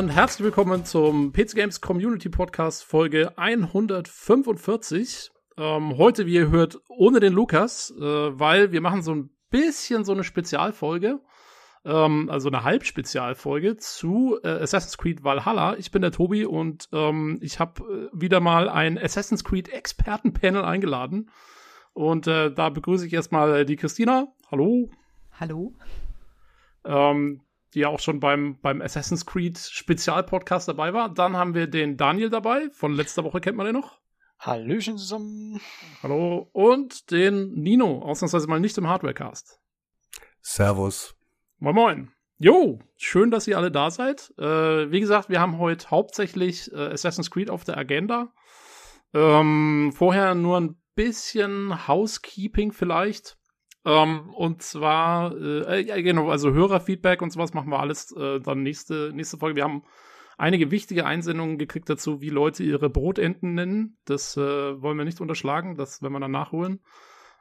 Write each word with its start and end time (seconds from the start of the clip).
und 0.00 0.08
herzlich 0.08 0.46
willkommen 0.46 0.86
zum 0.86 1.30
PC 1.30 1.56
Games 1.56 1.82
Community 1.82 2.30
Podcast 2.30 2.84
Folge 2.84 3.36
145. 3.36 5.30
Ähm, 5.58 5.98
heute, 5.98 6.24
wie 6.24 6.36
ihr 6.36 6.48
hört, 6.48 6.80
ohne 6.88 7.20
den 7.20 7.34
Lukas, 7.34 7.92
äh, 7.98 8.00
weil 8.00 8.72
wir 8.72 8.80
machen 8.80 9.02
so 9.02 9.14
ein 9.14 9.28
bisschen 9.50 10.06
so 10.06 10.12
eine 10.12 10.24
Spezialfolge, 10.24 11.20
ähm, 11.84 12.30
also 12.30 12.48
eine 12.48 12.64
Halbspezialfolge 12.64 13.76
zu 13.76 14.38
äh, 14.42 14.48
Assassin's 14.48 14.96
Creed 14.96 15.22
Valhalla. 15.22 15.76
Ich 15.76 15.90
bin 15.90 16.00
der 16.00 16.12
Tobi 16.12 16.46
und 16.46 16.88
ähm, 16.94 17.38
ich 17.42 17.60
habe 17.60 17.82
äh, 17.82 18.18
wieder 18.18 18.40
mal 18.40 18.70
ein 18.70 18.96
Assassin's 18.96 19.44
Creed 19.44 19.68
Expertenpanel 19.68 20.64
eingeladen. 20.64 21.28
Und 21.92 22.26
äh, 22.26 22.50
da 22.50 22.70
begrüße 22.70 23.06
ich 23.06 23.12
erstmal 23.12 23.66
die 23.66 23.76
Christina. 23.76 24.28
Hallo. 24.50 24.88
Hallo. 25.38 25.74
Ähm, 26.86 27.42
die 27.74 27.80
ja 27.80 27.88
auch 27.88 28.00
schon 28.00 28.20
beim, 28.20 28.58
beim 28.60 28.80
Assassin's 28.80 29.26
Creed 29.26 29.58
Spezialpodcast 29.58 30.68
dabei 30.68 30.92
war. 30.92 31.12
Dann 31.12 31.36
haben 31.36 31.54
wir 31.54 31.66
den 31.66 31.96
Daniel 31.96 32.30
dabei. 32.30 32.68
Von 32.72 32.94
letzter 32.94 33.24
Woche 33.24 33.40
kennt 33.40 33.56
man 33.56 33.66
den 33.66 33.76
noch. 33.76 34.00
Hallöchen 34.38 34.96
zusammen. 34.96 35.60
Hallo. 36.02 36.48
Und 36.52 37.10
den 37.10 37.52
Nino, 37.54 38.00
ausnahmsweise 38.00 38.48
mal 38.48 38.58
nicht 38.58 38.78
im 38.78 38.88
Hardwarecast. 38.88 39.60
Servus. 40.40 41.14
Moin 41.58 41.74
Moin. 41.74 42.12
Jo, 42.38 42.78
schön, 42.96 43.30
dass 43.30 43.46
ihr 43.46 43.58
alle 43.58 43.70
da 43.70 43.90
seid. 43.90 44.32
Äh, 44.38 44.90
wie 44.90 45.00
gesagt, 45.00 45.28
wir 45.28 45.40
haben 45.40 45.58
heute 45.58 45.90
hauptsächlich 45.90 46.72
äh, 46.72 46.86
Assassin's 46.86 47.30
Creed 47.30 47.50
auf 47.50 47.64
der 47.64 47.76
Agenda. 47.76 48.32
Ähm, 49.12 49.92
vorher 49.94 50.34
nur 50.34 50.56
ein 50.58 50.80
bisschen 50.94 51.86
Housekeeping 51.86 52.72
vielleicht. 52.72 53.36
Ähm, 53.84 54.30
und 54.30 54.62
zwar, 54.62 55.34
äh, 55.36 55.80
ja, 55.80 56.00
genau, 56.00 56.30
also 56.30 56.52
Hörerfeedback 56.52 57.22
und 57.22 57.30
sowas 57.32 57.54
machen 57.54 57.70
wir 57.70 57.80
alles 57.80 58.12
äh, 58.12 58.40
dann 58.40 58.62
nächste, 58.62 59.12
nächste 59.14 59.38
Folge. 59.38 59.56
Wir 59.56 59.64
haben 59.64 59.84
einige 60.36 60.70
wichtige 60.70 61.06
Einsendungen 61.06 61.58
gekriegt 61.58 61.88
dazu, 61.88 62.20
wie 62.20 62.30
Leute 62.30 62.62
ihre 62.62 62.90
Brotenten 62.90 63.54
nennen. 63.54 63.98
Das 64.04 64.36
äh, 64.36 64.40
wollen 64.82 64.98
wir 64.98 65.04
nicht 65.04 65.20
unterschlagen, 65.20 65.76
das 65.76 66.02
werden 66.02 66.12
wir 66.12 66.20
dann 66.20 66.30
nachholen. 66.30 66.80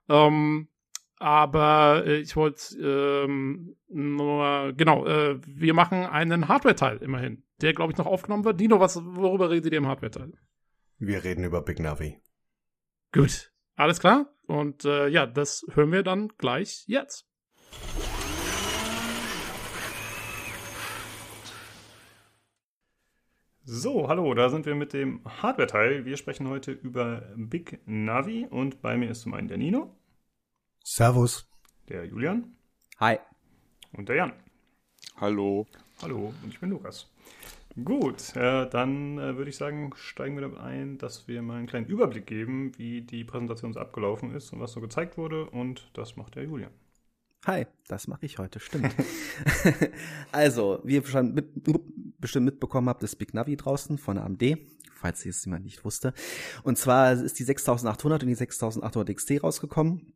Ähm, 0.07 0.69
aber 1.17 2.05
äh, 2.05 2.19
ich 2.19 2.37
wollte 2.37 2.77
ähm, 2.79 3.75
nur, 3.89 4.73
genau, 4.77 5.05
äh, 5.05 5.39
wir 5.45 5.73
machen 5.73 6.05
einen 6.05 6.47
Hardware-Teil 6.47 6.97
immerhin, 6.97 7.43
der, 7.61 7.73
glaube 7.73 7.91
ich, 7.91 7.97
noch 7.97 8.05
aufgenommen 8.05 8.45
wird. 8.45 8.59
Dino, 8.59 8.79
was, 8.79 9.03
worüber 9.03 9.49
redet 9.49 9.73
ihr 9.73 9.79
im 9.79 9.87
Hardware-Teil? 9.87 10.31
Wir 10.97 11.23
reden 11.23 11.43
über 11.43 11.61
Big 11.61 11.79
Navi. 11.79 12.21
Gut, 13.11 13.51
alles 13.75 13.99
klar. 13.99 14.33
Und 14.50 14.83
äh, 14.83 15.08
ja, 15.09 15.28
das 15.28 15.64
hören 15.75 15.92
wir 15.92 16.02
dann 16.02 16.30
gleich 16.39 16.83
jetzt. 16.88 17.28
So, 23.64 24.08
hallo, 24.08 24.33
da 24.33 24.50
sind 24.50 24.66
wir 24.66 24.73
mit 24.73 24.94
dem 24.94 25.23
Hardware-Teil. 25.23 26.05
Wir 26.05 26.17
sprechen 26.17 26.50
heute 26.50 26.72
über 26.72 27.31
Big 27.36 27.80
Navi 27.86 28.47
und 28.50 28.81
bei 28.81 28.97
mir 28.97 29.11
ist 29.11 29.22
zum 29.22 29.36
einen 29.36 29.47
der 29.47 29.59
Nino. 29.59 29.95
Servus. 30.83 31.47
Der 31.88 32.05
Julian. 32.05 32.58
Hi. 33.00 33.20
Und 33.94 34.09
der 34.09 34.16
Jan. 34.16 34.33
Hallo. 35.17 35.67
Hallo, 36.02 36.33
und 36.42 36.50
ich 36.50 36.59
bin 36.59 36.72
Lukas. 36.72 37.08
Gut, 37.83 38.35
äh, 38.35 38.67
dann 38.67 39.19
äh, 39.19 39.37
würde 39.37 39.49
ich 39.49 39.57
sagen, 39.57 39.91
steigen 39.95 40.35
wir 40.35 40.41
damit 40.41 40.57
ein, 40.57 40.97
dass 40.97 41.27
wir 41.27 41.41
mal 41.41 41.57
einen 41.57 41.67
kleinen 41.67 41.85
Überblick 41.85 42.25
geben, 42.25 42.71
wie 42.77 43.01
die 43.01 43.23
Präsentation 43.23 43.73
so 43.73 43.79
abgelaufen 43.79 44.33
ist 44.35 44.51
und 44.51 44.59
was 44.59 44.71
so 44.71 44.81
gezeigt 44.81 45.17
wurde. 45.17 45.45
Und 45.49 45.89
das 45.93 46.15
macht 46.15 46.35
der 46.35 46.43
Julian. 46.43 46.71
Hi, 47.45 47.67
das 47.87 48.08
mache 48.08 48.25
ich 48.25 48.37
heute, 48.37 48.59
stimmt. 48.59 48.93
also, 50.31 50.81
wie 50.83 50.95
ihr 50.95 51.05
schon 51.05 51.33
mit, 51.33 51.47
bestimmt 52.19 52.45
mitbekommen 52.45 52.89
habt, 52.89 53.02
ist 53.03 53.15
Big 53.15 53.33
Navi 53.33 53.55
draußen 53.55 53.97
von 53.97 54.17
AMD, 54.17 54.58
falls 54.93 55.25
es 55.25 55.45
jemand 55.45 55.63
nicht 55.63 55.85
wusste. 55.85 56.13
Und 56.63 56.77
zwar 56.77 57.13
ist 57.13 57.39
die 57.39 57.43
6800 57.43 58.23
und 58.23 58.27
die 58.27 58.35
6800 58.35 59.15
XT 59.15 59.41
rausgekommen. 59.43 60.13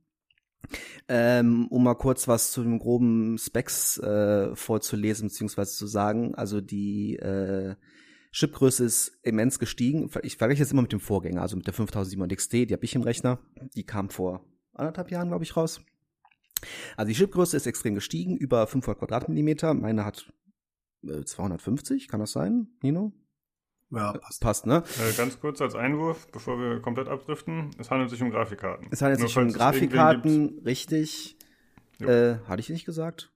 Ähm, 1.07 1.67
um 1.67 1.83
mal 1.83 1.95
kurz 1.95 2.27
was 2.27 2.51
zu 2.51 2.63
den 2.63 2.79
groben 2.79 3.37
Specs 3.37 3.97
äh, 3.99 4.55
vorzulesen 4.55 5.27
bzw. 5.27 5.65
zu 5.65 5.87
sagen, 5.87 6.35
also 6.35 6.61
die 6.61 7.17
äh, 7.17 7.75
Chipgröße 8.31 8.83
ist 8.83 9.19
immens 9.21 9.59
gestiegen. 9.59 10.09
Ich 10.23 10.37
vergleiche 10.37 10.61
jetzt 10.61 10.71
immer 10.71 10.81
mit 10.81 10.91
dem 10.91 10.99
Vorgänger, 10.99 11.41
also 11.41 11.55
mit 11.55 11.67
der 11.67 11.73
5700 11.73 12.37
XT, 12.37 12.53
die 12.53 12.73
habe 12.73 12.85
ich 12.85 12.95
im 12.95 13.03
Rechner. 13.03 13.39
Die 13.75 13.85
kam 13.85 14.09
vor 14.09 14.45
anderthalb 14.73 15.11
Jahren, 15.11 15.27
glaube 15.27 15.43
ich, 15.43 15.55
raus. 15.55 15.81
Also 16.97 17.09
die 17.09 17.15
Chipgröße 17.15 17.57
ist 17.57 17.67
extrem 17.67 17.95
gestiegen, 17.95 18.37
über 18.37 18.65
500 18.65 18.99
Quadratmillimeter. 18.99 19.73
Meine 19.73 20.05
hat 20.05 20.31
äh, 21.03 21.23
250, 21.23 22.07
kann 22.07 22.19
das 22.19 22.31
sein, 22.31 22.67
Nino? 22.81 23.13
Ja, 23.91 24.13
passt. 24.13 24.41
Passt, 24.41 24.65
ne? 24.65 24.83
Äh, 24.99 25.13
ganz 25.15 25.39
kurz 25.39 25.61
als 25.61 25.75
Einwurf, 25.75 26.27
bevor 26.31 26.59
wir 26.59 26.81
komplett 26.81 27.07
abdriften. 27.07 27.71
Es 27.77 27.91
handelt 27.91 28.09
sich 28.09 28.21
um 28.21 28.31
Grafikkarten. 28.31 28.87
Es 28.91 29.01
handelt 29.01 29.19
Nur 29.19 29.29
sich 29.29 29.37
um 29.37 29.51
Grafikkarten, 29.51 30.61
richtig. 30.65 31.37
Äh, 31.99 32.35
hatte 32.47 32.59
ich 32.59 32.69
nicht 32.69 32.85
gesagt? 32.85 33.31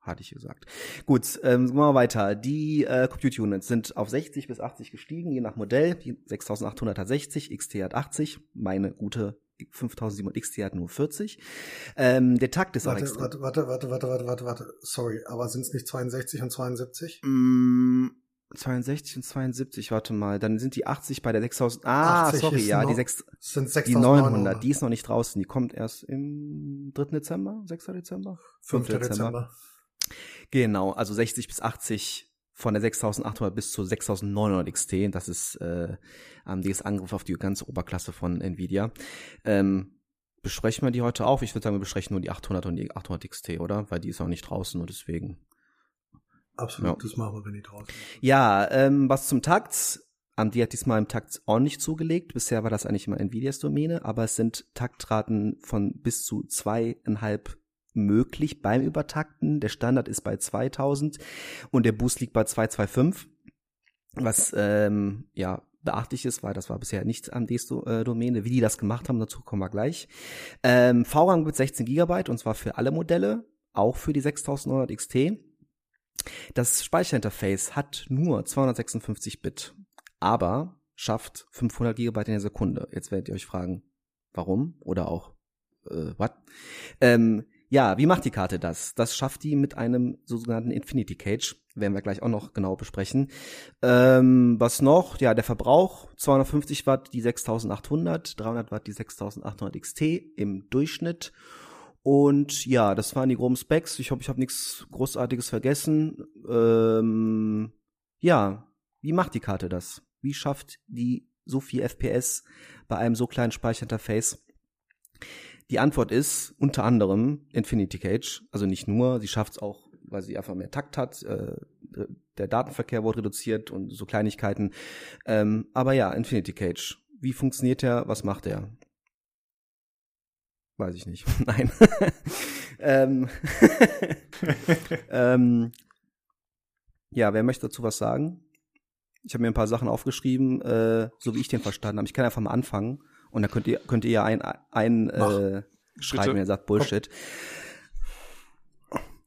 Hatte 0.00 0.22
ich 0.22 0.30
gesagt. 0.30 0.66
Gut, 1.04 1.40
ähm, 1.42 1.64
machen 1.64 1.76
wir 1.76 1.94
weiter. 1.94 2.36
Die 2.36 2.84
äh, 2.84 3.08
Compute 3.08 3.42
Units 3.42 3.66
sind 3.66 3.96
auf 3.96 4.08
60 4.08 4.46
bis 4.46 4.60
80 4.60 4.92
gestiegen, 4.92 5.32
je 5.32 5.40
nach 5.40 5.56
Modell. 5.56 5.96
Die 5.96 6.16
6800 6.26 6.98
hat 6.98 7.08
60, 7.08 7.56
XT 7.56 7.74
hat 7.82 7.94
80. 7.94 8.38
Meine 8.54 8.92
gute 8.92 9.40
5700 9.72 10.40
XT 10.40 10.58
hat 10.58 10.74
nur 10.74 10.88
40. 10.88 11.40
Ähm, 11.96 12.38
der 12.38 12.50
Takt 12.50 12.76
ist 12.76 12.86
auch 12.86 12.92
Warte, 12.92 13.02
extrem. 13.02 13.22
warte, 13.22 13.40
warte, 13.40 13.66
warte, 13.66 13.90
warte, 13.90 14.08
warte, 14.08 14.26
warte, 14.26 14.44
warte. 14.44 14.74
Sorry, 14.80 15.20
aber 15.26 15.48
sind 15.48 15.62
es 15.62 15.72
nicht 15.72 15.88
62 15.88 16.42
und 16.42 16.50
72? 16.50 17.20
Mm, 17.24 18.08
62 18.54 19.16
und 19.16 19.22
72, 19.22 19.90
warte 19.90 20.12
mal. 20.12 20.38
Dann 20.38 20.58
sind 20.58 20.76
die 20.76 20.86
80 20.86 21.22
bei 21.22 21.32
der 21.32 21.40
6000. 21.42 21.84
Ah, 21.84 22.28
80 22.28 22.40
sorry, 22.40 22.60
ja, 22.62 22.82
noch- 22.82 22.88
die 22.90 22.94
6, 22.94 23.24
Sind 23.40 23.64
die 23.66 23.70
6900. 23.72 24.30
900, 24.32 24.62
die 24.62 24.70
ist 24.70 24.82
noch 24.82 24.88
nicht 24.88 25.02
draußen. 25.08 25.40
Die 25.40 25.46
kommt 25.46 25.74
erst 25.74 26.04
im 26.04 26.92
3. 26.94 27.04
Dezember, 27.06 27.62
6. 27.66 27.86
Dezember? 27.86 28.38
5. 28.62 28.86
5. 28.86 29.00
Dezember. 29.08 29.50
Genau, 30.50 30.92
also 30.92 31.12
60 31.12 31.48
bis 31.48 31.60
80 31.60 32.32
von 32.52 32.72
der 32.74 32.80
6800 32.80 33.54
bis 33.54 33.72
zur 33.72 33.84
6900 33.84 34.72
XT. 34.72 35.12
Das 35.14 35.28
ist 35.28 35.56
äh, 35.56 35.96
AMDs 36.44 36.82
Angriff 36.82 37.12
auf 37.12 37.24
die 37.24 37.34
ganze 37.34 37.68
Oberklasse 37.68 38.12
von 38.12 38.40
Nvidia. 38.40 38.92
Ähm, 39.44 40.00
besprechen 40.42 40.86
wir 40.86 40.92
die 40.92 41.02
heute 41.02 41.26
auch? 41.26 41.42
Ich 41.42 41.54
würde 41.54 41.64
sagen, 41.64 41.74
wir 41.76 41.80
besprechen 41.80 42.14
nur 42.14 42.20
die 42.20 42.30
800 42.30 42.64
und 42.66 42.76
die 42.76 42.94
800 42.94 43.28
XT, 43.28 43.58
oder? 43.60 43.90
Weil 43.90 43.98
die 44.00 44.08
ist 44.08 44.20
auch 44.20 44.28
nicht 44.28 44.42
draußen 44.42 44.80
und 44.80 44.88
deswegen. 44.88 45.38
Absolut, 46.56 46.90
Ja. 46.90 46.96
das 47.08 47.16
machen 47.16 47.34
wir, 47.36 47.44
wenn 47.44 47.52
die 47.52 47.62
draußen 47.62 47.86
sind. 47.86 47.96
Ja, 48.22 48.70
ähm, 48.70 49.08
was 49.08 49.28
zum 49.28 49.42
Takt. 49.42 50.00
AMD 50.38 50.54
hat 50.56 50.72
diesmal 50.74 50.98
im 50.98 51.08
Takt 51.08 51.40
ordentlich 51.46 51.80
zugelegt. 51.80 52.34
Bisher 52.34 52.62
war 52.62 52.68
das 52.70 52.84
eigentlich 52.84 53.06
immer 53.06 53.18
Nvidias 53.18 53.58
Domäne, 53.58 54.04
aber 54.04 54.24
es 54.24 54.36
sind 54.36 54.66
Taktraten 54.74 55.56
von 55.62 55.94
bis 56.02 56.24
zu 56.24 56.42
zweieinhalb 56.42 57.56
möglich 57.94 58.60
beim 58.60 58.82
Übertakten. 58.82 59.60
Der 59.60 59.70
Standard 59.70 60.08
ist 60.08 60.20
bei 60.20 60.36
2000 60.36 61.16
und 61.70 61.86
der 61.86 61.92
Boost 61.92 62.20
liegt 62.20 62.34
bei 62.34 62.44
225. 62.44 63.30
Was 64.12 64.54
ähm, 64.56 65.28
ja 65.32 65.62
beachtlich 65.82 66.26
ist, 66.26 66.42
weil 66.42 66.52
das 66.52 66.68
war 66.68 66.78
bisher 66.78 67.04
nicht 67.06 67.32
AMDs 67.32 67.70
äh, 67.70 68.04
Domäne. 68.04 68.44
Wie 68.44 68.50
die 68.50 68.60
das 68.60 68.76
gemacht 68.76 69.08
haben, 69.08 69.18
dazu 69.18 69.40
kommen 69.40 69.62
wir 69.62 69.70
gleich. 69.70 70.08
Ähm, 70.62 71.06
VRAM 71.06 71.44
mit 71.44 71.56
16 71.56 71.86
GB 71.86 72.28
und 72.28 72.38
zwar 72.38 72.54
für 72.54 72.76
alle 72.76 72.90
Modelle, 72.90 73.46
auch 73.72 73.96
für 73.96 74.12
die 74.12 74.20
6900 74.20 74.94
XT. 74.94 75.14
Das 76.54 76.84
Speicherinterface 76.84 77.76
hat 77.76 78.06
nur 78.08 78.44
256 78.44 79.42
Bit, 79.42 79.74
aber 80.20 80.80
schafft 80.94 81.46
500 81.50 81.96
GB 81.96 82.20
in 82.20 82.32
der 82.32 82.40
Sekunde. 82.40 82.88
Jetzt 82.92 83.10
werdet 83.10 83.28
ihr 83.28 83.34
euch 83.34 83.46
fragen, 83.46 83.82
warum 84.32 84.76
oder 84.80 85.08
auch 85.08 85.34
äh, 85.90 86.12
what? 86.18 86.32
Ähm, 87.00 87.44
ja, 87.68 87.98
wie 87.98 88.06
macht 88.06 88.24
die 88.24 88.30
Karte 88.30 88.58
das? 88.58 88.94
Das 88.94 89.16
schafft 89.16 89.42
die 89.42 89.56
mit 89.56 89.76
einem 89.76 90.18
sogenannten 90.24 90.70
Infinity 90.70 91.16
Cage. 91.16 91.56
Werden 91.74 91.94
wir 91.94 92.02
gleich 92.02 92.22
auch 92.22 92.28
noch 92.28 92.52
genau 92.52 92.76
besprechen. 92.76 93.30
Ähm, 93.82 94.56
was 94.58 94.80
noch? 94.80 95.20
Ja, 95.20 95.34
der 95.34 95.44
Verbrauch 95.44 96.08
250 96.16 96.86
Watt 96.86 97.12
die 97.12 97.20
6800, 97.20 98.38
300 98.38 98.70
Watt 98.70 98.86
die 98.86 98.92
6800 98.92 99.80
XT 99.80 100.02
im 100.36 100.70
Durchschnitt. 100.70 101.32
Und 102.06 102.64
ja, 102.66 102.94
das 102.94 103.16
waren 103.16 103.30
die 103.30 103.34
groben 103.34 103.56
Specs. 103.56 103.98
Ich 103.98 104.12
hoffe, 104.12 104.22
ich 104.22 104.28
habe 104.28 104.38
nichts 104.38 104.86
Großartiges 104.92 105.48
vergessen. 105.48 106.24
Ähm, 106.48 107.72
ja, 108.20 108.70
wie 109.00 109.12
macht 109.12 109.34
die 109.34 109.40
Karte 109.40 109.68
das? 109.68 110.02
Wie 110.20 110.32
schafft 110.32 110.78
die 110.86 111.28
so 111.46 111.58
viel 111.58 111.82
FPS 111.82 112.44
bei 112.86 112.96
einem 112.96 113.16
so 113.16 113.26
kleinen 113.26 113.50
Speicherinterface? 113.50 114.46
Die 115.68 115.80
Antwort 115.80 116.12
ist 116.12 116.54
unter 116.58 116.84
anderem 116.84 117.48
Infinity 117.50 117.98
Cage. 117.98 118.44
Also 118.52 118.66
nicht 118.66 118.86
nur, 118.86 119.18
sie 119.18 119.26
schafft 119.26 119.54
es 119.54 119.58
auch, 119.58 119.90
weil 120.02 120.22
sie 120.22 120.38
einfach 120.38 120.54
mehr 120.54 120.70
Takt 120.70 120.96
hat. 120.96 121.24
Äh, 121.24 121.56
der 122.38 122.46
Datenverkehr 122.46 123.02
wurde 123.02 123.18
reduziert 123.18 123.72
und 123.72 123.92
so 123.92 124.06
Kleinigkeiten. 124.06 124.74
Ähm, 125.24 125.66
aber 125.74 125.92
ja, 125.92 126.12
Infinity 126.12 126.52
Cage. 126.52 127.04
Wie 127.18 127.32
funktioniert 127.32 127.82
der? 127.82 128.06
Was 128.06 128.22
macht 128.22 128.46
er? 128.46 128.70
Weiß 130.78 130.94
ich 130.94 131.06
nicht. 131.06 131.26
Nein. 131.46 131.70
ähm, 132.78 133.28
ähm, 135.10 135.72
ja, 137.10 137.32
wer 137.32 137.42
möchte 137.42 137.66
dazu 137.66 137.82
was 137.82 137.98
sagen? 137.98 138.42
Ich 139.22 139.34
habe 139.34 139.42
mir 139.42 139.48
ein 139.48 139.54
paar 139.54 139.66
Sachen 139.66 139.88
aufgeschrieben, 139.88 140.60
äh, 140.62 141.08
so 141.18 141.34
wie 141.34 141.40
ich 141.40 141.48
den 141.48 141.60
verstanden 141.60 141.98
habe. 141.98 142.06
Ich 142.06 142.14
kann 142.14 142.24
einfach 142.24 142.40
mal 142.40 142.50
anfangen 142.50 143.02
und 143.30 143.42
dann 143.42 143.50
könnt 143.50 143.66
ihr 143.66 143.80
könnt 143.86 144.04
ihr 144.04 144.10
ja 144.10 144.24
ein, 144.24 144.40
ein 144.70 145.10
äh, 145.10 145.62
schreiben, 145.98 146.32
wenn 146.32 146.36
ihr 146.38 146.46
sagt 146.46 146.66
Bullshit. 146.66 147.08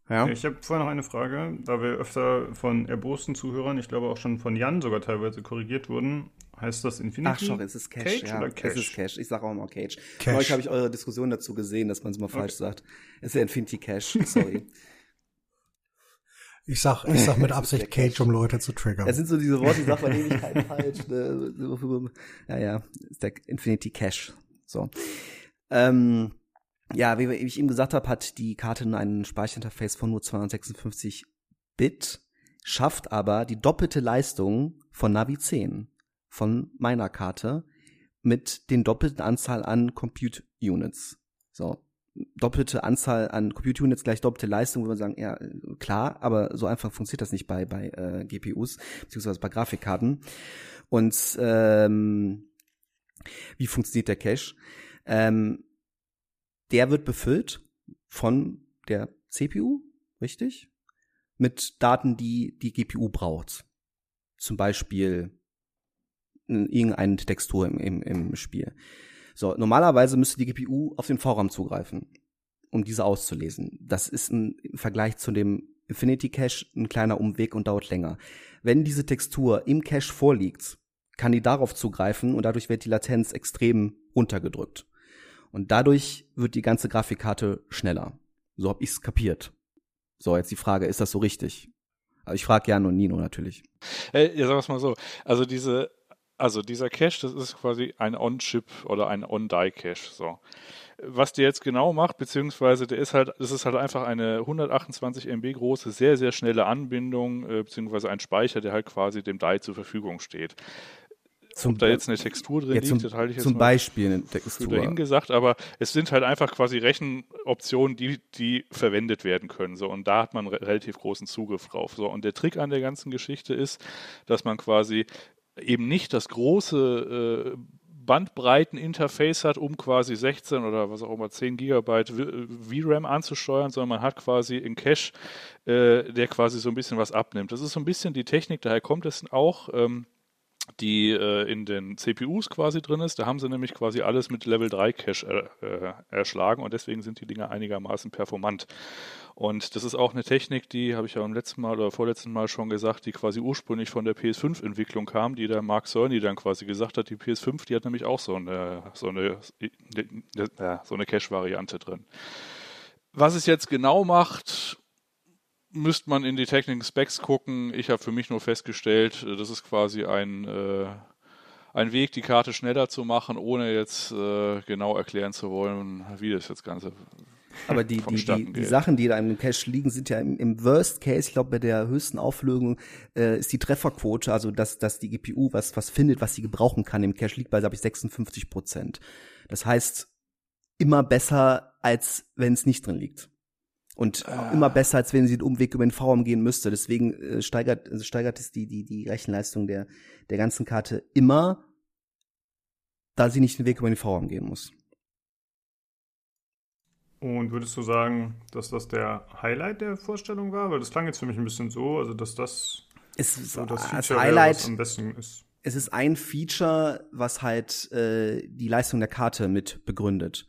Ja. 0.09 0.27
Ich 0.27 0.43
habe 0.43 0.57
vorher 0.61 0.83
noch 0.83 0.91
eine 0.91 1.03
Frage, 1.03 1.57
da 1.63 1.81
wir 1.81 1.91
öfter 1.91 2.53
von 2.55 2.87
erbosten 2.87 3.35
Zuhörern, 3.35 3.77
ich 3.77 3.87
glaube 3.87 4.07
auch 4.07 4.17
schon 4.17 4.39
von 4.39 4.55
Jan 4.55 4.81
sogar 4.81 5.01
teilweise 5.01 5.43
korrigiert 5.43 5.87
wurden. 5.87 6.31
Heißt 6.59 6.83
das 6.83 6.99
Infinity? 6.99 7.35
Ach 7.35 7.39
schon, 7.39 7.61
es 7.61 7.75
ist 7.75 7.89
Cash, 7.89 8.03
Cage 8.03 8.23
ja, 8.23 8.37
oder 8.39 8.49
Cash? 8.49 8.71
Es 8.71 8.77
ist 8.79 8.93
Cash. 8.93 9.17
Ich 9.17 9.27
sage 9.27 9.43
auch 9.43 9.51
immer 9.51 9.67
Cage. 9.67 9.97
Cash. 10.17 10.33
Neulich 10.33 10.51
habe 10.51 10.61
ich 10.61 10.69
eure 10.69 10.89
Diskussion 10.89 11.29
dazu 11.29 11.53
gesehen, 11.53 11.87
dass 11.87 12.03
man 12.03 12.11
es 12.11 12.19
mal 12.19 12.27
falsch 12.27 12.55
sagt. 12.55 12.83
Es 13.21 13.27
ist 13.27 13.35
ja 13.35 13.41
Infinity 13.43 13.77
Cash, 13.77 14.17
sorry. 14.25 14.67
Ich 16.65 16.81
sag, 16.81 17.03
ich 17.05 17.21
sag 17.21 17.39
mit 17.39 17.51
Absicht. 17.51 17.89
Cage, 17.89 18.19
um 18.19 18.29
Leute 18.29 18.59
zu 18.59 18.73
triggern. 18.73 19.07
Es 19.07 19.15
sind 19.15 19.27
so 19.27 19.37
diese 19.37 19.59
Worte, 19.59 19.79
die 19.79 19.85
sagt 19.85 20.03
man 20.03 20.11
Ewigkeiten 20.15 20.65
falsch. 20.65 21.07
Ne? 21.07 22.11
Ja, 22.47 22.57
ja, 22.59 22.83
ist 23.09 23.23
der 23.23 23.31
Infinity 23.47 23.89
Cash. 23.89 24.33
So. 24.67 24.91
Ähm, 25.71 26.31
ja, 26.93 27.19
wie, 27.19 27.31
ich 27.33 27.59
eben 27.59 27.67
gesagt 27.67 27.93
habe, 27.93 28.07
hat 28.07 28.37
die 28.37 28.55
Karte 28.55 28.87
nur 28.87 28.99
ein 28.99 29.25
Speicherinterface 29.25 29.95
von 29.95 30.11
nur 30.11 30.21
256 30.21 31.25
Bit, 31.77 32.21
schafft 32.63 33.11
aber 33.11 33.45
die 33.45 33.61
doppelte 33.61 33.99
Leistung 33.99 34.79
von 34.91 35.11
Navi 35.11 35.37
10 35.37 35.89
von 36.27 36.71
meiner 36.77 37.09
Karte 37.09 37.63
mit 38.21 38.69
den 38.69 38.83
doppelten 38.83 39.21
Anzahl 39.21 39.63
an 39.63 39.95
Compute 39.95 40.43
Units. 40.61 41.17
So. 41.51 41.83
Doppelte 42.35 42.83
Anzahl 42.83 43.29
an 43.29 43.53
Compute 43.53 43.83
Units 43.83 44.03
gleich 44.03 44.19
doppelte 44.19 44.47
Leistung, 44.47 44.83
würde 44.83 44.89
man 44.89 44.97
sagen, 44.97 45.15
ja, 45.17 45.39
klar, 45.77 46.17
aber 46.21 46.57
so 46.57 46.65
einfach 46.65 46.91
funktioniert 46.91 47.21
das 47.21 47.31
nicht 47.31 47.47
bei, 47.47 47.65
bei 47.65 47.89
äh, 47.89 48.25
GPUs, 48.25 48.77
beziehungsweise 49.01 49.39
bei 49.39 49.47
Grafikkarten. 49.47 50.21
Und 50.89 51.37
ähm, 51.39 52.49
wie 53.57 53.67
funktioniert 53.67 54.09
der 54.09 54.15
Cache? 54.15 54.55
Ähm, 55.05 55.63
der 56.71 56.89
wird 56.91 57.05
befüllt 57.05 57.61
von 58.07 58.65
der 58.87 59.09
CPU, 59.29 59.81
richtig? 60.21 60.69
Mit 61.37 61.81
Daten, 61.81 62.17
die 62.17 62.57
die 62.59 62.73
GPU 62.73 63.09
braucht. 63.09 63.65
Zum 64.37 64.57
Beispiel 64.57 65.31
n- 66.47 66.67
irgendeine 66.69 67.15
Textur 67.17 67.65
im, 67.67 67.79
im, 67.79 68.01
im 68.01 68.35
Spiel. 68.35 68.75
So, 69.35 69.55
normalerweise 69.55 70.17
müsste 70.17 70.37
die 70.37 70.45
GPU 70.45 70.93
auf 70.97 71.07
den 71.07 71.17
VRAM 71.17 71.49
zugreifen, 71.49 72.11
um 72.71 72.83
diese 72.83 73.05
auszulesen. 73.05 73.77
Das 73.81 74.09
ist 74.09 74.31
ein, 74.31 74.57
im 74.63 74.77
Vergleich 74.77 75.17
zu 75.17 75.31
dem 75.31 75.69
Infinity 75.87 76.29
Cache 76.29 76.65
ein 76.75 76.89
kleiner 76.89 77.19
Umweg 77.19 77.55
und 77.55 77.67
dauert 77.67 77.89
länger. 77.89 78.17
Wenn 78.61 78.83
diese 78.83 79.05
Textur 79.05 79.65
im 79.67 79.81
Cache 79.81 80.11
vorliegt, 80.13 80.77
kann 81.17 81.31
die 81.31 81.41
darauf 81.41 81.73
zugreifen 81.73 82.35
und 82.35 82.43
dadurch 82.43 82.69
wird 82.69 82.85
die 82.85 82.89
Latenz 82.89 83.31
extrem 83.31 83.95
runtergedrückt. 84.15 84.88
Und 85.51 85.71
dadurch 85.71 86.25
wird 86.35 86.55
die 86.55 86.61
ganze 86.61 86.89
Grafikkarte 86.89 87.63
schneller. 87.69 88.17
So 88.57 88.69
hab 88.69 88.81
ich's 88.81 89.01
kapiert. 89.01 89.51
So, 90.19 90.35
jetzt 90.35 90.51
die 90.51 90.55
Frage, 90.55 90.85
ist 90.85 90.99
das 90.99 91.11
so 91.11 91.19
richtig? 91.19 91.69
Also 92.25 92.35
ich 92.35 92.45
frage 92.45 92.69
Jan 92.69 92.85
und 92.85 92.95
Nino 92.95 93.15
natürlich. 93.15 93.63
Äh, 94.13 94.37
ja, 94.37 94.47
wir 94.47 94.57
es 94.57 94.67
mal 94.67 94.79
so. 94.79 94.95
Also 95.25 95.45
diese, 95.45 95.89
also 96.37 96.61
dieser 96.61 96.89
Cache, 96.89 97.21
das 97.21 97.33
ist 97.33 97.57
quasi 97.57 97.93
ein 97.97 98.15
On-Chip 98.15 98.65
oder 98.85 99.07
ein 99.07 99.23
On-Die-Cache. 99.23 100.13
So. 100.13 100.39
Was 101.01 101.33
der 101.33 101.45
jetzt 101.45 101.61
genau 101.61 101.93
macht, 101.93 102.17
beziehungsweise 102.17 102.85
der 102.85 102.97
ist 102.97 103.13
halt, 103.13 103.31
das 103.39 103.51
ist 103.51 103.65
halt 103.65 103.75
einfach 103.75 104.03
eine 104.03 104.39
128 104.39 105.27
MB 105.27 105.53
große, 105.53 105.91
sehr, 105.91 106.17
sehr 106.17 106.31
schnelle 106.31 106.65
Anbindung, 106.65 107.49
äh, 107.49 107.63
beziehungsweise 107.63 108.09
ein 108.09 108.19
Speicher, 108.19 108.61
der 108.61 108.73
halt 108.73 108.85
quasi 108.85 109.23
dem 109.23 109.39
Die 109.39 109.59
zur 109.61 109.75
Verfügung 109.75 110.19
steht. 110.19 110.55
Zum, 111.59 111.73
Ob 111.73 111.79
da 111.79 111.87
jetzt 111.87 112.07
eine 112.07 112.17
Textur 112.17 112.61
drin 112.61 112.69
ja, 112.69 112.75
liegt, 112.75 112.87
zum, 112.87 112.99
das 112.99 113.13
halte 113.13 113.31
ich 113.31 113.37
jetzt 113.37 113.43
zum 113.43 113.57
Beispiel 113.57 114.07
eine 114.07 114.23
Textur. 114.23 114.69
dahin 114.69 114.95
gesagt, 114.95 115.29
aber 115.29 115.55
es 115.77 115.91
sind 115.91 116.11
halt 116.11 116.23
einfach 116.23 116.51
quasi 116.51 116.77
Rechenoptionen, 116.77 117.97
die, 117.97 118.19
die 118.35 118.65
verwendet 118.71 119.23
werden 119.25 119.49
können. 119.49 119.75
So, 119.75 119.89
und 119.89 120.07
da 120.07 120.21
hat 120.21 120.33
man 120.33 120.47
re 120.47 120.61
relativ 120.61 120.97
großen 120.97 121.27
Zugriff 121.27 121.67
drauf. 121.67 121.93
So, 121.95 122.09
und 122.09 122.23
der 122.23 122.33
Trick 122.33 122.57
an 122.57 122.69
der 122.69 122.79
ganzen 122.79 123.11
Geschichte 123.11 123.53
ist, 123.53 123.83
dass 124.25 124.45
man 124.45 124.57
quasi 124.57 125.05
eben 125.59 125.87
nicht 125.87 126.13
das 126.13 126.29
große 126.29 127.55
äh, 127.55 127.57
Bandbreiteninterface 128.09 129.43
hat, 129.43 129.59
um 129.59 129.77
quasi 129.77 130.15
16 130.15 130.63
oder 130.63 130.89
was 130.89 131.03
auch 131.03 131.13
immer 131.13 131.29
10 131.29 131.57
Gigabyte 131.57 132.09
VRAM 132.09 133.05
anzusteuern, 133.05 133.69
sondern 133.69 133.89
man 133.89 134.01
hat 134.01 134.15
quasi 134.15 134.57
einen 134.57 134.75
Cache, 134.75 135.11
äh, 135.65 136.11
der 136.11 136.27
quasi 136.27 136.59
so 136.59 136.69
ein 136.69 136.75
bisschen 136.75 136.97
was 136.97 137.11
abnimmt. 137.11 137.51
Das 137.51 137.61
ist 137.61 137.73
so 137.73 137.79
ein 137.79 137.85
bisschen 137.85 138.15
die 138.15 138.23
Technik, 138.23 138.61
daher 138.61 138.81
kommt 138.81 139.05
es 139.05 139.23
auch. 139.31 139.69
Ähm, 139.73 140.07
die 140.79 141.11
äh, 141.11 141.51
in 141.51 141.65
den 141.65 141.97
CPUs 141.97 142.49
quasi 142.49 142.81
drin 142.81 143.01
ist. 143.01 143.19
Da 143.19 143.25
haben 143.25 143.39
sie 143.39 143.49
nämlich 143.49 143.73
quasi 143.73 144.01
alles 144.01 144.29
mit 144.29 144.45
Level 144.45 144.69
3 144.69 144.93
Cache 144.93 145.49
äh, 145.61 145.65
äh, 145.65 145.93
erschlagen 146.09 146.63
und 146.63 146.73
deswegen 146.73 147.01
sind 147.01 147.21
die 147.21 147.25
Dinger 147.25 147.49
einigermaßen 147.51 148.11
performant. 148.11 148.67
Und 149.35 149.75
das 149.75 149.83
ist 149.83 149.95
auch 149.95 150.13
eine 150.13 150.23
Technik, 150.23 150.69
die 150.69 150.95
habe 150.95 151.07
ich 151.07 151.13
ja 151.13 151.21
beim 151.21 151.33
letzten 151.33 151.61
Mal 151.61 151.77
oder 151.77 151.91
vorletzten 151.91 152.31
Mal 152.31 152.47
schon 152.47 152.69
gesagt, 152.69 153.05
die 153.05 153.11
quasi 153.11 153.39
ursprünglich 153.39 153.89
von 153.89 154.03
der 154.03 154.15
PS5-Entwicklung 154.15 155.05
kam, 155.05 155.35
die 155.35 155.47
der 155.47 155.61
Mark 155.61 155.87
Cerny 155.87 156.19
dann 156.19 156.35
quasi 156.35 156.65
gesagt 156.65 156.97
hat, 156.97 157.09
die 157.09 157.15
PS5, 157.15 157.65
die 157.65 157.75
hat 157.75 157.85
nämlich 157.85 158.03
auch 158.03 158.19
so 158.19 158.35
eine, 158.35 158.83
so 158.93 159.07
eine, 159.07 159.37
ja, 160.59 160.81
so 160.83 160.95
eine 160.95 161.05
Cache-Variante 161.05 161.79
drin. 161.79 162.05
Was 163.13 163.35
es 163.35 163.45
jetzt 163.45 163.69
genau 163.69 164.03
macht, 164.03 164.78
müsste 165.71 166.09
man 166.09 166.23
in 166.23 166.35
die 166.35 166.45
Technical 166.45 166.83
Specs 166.83 167.21
gucken. 167.21 167.73
Ich 167.73 167.89
habe 167.89 168.03
für 168.03 168.11
mich 168.11 168.29
nur 168.29 168.41
festgestellt, 168.41 169.23
äh, 169.23 169.35
das 169.35 169.49
ist 169.49 169.63
quasi 169.63 170.05
ein, 170.05 170.45
äh, 170.45 170.87
ein 171.73 171.91
Weg, 171.91 172.11
die 172.11 172.21
Karte 172.21 172.53
schneller 172.53 172.89
zu 172.89 173.05
machen, 173.05 173.37
ohne 173.37 173.73
jetzt 173.73 174.11
äh, 174.11 174.61
genau 174.61 174.97
erklären 174.97 175.33
zu 175.33 175.49
wollen, 175.51 176.05
wie 176.17 176.31
das 176.31 176.47
jetzt 176.47 176.63
Ganze 176.63 176.91
Aber 177.67 177.83
die, 177.83 177.97
die, 177.97 178.25
die, 178.25 178.53
die. 178.53 178.63
Sachen, 178.63 178.97
die 178.97 179.07
da 179.07 179.17
im 179.17 179.37
Cache 179.37 179.69
liegen, 179.69 179.89
sind 179.89 180.09
ja 180.09 180.19
im, 180.19 180.37
im 180.37 180.63
Worst 180.63 181.01
Case, 181.01 181.29
ich 181.29 181.33
glaube, 181.33 181.51
bei 181.51 181.59
der 181.59 181.87
höchsten 181.87 182.17
Auflösung 182.17 182.79
äh, 183.15 183.37
ist 183.37 183.51
die 183.53 183.59
Trefferquote, 183.59 184.33
also 184.33 184.51
dass, 184.51 184.79
dass 184.79 184.99
die 184.99 185.09
GPU 185.09 185.49
was, 185.53 185.75
was 185.77 185.89
findet, 185.89 186.21
was 186.21 186.35
sie 186.35 186.41
gebrauchen 186.41 186.83
kann 186.83 187.03
im 187.03 187.13
Cache, 187.13 187.35
liegt 187.35 187.51
bei, 187.51 187.59
glaube 187.59 187.75
ich, 187.75 187.81
56 187.81 188.49
Prozent. 188.49 188.99
Das 189.47 189.65
heißt, 189.65 190.07
immer 190.79 191.03
besser, 191.03 191.73
als 191.81 192.25
wenn 192.35 192.53
es 192.53 192.65
nicht 192.65 192.87
drin 192.87 192.95
liegt. 192.95 193.29
Und 193.99 194.25
Ah. 194.29 194.51
immer 194.53 194.69
besser, 194.69 194.97
als 194.97 195.11
wenn 195.11 195.27
sie 195.27 195.37
den 195.37 195.45
Umweg 195.45 195.73
über 195.75 195.85
den 195.85 195.91
VRAM 195.91 196.23
gehen 196.23 196.41
müsste. 196.41 196.69
Deswegen 196.69 197.11
äh, 197.21 197.41
steigert, 197.41 197.89
also 197.91 198.05
steigert 198.05 198.39
es 198.39 198.49
die, 198.53 198.65
die, 198.65 198.85
die 198.85 199.09
Rechenleistung 199.09 199.67
der, 199.67 199.87
der 200.29 200.37
ganzen 200.37 200.65
Karte 200.65 201.03
immer, 201.13 201.65
da 203.17 203.29
sie 203.29 203.41
nicht 203.41 203.59
den 203.59 203.65
Weg 203.65 203.79
über 203.79 203.89
den 203.89 203.97
VRAM 203.97 204.29
gehen 204.29 204.45
muss. 204.45 204.71
Und 207.19 207.51
würdest 207.51 207.75
du 207.75 207.81
sagen, 207.81 208.35
dass 208.51 208.69
das 208.69 208.87
der 208.87 209.27
Highlight 209.41 209.81
der 209.81 209.97
Vorstellung 209.97 210.53
war? 210.53 210.71
Weil 210.71 210.79
das 210.79 210.89
klang 210.91 211.05
jetzt 211.05 211.19
für 211.19 211.25
mich 211.25 211.37
ein 211.37 211.43
bisschen 211.43 211.69
so, 211.69 211.97
also 211.97 212.13
dass 212.13 212.35
das 212.35 212.87
so 213.17 213.65
das 213.65 213.85
Feature 213.85 214.09
wäre, 214.11 214.19
Highlight, 214.21 214.55
was 214.55 214.65
am 214.67 214.77
besten 214.77 215.15
ist. 215.17 215.45
es 215.61 215.75
ist 215.75 215.89
ein 215.91 216.15
Feature, 216.15 217.05
was 217.11 217.41
halt 217.41 217.91
äh, 217.91 218.47
die 218.47 218.69
Leistung 218.69 219.01
der 219.01 219.09
Karte 219.09 219.49
mit 219.49 219.85
begründet. 219.85 220.47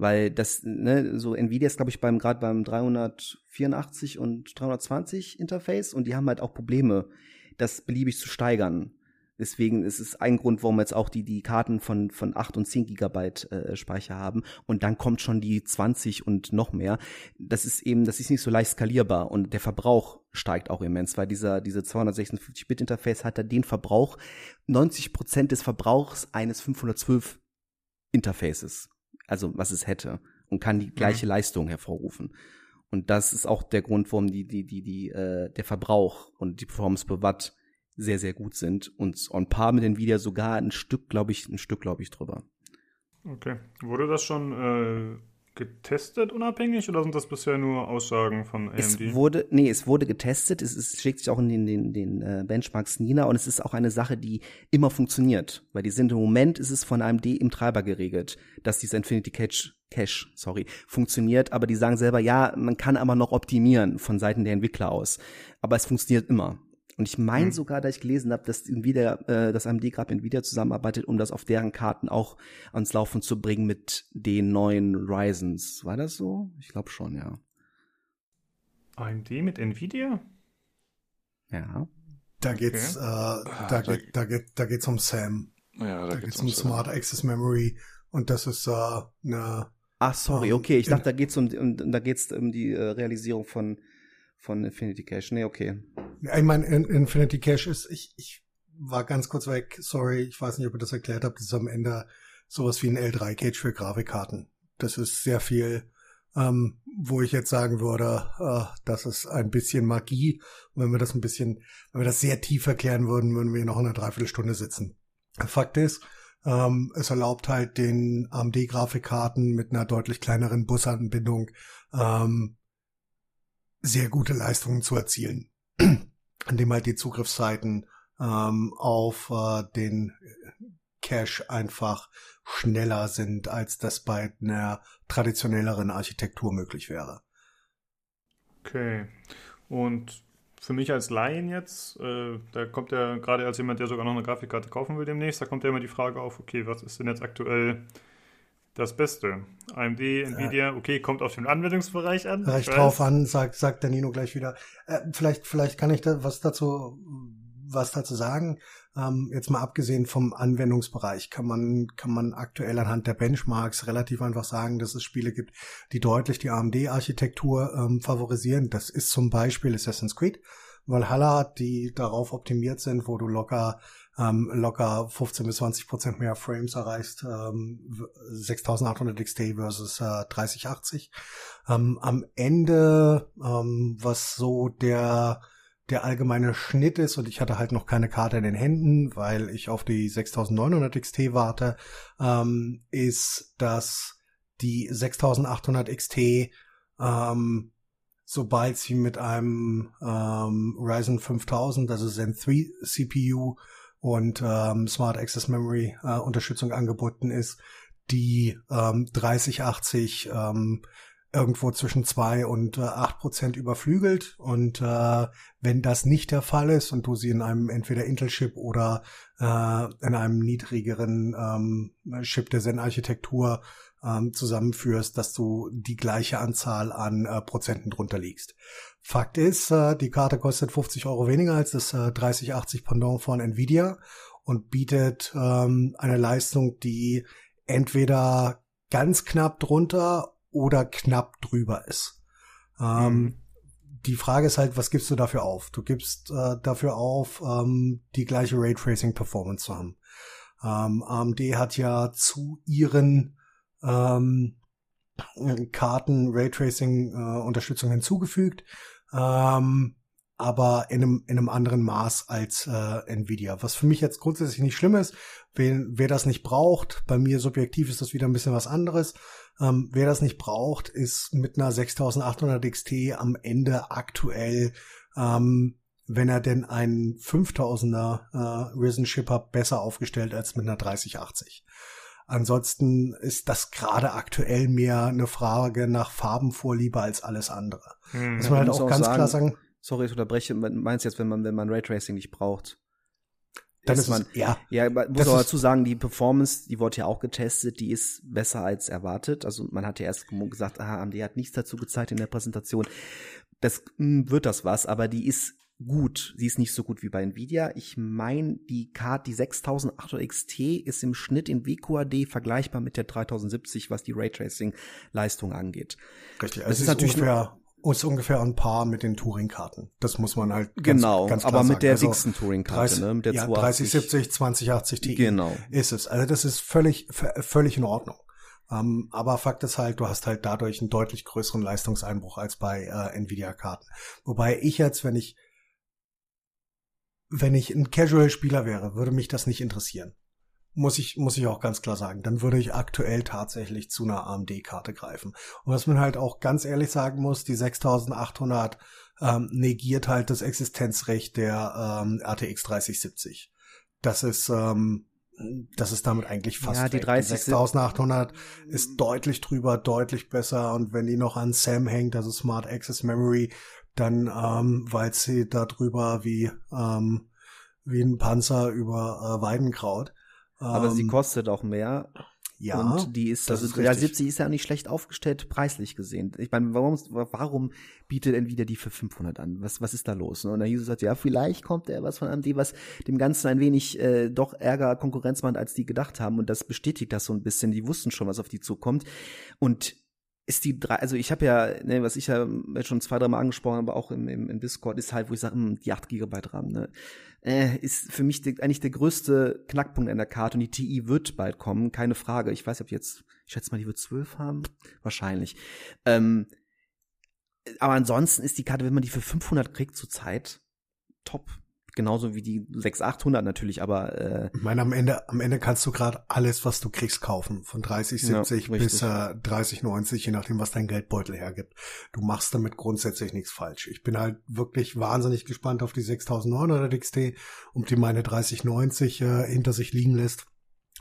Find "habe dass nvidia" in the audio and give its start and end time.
68.32-69.14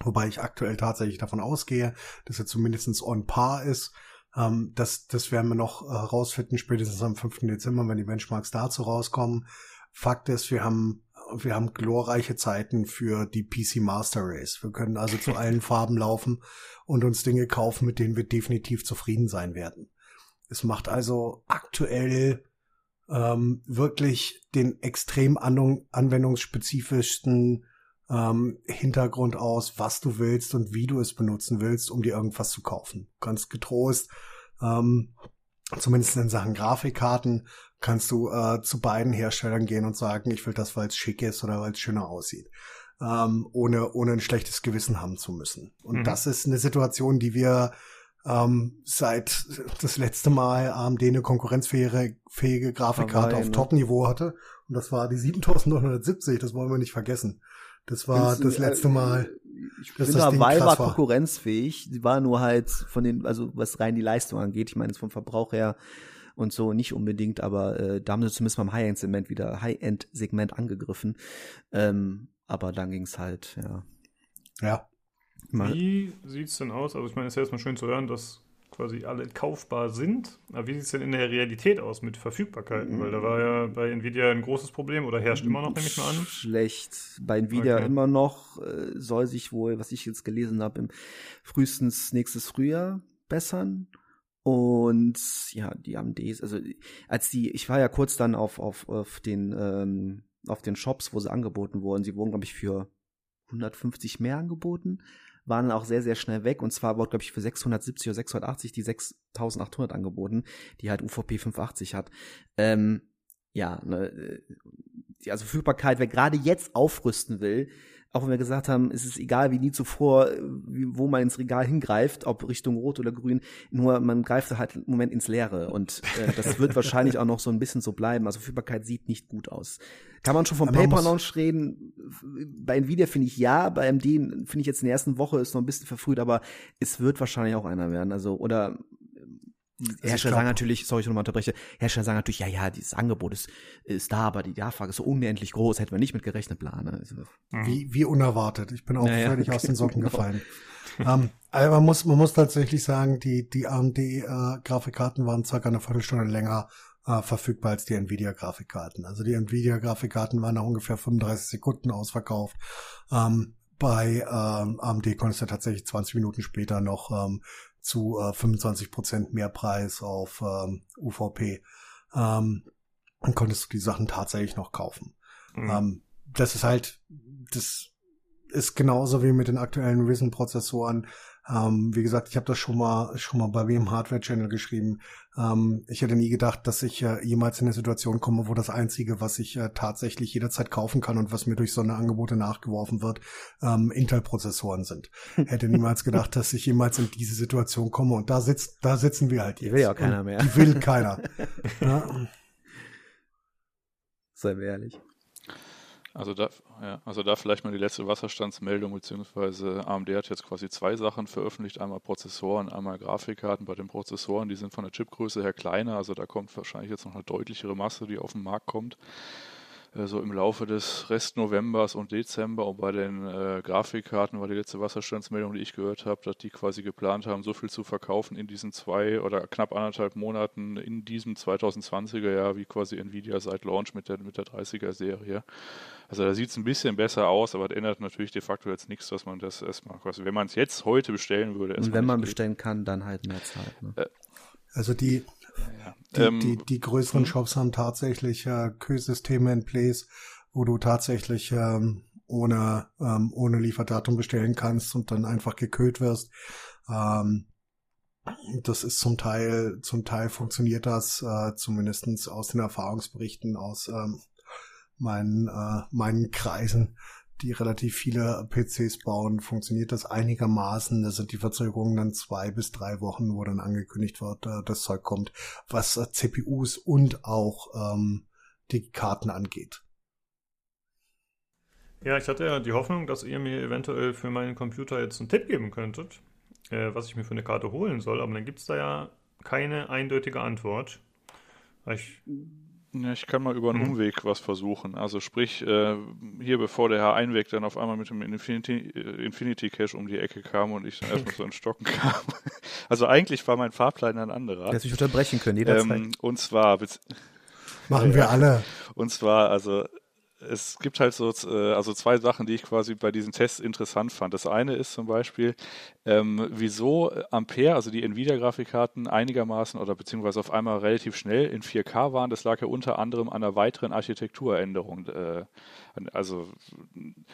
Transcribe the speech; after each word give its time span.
Wobei 0.02 0.28
ich 0.28 0.42
aktuell 0.42 0.78
tatsächlich 0.78 1.18
davon 1.18 1.40
ausgehe, 1.40 1.94
dass 2.26 2.40
er 2.40 2.46
zumindestens 2.46 3.04
on 3.04 3.26
par 3.26 3.64
ist. 3.64 3.92
Ähm, 4.36 4.72
das, 4.76 5.08
das 5.08 5.32
werden 5.32 5.50
wir 5.50 5.56
noch 5.56 5.82
äh, 5.82 5.94
rausfinden, 5.94 6.58
spätestens 6.58 7.02
am 7.02 7.16
5. 7.16 7.40
Dezember, 7.40 7.88
wenn 7.88 7.98
die 7.98 8.04
Benchmarks 8.04 8.52
dazu 8.52 8.84
rauskommen. 8.84 9.48
Fakt 9.92 10.30
ist, 10.30 10.52
wir 10.52 10.64
haben, 10.64 11.04
wir 11.36 11.56
haben 11.56 11.74
glorreiche 11.74 12.36
Zeiten 12.36 12.86
für 12.86 13.26
die 13.26 13.44
PC 13.44 13.78
Master 13.78 14.22
Race. 14.24 14.60
Wir 14.62 14.72
können 14.72 14.98
also 14.98 15.18
zu 15.18 15.34
allen 15.36 15.62
Farben 15.62 15.98
laufen 15.98 16.42
und 16.86 17.04
uns 17.04 17.24
Dinge 17.24 17.48
kaufen, 17.48 17.86
mit 17.86 18.00
denen 18.00 18.16
wir 18.16 18.24
definitiv 18.24 18.86
zufrieden 18.86 19.28
sein 19.28 19.56
werden. 19.56 19.90
Es 20.50 20.64
macht 20.64 20.90
also 20.90 21.44
aktuell 21.48 22.44
ähm, 23.10 23.64
wirklich 23.66 24.48
den 24.56 24.82
extrem 24.82 25.38
anwendung- 25.38 25.88
anwendungsspezifischsten 25.92 27.66
ähm, 28.10 28.60
Hintergrund 28.66 29.36
aus, 29.36 29.78
was 29.78 30.00
du 30.02 30.18
willst 30.18 30.56
und 30.56 30.74
wie 30.74 30.88
du 30.88 31.00
es 31.00 31.14
benutzen 31.14 31.62
willst, 31.62 31.92
um 31.92 32.02
dir 32.02 32.14
irgendwas 32.14 32.50
zu 32.50 32.62
kaufen. 32.62 33.08
Kannst 33.20 33.50
getrost, 33.50 34.10
ähm, 34.62 35.14
zumindest 35.78 36.18
in 36.18 36.30
Sachen 36.30 36.54
Grafikkarten, 36.54 37.48
kannst 37.80 38.12
du 38.12 38.30
äh, 38.30 38.62
zu 38.62 38.82
beiden 38.82 39.14
Herstellern 39.14 39.66
gehen 39.66 39.86
und 39.86 39.96
sagen, 39.96 40.32
ich 40.32 40.46
will 40.46 40.54
das, 40.54 40.76
weil 40.76 40.88
es 40.88 40.96
schick 40.96 41.22
ist 41.22 41.44
oder 41.44 41.62
weil 41.62 41.72
es 41.72 41.80
schöner 41.80 42.08
aussieht. 42.08 42.50
Ähm, 43.02 43.48
ohne, 43.54 43.94
ohne 43.94 44.12
ein 44.12 44.20
schlechtes 44.20 44.62
Gewissen 44.62 45.02
haben 45.02 45.18
zu 45.18 45.32
müssen. 45.32 45.72
Und 45.84 46.00
Mhm. 46.00 46.04
das 46.04 46.28
ist 46.28 46.46
eine 46.46 46.58
Situation, 46.58 47.18
die 47.18 47.34
wir 47.34 47.72
ähm, 48.26 48.82
seit 48.84 49.46
das 49.82 49.98
letzte 49.98 50.30
Mal 50.30 50.72
AMD 50.72 51.02
eine 51.04 51.22
konkurrenzfähige 51.22 52.18
fähige 52.30 52.74
Grafikkarte 52.74 53.38
auf 53.38 53.46
ne? 53.46 53.52
Top-Niveau 53.52 54.08
hatte. 54.08 54.36
Und 54.68 54.76
das 54.76 54.92
war 54.92 55.08
die 55.08 55.18
7970, 55.18 56.40
das 56.40 56.54
wollen 56.54 56.70
wir 56.70 56.78
nicht 56.78 56.92
vergessen. 56.92 57.42
Das 57.86 58.08
war 58.08 58.36
das 58.36 58.58
letzte 58.58 58.90
Mal. 58.90 59.32
Ich 59.82 59.94
dass 59.96 60.08
finde, 60.08 60.22
das 60.22 60.30
Ding 60.32 60.42
Hawaii 60.42 60.60
war 60.60 60.76
konkurrenzfähig. 60.76 61.90
Die 61.90 62.04
war 62.04 62.20
nur 62.20 62.42
halt 62.42 62.70
von 62.70 63.04
den, 63.04 63.26
also 63.26 63.52
was 63.56 63.80
rein 63.80 63.96
die 63.96 64.02
Leistung 64.02 64.40
angeht, 64.40 64.70
ich 64.70 64.76
meine, 64.76 64.92
jetzt 64.92 65.00
vom 65.00 65.10
Verbrauch 65.10 65.54
her 65.54 65.76
und 66.36 66.54
so 66.54 66.74
nicht 66.74 66.94
unbedingt, 66.94 67.42
aber 67.42 67.80
äh, 67.80 68.02
da 68.02 68.14
haben 68.14 68.22
sie 68.24 68.32
zumindest 68.32 68.58
beim 68.58 68.72
High-End-Segment 68.72 69.30
wieder 69.30 69.62
High-End-Segment 69.62 70.58
angegriffen. 70.58 71.18
Ähm, 71.72 72.30
aber 72.48 72.72
dann 72.72 72.92
ging's 72.92 73.20
halt, 73.20 73.58
ja. 73.62 73.84
Ja. 74.62 74.90
Mal, 75.52 75.74
Wie 75.74 76.14
sieht's 76.26 76.58
denn 76.58 76.72
aus? 76.72 76.96
Also 76.96 77.08
ich 77.08 77.16
meine, 77.16 77.28
es 77.28 77.34
ist 77.34 77.36
ja 77.38 77.42
erstmal 77.42 77.60
schön 77.60 77.78
zu 77.78 77.88
hören, 77.88 78.08
dass 78.08 78.42
quasi 78.72 79.04
alle 79.04 79.28
kaufbar 79.28 79.90
sind. 79.90 80.40
Aber 80.54 80.68
wie 80.68 80.74
sieht's 80.74 80.92
denn 80.92 81.02
in 81.02 81.12
der 81.12 81.30
Realität 81.30 81.80
aus 81.80 82.02
mit 82.02 82.18
Verfügbarkeiten? 82.18 83.00
Weil 83.00 83.12
da 83.12 83.22
war 83.22 83.40
ja 83.40 83.68
bei 83.68 83.90
Nvidia 83.90 84.32
ein 84.32 84.42
großes 84.42 84.72
Problem 84.72 85.06
oder 85.06 85.20
herrscht 85.20 85.46
immer 85.46 85.62
noch, 85.62 85.74
nehme 85.74 85.88
ich 85.88 85.98
mal 85.98 86.10
an. 86.10 86.26
Schlecht. 86.26 87.20
Bei 87.22 87.40
Nvidia 87.40 87.76
Okay. 87.76 87.86
immer 87.86 88.08
noch, 88.08 88.62
äh, 88.62 88.92
soll 88.96 89.28
sich 89.28 89.52
wohl, 89.52 89.80
was 89.80 89.92
ich 89.92 90.06
jetzt 90.06 90.24
gelesen 90.24 90.62
habe, 90.64 90.80
im 90.80 90.88
frühestens 91.44 92.14
nächstes 92.14 92.48
Frühjahr 92.50 93.02
bessern. 93.28 93.88
Und 94.44 95.20
ja, 95.52 95.74
die 95.76 95.98
AMDs, 95.98 96.42
also 96.42 96.60
als 97.08 97.30
die, 97.30 97.52
ich 97.52 97.68
war 97.70 97.80
ja 97.80 97.88
kurz 97.88 98.16
dann 98.18 98.36
auf, 98.36 98.60
auf, 98.60 98.88
auf 98.88 99.20
den, 99.20 99.54
ähm, 99.58 100.24
auf 100.48 100.62
den 100.62 100.76
Shops, 100.76 101.14
wo 101.14 101.20
sie 101.20 101.32
angeboten 101.32 101.82
wurden. 101.82 102.04
Sie 102.04 102.16
wurden, 102.16 102.32
glaube 102.32 102.46
ich, 102.46 102.54
für 102.54 102.90
150 103.48 104.20
mehr 104.20 104.38
angeboten, 104.38 105.00
waren 105.46 105.72
auch 105.72 105.86
sehr, 105.86 106.02
sehr 106.02 106.16
schnell 106.16 106.44
weg. 106.44 106.62
Und 106.62 106.72
zwar 106.72 106.98
wurde, 106.98 107.10
glaube 107.10 107.24
ich, 107.24 107.32
für 107.32 107.42
670 107.42 108.08
oder 108.08 108.16
680 108.16 108.72
die 108.72 108.82
6800 108.82 109.94
angeboten, 109.94 110.44
die 110.82 110.90
halt 110.90 111.02
UVP 111.02 111.38
580 111.38 111.96
hat. 111.96 112.10
Ähm, 112.58 113.02
ja, 113.54 113.82
ne, 113.84 114.08
äh, 114.08 114.42
die 115.26 115.32
also 115.32 115.44
Verfügbarkeit, 115.44 116.00
wer 116.00 116.08
gerade 116.08 116.38
jetzt 116.38 116.76
aufrüsten 116.76 117.42
will, 117.42 117.70
auch 118.12 118.24
wenn 118.24 118.32
wir 118.32 118.38
gesagt 118.38 118.70
haben, 118.70 118.90
es 118.92 119.06
ist 119.06 119.20
egal 119.20 119.52
wie 119.52 119.60
nie 119.60 119.72
zuvor, 119.72 120.30
wo 120.40 121.08
man 121.08 121.22
ins 121.22 121.38
Regal 121.38 121.66
hingreift, 121.66 122.26
ob 122.26 122.48
Richtung 122.48 122.78
Rot 122.78 123.00
oder 123.00 123.12
Grün, 123.12 123.42
nur 123.70 124.00
man 124.00 124.24
greift 124.24 124.56
halt 124.58 124.76
im 124.76 124.84
Moment 124.88 125.12
ins 125.14 125.28
Leere 125.28 125.70
und 125.70 126.02
äh, 126.20 126.32
das 126.36 126.60
wird 126.60 126.76
wahrscheinlich 126.76 127.18
auch 127.20 127.26
noch 127.26 127.40
so 127.40 127.52
ein 127.52 127.60
bisschen 127.60 127.82
so 127.82 127.92
bleiben. 127.92 128.26
Also 128.26 128.40
Verfügbarkeit 128.40 128.86
sieht 128.86 129.08
nicht 129.08 129.30
gut 129.30 129.50
aus. 129.50 129.78
Kann 130.24 130.34
man 130.34 130.46
schon 130.46 130.58
vom 130.58 130.72
Paper 130.72 131.02
Launch 131.02 131.36
reden? 131.36 131.94
Bei 132.66 132.78
Nvidia 132.78 133.06
finde 133.06 133.28
ich 133.28 133.38
ja, 133.38 133.70
bei 133.70 133.88
AMD 133.88 134.04
finde 134.04 134.60
ich 134.60 134.66
jetzt 134.66 134.82
in 134.82 134.88
der 134.88 134.94
ersten 134.94 135.18
Woche 135.18 135.40
ist 135.40 135.54
noch 135.54 135.62
ein 135.62 135.66
bisschen 135.66 135.88
verfrüht, 135.88 136.20
aber 136.20 136.42
es 136.80 137.00
wird 137.00 137.20
wahrscheinlich 137.20 137.56
auch 137.56 137.66
einer 137.66 137.92
werden. 137.92 138.12
Also 138.12 138.38
oder 138.38 138.80
Hersteller 140.02 140.18
glaub- 140.18 140.34
sagen 140.40 140.48
natürlich, 140.48 140.86
sorry, 140.88 141.02
ich 141.02 141.08
nochmal 141.08 141.22
unterbreche, 141.22 141.54
Hersteller 141.80 142.04
sagen 142.04 142.18
natürlich, 142.18 142.40
ja, 142.40 142.48
ja, 142.48 142.70
dieses 142.70 142.94
Angebot 142.94 143.34
ist, 143.34 143.50
ist 143.86 144.12
da, 144.12 144.20
aber 144.20 144.44
die 144.44 144.60
Nachfrage 144.60 144.90
ist 144.90 144.98
so 144.98 145.04
unendlich 145.04 145.52
groß, 145.54 145.80
hätten 145.80 145.92
wir 145.92 146.00
nicht 146.00 146.14
mit 146.14 146.24
gerechnet, 146.24 146.60
bla, 146.60 146.82
ne? 146.82 146.94
Also, 147.00 147.16
Wie, 147.52 147.94
wie 147.94 148.06
unerwartet. 148.06 148.72
Ich 148.72 148.86
bin 148.86 148.98
auch 148.98 149.08
Ja, 149.08 149.18
ja, 149.18 149.30
völlig 149.30 149.52
aus 149.52 149.62
den 149.64 149.76
Socken 149.76 150.02
genau. 150.02 150.12
gefallen. 150.12 150.42
ähm, 151.00 151.30
aber 151.52 151.70
man 151.78 151.86
muss, 151.86 152.06
man 152.06 152.18
muss 152.18 152.34
tatsächlich 152.34 152.84
sagen, 152.84 153.20
die, 153.20 153.50
die 153.50 153.68
AMD-Grafikkarten 153.68 155.26
waren 155.26 155.44
circa 155.46 155.70
eine 155.70 155.80
Viertelstunde 155.80 156.26
länger 156.26 156.68
äh, 157.06 157.22
verfügbar 157.22 157.72
als 157.72 157.86
die 157.86 157.94
Nvidia-Grafikkarten. 157.96 159.06
Also 159.06 159.24
die 159.24 159.34
Nvidia-Grafikkarten 159.34 160.42
waren 160.42 160.56
nach 160.56 160.64
ungefähr 160.64 160.98
35 160.98 161.48
Sekunden 161.48 161.92
ausverkauft. 161.92 162.58
Ähm, 163.12 163.56
bei 163.78 164.26
ähm, 164.30 164.80
AMD 164.82 165.18
konntest 165.18 165.42
du 165.42 165.46
tatsächlich 165.46 165.86
20 165.88 166.16
Minuten 166.16 166.42
später 166.42 166.82
noch 166.82 167.12
ähm, 167.12 167.42
zu 167.82 168.20
äh, 168.20 168.34
25 168.34 168.92
Prozent 168.92 169.34
mehr 169.34 169.50
Preis 169.50 170.02
auf 170.02 170.42
ähm, 170.42 170.84
UVP 170.98 171.64
ähm, 172.14 172.64
und 173.20 173.36
konntest 173.36 173.66
du 173.66 173.70
die 173.70 173.80
Sachen 173.80 174.08
tatsächlich 174.08 174.56
noch 174.56 174.72
kaufen. 174.72 175.16
Mhm. 175.56 175.70
Ähm, 175.70 176.04
das 176.26 176.56
ist 176.56 176.64
halt, 176.64 177.02
das 177.52 177.90
ist 178.50 178.76
genauso 178.76 179.24
wie 179.24 179.32
mit 179.32 179.48
den 179.48 179.58
aktuellen 179.58 180.06
Risen-Prozessoren. 180.06 181.08
Ähm, 181.50 181.92
wie 181.96 182.04
gesagt, 182.04 182.30
ich 182.30 182.36
habe 182.36 182.46
das 182.46 182.58
schon 182.58 182.78
mal 182.78 183.18
schon 183.18 183.40
mal 183.40 183.48
bei 183.48 183.64
mir 183.64 183.78
im 183.78 183.90
Hardware-Channel 183.90 184.50
geschrieben. 184.50 185.00
Ähm, 185.36 185.84
ich 185.88 186.02
hätte 186.02 186.16
nie 186.16 186.30
gedacht, 186.30 186.68
dass 186.68 186.84
ich 186.84 187.02
äh, 187.02 187.24
jemals 187.26 187.60
in 187.60 187.68
eine 187.68 187.74
Situation 187.74 188.20
komme, 188.20 188.48
wo 188.48 188.54
das 188.54 188.70
Einzige, 188.70 189.20
was 189.20 189.40
ich 189.40 189.56
äh, 189.58 189.70
tatsächlich 189.74 190.34
jederzeit 190.34 190.70
kaufen 190.70 191.02
kann 191.02 191.18
und 191.18 191.32
was 191.32 191.48
mir 191.48 191.56
durch 191.56 191.74
so 191.74 191.82
eine 191.82 191.96
Angebote 191.96 192.36
nachgeworfen 192.36 193.02
wird, 193.02 193.22
ähm, 193.62 193.92
Intel-Prozessoren 193.92 194.84
sind. 194.84 195.10
hätte 195.36 195.70
niemals 195.70 196.04
gedacht, 196.04 196.36
dass 196.36 196.54
ich 196.54 196.66
jemals 196.66 197.00
in 197.00 197.10
diese 197.12 197.36
Situation 197.36 197.90
komme. 197.90 198.16
Und 198.16 198.30
da 198.30 198.42
sitzt, 198.42 198.78
da 198.82 198.98
sitzen 198.98 199.32
wir 199.32 199.44
halt 199.44 199.60
Die 199.60 199.66
jetzt. 199.66 199.74
will 199.74 199.82
ja 199.82 199.94
keiner 199.94 200.24
mehr. 200.24 200.40
Die 200.40 200.56
will 200.56 200.80
keiner. 200.80 201.20
ja, 201.82 202.28
seien 204.34 204.60
wir 204.60 204.68
ehrlich. 204.68 205.00
Also 206.20 206.34
da, 206.34 206.50
ja, 206.82 207.02
also 207.06 207.24
da 207.24 207.38
vielleicht 207.38 207.64
mal 207.64 207.72
die 207.72 207.78
letzte 207.78 208.06
Wasserstandsmeldung, 208.06 208.92
beziehungsweise 208.92 209.88
AMD 209.88 210.10
hat 210.10 210.28
jetzt 210.30 210.44
quasi 210.44 210.68
zwei 210.68 210.98
Sachen 210.98 211.28
veröffentlicht, 211.28 211.80
einmal 211.80 212.02
Prozessoren, 212.02 212.68
einmal 212.68 212.98
Grafikkarten. 212.98 213.66
Bei 213.66 213.74
den 213.74 213.88
Prozessoren, 213.88 214.50
die 214.50 214.58
sind 214.58 214.74
von 214.74 214.84
der 214.84 214.92
Chipgröße 214.92 215.42
her 215.42 215.54
kleiner, 215.54 215.96
also 215.96 216.14
da 216.14 216.26
kommt 216.26 216.56
wahrscheinlich 216.58 216.92
jetzt 216.92 217.06
noch 217.06 217.16
eine 217.16 217.24
deutlichere 217.24 217.74
Masse, 217.74 218.06
die 218.06 218.20
auf 218.20 218.34
den 218.34 218.44
Markt 218.44 218.66
kommt. 218.66 218.98
Äh, 219.96 220.06
so 220.06 220.22
im 220.22 220.32
Laufe 220.32 220.66
des 220.66 221.10
Rest 221.10 221.38
Novembers 221.38 221.96
und 221.96 222.12
Dezember 222.12 222.68
und 222.68 222.78
bei 222.78 222.92
den 222.92 223.26
äh, 223.26 223.62
Grafikkarten 223.64 224.40
war 224.40 224.48
die 224.48 224.54
letzte 224.54 224.80
Wasserstandsmeldung, 224.80 225.54
die 225.54 225.62
ich 225.62 225.74
gehört 225.74 226.06
habe, 226.06 226.22
dass 226.24 226.38
die 226.38 226.50
quasi 226.50 226.84
geplant 226.84 227.26
haben, 227.26 227.44
so 227.44 227.54
viel 227.54 227.70
zu 227.70 227.84
verkaufen 227.84 228.38
in 228.38 228.48
diesen 228.48 228.72
zwei 228.72 229.22
oder 229.22 229.48
knapp 229.48 229.74
anderthalb 229.74 230.16
Monaten 230.16 230.78
in 230.78 231.06
diesem 231.06 231.34
2020er 231.34 232.32
Jahr 232.32 232.56
wie 232.56 232.66
quasi 232.66 232.98
Nvidia 232.98 233.40
seit 233.40 233.66
Launch 233.66 233.94
mit 233.94 234.10
der, 234.10 234.20
mit 234.20 234.38
der 234.38 234.46
30er 234.46 234.92
Serie. 234.92 235.44
Also 236.08 236.24
da 236.24 236.34
sieht 236.34 236.50
es 236.50 236.58
ein 236.58 236.64
bisschen 236.64 236.96
besser 236.96 237.28
aus, 237.28 237.54
aber 237.54 237.68
das 237.68 237.78
ändert 237.78 238.00
natürlich 238.00 238.32
de 238.32 238.42
facto 238.42 238.70
jetzt 238.70 238.90
nichts, 238.90 239.10
dass 239.10 239.26
man 239.26 239.40
das 239.40 239.62
erstmal 239.62 240.00
quasi, 240.00 240.26
wenn 240.26 240.34
man 240.34 240.48
es 240.48 240.56
jetzt 240.56 240.86
heute 240.86 241.12
bestellen 241.12 241.60
würde, 241.60 241.76
Und 241.76 241.94
wenn 241.94 242.06
man 242.06 242.22
bestellen 242.22 242.58
kann, 242.58 242.86
dann 242.86 243.06
halt 243.06 243.28
mehr 243.28 243.44
Zeit. 243.44 243.82
Ne? 243.82 243.94
Äh, 243.96 244.06
Also 244.74 244.94
die, 244.94 245.24
ja. 245.58 245.96
die, 246.16 246.22
ähm, 246.22 246.40
die, 246.40 246.58
die 246.58 246.80
größeren 246.80 247.22
hm. 247.22 247.26
Shops 247.26 247.56
haben 247.56 247.72
tatsächlich 247.72 248.46
äh, 248.46 248.72
Kühlsysteme 248.80 249.52
in 249.54 249.66
place, 249.66 250.08
wo 250.54 250.66
du 250.66 250.78
tatsächlich 250.78 251.52
ähm, 251.52 252.04
ohne, 252.28 252.88
ähm, 253.00 253.32
ohne 253.34 253.60
Lieferdatum 253.60 254.16
bestellen 254.16 254.56
kannst 254.56 254.96
und 254.96 255.12
dann 255.12 255.26
einfach 255.26 255.56
gekühlt 255.56 256.00
wirst. 256.00 256.30
Ähm, 256.90 257.48
das 258.62 258.84
ist 258.84 259.00
zum 259.00 259.18
Teil, 259.18 259.80
zum 259.82 260.06
Teil 260.06 260.30
funktioniert 260.30 260.86
das, 260.86 261.22
äh, 261.22 261.56
zumindestens 261.56 262.28
aus 262.28 262.50
den 262.50 262.62
Erfahrungsberichten 262.62 263.56
aus 263.56 263.88
ähm, 263.88 264.22
meinen, 264.98 265.48
äh, 265.48 265.82
meinen 265.92 266.30
Kreisen, 266.32 266.98
die 267.42 267.52
relativ 267.52 267.96
viele 267.96 268.48
PCs 268.50 269.00
bauen, 269.00 269.40
funktioniert 269.40 269.92
das 269.92 270.06
einigermaßen. 270.06 271.04
Da 271.04 271.12
sind 271.12 271.32
die 271.32 271.38
Verzögerungen 271.38 271.96
dann 271.96 272.14
zwei 272.14 272.52
bis 272.52 272.72
drei 272.72 273.00
Wochen, 273.02 273.34
wo 273.34 273.44
dann 273.44 273.60
angekündigt 273.60 274.22
wird, 274.22 274.46
äh, 274.46 274.64
das 274.66 274.82
Zeug 274.82 275.04
kommt, 275.04 275.32
was 275.70 275.98
äh, 275.98 276.12
CPUs 276.12 276.78
und 276.78 277.26
auch 277.26 277.94
ähm, 277.94 278.26
die 278.72 278.90
Karten 278.90 279.30
angeht. 279.30 279.84
Ja, 282.02 282.18
ich 282.18 282.28
hatte 282.28 282.46
ja 282.46 282.60
die 282.60 282.72
Hoffnung, 282.72 283.08
dass 283.08 283.24
ihr 283.24 283.40
mir 283.40 283.62
eventuell 283.62 284.14
für 284.14 284.30
meinen 284.30 284.56
Computer 284.56 285.02
jetzt 285.02 285.20
einen 285.20 285.30
Tipp 285.30 285.48
geben 285.48 285.70
könntet, 285.70 286.22
äh, 286.70 286.94
was 286.94 287.08
ich 287.08 287.16
mir 287.16 287.26
für 287.26 287.32
eine 287.32 287.44
Karte 287.44 287.72
holen 287.72 288.00
soll, 288.00 288.22
aber 288.22 288.34
dann 288.34 288.46
gibt 288.46 288.60
es 288.60 288.66
da 288.66 288.78
ja 288.78 289.10
keine 289.44 289.90
eindeutige 289.90 290.40
Antwort. 290.40 291.02
Ich, 291.88 292.22
Ja, 292.92 293.14
ich 293.14 293.28
kann 293.28 293.44
mal 293.44 293.56
über 293.56 293.70
einen 293.70 293.84
Hm. 293.84 293.92
Umweg 293.94 294.26
was 294.26 294.40
versuchen. 294.40 294.96
Also 294.96 295.20
sprich, 295.20 295.62
äh, 295.62 295.96
hier 296.42 296.58
bevor 296.58 296.90
der 296.90 297.00
Herr 297.00 297.14
Einweg 297.14 297.48
dann 297.50 297.64
auf 297.64 297.78
einmal 297.78 297.98
mit 297.98 298.10
dem 298.10 298.22
Infinity, 298.24 298.92
äh, 298.96 299.24
Infinity 299.26 299.70
Cache 299.70 299.96
um 299.96 300.08
die 300.08 300.18
Ecke 300.18 300.42
kam 300.42 300.72
und 300.72 300.86
ich 300.88 301.00
dann 301.00 301.12
erstmal 301.12 301.36
so 301.36 301.44
in 301.44 301.52
Stocken 301.52 301.84
kam. 301.86 302.14
Also 302.90 303.06
eigentlich 303.06 303.48
war 303.48 303.58
mein 303.58 303.72
Fahrplan 303.72 304.18
ein 304.18 304.32
anderer. 304.32 304.72
Dass 304.72 304.86
ich 304.86 304.92
unterbrechen 304.92 305.40
können, 305.40 305.58
jederzeit. 305.60 305.98
Ähm, 305.98 306.12
und 306.20 306.40
zwar, 306.40 306.80
Machen 307.90 308.14
wir 308.16 308.30
alle. 308.32 308.64
und 308.96 309.12
zwar, 309.12 309.50
also 309.52 309.86
es 310.40 310.78
gibt 310.80 311.00
halt 311.00 311.14
so 311.14 311.30
äh, 311.30 311.74
also 311.74 311.94
zwei 311.94 312.18
Sachen, 312.18 312.46
die 312.46 312.56
ich 312.56 312.64
quasi 312.64 312.96
bei 312.96 313.12
diesen 313.12 313.32
Tests 313.32 313.60
interessant 313.60 314.12
fand. 314.12 314.34
Das 314.34 314.48
eine 314.48 314.76
ist 314.76 314.94
zum 314.94 315.06
Beispiel, 315.06 315.56
ähm, 316.06 316.48
wieso 316.52 317.12
Ampere, 317.32 317.76
also 317.76 317.92
die 317.92 318.04
Nvidia-Grafikkarten 318.04 319.08
einigermaßen 319.08 319.80
oder 319.80 319.96
beziehungsweise 319.96 320.40
auf 320.40 320.52
einmal 320.52 320.80
relativ 320.80 321.16
schnell 321.16 321.46
in 321.48 321.62
4K 321.62 322.14
waren. 322.14 322.30
Das 322.30 322.44
lag 322.44 322.62
ja 322.62 322.68
unter 322.68 323.00
anderem 323.00 323.30
an 323.30 323.44
einer 323.44 323.56
weiteren 323.56 323.92
Architekturänderung. 323.92 325.08
Äh, 325.08 325.46
also 326.14 326.48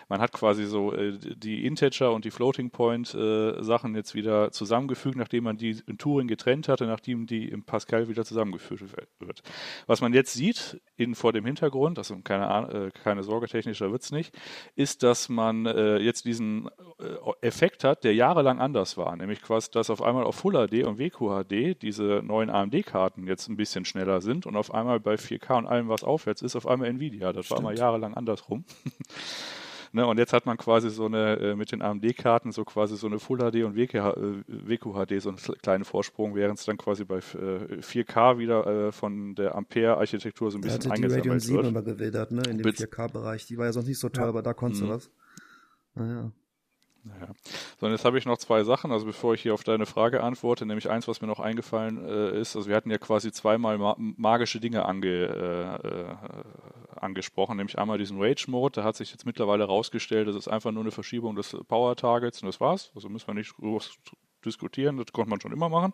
man 0.07 0.21
hat 0.21 0.31
quasi 0.31 0.65
so 0.65 0.93
äh, 0.93 1.17
die 1.17 1.65
Integer 1.65 2.11
und 2.13 2.25
die 2.25 2.31
Floating 2.31 2.69
Point 2.69 3.13
äh, 3.13 3.61
Sachen 3.61 3.95
jetzt 3.95 4.15
wieder 4.15 4.51
zusammengefügt, 4.51 5.15
nachdem 5.17 5.43
man 5.43 5.57
die 5.57 5.81
in 5.85 5.97
Turing 5.97 6.27
getrennt 6.27 6.67
hatte, 6.67 6.85
nachdem 6.85 7.27
die 7.27 7.49
im 7.49 7.63
Pascal 7.63 8.07
wieder 8.07 8.25
zusammengefügt 8.25 8.83
wird. 9.19 9.43
Was 9.87 10.01
man 10.01 10.13
jetzt 10.13 10.33
sieht, 10.33 10.81
in, 10.95 11.15
vor 11.15 11.33
dem 11.33 11.45
Hintergrund, 11.45 11.97
also 11.97 12.17
keine, 12.23 12.71
äh, 12.71 12.91
keine 13.03 13.23
Sorge, 13.23 13.47
technischer 13.47 13.91
wird's 13.91 14.11
nicht, 14.11 14.37
ist, 14.75 15.03
dass 15.03 15.29
man 15.29 15.65
äh, 15.65 15.97
jetzt 15.97 16.25
diesen 16.25 16.69
äh, 16.99 17.45
Effekt 17.45 17.83
hat, 17.83 18.03
der 18.03 18.15
jahrelang 18.15 18.59
anders 18.59 18.97
war, 18.97 19.15
nämlich 19.15 19.41
quasi, 19.41 19.69
dass 19.71 19.89
auf 19.89 20.01
einmal 20.01 20.23
auf 20.23 20.35
Full 20.35 20.53
HD 20.53 20.85
und 20.85 20.99
WQHD 20.99 21.81
diese 21.81 22.21
neuen 22.23 22.49
AMD-Karten 22.49 23.27
jetzt 23.27 23.49
ein 23.49 23.57
bisschen 23.57 23.83
schneller 23.85 24.21
sind 24.21 24.45
und 24.45 24.55
auf 24.55 24.73
einmal 24.73 24.99
bei 24.99 25.15
4K 25.15 25.57
und 25.57 25.67
allem, 25.67 25.89
was 25.89 26.03
aufwärts 26.03 26.41
ist, 26.41 26.55
auf 26.55 26.67
einmal 26.67 26.87
Nvidia. 26.87 27.33
Das 27.33 27.51
war 27.51 27.61
mal 27.61 27.77
jahrelang 27.77 28.13
andersrum. 28.13 28.54
Ne, 29.91 30.05
und 30.05 30.17
jetzt 30.17 30.33
hat 30.33 30.45
man 30.45 30.57
quasi 30.57 30.89
so 30.89 31.05
eine, 31.05 31.37
äh, 31.39 31.55
mit 31.55 31.71
den 31.71 31.81
AMD-Karten 31.81 32.51
so 32.51 32.65
quasi 32.65 32.97
so 32.97 33.07
eine 33.07 33.17
Full 33.17 33.37
HD 33.37 33.63
und 33.63 33.77
WQH, 33.77 34.17
äh, 34.17 34.43
WQHD, 34.47 35.21
so 35.21 35.29
einen 35.29 35.37
kleinen 35.61 35.85
Vorsprung, 35.85 36.35
während 36.35 36.59
es 36.59 36.65
dann 36.65 36.75
quasi 36.75 37.05
bei 37.05 37.19
äh, 37.19 37.79
4K 37.79 38.37
wieder 38.37 38.67
äh, 38.67 38.91
von 38.91 39.35
der 39.35 39.55
Ampere-Architektur 39.55 40.51
so 40.51 40.57
ein 40.57 40.61
bisschen 40.61 40.91
hatte 40.91 41.01
die 41.01 41.07
Radeon 41.07 41.13
eingesammelt 41.31 41.41
7 41.43 41.55
wird. 41.59 41.67
immer 41.67 41.81
gewildert, 41.81 42.31
ne, 42.33 42.41
in 42.49 42.57
dem 42.57 42.63
Bez- 42.63 42.81
4K-Bereich. 42.81 43.45
Die 43.45 43.57
war 43.57 43.67
ja 43.67 43.71
sonst 43.71 43.87
nicht 43.87 43.99
so 43.99 44.09
teuer, 44.09 44.23
Ja. 44.23 44.29
aber 44.31 44.41
da 44.41 44.53
konntest 44.53 44.81
du 44.81 44.87
Mhm. 44.87 44.89
was. 44.89 45.09
Naja. 45.93 46.31
Naja. 47.05 47.27
So, 47.79 47.85
und 47.85 47.91
jetzt 47.93 48.03
habe 48.03 48.17
ich 48.17 48.25
noch 48.25 48.37
zwei 48.39 48.63
Sachen, 48.65 48.91
also 48.91 49.05
bevor 49.05 49.33
ich 49.35 49.41
hier 49.43 49.53
auf 49.53 49.63
deine 49.63 49.85
Frage 49.85 50.21
antworte, 50.23 50.65
nämlich 50.65 50.89
eins, 50.89 51.07
was 51.07 51.21
mir 51.21 51.27
noch 51.27 51.39
eingefallen 51.39 52.03
äh, 52.03 52.37
ist, 52.41 52.55
also 52.57 52.67
wir 52.67 52.75
hatten 52.75 52.91
ja 52.91 52.97
quasi 52.97 53.31
zweimal 53.31 53.77
ma 53.77 53.95
magische 53.97 54.59
Dinge 54.59 54.83
ange, 54.85 55.07
äh, 55.07 55.87
äh, 55.87 56.15
angesprochen, 56.97 57.57
nämlich 57.57 57.77
einmal 57.77 57.97
diesen 57.97 58.21
Rage-Mode, 58.21 58.81
da 58.81 58.83
hat 58.83 58.95
sich 58.95 59.11
jetzt 59.11 59.25
mittlerweile 59.25 59.63
herausgestellt, 59.63 60.27
das 60.27 60.35
ist 60.35 60.47
einfach 60.47 60.71
nur 60.71 60.83
eine 60.83 60.91
Verschiebung 60.91 61.35
des 61.35 61.55
Power-Targets 61.67 62.41
und 62.41 62.47
das 62.47 62.59
war's, 62.59 62.91
also 62.95 63.09
müssen 63.09 63.27
wir 63.27 63.33
nicht 63.33 63.53
diskutieren, 64.45 64.97
das 64.97 65.11
konnte 65.11 65.29
man 65.29 65.41
schon 65.41 65.51
immer 65.51 65.69
machen. 65.69 65.93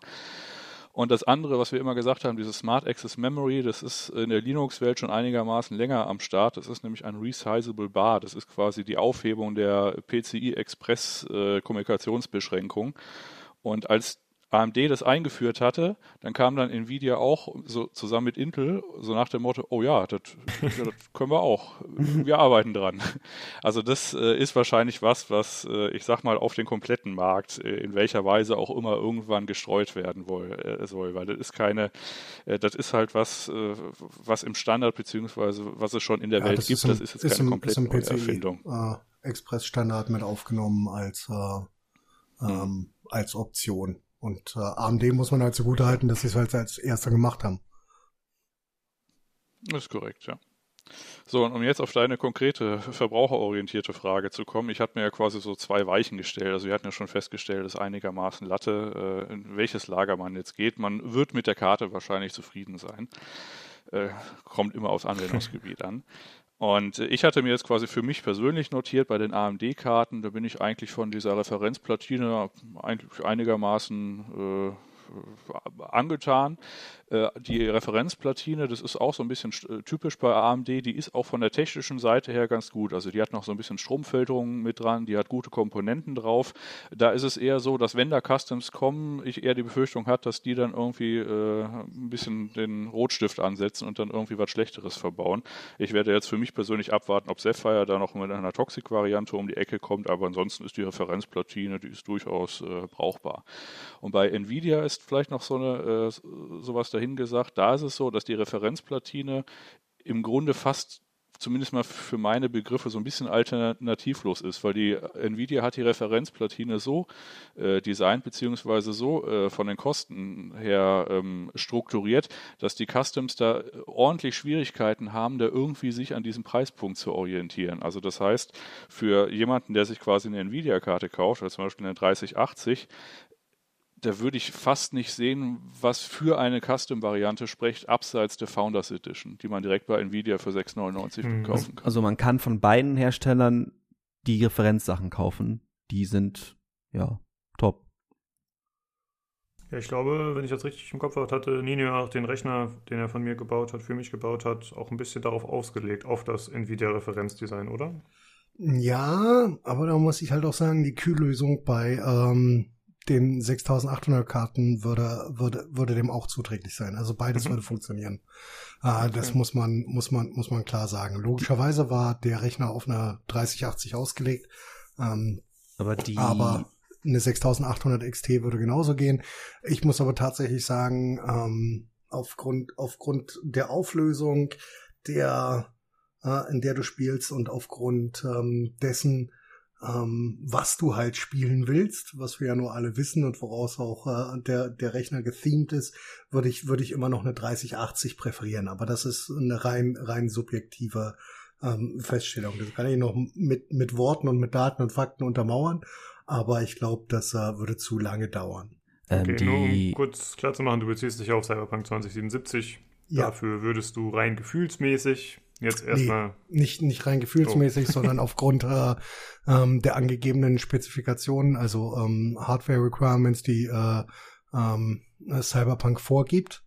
Und 0.94 1.10
das 1.10 1.24
andere, 1.24 1.58
was 1.58 1.72
wir 1.72 1.80
immer 1.80 1.96
gesagt 1.96 2.26
haben, 2.26 2.36
dieses 2.36 2.58
Smart 2.60 2.86
Access 2.86 3.16
Memory, 3.18 3.64
das 3.64 3.82
ist 3.82 4.10
in 4.10 4.30
der 4.30 4.42
Linux-Welt 4.42 5.00
schon 5.00 5.10
einigermaßen 5.10 5.78
länger 5.78 6.06
am 6.08 6.20
Start. 6.20 6.58
Das 6.58 6.68
ist 6.68 6.84
nämlich 6.84 7.06
ein 7.06 7.16
Resizable 7.16 7.88
Bar. 7.88 8.20
Das 8.20 8.34
ist 8.34 8.48
quasi 8.50 8.84
die 8.84 8.98
Aufhebung 8.98 9.56
der 9.56 9.96
PCI 10.08 10.54
Express 10.54 11.26
äh. 11.32 11.62
Und 13.64 13.90
als 13.90 14.20
AMD 14.52 14.76
das 14.90 15.02
eingeführt 15.02 15.62
hatte, 15.62 15.96
dann 16.20 16.34
kam 16.34 16.56
dann 16.58 16.70
Nvidia 16.70 17.16
auch 17.16 17.56
so 17.66 17.88
zusammen 17.88 18.26
mit 18.26 18.38
Intel 18.38 18.84
so 19.00 19.16
nach 19.16 19.30
dem 19.30 19.42
Motto, 19.44 19.66
oh 19.70 19.82
ja, 19.82 20.06
das, 20.08 20.22
das 20.62 20.90
können 21.14 21.32
wir 21.32 21.40
auch. 21.40 21.76
Wir 21.98 22.38
arbeiten 22.38 22.74
dran. 22.74 23.02
Also 23.64 23.82
das 23.82 24.14
äh, 24.14 24.38
ist 24.38 24.56
wahrscheinlich 24.56 25.02
was, 25.02 25.30
was 25.30 25.66
äh, 25.70 25.90
ich 25.96 26.04
sag 26.04 26.24
mal 26.24 26.38
auf 26.38 26.54
den 26.54 26.66
kompletten 26.66 27.14
Markt 27.16 27.60
äh, 27.64 27.78
in 27.78 27.94
welcher 27.96 28.26
Weise 28.26 28.58
auch 28.58 28.70
immer 28.76 28.94
irgendwann 28.96 29.46
gestreut 29.46 29.96
werden 29.96 30.28
woll, 30.28 30.52
äh, 30.52 30.86
soll, 30.86 31.16
weil 31.16 31.26
das 31.26 31.38
ist 31.38 31.54
keine, 31.54 31.92
äh, 32.46 32.60
das 32.60 32.76
ist 32.76 32.94
halt 32.94 33.16
was, 33.16 33.48
äh, 33.50 33.74
was 34.26 34.44
im 34.44 34.56
Standard 34.56 34.96
beziehungsweise 34.96 35.64
was 35.80 35.94
es 35.94 36.04
schon 36.04 36.22
in 36.22 36.30
der 36.30 36.40
Ja, 36.40 36.46
Welt 36.46 36.58
das 36.58 36.68
gibt. 36.68 36.84
im- 36.84 36.90
das 36.90 37.00
ist 37.00 37.14
jetzt 37.14 37.24
ist 37.24 37.32
keine 37.38 37.44
im- 37.44 37.50
komplett 37.52 37.72
ist 37.72 37.78
im 37.78 37.84
neue 37.86 38.02
Erfindung. 38.06 38.60
Express-Standard 39.24 40.10
mit 40.10 40.24
aufgenommen 40.24 40.88
als, 40.90 41.30
äh, 41.30 41.34
Hm. 42.40 42.50
ähm, 42.50 42.90
als 43.10 43.36
Option. 43.36 43.98
Und 44.22 44.56
äh, 44.56 44.60
AMD 44.60 45.04
muss 45.14 45.32
man 45.32 45.42
halt 45.42 45.56
zugute 45.56 45.86
halten, 45.86 46.08
dass 46.08 46.22
sie 46.22 46.28
es 46.28 46.36
halt 46.36 46.54
als 46.54 46.78
erster 46.78 47.10
gemacht 47.10 47.44
haben. 47.44 47.60
Das 49.64 49.84
ist 49.84 49.90
korrekt, 49.90 50.26
ja. 50.28 50.40
So, 51.26 51.44
und 51.44 51.54
um 51.54 51.64
jetzt 51.64 51.82
auf 51.82 51.92
deine 51.92 52.18
konkrete 52.18 52.80
verbraucherorientierte 52.80 53.94
Frage 53.94 54.30
zu 54.30 54.46
kommen, 54.46 54.70
ich 54.70 54.80
hatte 54.80 54.94
mir 54.96 55.04
ja 55.06 55.10
quasi 55.10 55.40
so 55.40 55.56
zwei 55.56 55.88
Weichen 55.88 56.18
gestellt. 56.18 56.52
Also 56.52 56.68
wir 56.68 56.74
hatten 56.74 56.86
ja 56.86 56.92
schon 56.92 57.08
festgestellt, 57.08 57.66
dass 57.66 57.76
einigermaßen 57.76 58.48
Latte, 58.48 59.28
äh, 59.30 59.34
in 59.34 59.58
welches 59.58 59.88
Lager 59.88 60.18
man 60.18 60.36
jetzt 60.36 60.56
geht. 60.56 60.78
Man 60.78 61.14
wird 61.14 61.34
mit 61.34 61.48
der 61.48 61.56
Karte 61.56 61.92
wahrscheinlich 61.92 62.34
zufrieden 62.34 62.78
sein. 62.78 63.08
Äh, 63.92 64.10
kommt 64.44 64.76
immer 64.76 64.90
aufs 64.90 65.06
Anwendungsgebiet 65.06 65.84
an. 65.84 66.04
Und 66.62 67.00
äh, 67.00 67.06
ich 67.08 67.24
hatte 67.24 67.42
mir 67.42 67.50
jetzt 67.50 67.64
quasi 67.64 67.88
für 67.88 68.04
mich 68.04 68.22
persönlich 68.22 68.70
notiert, 68.70 69.08
bei 69.08 69.18
den 69.18 69.34
AMD-Karten, 69.34 70.22
da 70.22 70.30
bin 70.30 70.44
ich 70.46 70.62
eigentlich 70.62 70.92
von 70.92 71.10
dieser 71.10 71.36
Referenzplatine 71.36 72.52
eigentlich 72.84 73.26
einigermaßen 73.26 74.70
äh, 74.70 75.84
angetan. 75.84 76.60
Äh, 77.12 77.30
Die 77.40 77.66
Referenzplatine, 77.68 78.68
das 78.68 78.82
ist 78.82 78.96
auch 78.96 79.14
so 79.14 79.22
ein 79.24 79.28
bisschen 79.28 79.52
st- 79.52 79.84
typisch 79.84 80.18
bei 80.18 80.34
AMD, 80.34 80.68
die 80.68 80.96
ist 80.96 81.14
auch 81.14 81.26
von 81.26 81.42
der 81.42 81.52
technischen 81.52 82.00
Seite 82.00 82.32
her 82.32 82.48
ganz 82.48 82.72
gut. 82.72 82.94
Also 82.94 83.12
die 83.12 83.22
hat 83.22 83.34
noch 83.34 83.44
so 83.44 83.52
ein 83.52 83.58
bisschen 83.58 83.78
Stromfilterung 83.78 84.62
mit 84.62 84.80
dran, 84.80 85.06
die 85.06 85.18
hat 85.18 85.28
gute 85.30 85.50
Komponenten 85.50 86.16
drauf. 86.16 86.54
Da 86.96 87.12
ist 87.12 87.24
es 87.24 87.36
eher 87.38 87.60
so, 87.60 87.78
dass 87.78 87.96
wenn 87.96 88.10
da 88.10 88.22
Customs 88.22 88.72
kommen, 88.72 89.22
ich 89.26 89.44
eher 89.44 89.54
die 89.54 89.64
Befürchtung 89.64 90.06
hat, 90.06 90.26
dass 90.26 90.42
die 90.42 90.56
dann 90.56 90.74
irgendwie 90.74 91.18
äh, 91.18 91.64
ein 91.66 92.10
bisschen 92.10 92.54
den 92.54 92.88
Rotstift 92.88 93.40
ansetzen 93.40 93.88
und 93.88 94.00
dann 94.00 94.10
irgendwie 94.10 94.38
was 94.38 94.50
Schlechteres 94.50 94.96
verbauen. 94.98 95.44
Ich 95.78 95.92
werde 95.94 96.14
jetzt 96.14 96.28
für 96.28 96.38
mich 96.38 96.54
persönlich 96.54 96.94
abwarten, 96.94 97.30
ob 97.30 97.42
Sapphire 97.42 97.86
da 97.86 98.00
noch 98.00 98.16
mit 98.16 98.32
einer 98.32 98.54
Toxic-Variante 98.54 99.36
um 99.36 99.48
die 99.48 99.58
Ecke 99.58 99.80
kommt, 99.80 100.10
aber 100.10 100.28
ansonsten 100.28 100.64
ist 100.66 100.78
die 100.78 100.84
Referenzplatine, 100.84 101.80
die 101.80 101.88
ist 101.90 102.08
durchaus 102.08 102.62
äh, 102.62 102.88
brauchbar. 102.90 103.44
Und 104.00 104.12
bei 104.12 104.30
Nvidia 104.30 104.84
ist 104.84 105.02
vielleicht 105.04 105.32
noch 105.32 105.42
so 105.42 105.56
eine 105.56 106.08
äh, 106.08 106.12
sowas 106.62 106.90
dahingesagt. 107.02 107.58
Da 107.58 107.74
ist 107.74 107.82
es 107.82 107.96
so, 107.96 108.12
dass 108.12 108.24
die 108.24 108.34
Referenzplatine 108.34 109.44
im 110.04 110.22
Grunde 110.22 110.54
fast 110.54 111.02
zumindest 111.40 111.74
mal 111.74 111.84
für 111.84 112.20
meine 112.20 112.50
Begriffe 112.50 112.92
so 112.92 113.00
ein 113.00 113.04
bisschen 113.04 113.28
alternativlos 113.28 114.42
ist, 114.42 114.64
weil 114.64 114.74
die 114.76 114.96
Nvidia 115.16 115.64
hat 115.64 115.76
die 115.76 115.82
Referenzplatine 115.82 116.78
so 116.78 117.08
äh, 117.56 117.82
designt 117.82 118.24
beziehungsweise 118.24 118.94
so 118.94 119.26
äh, 119.26 119.50
von 119.50 119.66
den 119.66 119.76
Kosten 119.76 120.54
her 120.56 121.08
ähm, 121.10 121.52
strukturiert, 121.56 122.30
dass 122.60 122.76
die 122.76 122.86
Customs 122.86 123.36
da 123.38 123.64
ordentlich 123.88 124.36
Schwierigkeiten 124.36 125.14
haben, 125.14 125.40
da 125.40 125.46
irgendwie 125.46 125.92
sich 125.92 126.14
an 126.14 126.22
diesem 126.22 126.44
Preispunkt 126.44 127.00
zu 127.00 127.12
orientieren. 127.12 127.82
Also 127.82 128.00
das 128.02 128.22
heißt, 128.22 128.54
für 128.88 129.32
jemanden, 129.32 129.74
der 129.74 129.86
sich 129.86 130.00
quasi 130.00 130.28
eine 130.28 130.42
Nvidia-Karte 130.42 131.10
kauft, 131.10 131.42
oder 131.42 131.50
zum 131.50 131.64
Beispiel 131.64 131.88
eine 131.88 131.96
3080, 131.96 132.88
da 134.02 134.20
würde 134.20 134.38
ich 134.38 134.52
fast 134.52 134.94
nicht 134.94 135.14
sehen, 135.14 135.60
was 135.80 136.02
für 136.02 136.40
eine 136.40 136.60
Custom-Variante 136.60 137.48
spricht, 137.48 137.88
abseits 137.88 138.36
der 138.38 138.48
Founders 138.48 138.92
Edition, 138.92 139.38
die 139.38 139.48
man 139.48 139.62
direkt 139.62 139.86
bei 139.88 140.00
Nvidia 140.00 140.38
für 140.40 140.50
6,99 140.50 141.24
Hm. 141.24 141.44
kaufen 141.44 141.76
kann. 141.76 141.86
Also 141.86 142.02
man 142.02 142.18
kann 142.18 142.40
von 142.40 142.60
beiden 142.60 142.98
Herstellern 142.98 143.72
die 144.28 144.44
Referenzsachen 144.44 145.10
kaufen. 145.10 145.62
Die 145.92 146.06
sind, 146.06 146.58
ja, 146.92 147.20
top. 147.58 147.86
Ja, 149.70 149.78
ich 149.78 149.88
glaube, 149.88 150.36
wenn 150.36 150.44
ich 150.44 150.50
das 150.50 150.66
richtig 150.66 150.92
im 150.92 151.00
Kopf 151.00 151.16
habe, 151.16 151.34
hatte 151.34 151.64
Nino 151.64 151.98
auch 151.98 152.10
den 152.10 152.26
Rechner, 152.26 152.72
den 152.90 153.00
er 153.00 153.08
von 153.08 153.22
mir 153.24 153.36
gebaut 153.36 153.72
hat, 153.72 153.82
für 153.82 153.96
mich 153.96 154.12
gebaut 154.12 154.46
hat, 154.46 154.74
auch 154.74 154.92
ein 154.92 154.98
bisschen 154.98 155.22
darauf 155.22 155.46
ausgelegt, 155.46 156.06
auf 156.06 156.24
das 156.24 156.50
Nvidia-Referenzdesign, 156.50 157.70
oder? 157.70 158.02
Ja, 158.58 159.58
aber 159.64 159.88
da 159.88 159.98
muss 159.98 160.22
ich 160.22 160.32
halt 160.32 160.44
auch 160.46 160.54
sagen, 160.54 160.84
die 160.84 160.94
Kühllösung 160.94 161.64
bei 161.64 162.02
ähm, 162.06 162.66
den 163.10 163.42
6800 163.42 164.28
Karten 164.28 164.84
würde, 164.84 165.30
würde, 165.34 165.68
würde 165.72 165.96
dem 165.96 166.12
auch 166.12 166.28
zuträglich 166.28 166.76
sein. 166.76 166.96
Also 166.96 167.16
beides 167.16 167.46
Mhm. 167.46 167.50
würde 167.50 167.62
funktionieren. 167.64 168.22
Äh, 168.84 169.10
Das 169.10 169.30
Okay. 169.30 169.38
muss 169.38 169.54
man, 169.54 169.84
muss 169.88 170.12
man, 170.12 170.30
muss 170.32 170.52
man 170.52 170.66
klar 170.66 170.88
sagen. 170.88 171.16
Logischerweise 171.16 171.90
war 171.90 172.20
der 172.20 172.42
Rechner 172.42 172.70
auf 172.70 172.88
einer 172.88 173.22
3080 173.28 173.96
ausgelegt. 173.96 174.48
Ähm, 175.00 175.42
Aber 175.78 175.96
die, 175.96 176.18
aber 176.18 176.70
eine 177.04 177.20
6800 177.20 178.04
XT 178.04 178.44
würde 178.44 178.60
genauso 178.60 178.96
gehen. 178.96 179.24
Ich 179.64 179.84
muss 179.84 180.00
aber 180.00 180.14
tatsächlich 180.14 180.64
sagen, 180.66 181.20
ähm, 181.28 181.90
aufgrund, 182.10 182.78
aufgrund 182.78 183.40
der 183.44 183.72
Auflösung, 183.72 184.50
der, 185.08 185.74
äh, 186.24 186.52
in 186.52 186.62
der 186.62 186.76
du 186.76 186.84
spielst 186.84 187.32
und 187.32 187.50
aufgrund 187.50 188.24
ähm, 188.26 188.76
dessen, 188.82 189.32
ähm, 189.84 190.38
was 190.42 190.78
du 190.78 190.96
halt 190.96 191.18
spielen 191.18 191.68
willst, 191.68 192.18
was 192.18 192.40
wir 192.40 192.48
ja 192.48 192.56
nur 192.56 192.74
alle 192.74 192.98
wissen 192.98 193.24
und 193.24 193.42
woraus 193.42 193.80
auch 193.80 194.08
äh, 194.08 194.40
der, 194.42 194.70
der 194.70 194.94
Rechner 194.94 195.24
gethemed 195.24 195.74
ist, 195.74 195.96
würde 196.30 196.50
ich, 196.50 196.68
würde 196.68 196.84
ich 196.84 196.92
immer 196.92 197.10
noch 197.10 197.22
eine 197.22 197.34
3080 197.34 198.18
präferieren. 198.18 198.68
Aber 198.68 198.86
das 198.86 199.06
ist 199.06 199.32
eine 199.32 199.66
rein, 199.66 199.98
rein 200.00 200.30
subjektive 200.30 201.16
ähm, 201.64 202.00
Feststellung. 202.00 202.54
Das 202.60 202.74
kann 202.74 202.88
ich 202.88 202.98
noch 202.98 203.16
mit, 203.34 203.74
mit 203.74 203.98
Worten 203.98 204.28
und 204.28 204.38
mit 204.38 204.54
Daten 204.54 204.84
und 204.84 204.92
Fakten 204.92 205.24
untermauern. 205.24 205.82
Aber 206.28 206.62
ich 206.62 206.76
glaube, 206.76 207.06
das 207.10 207.34
äh, 207.34 207.58
würde 207.58 207.76
zu 207.76 207.98
lange 207.98 208.28
dauern. 208.28 208.76
ähm, 209.10 209.22
Okay, 209.22 209.44
nur 209.44 209.60
um 209.62 209.94
kurz 209.94 210.36
klar 210.36 210.54
zu 210.54 210.64
machen, 210.64 210.80
du 210.80 210.88
beziehst 210.88 211.20
dich 211.20 211.32
auf 211.32 211.46
Cyberpunk 211.46 211.88
2077. 211.88 212.80
Ja. 213.08 213.26
Dafür 213.26 213.62
würdest 213.62 213.98
du 213.98 214.10
rein 214.10 214.36
gefühlsmäßig 214.36 215.42
jetzt 215.62 215.86
erstmal. 215.86 216.36
Nicht, 216.50 216.82
nicht 216.82 217.06
rein 217.06 217.20
gefühlsmäßig, 217.22 217.88
sondern 217.88 218.20
aufgrund 218.20 218.64
äh, 218.64 218.96
ähm, 219.48 219.82
der 219.82 219.96
angegebenen 219.96 220.60
Spezifikationen, 220.60 221.56
also 221.56 221.96
ähm, 221.98 222.38
Hardware 222.40 222.84
Requirements, 222.84 223.44
die 223.44 223.66
äh, 223.66 224.04
ähm, 224.54 225.04
Cyberpunk 225.42 226.02
vorgibt, 226.02 226.64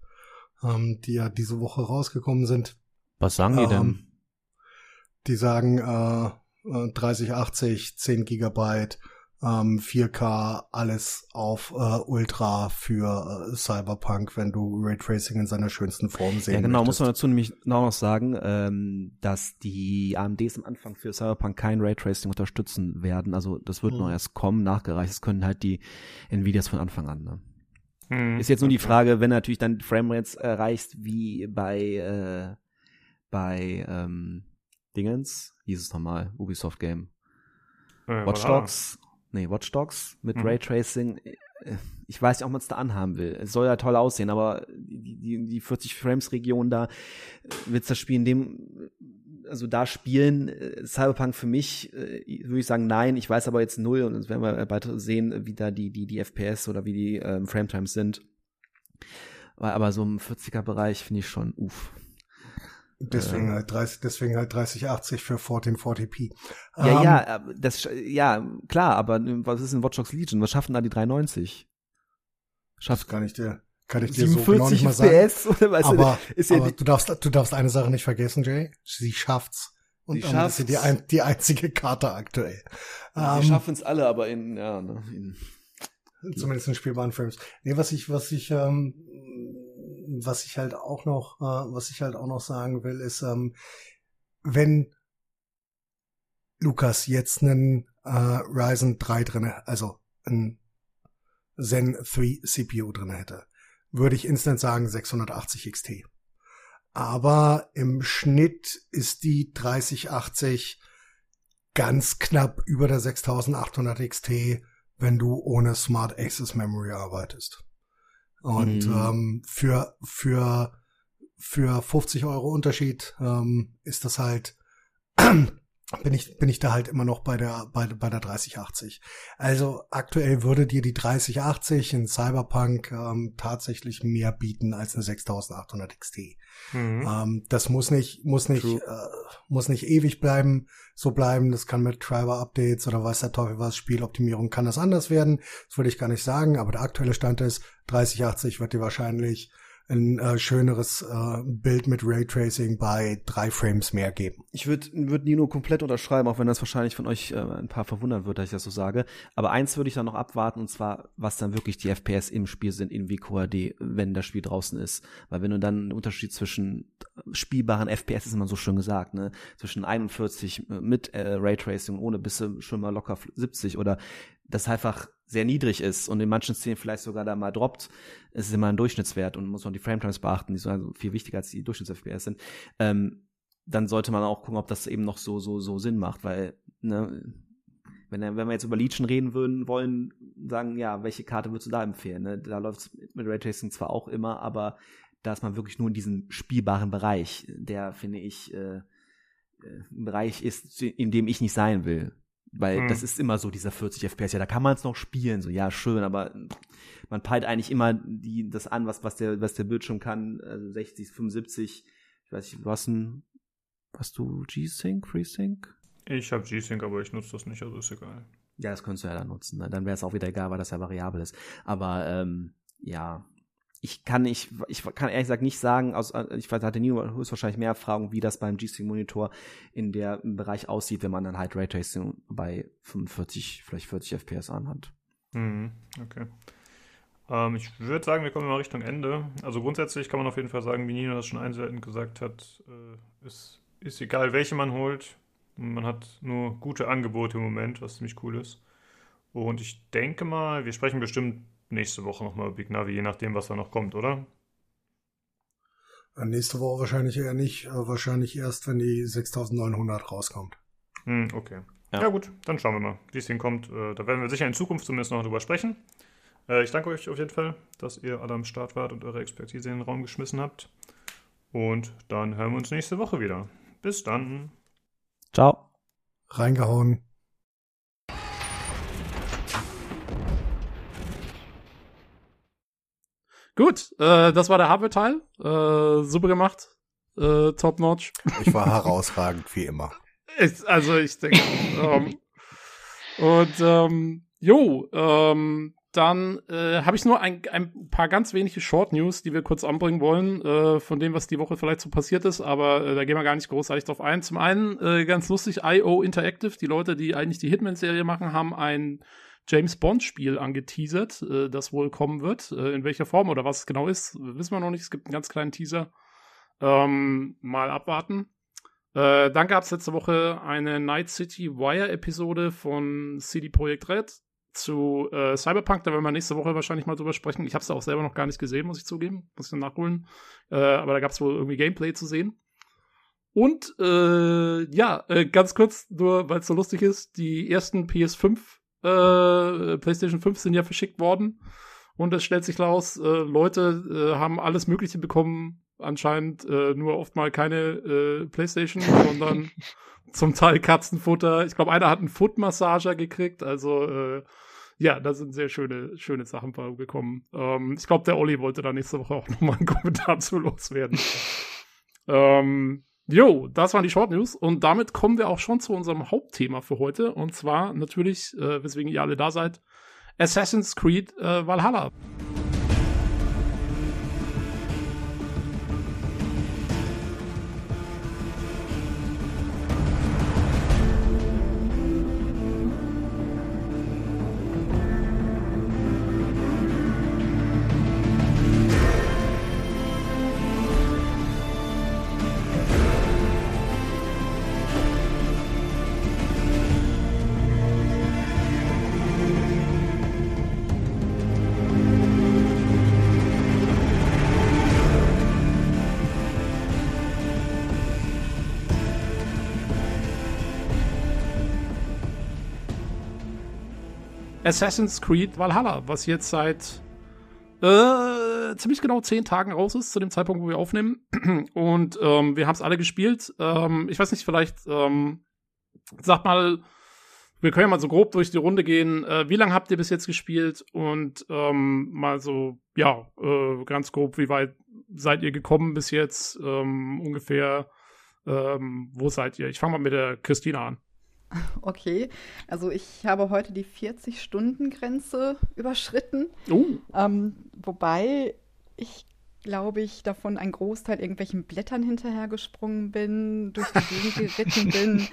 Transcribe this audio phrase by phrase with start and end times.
[0.63, 2.79] ähm, die ja diese Woche rausgekommen sind.
[3.19, 3.81] was sagen die denn?
[3.81, 4.07] Ähm,
[5.27, 6.27] Die sagen äh,
[6.69, 8.99] äh, 3080, 10 Gigabyte,
[9.45, 16.09] ähm, 4K, alles auf äh, Ultra für äh, Cyberpunk, wenn du Raytracing in seiner schönsten
[16.09, 17.01] Form sehen Ja, genau, muss möchtest.
[17.01, 21.81] man dazu nämlich auch noch sagen, ähm, dass die AMDs am Anfang für Cyberpunk kein
[21.81, 23.35] Raytracing unterstützen werden.
[23.35, 23.99] Also das wird Mhm.
[24.01, 25.11] noch erst kommen, nachgereicht.
[25.11, 25.81] Das können halt die
[26.31, 27.23] Nvidias von Anfang an.
[27.23, 27.41] Ne?
[28.09, 28.79] Hm, Ist jetzt nur die.
[28.79, 32.57] Frage, wenn du natürlich dann Framerates erreichst, wie bei äh,
[33.31, 34.45] bei ähm,
[34.97, 37.09] Dingens, hieß es nochmal, Ubisoft Game.
[38.07, 38.45] Watch.
[38.45, 38.99] Dogs,
[39.35, 40.43] nee, Watch Dogs mit Mhm.
[40.43, 41.19] Raytracing.
[41.19, 43.39] äh, Ich weiß nicht, ob man es da anhaben will.
[43.41, 46.89] Es soll ja toll aussehen, aber die, die, die 40 Frames Region da, äh,
[47.67, 48.91] willst das Spiel in dem,
[49.49, 53.17] also da spielen, äh, Cyberpunk für mich, äh, würde ich sagen, nein.
[53.17, 56.07] Ich weiß aber jetzt null und das werden wir bald sehen, wie da die, die,
[56.07, 58.21] die FPS oder wie die ähm, Frametimes sind.
[59.57, 61.91] Aber, aber so im 40er-Bereich finde ich schon, uff.
[63.13, 63.53] Deswegen Äh.
[63.53, 66.31] halt 30, deswegen halt 3080 für 1440p.
[66.77, 70.13] Ja, Ähm, ja, aber das, sch- ja, klar, aber äh, was ist in Watch Dogs
[70.13, 70.41] Legion?
[70.41, 71.69] Was schaffen da die 390?
[72.77, 75.11] Das Schafft kann ich dir, kann ich dir so genau 47 nicht mal sagen.
[75.11, 75.47] FPS?
[75.61, 78.71] Oder du, Aber, ist ja aber du darfst, du darfst eine Sache nicht vergessen, Jay.
[78.85, 79.73] Sie schafft's.
[80.07, 80.89] Und Sie damit ist sie die, schafft's.
[80.89, 82.63] ein, die einzige Karte aktuell.
[83.17, 85.37] die Ähm, schaffen es alle, aber in, ja, ne, in,
[86.37, 87.37] Zumindest in spielbaren Frames.
[87.63, 88.95] Nee, was ich, was ich, ähm,
[90.07, 93.55] was ich halt auch noch, äh, was ich halt auch noch sagen will, ist, ähm,
[94.43, 94.93] wenn
[96.61, 100.59] Lukas jetzt einen äh, Ryzen 3 drinne, also ein
[101.61, 103.47] Zen 3 CPU drinne hätte,
[103.91, 105.91] würde ich instant sagen 680 XT.
[106.93, 110.81] Aber im Schnitt ist die 3080
[111.75, 114.31] ganz knapp über der 6800 XT,
[114.97, 117.64] wenn du ohne Smart Access Memory arbeitest.
[118.45, 118.93] Und Mhm.
[118.93, 120.73] ähm, für, für,
[121.39, 124.59] für 50 Euro Unterschied ähm, ist das halt,
[126.03, 129.01] bin ich, bin ich da halt immer noch bei der, bei, bei der 3080.
[129.37, 136.01] Also aktuell würde dir die 3080 in Cyberpunk ähm, tatsächlich mehr bieten als eine 6800
[136.01, 136.19] XT.
[136.73, 137.07] Mhm.
[137.07, 138.81] Ähm, das muss nicht, muss nicht, True.
[138.81, 141.51] äh, muss nicht ewig bleiben, so bleiben.
[141.51, 145.41] Das kann mit Driver-Updates oder weiß der Teufel was, Spieloptimierung kann das anders werden.
[145.69, 149.51] Das würde ich gar nicht sagen, aber der aktuelle Stand ist, 3080 wird dir wahrscheinlich
[149.89, 154.45] ein äh, schöneres äh, Bild mit Raytracing bei drei Frames mehr geben.
[154.51, 157.85] Ich würde würd Nino komplett unterschreiben, auch wenn das wahrscheinlich von euch äh, ein paar
[157.85, 159.05] verwundern wird, dass ich das so sage.
[159.35, 162.47] Aber eins würde ich dann noch abwarten, und zwar, was dann wirklich die FPS im
[162.47, 165.05] Spiel sind in WQHD, wenn das Spiel draußen ist.
[165.29, 166.91] Weil wenn du dann einen Unterschied zwischen
[167.33, 172.41] spielbaren FPS ist immer so schön gesagt, ne, zwischen 41 mit äh, Raytracing ohne bist
[172.41, 173.99] du schon mal locker 70 oder
[174.49, 177.89] das einfach sehr niedrig ist und in manchen Szenen vielleicht sogar da mal droppt,
[178.33, 181.13] ist es immer ein Durchschnittswert und muss man die Frametimes beachten, die sind also viel
[181.13, 182.41] wichtiger als die Durchschnitts-FPS sind.
[182.79, 183.27] Ähm,
[183.67, 186.55] dann sollte man auch gucken, ob das eben noch so, so, so Sinn macht, weil,
[186.83, 187.35] ne,
[188.11, 190.13] wenn, wenn wir jetzt über Legion reden würden, wollen,
[190.47, 192.23] sagen, ja, welche Karte würdest du da empfehlen?
[192.23, 192.39] Ne?
[192.39, 194.77] Da läuft es mit Raytracing zwar auch immer, aber
[195.23, 198.83] da ist man wirklich nur in diesem spielbaren Bereich, der, finde ich, äh, äh
[199.91, 202.13] ein Bereich ist, in dem ich nicht sein will.
[202.57, 202.89] Weil hm.
[202.89, 204.33] das ist immer so, dieser 40 FPS.
[204.33, 206.33] Ja, da kann man es noch spielen, so, ja, schön, aber
[207.11, 210.71] man peilt eigentlich immer die, das an, was, was der, was der Bildschirm kann, also
[210.71, 211.85] 60, 75,
[212.25, 213.25] ich weiß nicht, was ein,
[213.97, 215.75] hast du G-Sync, FreeSync?
[216.07, 218.25] Ich habe G-Sync, aber ich nutze das nicht, also ist egal.
[218.57, 219.59] Ja, das könntest du ja dann nutzen.
[219.59, 219.69] Ne?
[219.69, 221.35] Dann wäre es auch wieder egal, weil das ja variabel ist.
[221.65, 223.25] Aber ähm, ja,
[223.85, 227.69] ich kann nicht, ich kann ehrlich gesagt nicht sagen, aus, ich hatte Nino höchstwahrscheinlich mehr
[227.69, 229.29] Erfahrung, wie das beim G-Sync-Monitor
[229.75, 234.49] in der im Bereich aussieht, wenn man dann halt Raytracing bei 45, vielleicht 40 FPS
[234.49, 234.91] anhat.
[235.33, 236.25] Mhm, okay.
[237.29, 239.27] Ähm, ich würde sagen, wir kommen mal Richtung Ende.
[239.43, 242.63] Also grundsätzlich kann man auf jeden Fall sagen, wie Nino das schon einzeln gesagt hat,
[242.67, 245.19] äh, ist, ist egal, welche man holt.
[245.57, 248.63] Man hat nur gute Angebote im Moment, was ziemlich cool ist.
[249.35, 251.43] Und ich denke mal, wir sprechen bestimmt
[251.75, 254.27] nächste Woche nochmal über Big Navi, je nachdem, was da noch kommt, oder?
[256.17, 257.67] Äh, nächste Woche wahrscheinlich eher nicht.
[257.67, 260.57] Äh, wahrscheinlich erst, wenn die 6900 rauskommt.
[261.05, 261.61] Hm, okay.
[261.93, 262.03] Ja.
[262.03, 262.09] ja.
[262.09, 263.69] gut, dann schauen wir mal, wie es hinkommt.
[263.71, 265.77] Äh, da werden wir sicher in Zukunft zumindest noch drüber sprechen.
[266.49, 269.71] ich danke euch auf jeden Fall, dass ihr alle am Start wart und eure Expertise
[269.71, 270.69] in den Raum geschmissen habt.
[271.53, 273.49] Und dann hören wir uns nächste Woche wieder.
[273.81, 274.51] Bis dann.
[275.33, 275.71] Ciao.
[276.29, 277.14] Reingehauen.
[283.57, 285.21] Gut, äh, das war der Hardware-Teil.
[285.39, 286.69] Äh, super gemacht.
[287.17, 288.13] Äh, top notch.
[288.45, 289.93] Ich war herausragend, wie immer.
[290.37, 291.39] Ich, also ich denke.
[291.81, 292.19] ähm,
[293.19, 298.93] und ähm, jo, ähm, dann äh, habe ich nur ein, ein paar ganz wenige Short
[298.93, 302.25] News, die wir kurz anbringen wollen, äh, von dem, was die Woche vielleicht so passiert
[302.25, 304.23] ist, aber äh, da gehen wir gar nicht großartig drauf ein.
[304.23, 308.53] Zum einen, äh, ganz lustig, IO Interactive, die Leute, die eigentlich die Hitman-Serie machen, haben
[308.53, 309.05] ein
[309.49, 312.53] James Bond-Spiel angeteasert, äh, das wohl kommen wird.
[312.53, 314.83] Äh, in welcher Form oder was es genau ist, wissen wir noch nicht.
[314.83, 315.93] Es gibt einen ganz kleinen Teaser.
[316.61, 318.31] Ähm, mal abwarten.
[318.95, 324.13] Äh, dann gab es letzte Woche eine Night City Wire-Episode von CD Projekt Red
[324.55, 327.45] zu äh, Cyberpunk, da werden wir nächste Woche wahrscheinlich mal drüber sprechen.
[327.45, 329.29] Ich habe es auch selber noch gar nicht gesehen, muss ich zugeben.
[329.37, 330.07] Muss ich dann nachholen.
[330.51, 332.41] Äh, aber da gab es wohl irgendwie Gameplay zu sehen.
[333.33, 338.39] Und äh, ja, äh, ganz kurz, nur weil es so lustig ist, die ersten PS5,
[338.85, 341.41] äh, PlayStation 5 sind ja verschickt worden.
[341.97, 346.99] Und es stellt sich raus, äh, Leute äh, haben alles Mögliche bekommen, anscheinend äh, nur
[346.99, 349.51] oft mal keine äh, Playstation, sondern
[350.13, 351.47] zum Teil Katzenfutter.
[351.47, 354.23] Ich glaube, einer hat einen Footmassager gekriegt, also äh,
[354.79, 357.27] ja, da sind sehr schöne, schöne Sachen gekommen.
[357.33, 360.99] Ähm, ich glaube, der Olli wollte da nächste Woche auch nochmal einen Kommentar zu loswerden.
[362.09, 366.11] ähm, jo, das waren die Short News und damit kommen wir auch schon zu unserem
[366.11, 369.61] Hauptthema für heute und zwar natürlich, äh, weswegen ihr alle da seid,
[370.19, 371.91] Assassin's Creed äh, Valhalla.
[414.45, 416.83] Assassin's Creed Valhalla, was jetzt seit
[417.63, 421.07] äh, ziemlich genau zehn Tagen raus ist, zu dem Zeitpunkt, wo wir aufnehmen.
[421.55, 423.33] Und ähm, wir haben es alle gespielt.
[423.39, 425.25] Ähm, ich weiß nicht, vielleicht ähm,
[426.03, 426.59] sag mal,
[427.41, 429.05] wir können ja mal so grob durch die Runde gehen.
[429.05, 430.65] Äh, wie lange habt ihr bis jetzt gespielt?
[430.73, 434.57] Und ähm, mal so, ja, äh, ganz grob, wie weit
[434.95, 436.39] seid ihr gekommen bis jetzt?
[436.43, 437.71] Ähm, ungefähr,
[438.27, 439.49] ähm, wo seid ihr?
[439.49, 440.79] Ich fange mal mit der Christina an.
[441.63, 442.09] Okay,
[442.49, 446.27] also ich habe heute die 40-Stunden-Grenze überschritten.
[446.51, 446.79] Uh.
[446.95, 448.35] Ähm, wobei
[448.77, 449.07] ich,
[449.43, 455.09] glaube ich, davon ein Großteil irgendwelchen Blättern hinterhergesprungen bin, durch die Gegend geritten bin.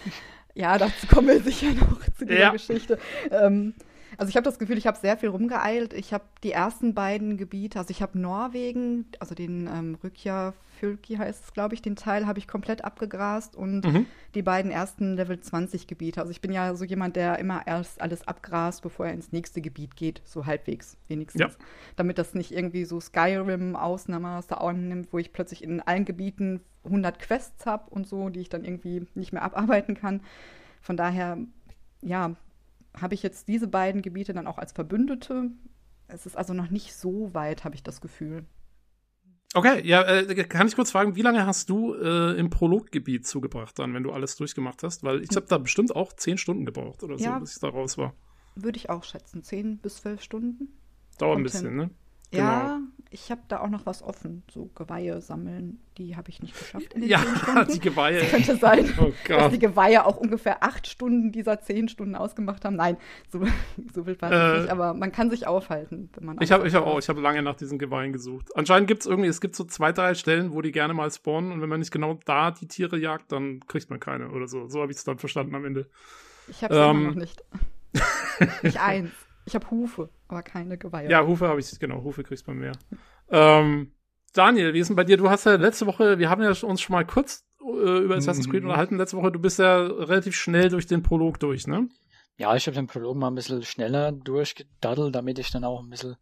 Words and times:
Ja, 0.53 0.77
dazu 0.77 1.07
kommen 1.07 1.27
wir 1.27 1.41
sicher 1.41 1.71
noch 1.73 1.99
zu 2.17 2.25
dieser 2.25 2.39
ja. 2.39 2.51
Geschichte. 2.51 2.99
Ähm, 3.29 3.73
also 4.17 4.29
ich 4.29 4.35
habe 4.35 4.43
das 4.43 4.59
Gefühl, 4.59 4.77
ich 4.77 4.87
habe 4.87 4.97
sehr 4.99 5.17
viel 5.17 5.29
rumgeeilt. 5.29 5.93
Ich 5.93 6.13
habe 6.13 6.25
die 6.43 6.51
ersten 6.51 6.93
beiden 6.93 7.37
Gebiete, 7.37 7.79
also 7.79 7.91
ich 7.91 8.01
habe 8.01 8.19
Norwegen, 8.19 9.05
also 9.19 9.35
den 9.35 9.67
ähm, 9.67 9.97
Rückkehr 10.03 10.53
Fylki 10.81 11.15
heißt 11.15 11.43
es, 11.45 11.53
glaube 11.53 11.75
ich, 11.75 11.83
den 11.83 11.95
Teil 11.95 12.25
habe 12.25 12.39
ich 12.39 12.47
komplett 12.47 12.83
abgegrast 12.83 13.55
und 13.55 13.85
Mhm. 13.85 14.07
die 14.33 14.41
beiden 14.41 14.71
ersten 14.71 15.15
Level 15.15 15.39
20 15.39 15.85
Gebiete. 15.85 16.19
Also 16.19 16.31
ich 16.31 16.41
bin 16.41 16.51
ja 16.51 16.73
so 16.75 16.83
jemand, 16.83 17.15
der 17.15 17.37
immer 17.37 17.67
erst 17.67 18.01
alles 18.01 18.27
abgrast, 18.27 18.81
bevor 18.81 19.05
er 19.05 19.13
ins 19.13 19.31
nächste 19.31 19.61
Gebiet 19.61 19.95
geht, 19.95 20.23
so 20.25 20.47
halbwegs 20.47 20.97
wenigstens. 21.07 21.41
Ja. 21.41 21.49
Damit 21.97 22.17
das 22.17 22.33
nicht 22.33 22.51
irgendwie 22.51 22.85
so 22.85 22.99
Skyrim-Ausnahme 22.99 24.37
aus 24.37 24.47
der 24.47 24.61
Augen 24.61 24.87
nimmt, 24.87 25.13
wo 25.13 25.19
ich 25.19 25.31
plötzlich 25.31 25.63
in 25.63 25.81
allen 25.81 26.05
Gebieten 26.05 26.61
100 26.83 27.19
Quests 27.19 27.67
habe 27.67 27.89
und 27.91 28.07
so, 28.07 28.29
die 28.29 28.39
ich 28.39 28.49
dann 28.49 28.65
irgendwie 28.65 29.05
nicht 29.13 29.33
mehr 29.33 29.43
abarbeiten 29.43 29.93
kann. 29.95 30.21
Von 30.81 30.97
daher, 30.97 31.37
ja, 32.01 32.35
habe 32.99 33.13
ich 33.13 33.21
jetzt 33.21 33.47
diese 33.47 33.67
beiden 33.67 34.01
Gebiete 34.01 34.33
dann 34.33 34.47
auch 34.47 34.57
als 34.57 34.71
Verbündete. 34.71 35.51
Es 36.07 36.25
ist 36.25 36.35
also 36.35 36.53
noch 36.55 36.71
nicht 36.71 36.95
so 36.95 37.33
weit, 37.35 37.63
habe 37.63 37.75
ich 37.75 37.83
das 37.83 38.01
Gefühl. 38.01 38.45
Okay, 39.53 39.85
ja, 39.85 40.01
äh, 40.03 40.43
kann 40.45 40.67
ich 40.67 40.75
kurz 40.75 40.91
fragen, 40.91 41.15
wie 41.15 41.21
lange 41.21 41.45
hast 41.45 41.69
du 41.69 41.93
äh, 41.95 42.37
im 42.39 42.49
Prologgebiet 42.49 43.27
zugebracht 43.27 43.77
dann, 43.79 43.93
wenn 43.93 44.03
du 44.03 44.11
alles 44.11 44.37
durchgemacht 44.37 44.81
hast? 44.83 45.03
Weil 45.03 45.21
ich 45.23 45.35
habe 45.35 45.45
da 45.47 45.57
bestimmt 45.57 45.93
auch 45.95 46.13
zehn 46.13 46.37
Stunden 46.37 46.65
gebraucht 46.65 47.03
oder 47.03 47.17
so, 47.17 47.23
Ja. 47.23 47.39
bis 47.39 47.55
ich 47.55 47.59
da 47.59 47.67
raus 47.69 47.97
war. 47.97 48.13
Würde 48.55 48.77
ich 48.77 48.89
auch 48.89 49.03
schätzen. 49.03 49.43
10 49.43 49.79
bis 49.79 49.97
12 49.97 50.21
Stunden. 50.21 50.69
Dauert 51.17 51.37
ein 51.37 51.43
bisschen, 51.43 51.67
hin. 51.67 51.75
ne? 51.75 51.89
Ja, 52.33 52.79
ich 53.13 53.29
habe 53.29 53.41
da 53.49 53.59
auch 53.59 53.67
noch 53.69 53.85
was 53.85 54.01
offen. 54.01 54.43
So 54.49 54.69
Geweihe 54.73 55.19
sammeln, 55.19 55.81
die 55.97 56.15
habe 56.15 56.29
ich 56.29 56.41
nicht 56.41 56.57
geschafft 56.57 56.93
in 56.93 57.01
den 57.01 57.09
Ja, 57.09 57.19
10 57.19 57.35
Stunden. 57.43 57.73
die 57.73 57.79
Geweihe. 57.81 58.25
Könnte 58.25 58.55
sein, 58.55 58.89
Oh 58.97 59.11
dass 59.27 59.51
die 59.51 59.59
Geweihe 59.59 60.05
auch 60.05 60.15
ungefähr 60.15 60.63
acht 60.63 60.87
Stunden 60.87 61.33
dieser 61.33 61.59
zehn 61.59 61.89
Stunden 61.89 62.15
ausgemacht 62.15 62.63
haben. 62.63 62.77
Nein, 62.77 62.95
so, 63.29 63.41
so 63.93 64.05
wild 64.05 64.21
war 64.21 64.31
es 64.31 64.37
Äh, 64.55 64.61
nicht, 64.61 64.71
aber 64.71 64.93
man 64.93 65.11
kann 65.11 65.29
sich 65.29 65.45
aufhalten, 65.45 66.09
wenn 66.15 66.25
man 66.25 66.37
Ich 66.41 66.53
habe 66.53 66.65
ich 66.65 66.73
hab 66.73 66.85
auch, 66.85 66.99
ich 66.99 67.09
habe 67.09 67.19
lange 67.19 67.41
nach 67.41 67.55
diesen 67.55 67.77
Geweihen 67.79 68.13
gesucht. 68.13 68.55
Anscheinend 68.55 68.87
gibt 68.87 69.01
es 69.01 69.07
irgendwie, 69.07 69.27
es 69.29 69.41
gibt 69.41 69.57
so 69.57 69.65
zwei, 69.65 69.91
drei 69.91 70.13
Stellen, 70.13 70.53
wo 70.53 70.61
die 70.61 70.71
gerne 70.71 70.93
mal 70.93 71.11
spawnen 71.11 71.51
und 71.51 71.61
wenn 71.61 71.67
man 71.69 71.79
nicht 71.81 71.91
genau 71.91 72.17
da 72.25 72.51
die 72.51 72.67
Tiere 72.67 72.97
jagt, 72.97 73.33
dann 73.33 73.59
kriegt 73.67 73.89
man 73.89 73.99
keine 73.99 74.29
oder 74.29 74.47
so. 74.47 74.69
So 74.69 74.81
habe 74.81 74.91
ich 74.93 74.97
es 74.97 75.03
dann 75.03 75.17
verstanden 75.19 75.53
am 75.55 75.65
Ende. 75.65 75.89
Ich 76.47 76.63
habe 76.63 76.73
es 76.73 76.79
ähm, 76.79 76.97
immer 77.01 77.09
noch 77.09 77.15
nicht. 77.15 77.43
nicht 78.63 78.79
eins. 78.79 79.11
Ich 79.45 79.55
habe 79.55 79.69
Hufe, 79.71 80.09
aber 80.31 80.43
keine 80.43 80.77
Geweihe. 80.77 81.09
Ja, 81.09 81.25
Hufe 81.25 81.47
habe 81.47 81.59
ich, 81.59 81.79
genau, 81.79 82.03
Hufe 82.03 82.23
kriegst 82.23 82.47
du 82.47 82.51
bei 82.51 82.57
mir. 82.57 82.71
Ähm, 83.29 83.93
Daniel, 84.33 84.73
wie 84.73 84.79
ist 84.79 84.87
denn 84.87 84.95
bei 84.95 85.03
dir? 85.03 85.17
Du 85.17 85.29
hast 85.29 85.45
ja 85.45 85.55
letzte 85.55 85.85
Woche, 85.85 86.17
wir 86.19 86.29
haben 86.29 86.41
ja 86.41 86.49
uns 86.63 86.81
schon 86.81 86.93
mal 86.93 87.05
kurz 87.05 87.45
äh, 87.61 87.99
über 87.99 88.15
Assassin's 88.15 88.49
Creed 88.49 88.63
Mhm. 88.63 88.69
unterhalten 88.69 88.97
letzte 88.97 89.17
Woche. 89.17 89.31
Du 89.31 89.39
bist 89.39 89.59
ja 89.59 89.77
relativ 89.85 90.35
schnell 90.35 90.69
durch 90.69 90.87
den 90.87 91.03
Prolog 91.03 91.39
durch, 91.39 91.67
ne? 91.67 91.87
Ja, 92.37 92.55
ich 92.55 92.65
habe 92.65 92.75
den 92.75 92.87
Prolog 92.87 93.15
mal 93.17 93.27
ein 93.27 93.35
bisschen 93.35 93.61
schneller 93.63 94.11
durchgedaddelt, 94.11 95.13
damit 95.13 95.37
ich 95.37 95.51
dann 95.51 95.63
auch 95.63 95.83
ein 95.83 95.89
bisschen 95.89 96.15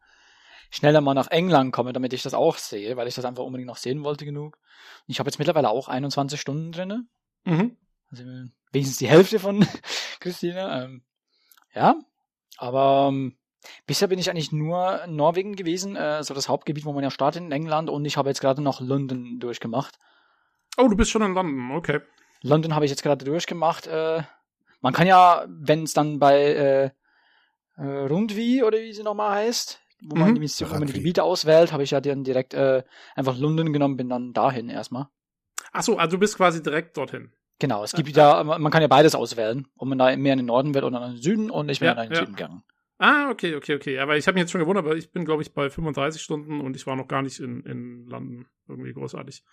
schneller 0.72 1.02
mal 1.02 1.14
nach 1.14 1.28
England 1.32 1.72
komme, 1.72 1.94
damit 1.94 2.14
ich 2.14 2.24
das 2.24 2.34
auch 2.34 2.58
sehe, 2.58 2.98
weil 2.98 3.08
ich 3.08 3.16
das 3.16 3.26
einfach 3.26 3.44
unbedingt 3.44 3.68
noch 3.68 3.78
sehen 3.78 4.04
wollte 4.04 4.26
genug. 4.26 4.58
Und 5.08 5.12
ich 5.12 5.20
habe 5.20 5.28
jetzt 5.30 5.40
mittlerweile 5.40 5.70
auch 5.70 5.88
21 5.88 6.40
Stunden 6.42 6.72
drinne, 6.72 7.06
Mhm. 7.46 7.78
also 8.12 8.24
wenigstens 8.72 8.98
die 8.98 9.08
Hälfte 9.08 9.40
von 9.40 9.60
Christine. 10.20 10.84
Ähm, 10.84 11.04
ja, 11.74 11.96
aber 12.58 13.10
ähm, 13.12 13.38
bisher 13.86 14.08
bin 14.08 14.20
ich 14.20 14.30
eigentlich 14.30 14.52
nur 14.52 15.04
in 15.04 15.16
Norwegen 15.16 15.56
gewesen, 15.56 15.96
äh, 15.96 16.24
so 16.24 16.34
das 16.34 16.50
Hauptgebiet, 16.50 16.86
wo 16.86 16.94
man 16.94 17.04
ja 17.04 17.12
startet 17.12 17.42
in 17.44 17.52
England 17.52 17.90
und 17.90 18.06
ich 18.06 18.18
habe 18.18 18.30
jetzt 18.30 18.42
gerade 18.42 18.62
noch 18.62 18.82
London 18.82 19.40
durchgemacht. 19.40 19.98
Oh, 20.78 20.88
du 20.88 20.96
bist 20.96 21.12
schon 21.12 21.22
in 21.22 21.34
London, 21.34 21.72
okay. 21.76 22.00
London 22.42 22.74
habe 22.76 22.86
ich 22.86 22.92
jetzt 22.92 23.04
gerade 23.04 23.26
durchgemacht. 23.26 23.88
Äh, 23.88 24.24
man 24.82 24.94
kann 24.94 25.08
ja, 25.08 25.46
wenn 25.50 25.84
es 25.84 25.94
dann 25.94 26.20
bei 26.20 26.36
äh, 26.42 26.90
äh, 27.78 28.06
Rundvi 28.08 28.64
oder 28.64 28.78
wie 28.80 28.94
sie 28.94 29.04
nochmal 29.04 29.32
heißt, 29.32 29.80
wo 30.02 30.16
man, 30.16 30.30
Mhm. 30.30 30.34
die 30.36 30.40
Mission, 30.42 30.70
wo 30.70 30.76
man 30.76 30.88
die. 30.88 30.94
Gebiete 30.94 31.24
auswählt, 31.24 31.74
habe 31.74 31.84
ich 31.84 31.92
ja 31.92 32.00
dann 32.00 32.24
direkt 32.24 32.54
äh, 32.54 32.84
einfach 33.16 33.38
London 33.38 33.74
genommen, 33.74 33.98
bin 33.98 34.08
dann 34.10 34.32
dahin 34.32 34.70
erstmal. 34.70 35.08
Ach 35.74 35.84
so, 35.84 35.98
also 35.98 36.16
du 36.16 36.20
bist 36.20 36.38
quasi 36.38 36.64
direkt 36.64 36.96
dorthin. 36.96 37.34
Genau, 37.60 37.84
es 37.84 37.92
gibt 37.92 38.16
ja, 38.16 38.42
man 38.46 38.72
kann 38.72 38.82
ja 38.82 38.88
beides 38.88 39.16
auswählen, 39.16 39.68
ob 39.76 39.90
man 39.90 39.98
da 39.98 40.16
mehr 40.16 40.32
in 40.32 40.40
den 40.40 40.46
Norden 40.46 40.74
will 40.74 40.86
oder 40.86 41.06
in 41.06 41.12
den 41.16 41.22
Süden 41.22 41.52
und 41.52 41.68
ich 41.68 41.82
bin 41.82 41.88
Ja, 41.88 41.94
dann 41.96 42.06
in 42.06 42.10
den 42.12 42.16
ja. 42.16 42.22
Süden 42.22 42.36
gegangen. 42.38 42.64
Ah, 43.02 43.30
okay, 43.32 43.56
okay, 43.56 43.76
okay. 43.76 43.98
Aber 44.00 44.18
ich 44.18 44.28
habe 44.28 44.36
mich 44.36 44.42
jetzt 44.42 44.52
schon 44.52 44.60
gewundert, 44.60 44.86
weil 44.86 44.98
ich 44.98 45.12
bin, 45.12 45.24
glaube 45.24 45.42
ich, 45.42 45.54
bei 45.54 45.70
35 45.70 46.22
Stunden 46.22 46.60
und 46.60 46.76
ich 46.76 46.86
war 46.86 46.98
noch 46.98 47.08
gar 47.08 47.22
nicht 47.22 47.40
in, 47.40 47.62
in 47.62 48.06
London 48.08 48.46
irgendwie 48.68 48.92
großartig. 48.94 49.44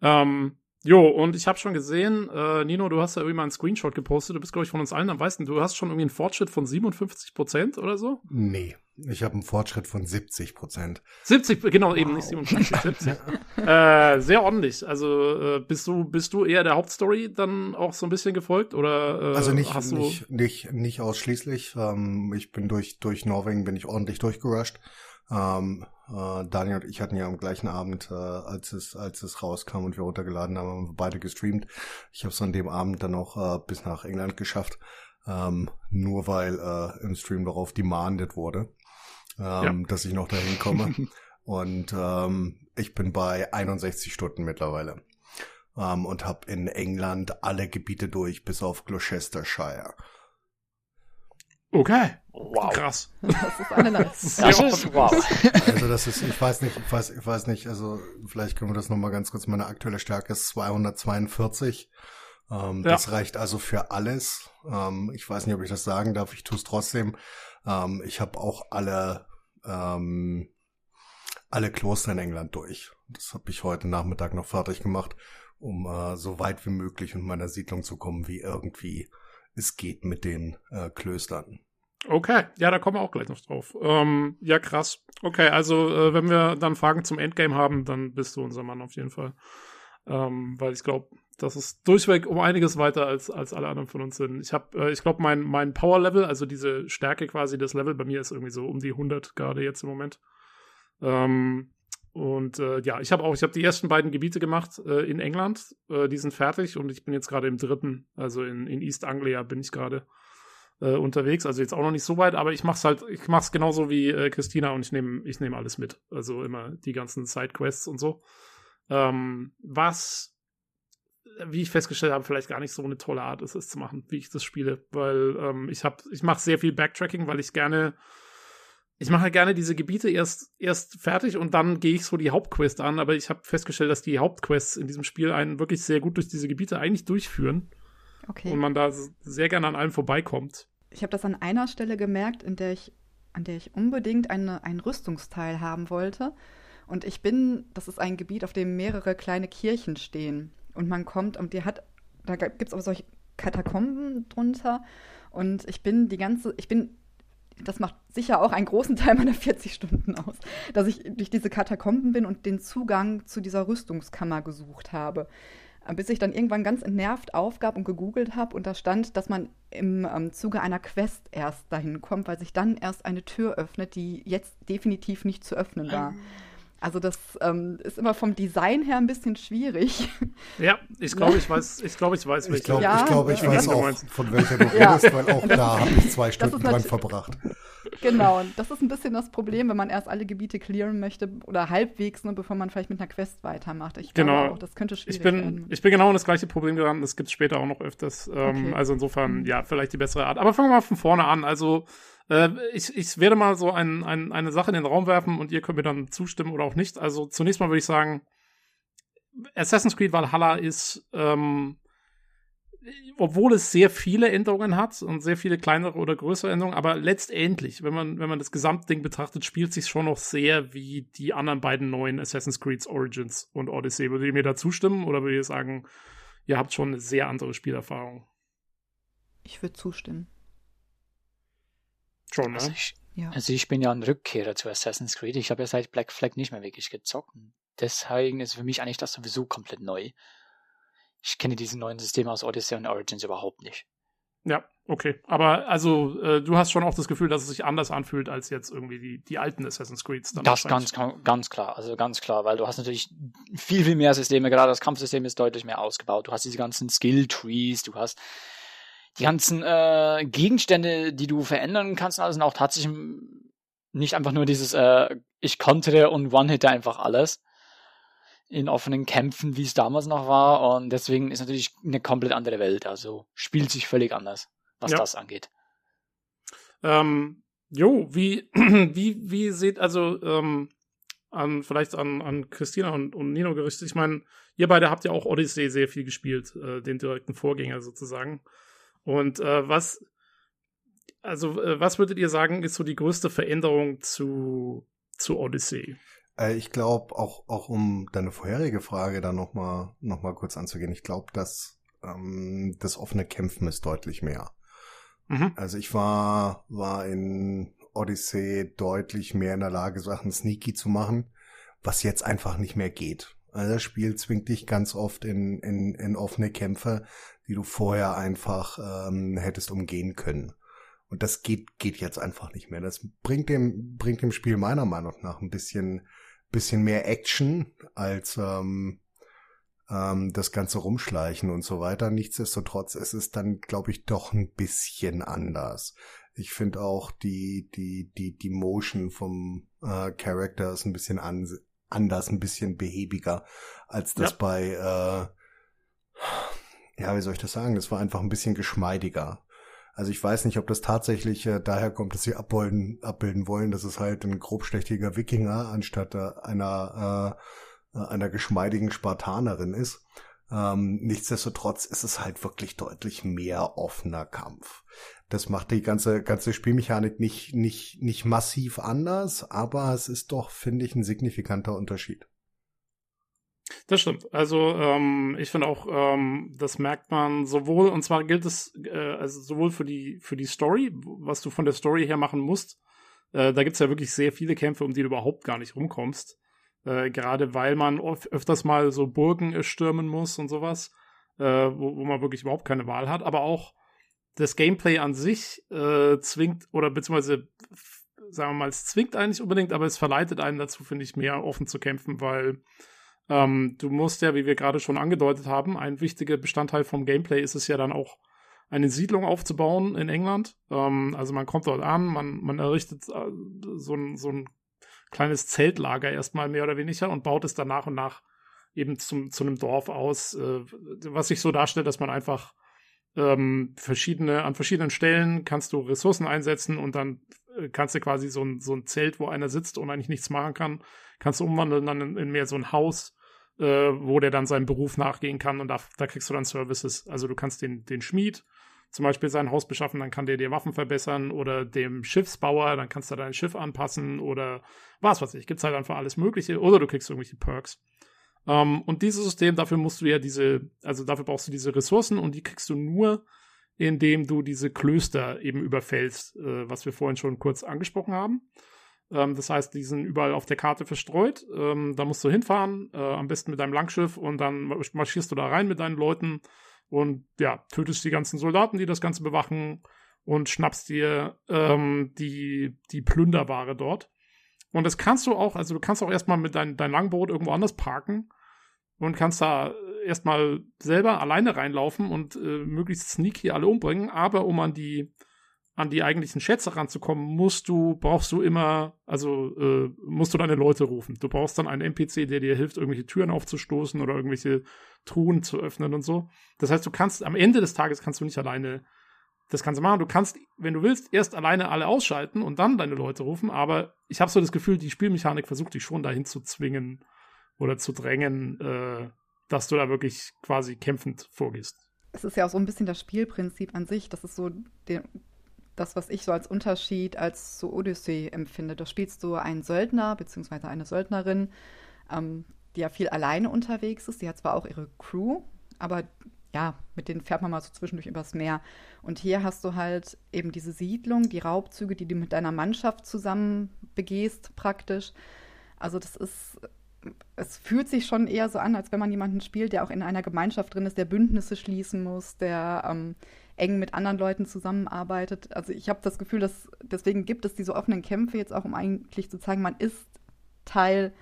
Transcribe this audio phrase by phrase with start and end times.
[0.00, 0.56] Ähm,
[0.86, 3.94] jo, und ich habe schon gesehen, äh, Nino, du hast ja irgendwie mal einen Screenshot
[3.94, 4.36] gepostet.
[4.36, 5.44] Du bist, glaube ich, von uns allen am meisten.
[5.44, 8.20] Du hast schon irgendwie einen Fortschritt von 57 Prozent oder so?
[8.30, 11.02] Nee, ich habe einen Fortschritt von 70 Prozent.
[11.24, 13.08] 70, genau, eben nicht 57, 70.
[13.58, 14.86] äh, sehr ordentlich.
[14.86, 18.72] Also äh, bist du bist du eher der Hauptstory dann auch so ein bisschen gefolgt
[18.72, 21.74] oder äh, Also nicht, hast du nicht, nicht, nicht ausschließlich.
[21.76, 24.80] Ähm, ich bin durch, durch Norwegen bin ich ordentlich durchgerusht.
[25.30, 29.42] Ähm, äh, Daniel und ich hatten ja am gleichen Abend, äh, als es, als es
[29.42, 31.66] rauskam und wir runtergeladen haben, haben wir beide gestreamt.
[32.12, 34.78] Ich habe es an dem Abend dann auch äh, bis nach England geschafft.
[35.26, 38.72] Ähm, nur weil äh, im Stream darauf demanded wurde,
[39.40, 40.94] ähm, dass ich noch dahin komme.
[41.44, 45.02] und ähm, ich bin bei 61 Stunden mittlerweile.
[45.76, 49.94] Ähm, und habe in England alle Gebiete durch, bis auf Gloucestershire.
[51.72, 52.72] Okay, Wow.
[52.72, 53.12] krass.
[53.22, 54.30] Das ist eine Leistung.
[54.44, 55.12] Das ist wow.
[55.66, 58.74] Also das ist, ich weiß nicht, ich weiß, ich weiß nicht, also vielleicht können wir
[58.74, 61.90] das nochmal ganz kurz, meine aktuelle Stärke ist 242.
[62.50, 62.90] Ähm, Ja.
[62.90, 64.48] Das reicht also für alles.
[64.70, 67.16] Ähm, ich weiß nicht, ob ich das sagen darf, ich tue es trotzdem.
[67.66, 69.26] Ähm, ich habe auch alle,
[69.64, 70.48] ähm,
[71.50, 72.92] alle Kloster in England durch.
[73.08, 75.16] Das habe ich heute Nachmittag noch fertig gemacht,
[75.58, 79.08] um äh, so weit wie möglich in meiner Siedlung zu kommen, wie irgendwie
[79.56, 81.60] es geht mit den äh, Klöstern.
[82.08, 83.76] Okay, ja, da kommen wir auch gleich noch drauf.
[83.80, 85.04] Ähm, ja, krass.
[85.22, 88.82] Okay, also äh, wenn wir dann Fragen zum Endgame haben, dann bist du unser Mann
[88.82, 89.32] auf jeden Fall.
[90.06, 94.02] Ähm, weil ich glaube, das ist durchweg um einiges weiter als, als alle anderen von
[94.02, 94.40] uns sind.
[94.40, 98.04] Ich habe, äh, ich glaube, mein, mein Power-Level, also diese Stärke quasi, das Level bei
[98.04, 100.20] mir ist irgendwie so um die 100 gerade jetzt im Moment.
[101.02, 101.72] Ähm,
[102.16, 105.20] und äh, ja, ich habe auch, ich habe die ersten beiden Gebiete gemacht äh, in
[105.20, 105.76] England.
[105.90, 109.04] Äh, die sind fertig und ich bin jetzt gerade im dritten, also in, in East
[109.04, 110.06] Anglia bin ich gerade
[110.80, 111.44] äh, unterwegs.
[111.44, 114.08] Also jetzt auch noch nicht so weit, aber ich mach's halt, ich mach's genauso wie
[114.08, 116.00] äh, Christina und ich nehme ich nehm alles mit.
[116.10, 118.22] Also immer die ganzen Sidequests und so.
[118.88, 120.34] Ähm, was,
[121.44, 124.06] wie ich festgestellt habe, vielleicht gar nicht so eine tolle Art ist, es zu machen,
[124.08, 124.86] wie ich das spiele.
[124.90, 127.92] Weil ähm, ich habe, ich mache sehr viel Backtracking, weil ich gerne
[128.98, 132.80] ich mache gerne diese Gebiete erst, erst fertig und dann gehe ich so die Hauptquest
[132.80, 136.16] an, aber ich habe festgestellt, dass die Hauptquests in diesem Spiel einen wirklich sehr gut
[136.16, 137.70] durch diese Gebiete eigentlich durchführen
[138.28, 138.50] Okay.
[138.50, 140.68] und man da sehr gerne an allem vorbeikommt.
[140.90, 142.92] Ich habe das an einer Stelle gemerkt, in der ich,
[143.32, 146.32] an der ich unbedingt eine, ein Rüstungsteil haben wollte.
[146.86, 150.52] Und ich bin, das ist ein Gebiet, auf dem mehrere kleine Kirchen stehen.
[150.74, 151.82] Und man kommt, und die hat,
[152.24, 153.04] da gibt es auch solche
[153.36, 154.82] Katakomben drunter.
[155.30, 156.96] Und ich bin die ganze, ich bin
[157.64, 160.36] das macht sicher auch einen großen Teil meiner 40 Stunden aus,
[160.74, 165.28] dass ich durch diese Katakomben bin und den Zugang zu dieser Rüstungskammer gesucht habe.
[165.94, 169.48] Bis ich dann irgendwann ganz entnervt aufgab und gegoogelt habe und da stand, dass man
[169.70, 173.94] im ähm, Zuge einer Quest erst dahin kommt, weil sich dann erst eine Tür öffnet,
[173.94, 176.12] die jetzt definitiv nicht zu öffnen war.
[176.86, 180.08] Also das ähm, ist immer vom Design her ein bisschen schwierig.
[180.58, 183.42] Ja, ich glaube, ich weiß, ich glaube, ich weiß, Ich glaube, Ja, ich, glaub, ich
[183.42, 183.50] ja.
[183.50, 184.92] weiß auch, von welcher du Ja.
[184.94, 187.36] redest, weil auch da habe ich zwei Stunden dran verbracht.
[188.02, 191.28] Genau, und das ist ein bisschen das Problem, wenn man erst alle Gebiete clearen möchte
[191.46, 193.98] oder halbwegs, ne, bevor man vielleicht mit einer Quest weitermacht.
[193.98, 194.52] Ich glaube Genau.
[194.52, 195.66] auch, das könnte schwierig Ich bin, werden.
[195.68, 197.00] ich bin genau in das gleiche Problem geraten.
[197.00, 198.30] Das gibt es später auch noch öfters.
[198.32, 198.74] Ähm, Okay.
[198.74, 199.46] Also insofern, Mhm.
[199.46, 200.38] ja, vielleicht die bessere Art.
[200.38, 201.42] Aber fangen wir mal von vorne an.
[201.42, 201.84] Also
[202.28, 205.52] äh, ich, ich werde mal so ein, ein, eine Sache in den Raum werfen und
[205.52, 206.98] ihr könnt mir dann zustimmen oder auch nicht.
[206.98, 208.22] Also zunächst mal würde ich sagen,
[209.54, 211.76] Assassin's Creed Valhalla ist, ähm,
[213.18, 217.82] obwohl es sehr viele Änderungen hat und sehr viele kleinere oder größere Änderungen, aber letztendlich,
[217.82, 221.60] wenn man, wenn man das Gesamtding betrachtet, spielt sich schon noch sehr wie die anderen
[221.60, 224.10] beiden neuen Assassin's Creed Origins und Odyssey.
[224.10, 225.86] Würdet ihr mir da zustimmen oder würdet ihr sagen,
[226.46, 228.26] ihr habt schon eine sehr andere Spielerfahrung?
[229.42, 230.28] Ich würde zustimmen.
[232.32, 232.74] Schon, Also ne?
[232.76, 233.30] ich, Ja.
[233.30, 235.36] also ich bin ja ein Rückkehrer zu Assassin's Creed.
[235.36, 237.34] Ich habe ja seit Black Flag nicht mehr wirklich gezockt.
[237.80, 240.10] Deswegen ist für mich eigentlich das sowieso komplett neu.
[241.22, 243.86] Ich kenne diese neuen Systeme aus Odyssey und Origins überhaupt nicht.
[244.44, 245.20] Ja, okay.
[245.24, 248.48] Aber also, äh, du hast schon auch das Gefühl, dass es sich anders anfühlt als
[248.48, 250.32] jetzt irgendwie die, die alten Assassin's Creeds.
[250.34, 250.92] Dann Das ganz,
[251.24, 253.10] ganz klar, also ganz klar, weil du hast natürlich
[253.56, 256.28] viel, viel mehr Systeme, gerade das Kampfsystem ist deutlich mehr ausgebaut.
[256.28, 258.20] Du hast diese ganzen Skill-Trees, du hast
[259.18, 262.94] die ganzen äh, Gegenstände, die du verändern kannst, also sind auch tatsächlich
[263.92, 267.42] nicht einfach nur dieses äh, ich kontere und one-hitte einfach alles
[268.48, 272.58] in offenen Kämpfen, wie es damals noch war und deswegen ist natürlich eine komplett andere
[272.58, 274.48] Welt, also spielt sich völlig anders,
[274.80, 274.98] was Ja.
[274.98, 275.50] das angeht.
[276.82, 280.68] Ähm, jo, wie, wie, wie seht, also, ähm,
[281.30, 283.88] an, vielleicht an, an Christina und, und Nino gerichtet.
[283.88, 284.22] Ich meine,
[284.56, 288.40] ihr beide habt ja auch Odyssey sehr viel gespielt, äh, den direkten Vorgänger sozusagen.
[289.06, 290.04] Und äh, was,
[291.22, 294.84] also, äh, was würdet ihr sagen, ist so die größte Veränderung zu,
[295.16, 295.96] zu Odyssey?
[296.36, 300.90] Äh, ich glaube, auch, auch um deine vorherige Frage da nochmal noch mal kurz anzugehen,
[300.90, 304.50] ich glaube, dass ähm, das offene Kämpfen ist deutlich mehr.
[305.28, 305.52] Mhm.
[305.54, 311.32] Also ich war, war in Odyssey deutlich mehr in der Lage, Sachen sneaky zu machen,
[311.84, 313.36] was jetzt einfach nicht mehr geht.
[313.52, 317.06] Also das Spiel zwingt dich ganz oft in, in, in offene Kämpfe,
[317.48, 318.78] die du vorher einfach
[319.08, 320.52] ähm, hättest umgehen können.
[321.08, 322.80] Und das geht, geht jetzt einfach nicht mehr.
[322.80, 326.06] Das bringt dem, bringt dem Spiel meiner Meinung nach ein bisschen,
[326.50, 329.00] bisschen mehr Action als ähm,
[329.88, 332.10] ähm, das ganze Rumschleichen und so weiter.
[332.10, 335.94] Nichtsdestotrotz es ist dann, glaube ich, doch ein bisschen anders.
[336.34, 341.48] Ich finde auch die, die, die, die Motion vom äh, Character ist ein bisschen an,
[341.88, 343.44] anders, ein bisschen behäbiger,
[343.86, 344.36] als das Ja.
[344.38, 345.28] bei, äh,
[346.98, 347.74] ja, wie soll ich das sagen?
[347.74, 349.42] Das war einfach ein bisschen geschmeidiger.
[349.94, 353.70] Also ich weiß nicht, ob das tatsächlich äh, daher kommt, dass sie abbilden, abbilden wollen,
[353.70, 357.38] dass es halt ein grobschlächtiger Wikinger anstatt äh, einer,
[357.94, 360.04] äh, einer geschmeidigen Spartanerin ist.
[360.50, 364.84] Ähm, nichtsdestotrotz ist es halt wirklich deutlich mehr offener Kampf.
[365.28, 370.50] Das macht die ganze, ganze Spielmechanik nicht, nicht, nicht massiv anders, aber es ist doch,
[370.50, 372.28] finde ich, ein signifikanter Unterschied.
[373.88, 374.32] Das stimmt.
[374.32, 378.90] Also ähm, ich finde auch, ähm, das merkt man sowohl, und zwar gilt es äh,
[378.90, 382.80] also sowohl für die für die Story, was du von der Story her machen musst.
[383.32, 386.38] Äh, da gibt's ja wirklich sehr viele Kämpfe, um die du überhaupt gar nicht rumkommst.
[386.84, 390.92] Äh, gerade weil man öfters mal so Burgen äh, stürmen muss und sowas,
[391.38, 393.24] äh, wo, wo man wirklich überhaupt keine Wahl hat.
[393.24, 393.74] Aber auch
[394.36, 397.48] das Gameplay an sich äh, zwingt, oder beziehungsweise
[398.30, 401.16] sagen wir mal, es zwingt einen nicht unbedingt, aber es verleitet einen dazu, finde ich,
[401.16, 402.62] mehr offen zu kämpfen, weil
[403.28, 407.40] ähm, du musst ja, wie wir gerade schon angedeutet haben, ein wichtiger Bestandteil vom Gameplay
[407.40, 408.18] ist es ja dann auch,
[408.68, 410.56] eine Siedlung aufzubauen in England.
[410.70, 413.30] Ähm, also man kommt dort an, man, man errichtet äh,
[413.76, 414.48] so, ein, so ein
[415.10, 418.22] kleines Zeltlager erstmal mehr oder weniger und baut es dann nach und nach
[418.74, 420.60] eben zum, zu einem Dorf aus, äh,
[421.08, 422.54] was sich so darstellt, dass man einfach
[423.16, 427.20] ähm, verschiedene, an verschiedenen Stellen kannst du Ressourcen einsetzen und dann
[427.56, 430.28] äh, kannst du quasi so ein, so ein Zelt, wo einer sitzt und eigentlich nichts
[430.28, 430.82] machen kann,
[431.18, 433.15] kannst du umwandeln dann in, in mehr so ein Haus,
[433.58, 437.06] äh, wo der dann seinem Beruf nachgehen kann und da, da kriegst du dann Services.
[437.08, 438.44] Also du kannst den, den Schmied
[438.90, 442.88] zum Beispiel sein Haus beschaffen, dann kann der dir Waffen verbessern oder dem Schiffsbauer, dann
[442.88, 444.62] kannst du dein Schiff anpassen oder
[445.00, 447.82] was weiß ich, gibt's halt einfach alles Mögliche oder du kriegst irgendwelche Perks.
[448.46, 452.16] Um, und dieses System, dafür musst du ja diese, also dafür brauchst du diese Ressourcen
[452.16, 453.24] und die kriegst du nur,
[453.76, 458.48] indem du diese Klöster eben überfällst, äh, was wir vorhin schon kurz angesprochen haben.
[459.10, 461.44] Ähm, das heißt, die sind überall auf der Karte verstreut.
[461.54, 465.34] Ähm, da musst du hinfahren, äh, am besten mit deinem Langschiff und dann marschierst du
[465.34, 466.40] da rein mit deinen Leuten
[466.88, 469.82] und ja, tötest die ganzen Soldaten, die das Ganze bewachen
[470.24, 474.10] und schnappst dir ähm, die, die Plünderware dort.
[474.72, 477.52] Und das kannst du auch, also du kannst auch erstmal mit dein, dein Langboot irgendwo
[477.52, 478.28] anders parken
[478.98, 484.60] und kannst da erstmal selber alleine reinlaufen und äh, möglichst sneaky alle umbringen, aber um
[484.60, 485.12] an die
[485.76, 490.54] an die eigentlichen Schätze ranzukommen, musst du, brauchst du immer, also äh, musst du deine
[490.54, 491.16] Leute rufen.
[491.20, 494.62] Du brauchst dann einen NPC, der dir hilft, irgendwelche Türen aufzustoßen oder irgendwelche
[495.04, 496.30] Truhen zu öffnen und so.
[496.58, 498.84] Das heißt, du kannst am Ende des Tages kannst du nicht alleine
[499.50, 500.00] das Ganze machen.
[500.00, 503.94] Du kannst, wenn du willst, erst alleine alle ausschalten und dann deine Leute rufen, aber
[504.08, 507.04] ich habe so das Gefühl, die Spielmechanik versucht dich schon dahin zu zwingen
[507.58, 509.10] oder zu drängen, äh,
[509.48, 511.76] dass du da wirklich quasi kämpfend vorgehst.
[512.12, 514.08] Es ist ja auch so ein bisschen das Spielprinzip an sich.
[514.08, 514.50] Das ist so
[514.88, 515.04] der,
[515.76, 518.74] das, was ich so als Unterschied als so Odyssey empfinde.
[518.74, 520.66] Da spielst du einen Söldner bzw.
[520.66, 521.50] eine Söldnerin,
[522.10, 524.22] ähm, die ja viel alleine unterwegs ist.
[524.22, 525.42] Die hat zwar auch ihre Crew,
[525.78, 526.04] aber
[526.54, 528.62] ja, mit denen fährt man mal so zwischendurch übers Meer.
[529.02, 533.04] Und hier hast du halt eben diese Siedlung, die Raubzüge, die du mit deiner Mannschaft
[533.04, 535.12] zusammen begehst, praktisch.
[535.78, 536.58] Also das ist,
[537.36, 540.02] es fühlt sich schon eher so an, als wenn man jemanden spielt, der auch in
[540.02, 543.16] einer Gemeinschaft drin ist, der Bündnisse schließen muss, der ähm,
[543.56, 545.54] eng mit anderen Leuten zusammenarbeitet.
[545.56, 548.74] Also ich habe das Gefühl, dass deswegen gibt es diese offenen Kämpfe jetzt auch, um
[548.74, 550.06] eigentlich zu zeigen, man ist
[550.64, 551.12] Teil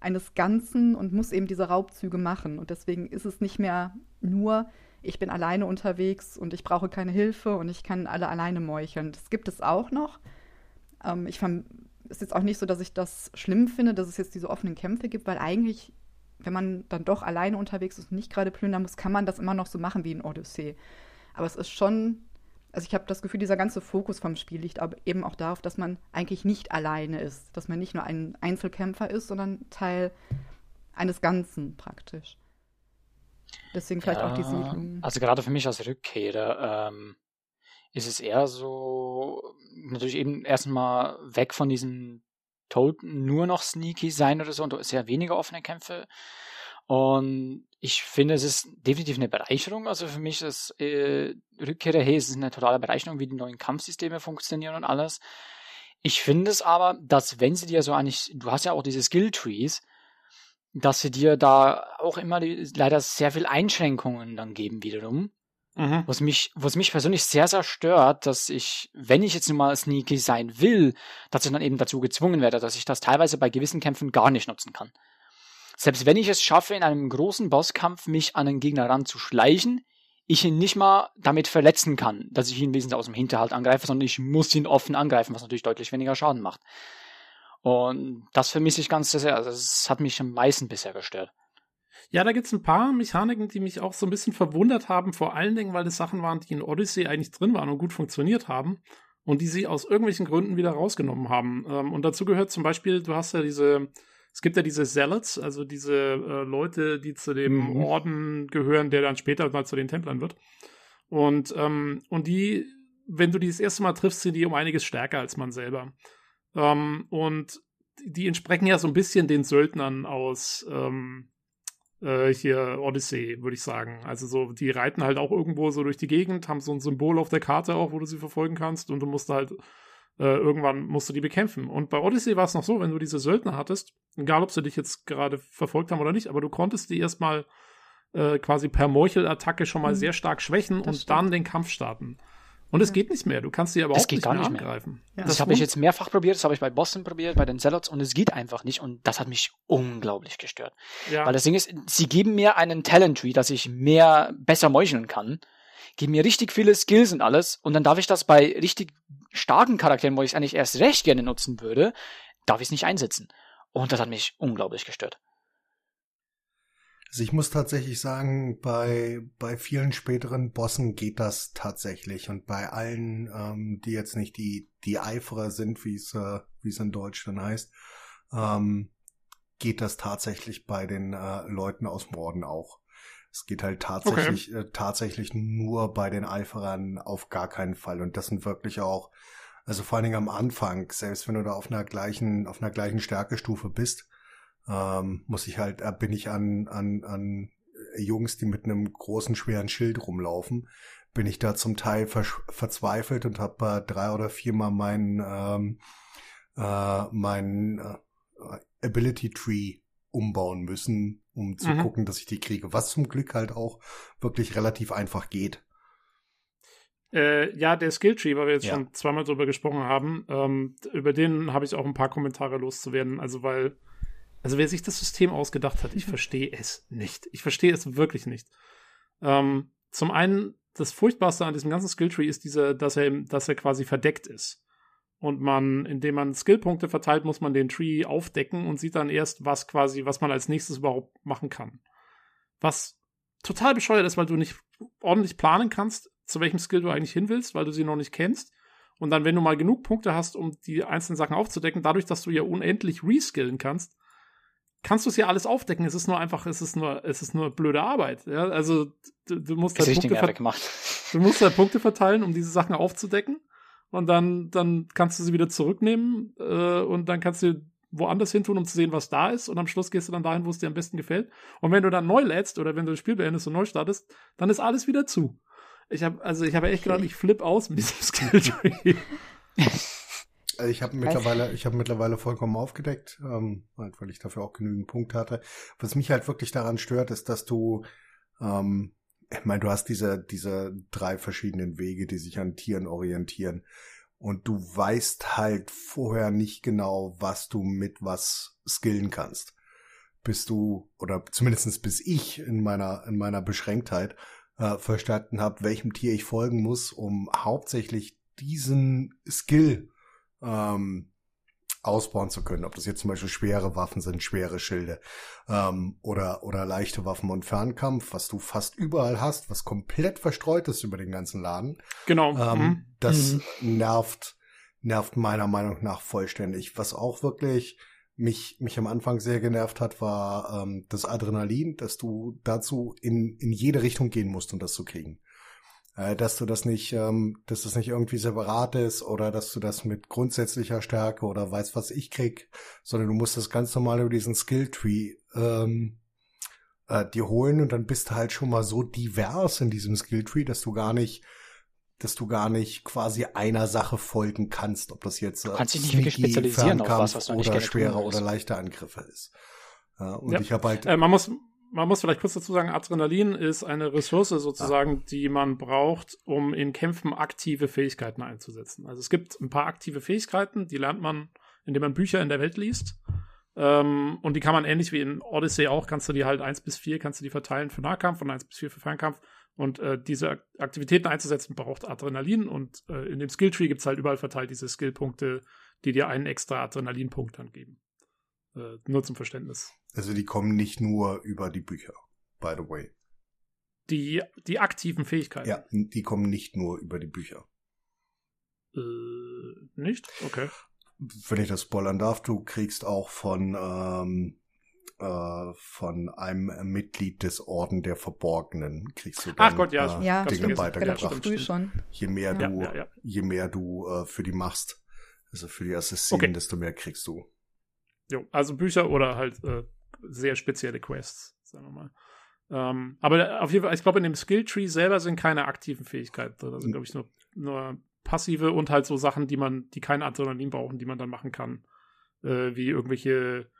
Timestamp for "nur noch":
43.02-43.62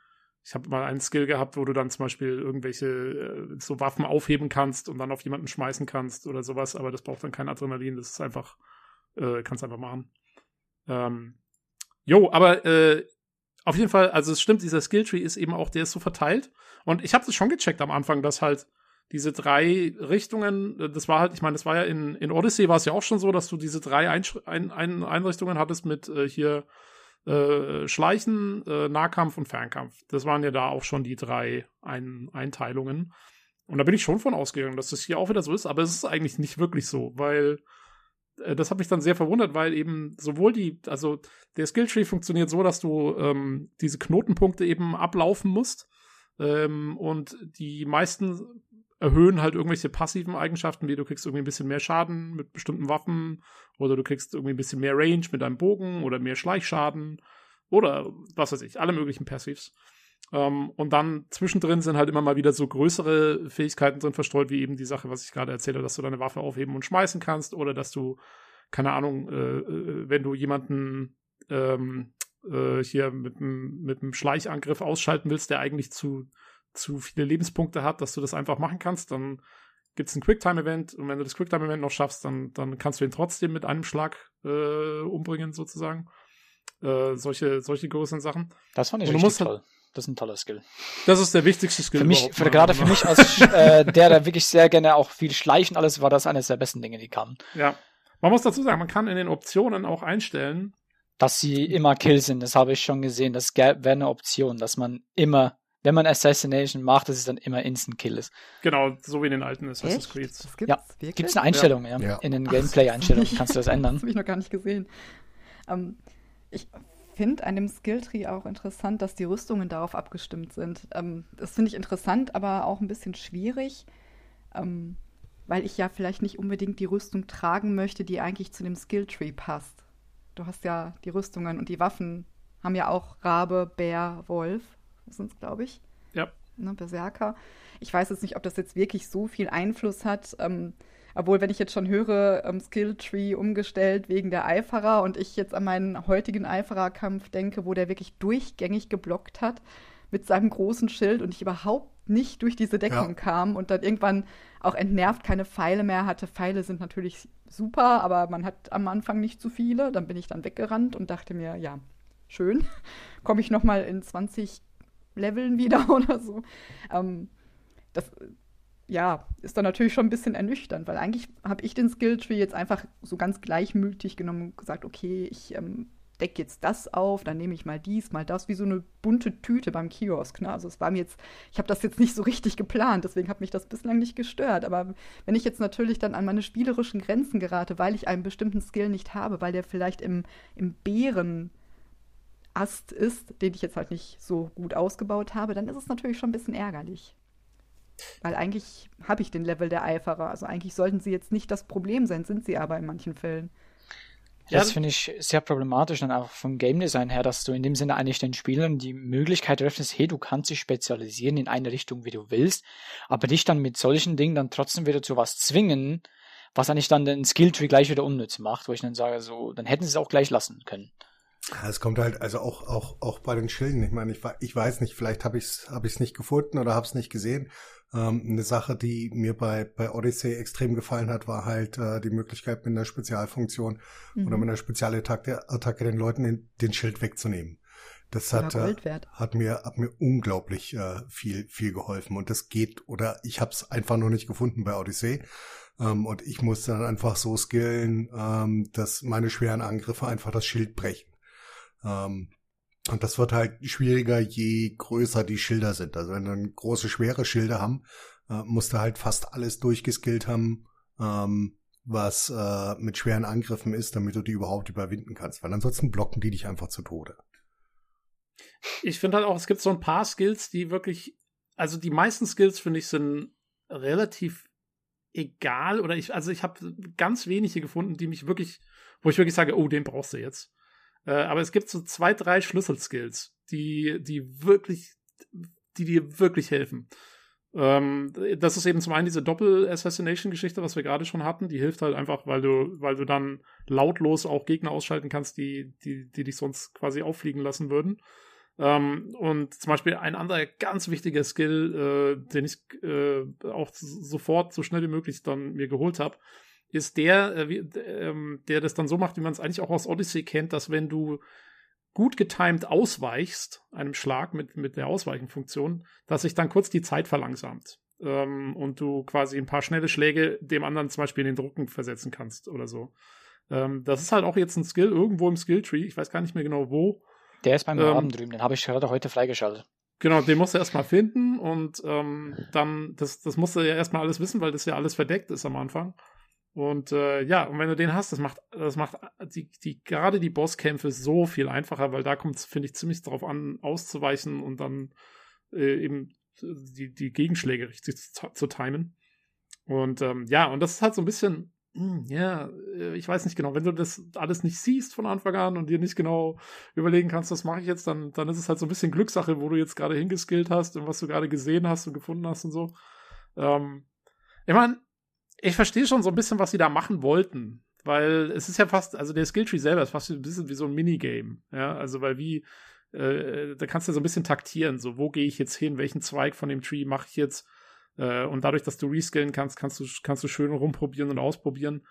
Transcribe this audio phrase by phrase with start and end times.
[0.45, 4.03] ich habe mal einen Skill gehabt, wo du dann zum Beispiel irgendwelche äh, so Waffen
[4.03, 7.47] aufheben kannst und dann auf jemanden schmeißen kannst oder sowas, aber das braucht dann kein
[7.47, 8.57] Adrenalin, das ist einfach,
[9.15, 10.11] äh, kannst einfach machen.
[10.87, 11.35] Ähm,
[12.03, 13.05] jo, aber äh,
[13.65, 16.51] auf jeden Fall, also es stimmt, dieser Skilltree ist eben auch, der ist so verteilt.
[16.85, 18.67] Und ich habe das schon gecheckt am Anfang, dass halt
[19.11, 22.67] diese drei Richtungen, äh, das war halt, ich meine, das war ja in, in Odyssey
[22.67, 25.85] war es ja auch schon so, dass du diese drei Einsch ein, ein Einrichtungen hattest
[25.85, 26.65] mit äh, hier
[27.25, 29.95] äh, Schleichen, äh, Nahkampf und Fernkampf.
[30.09, 33.13] Das waren ja da auch schon die drei ein Einteilungen.
[33.65, 35.83] Und da bin ich schon von ausgegangen, dass das hier auch wieder so ist, aber
[35.83, 37.59] es ist eigentlich nicht wirklich so, weil
[38.55, 41.19] das hat mich dann sehr verwundert, weil eben sowohl die, also
[41.57, 45.87] der Skilltree funktioniert so, dass du ähm, diese Knotenpunkte eben ablaufen musst.
[46.39, 48.63] Ähm, und die meisten
[48.99, 52.87] erhöhen halt irgendwelche passiven Eigenschaften, wie du kriegst irgendwie ein bisschen mehr Schaden mit bestimmten
[52.87, 53.43] Waffen
[53.77, 57.21] oder du kriegst irgendwie ein bisschen mehr Range mit deinem Bogen oder mehr Schleichschaden
[57.69, 59.73] oder was weiß ich, alle möglichen Passives.
[60.33, 64.61] Ähm, und dann zwischendrin sind halt immer mal wieder so größere Fähigkeiten drin verstreut, wie
[64.61, 67.21] eben die Sache, was ich gerade erzählt habe, dass du deine Waffe aufheben und schmeißen
[67.21, 68.17] kannst oder dass du,
[68.71, 71.15] keine Ahnung, äh, äh wenn du jemanden
[71.49, 72.13] ähm,
[72.49, 76.27] äh, hier mit einem Schleichangriff ausschalten willst, der eigentlich zu,
[76.73, 79.39] zu viele Lebenspunkte hat, dass du das einfach machen kannst, dann
[79.95, 83.05] gibt es ein Quicktime-Event und wenn du das Quicktime-Event noch schaffst, dann, dann kannst du
[83.05, 86.07] ihn trotzdem mit einem Schlag äh, umbringen, sozusagen.
[86.81, 88.49] Äh, solche, solche großen Sachen.
[88.73, 89.61] Das fand ich und richtig toll.
[89.93, 90.61] Das ist ein toller Skill.
[91.05, 92.01] Das ist der wichtigste Skill.
[92.01, 95.31] Für mich, für, gerade für mich als äh, der, der wirklich sehr gerne auch viel
[95.31, 97.37] schleichen alles, war das eines der besten Dinge, die kamen.
[97.53, 97.75] Ja.
[98.21, 100.73] Man muss dazu sagen, man kann in den Optionen auch einstellen,
[101.17, 102.41] dass sie immer Kill sind.
[102.41, 103.33] Das habe ich schon gesehen.
[103.33, 107.61] Das wäre eine Option, dass man immer wenn man Assassination macht, dass es dann immer
[107.63, 108.31] Instant Kill ist.
[108.61, 110.31] Genau, so wie in den alten Assassin's Creed.
[110.65, 111.99] Ja, gibt es eine Einstellung, ja.
[111.99, 112.17] ja.
[112.17, 113.95] In den Gameplay-Einstellungen kannst du das ändern.
[113.95, 114.87] Das habe ich noch gar nicht gesehen.
[115.67, 115.97] Ähm,
[116.51, 116.67] ich
[117.15, 120.87] finde an dem Skilltree auch interessant, dass die Rüstungen darauf abgestimmt sind.
[120.93, 123.85] Ähm, das finde ich interessant, aber auch ein bisschen schwierig,
[124.53, 124.95] ähm,
[125.47, 129.31] weil ich ja vielleicht nicht unbedingt die Rüstung tragen möchte, die eigentlich zu dem Skilltree
[129.31, 129.83] passt.
[130.35, 132.25] Du hast ja die Rüstungen und die Waffen
[132.63, 134.63] haben ja auch Rabe, Bär, Wolf
[135.07, 135.81] sind es, glaube ich.
[136.13, 136.31] Ja.
[136.55, 137.35] Ne, Berserker.
[137.79, 140.35] Ich weiß jetzt nicht, ob das jetzt wirklich so viel Einfluss hat.
[140.39, 140.73] Ähm,
[141.15, 145.53] obwohl, wenn ich jetzt schon höre, ähm, Skilltree umgestellt wegen der Eiferer und ich jetzt
[145.53, 149.61] an meinen heutigen Eiferer-Kampf denke, wo der wirklich durchgängig geblockt hat
[150.11, 153.13] mit seinem großen Schild und ich überhaupt nicht durch diese Deckung ja.
[153.13, 154.25] kam und dann irgendwann
[154.59, 156.27] auch entnervt keine Pfeile mehr hatte.
[156.27, 159.91] Pfeile sind natürlich super, aber man hat am Anfang nicht zu viele.
[159.91, 161.79] Dann bin ich dann weggerannt und dachte mir, ja,
[162.27, 162.65] schön.
[163.23, 164.61] Komme ich noch mal in 20
[165.15, 166.41] leveln wieder oder so.
[166.91, 167.29] Ähm,
[167.93, 168.11] das
[168.87, 172.53] ja, ist dann natürlich schon ein bisschen ernüchternd, weil eigentlich habe ich den Skilltree jetzt
[172.53, 175.87] einfach so ganz gleichmütig genommen und gesagt, okay, ich ähm,
[176.19, 179.41] decke jetzt das auf, dann nehme ich mal dies, mal das, wie so eine bunte
[179.41, 180.41] Tüte beim Kiosk.
[180.41, 180.51] Ne?
[180.51, 181.19] Also es war mir jetzt,
[181.51, 184.65] ich habe das jetzt nicht so richtig geplant, deswegen hat mich das bislang nicht gestört.
[184.65, 184.93] Aber
[185.25, 188.89] wenn ich jetzt natürlich dann an meine spielerischen Grenzen gerate, weil ich einen bestimmten Skill
[188.89, 190.23] nicht habe, weil der vielleicht im,
[190.55, 191.49] im Bären
[192.53, 196.19] Ast ist, den ich jetzt halt nicht so gut ausgebaut habe, dann ist es natürlich
[196.19, 197.15] schon ein bisschen ärgerlich.
[198.21, 200.29] Weil eigentlich habe ich den Level der Eiferer.
[200.29, 203.49] Also eigentlich sollten sie jetzt nicht das Problem sein, sind sie aber in manchen Fällen.
[204.49, 207.63] Ja, das finde ich sehr problematisch dann auch vom Game Design her, dass du in
[207.63, 211.71] dem Sinne eigentlich den Spielern die Möglichkeit öffnest, hey, du kannst dich spezialisieren in eine
[211.71, 212.65] Richtung, wie du willst,
[213.07, 216.01] aber dich dann mit solchen Dingen dann trotzdem wieder zu was zwingen,
[216.53, 219.65] was eigentlich dann den Skilltree gleich wieder unnütz macht, wo ich dann sage, so, dann
[219.65, 220.91] hätten sie es auch gleich lassen können.
[221.67, 223.83] Es kommt halt also auch auch auch bei den Schilden.
[223.83, 226.73] Ich meine, ich, ich weiß nicht, vielleicht habe ich es hab ich's nicht gefunden oder
[226.73, 227.49] habe es nicht gesehen.
[227.93, 232.11] Ähm, eine Sache, die mir bei bei Odyssey extrem gefallen hat, war halt äh, die
[232.11, 233.81] Möglichkeit mit einer Spezialfunktion
[234.15, 234.27] mhm.
[234.27, 237.59] oder mit einer Spezialattacke Attacke den Leuten den, den Schild wegzunehmen.
[238.09, 238.75] Das hat, äh,
[239.11, 243.51] hat mir hat mir unglaublich äh, viel viel geholfen und das geht oder ich habe
[243.51, 245.21] es einfach noch nicht gefunden bei Odyssey.
[245.79, 250.45] Ähm, und ich musste dann einfach so skillen, ähm, dass meine schweren Angriffe einfach das
[250.45, 251.12] Schild brechen.
[251.83, 252.29] Ähm,
[252.89, 255.95] und das wird halt schwieriger, je größer die Schilder sind.
[255.95, 257.83] Also wenn dann große, schwere Schilder haben,
[258.29, 260.65] äh, musst du halt fast alles durchgeskillt haben,
[260.99, 265.43] ähm, was äh, mit schweren Angriffen ist, damit du die überhaupt überwinden kannst.
[265.43, 267.17] Weil ansonsten blocken die dich einfach zu Tode.
[268.81, 271.17] Ich finde halt auch, es gibt so ein paar Skills, die wirklich,
[271.55, 273.33] also die meisten Skills, finde ich, sind
[273.69, 274.45] relativ
[275.13, 275.79] egal.
[275.79, 278.61] Oder ich, also ich habe ganz wenige gefunden, die mich wirklich,
[279.01, 280.52] wo ich wirklich sage, oh, den brauchst du jetzt.
[281.05, 284.93] Äh, aber es gibt so zwei, drei Schlüsselskills, die, die wirklich,
[285.77, 286.87] die dir wirklich helfen.
[287.55, 291.49] Ähm, das ist eben zum einen diese Doppel-Assassination-Geschichte, was wir gerade schon hatten.
[291.49, 295.73] Die hilft halt einfach, weil du, weil du dann lautlos auch Gegner ausschalten kannst, die,
[295.83, 298.01] die, die dich sonst quasi auffliegen lassen würden.
[298.57, 304.53] Ähm, und zum Beispiel ein anderer ganz wichtiger Skill, äh, den ich äh, auch sofort
[304.53, 306.17] so schnell wie möglich dann mir geholt habe,
[306.73, 309.87] ist der, äh, äh, der das dann so macht, wie man es eigentlich auch aus
[309.87, 311.19] Odyssey kennt, dass wenn du
[311.93, 317.07] gut getimed ausweichst, einem Schlag mit, mit der Ausweichenfunktion, dass sich dann kurz die Zeit
[317.07, 317.79] verlangsamt.
[318.01, 321.67] Ähm, und du quasi ein paar schnelle Schläge dem anderen zum Beispiel in den Drucken
[321.67, 322.93] versetzen kannst oder so.
[323.49, 325.85] Ähm, das ist halt auch jetzt ein Skill irgendwo im Skilltree.
[325.85, 327.03] Ich weiß gar nicht mehr genau wo.
[327.45, 329.65] Der ist beim ähm, Abend drüben, den habe ich gerade heute freigeschaltet.
[329.99, 334.01] Genau, den musst du erstmal finden und ähm, dann, das, das musst du ja erstmal
[334.01, 335.93] alles wissen, weil das ja alles verdeckt ist am Anfang.
[336.53, 338.95] Und äh, ja, und wenn du den hast, das macht, das macht
[339.33, 343.01] die, die, gerade die Bosskämpfe so viel einfacher, weil da kommt es, finde ich, ziemlich
[343.01, 344.93] darauf an, auszuweichen und dann
[345.51, 346.09] äh, eben
[346.41, 348.95] die, die Gegenschläge richtig zu, zu timen.
[349.65, 353.25] Und ähm, ja, und das ist halt so ein bisschen hm, ja, äh, ich weiß
[353.25, 356.37] nicht genau, wenn du das alles nicht siehst von Anfang an und dir nicht genau
[356.75, 359.41] überlegen kannst, was mache ich jetzt, dann, dann ist es halt so ein bisschen Glückssache,
[359.41, 362.45] wo du jetzt gerade hingeskillt hast und was du gerade gesehen hast und gefunden hast
[362.45, 362.73] und so.
[363.37, 363.85] Ähm,
[364.45, 364.77] ich meine,
[365.43, 368.65] ich verstehe schon so ein bisschen, was sie da machen wollten, weil es ist ja
[368.65, 371.99] fast, also der Skilltree selber ist fast ein bisschen wie so ein Minigame, ja, also
[372.01, 372.45] weil wie,
[372.93, 376.01] äh, da kannst du so ein bisschen taktieren, so wo gehe ich jetzt hin, welchen
[376.01, 377.45] Zweig von dem Tree mache ich jetzt,
[377.97, 381.85] äh, und dadurch, dass du reskillen kannst, kannst du, kannst du schön rumprobieren und ausprobieren.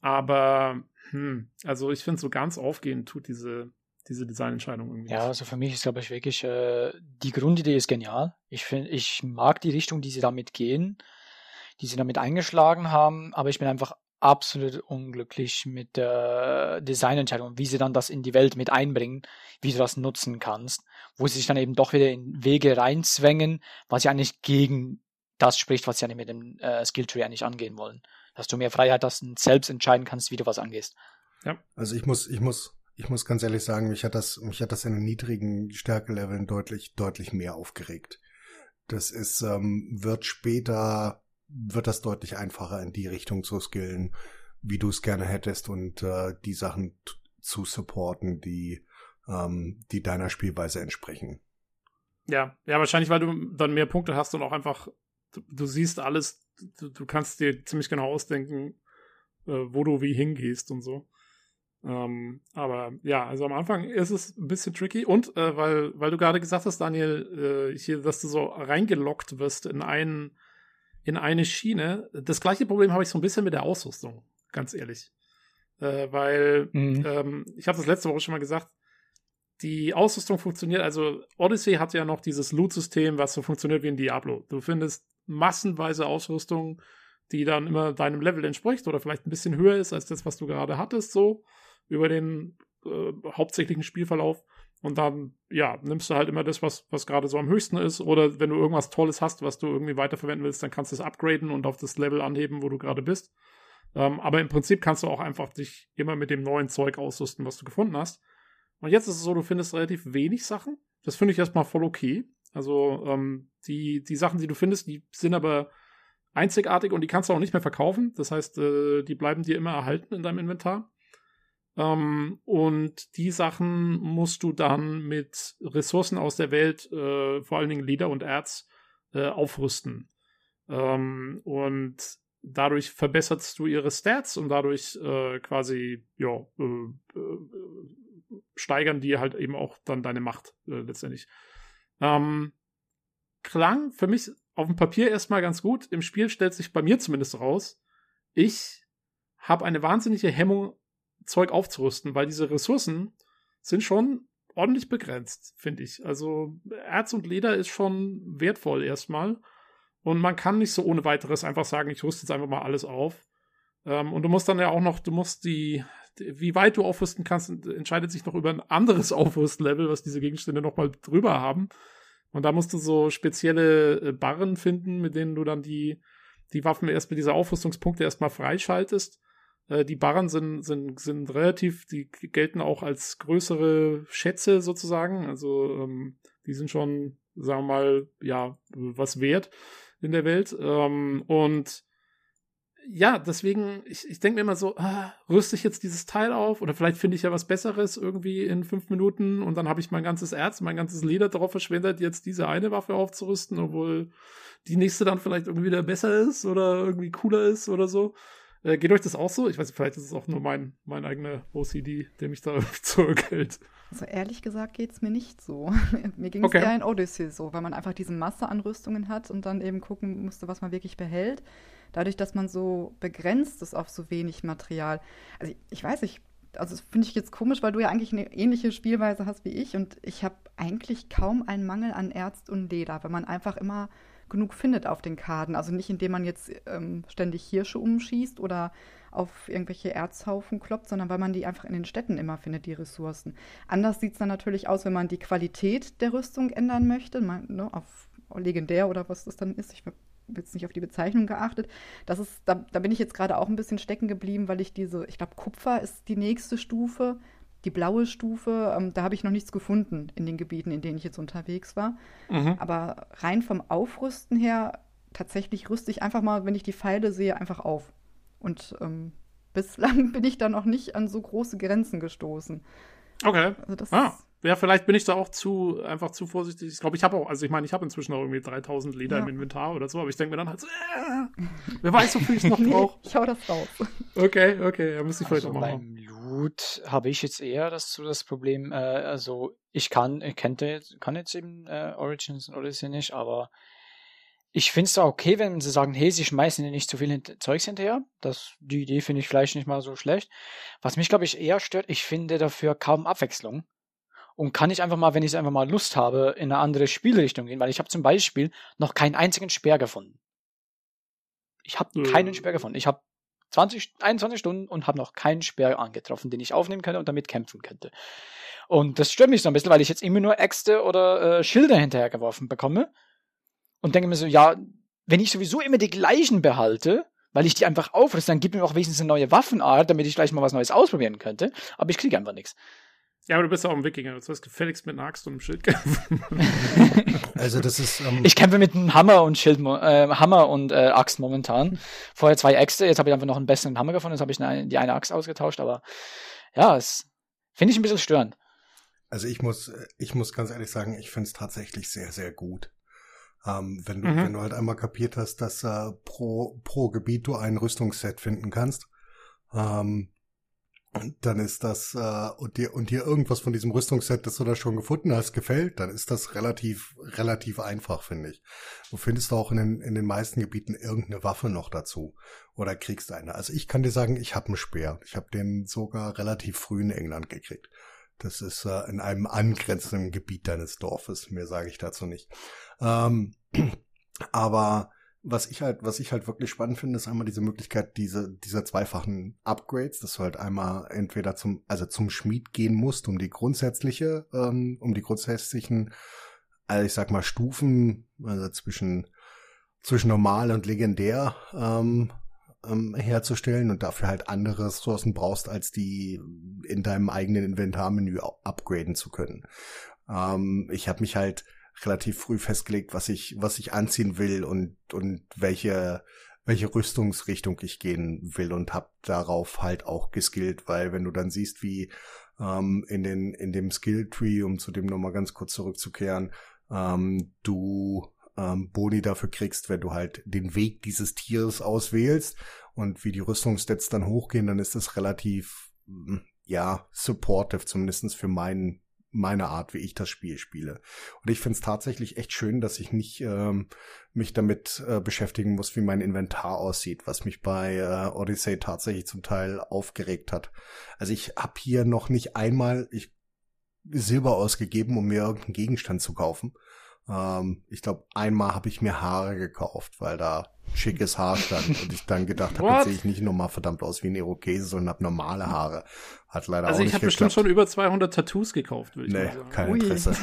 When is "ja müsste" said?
284.96-285.22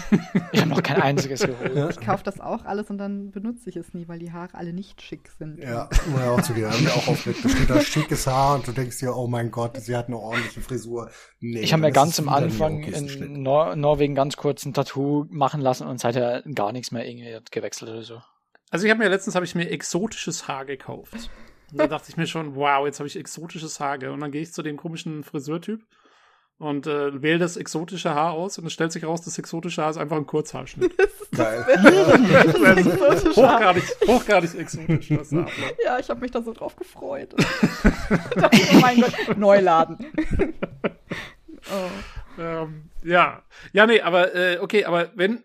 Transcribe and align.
Ich 0.52 0.60
habe 0.60 0.70
noch 0.72 0.84
kein 0.84 1.02
einziges 1.02 1.40
geholt. 1.40 1.92
Ich 1.92 2.06
kaufe 2.06 2.22
das 2.26 2.42
auch 2.42 2.66
alles 2.66 2.90
und 2.90 2.98
dann 2.98 3.32
benutze 3.32 3.70
ich 3.70 3.78
es 3.78 3.94
nie, 3.94 4.10
weil 4.10 4.20
die 4.20 4.34
Haare 4.34 4.54
alle 4.56 4.74
nicht 4.74 5.02
schick 5.02 5.30
sind. 5.40 5.58
Ja, 5.60 5.88
muss 6.10 6.20
ich 6.22 6.28
auch 6.28 6.42
zugeben. 6.42 6.70
Haben 6.70 6.84
wir 6.86 6.94
auch 6.96 7.08
aufgeregt. 7.08 7.46
Da 7.46 7.50
steht 7.50 7.70
da 7.70 7.80
schickes 7.82 8.28
Haar 8.28 8.56
und 8.56 8.68
du 8.68 8.74
denkst 8.74 9.00
dir, 9.00 9.16
oh 9.16 9.28
mein 9.28 9.52
Gott, 9.52 9.78
sie 9.78 9.96
hat 9.96 10.08
eine 10.08 10.18
ordentliche 10.18 10.60
Frisur. 10.60 11.10
Nee, 11.40 11.62
Ich 11.62 11.72
habe 11.72 11.82
mir 11.82 11.94
ganz 11.94 12.20
am 12.20 12.28
Anfang 12.28 12.84
in 12.84 13.42
Nor 13.42 13.78
Norwegen 13.78 14.14
ganz 14.14 14.36
kurz 14.36 14.66
ein 14.66 14.74
Tattoo 14.74 15.28
machen 15.30 15.62
lassen 15.62 15.88
und 15.88 16.02
seither 16.02 16.44
gar 16.54 16.74
nichts 16.74 16.92
mehr 16.92 17.08
irgendwie 17.08 17.38
gewechselt 17.52 17.90
oder 17.90 18.04
so. 18.04 18.22
Also 18.72 18.86
ich 18.86 18.92
habe 18.92 19.04
mir 19.04 19.10
letztens 19.10 19.36
habe 19.36 19.46
ich 19.46 19.54
mir 19.54 19.70
exotisches 19.70 20.48
Haar 20.48 20.66
gekauft. 20.66 21.30
Und 21.72 21.78
da 21.78 21.88
dachte 21.88 22.10
ich 22.10 22.18
mir 22.18 22.26
schon, 22.26 22.56
wow, 22.56 22.86
jetzt 22.86 23.00
habe 23.00 23.08
ich 23.08 23.18
exotisches 23.18 23.80
Haar. 23.80 23.98
gell? 23.98 24.10
Und 24.10 24.22
dann 24.22 24.32
gehe 24.32 24.42
ich 24.42 24.54
zu 24.54 24.64
dem 24.64 24.78
komischen 24.78 25.24
Friseurtyp 25.24 25.86
und 26.58 26.88
äh, 26.88 27.22
wähle 27.22 27.40
das 27.40 27.58
exotische 27.58 28.14
Haar 28.14 28.32
aus 28.32 28.58
und 28.58 28.66
es 28.68 28.74
stellt 28.74 28.92
sich 28.92 29.04
raus, 29.04 29.22
das 29.22 29.38
exotische 29.38 29.82
Haar 29.82 29.90
ist 29.90 29.98
einfach 29.98 30.16
ein 30.16 30.28
Kurzhaarschnitt. 30.28 30.96
Geil. 31.36 31.66
Exotisch 32.78 33.36
hochgradig, 33.36 33.84
hochgradig 34.08 34.56
exotisch. 34.56 35.10
Das 35.10 35.32
Haar. 35.32 35.48
Ja, 35.84 36.00
ich 36.00 36.10
habe 36.10 36.22
mich 36.22 36.32
da 36.32 36.42
so 36.42 36.54
drauf 36.54 36.76
gefreut. 36.76 37.34
dachte, 38.36 38.62
oh 38.74 38.80
mein 38.80 39.02
Gott, 39.02 39.38
Neuladen. 39.38 39.98
oh. 41.72 42.42
Ähm, 42.42 42.90
ja, 43.04 43.44
ja, 43.74 43.88
nee, 43.88 44.00
aber 44.00 44.34
äh, 44.36 44.60
okay, 44.60 44.86
aber 44.86 45.12
wenn 45.16 45.44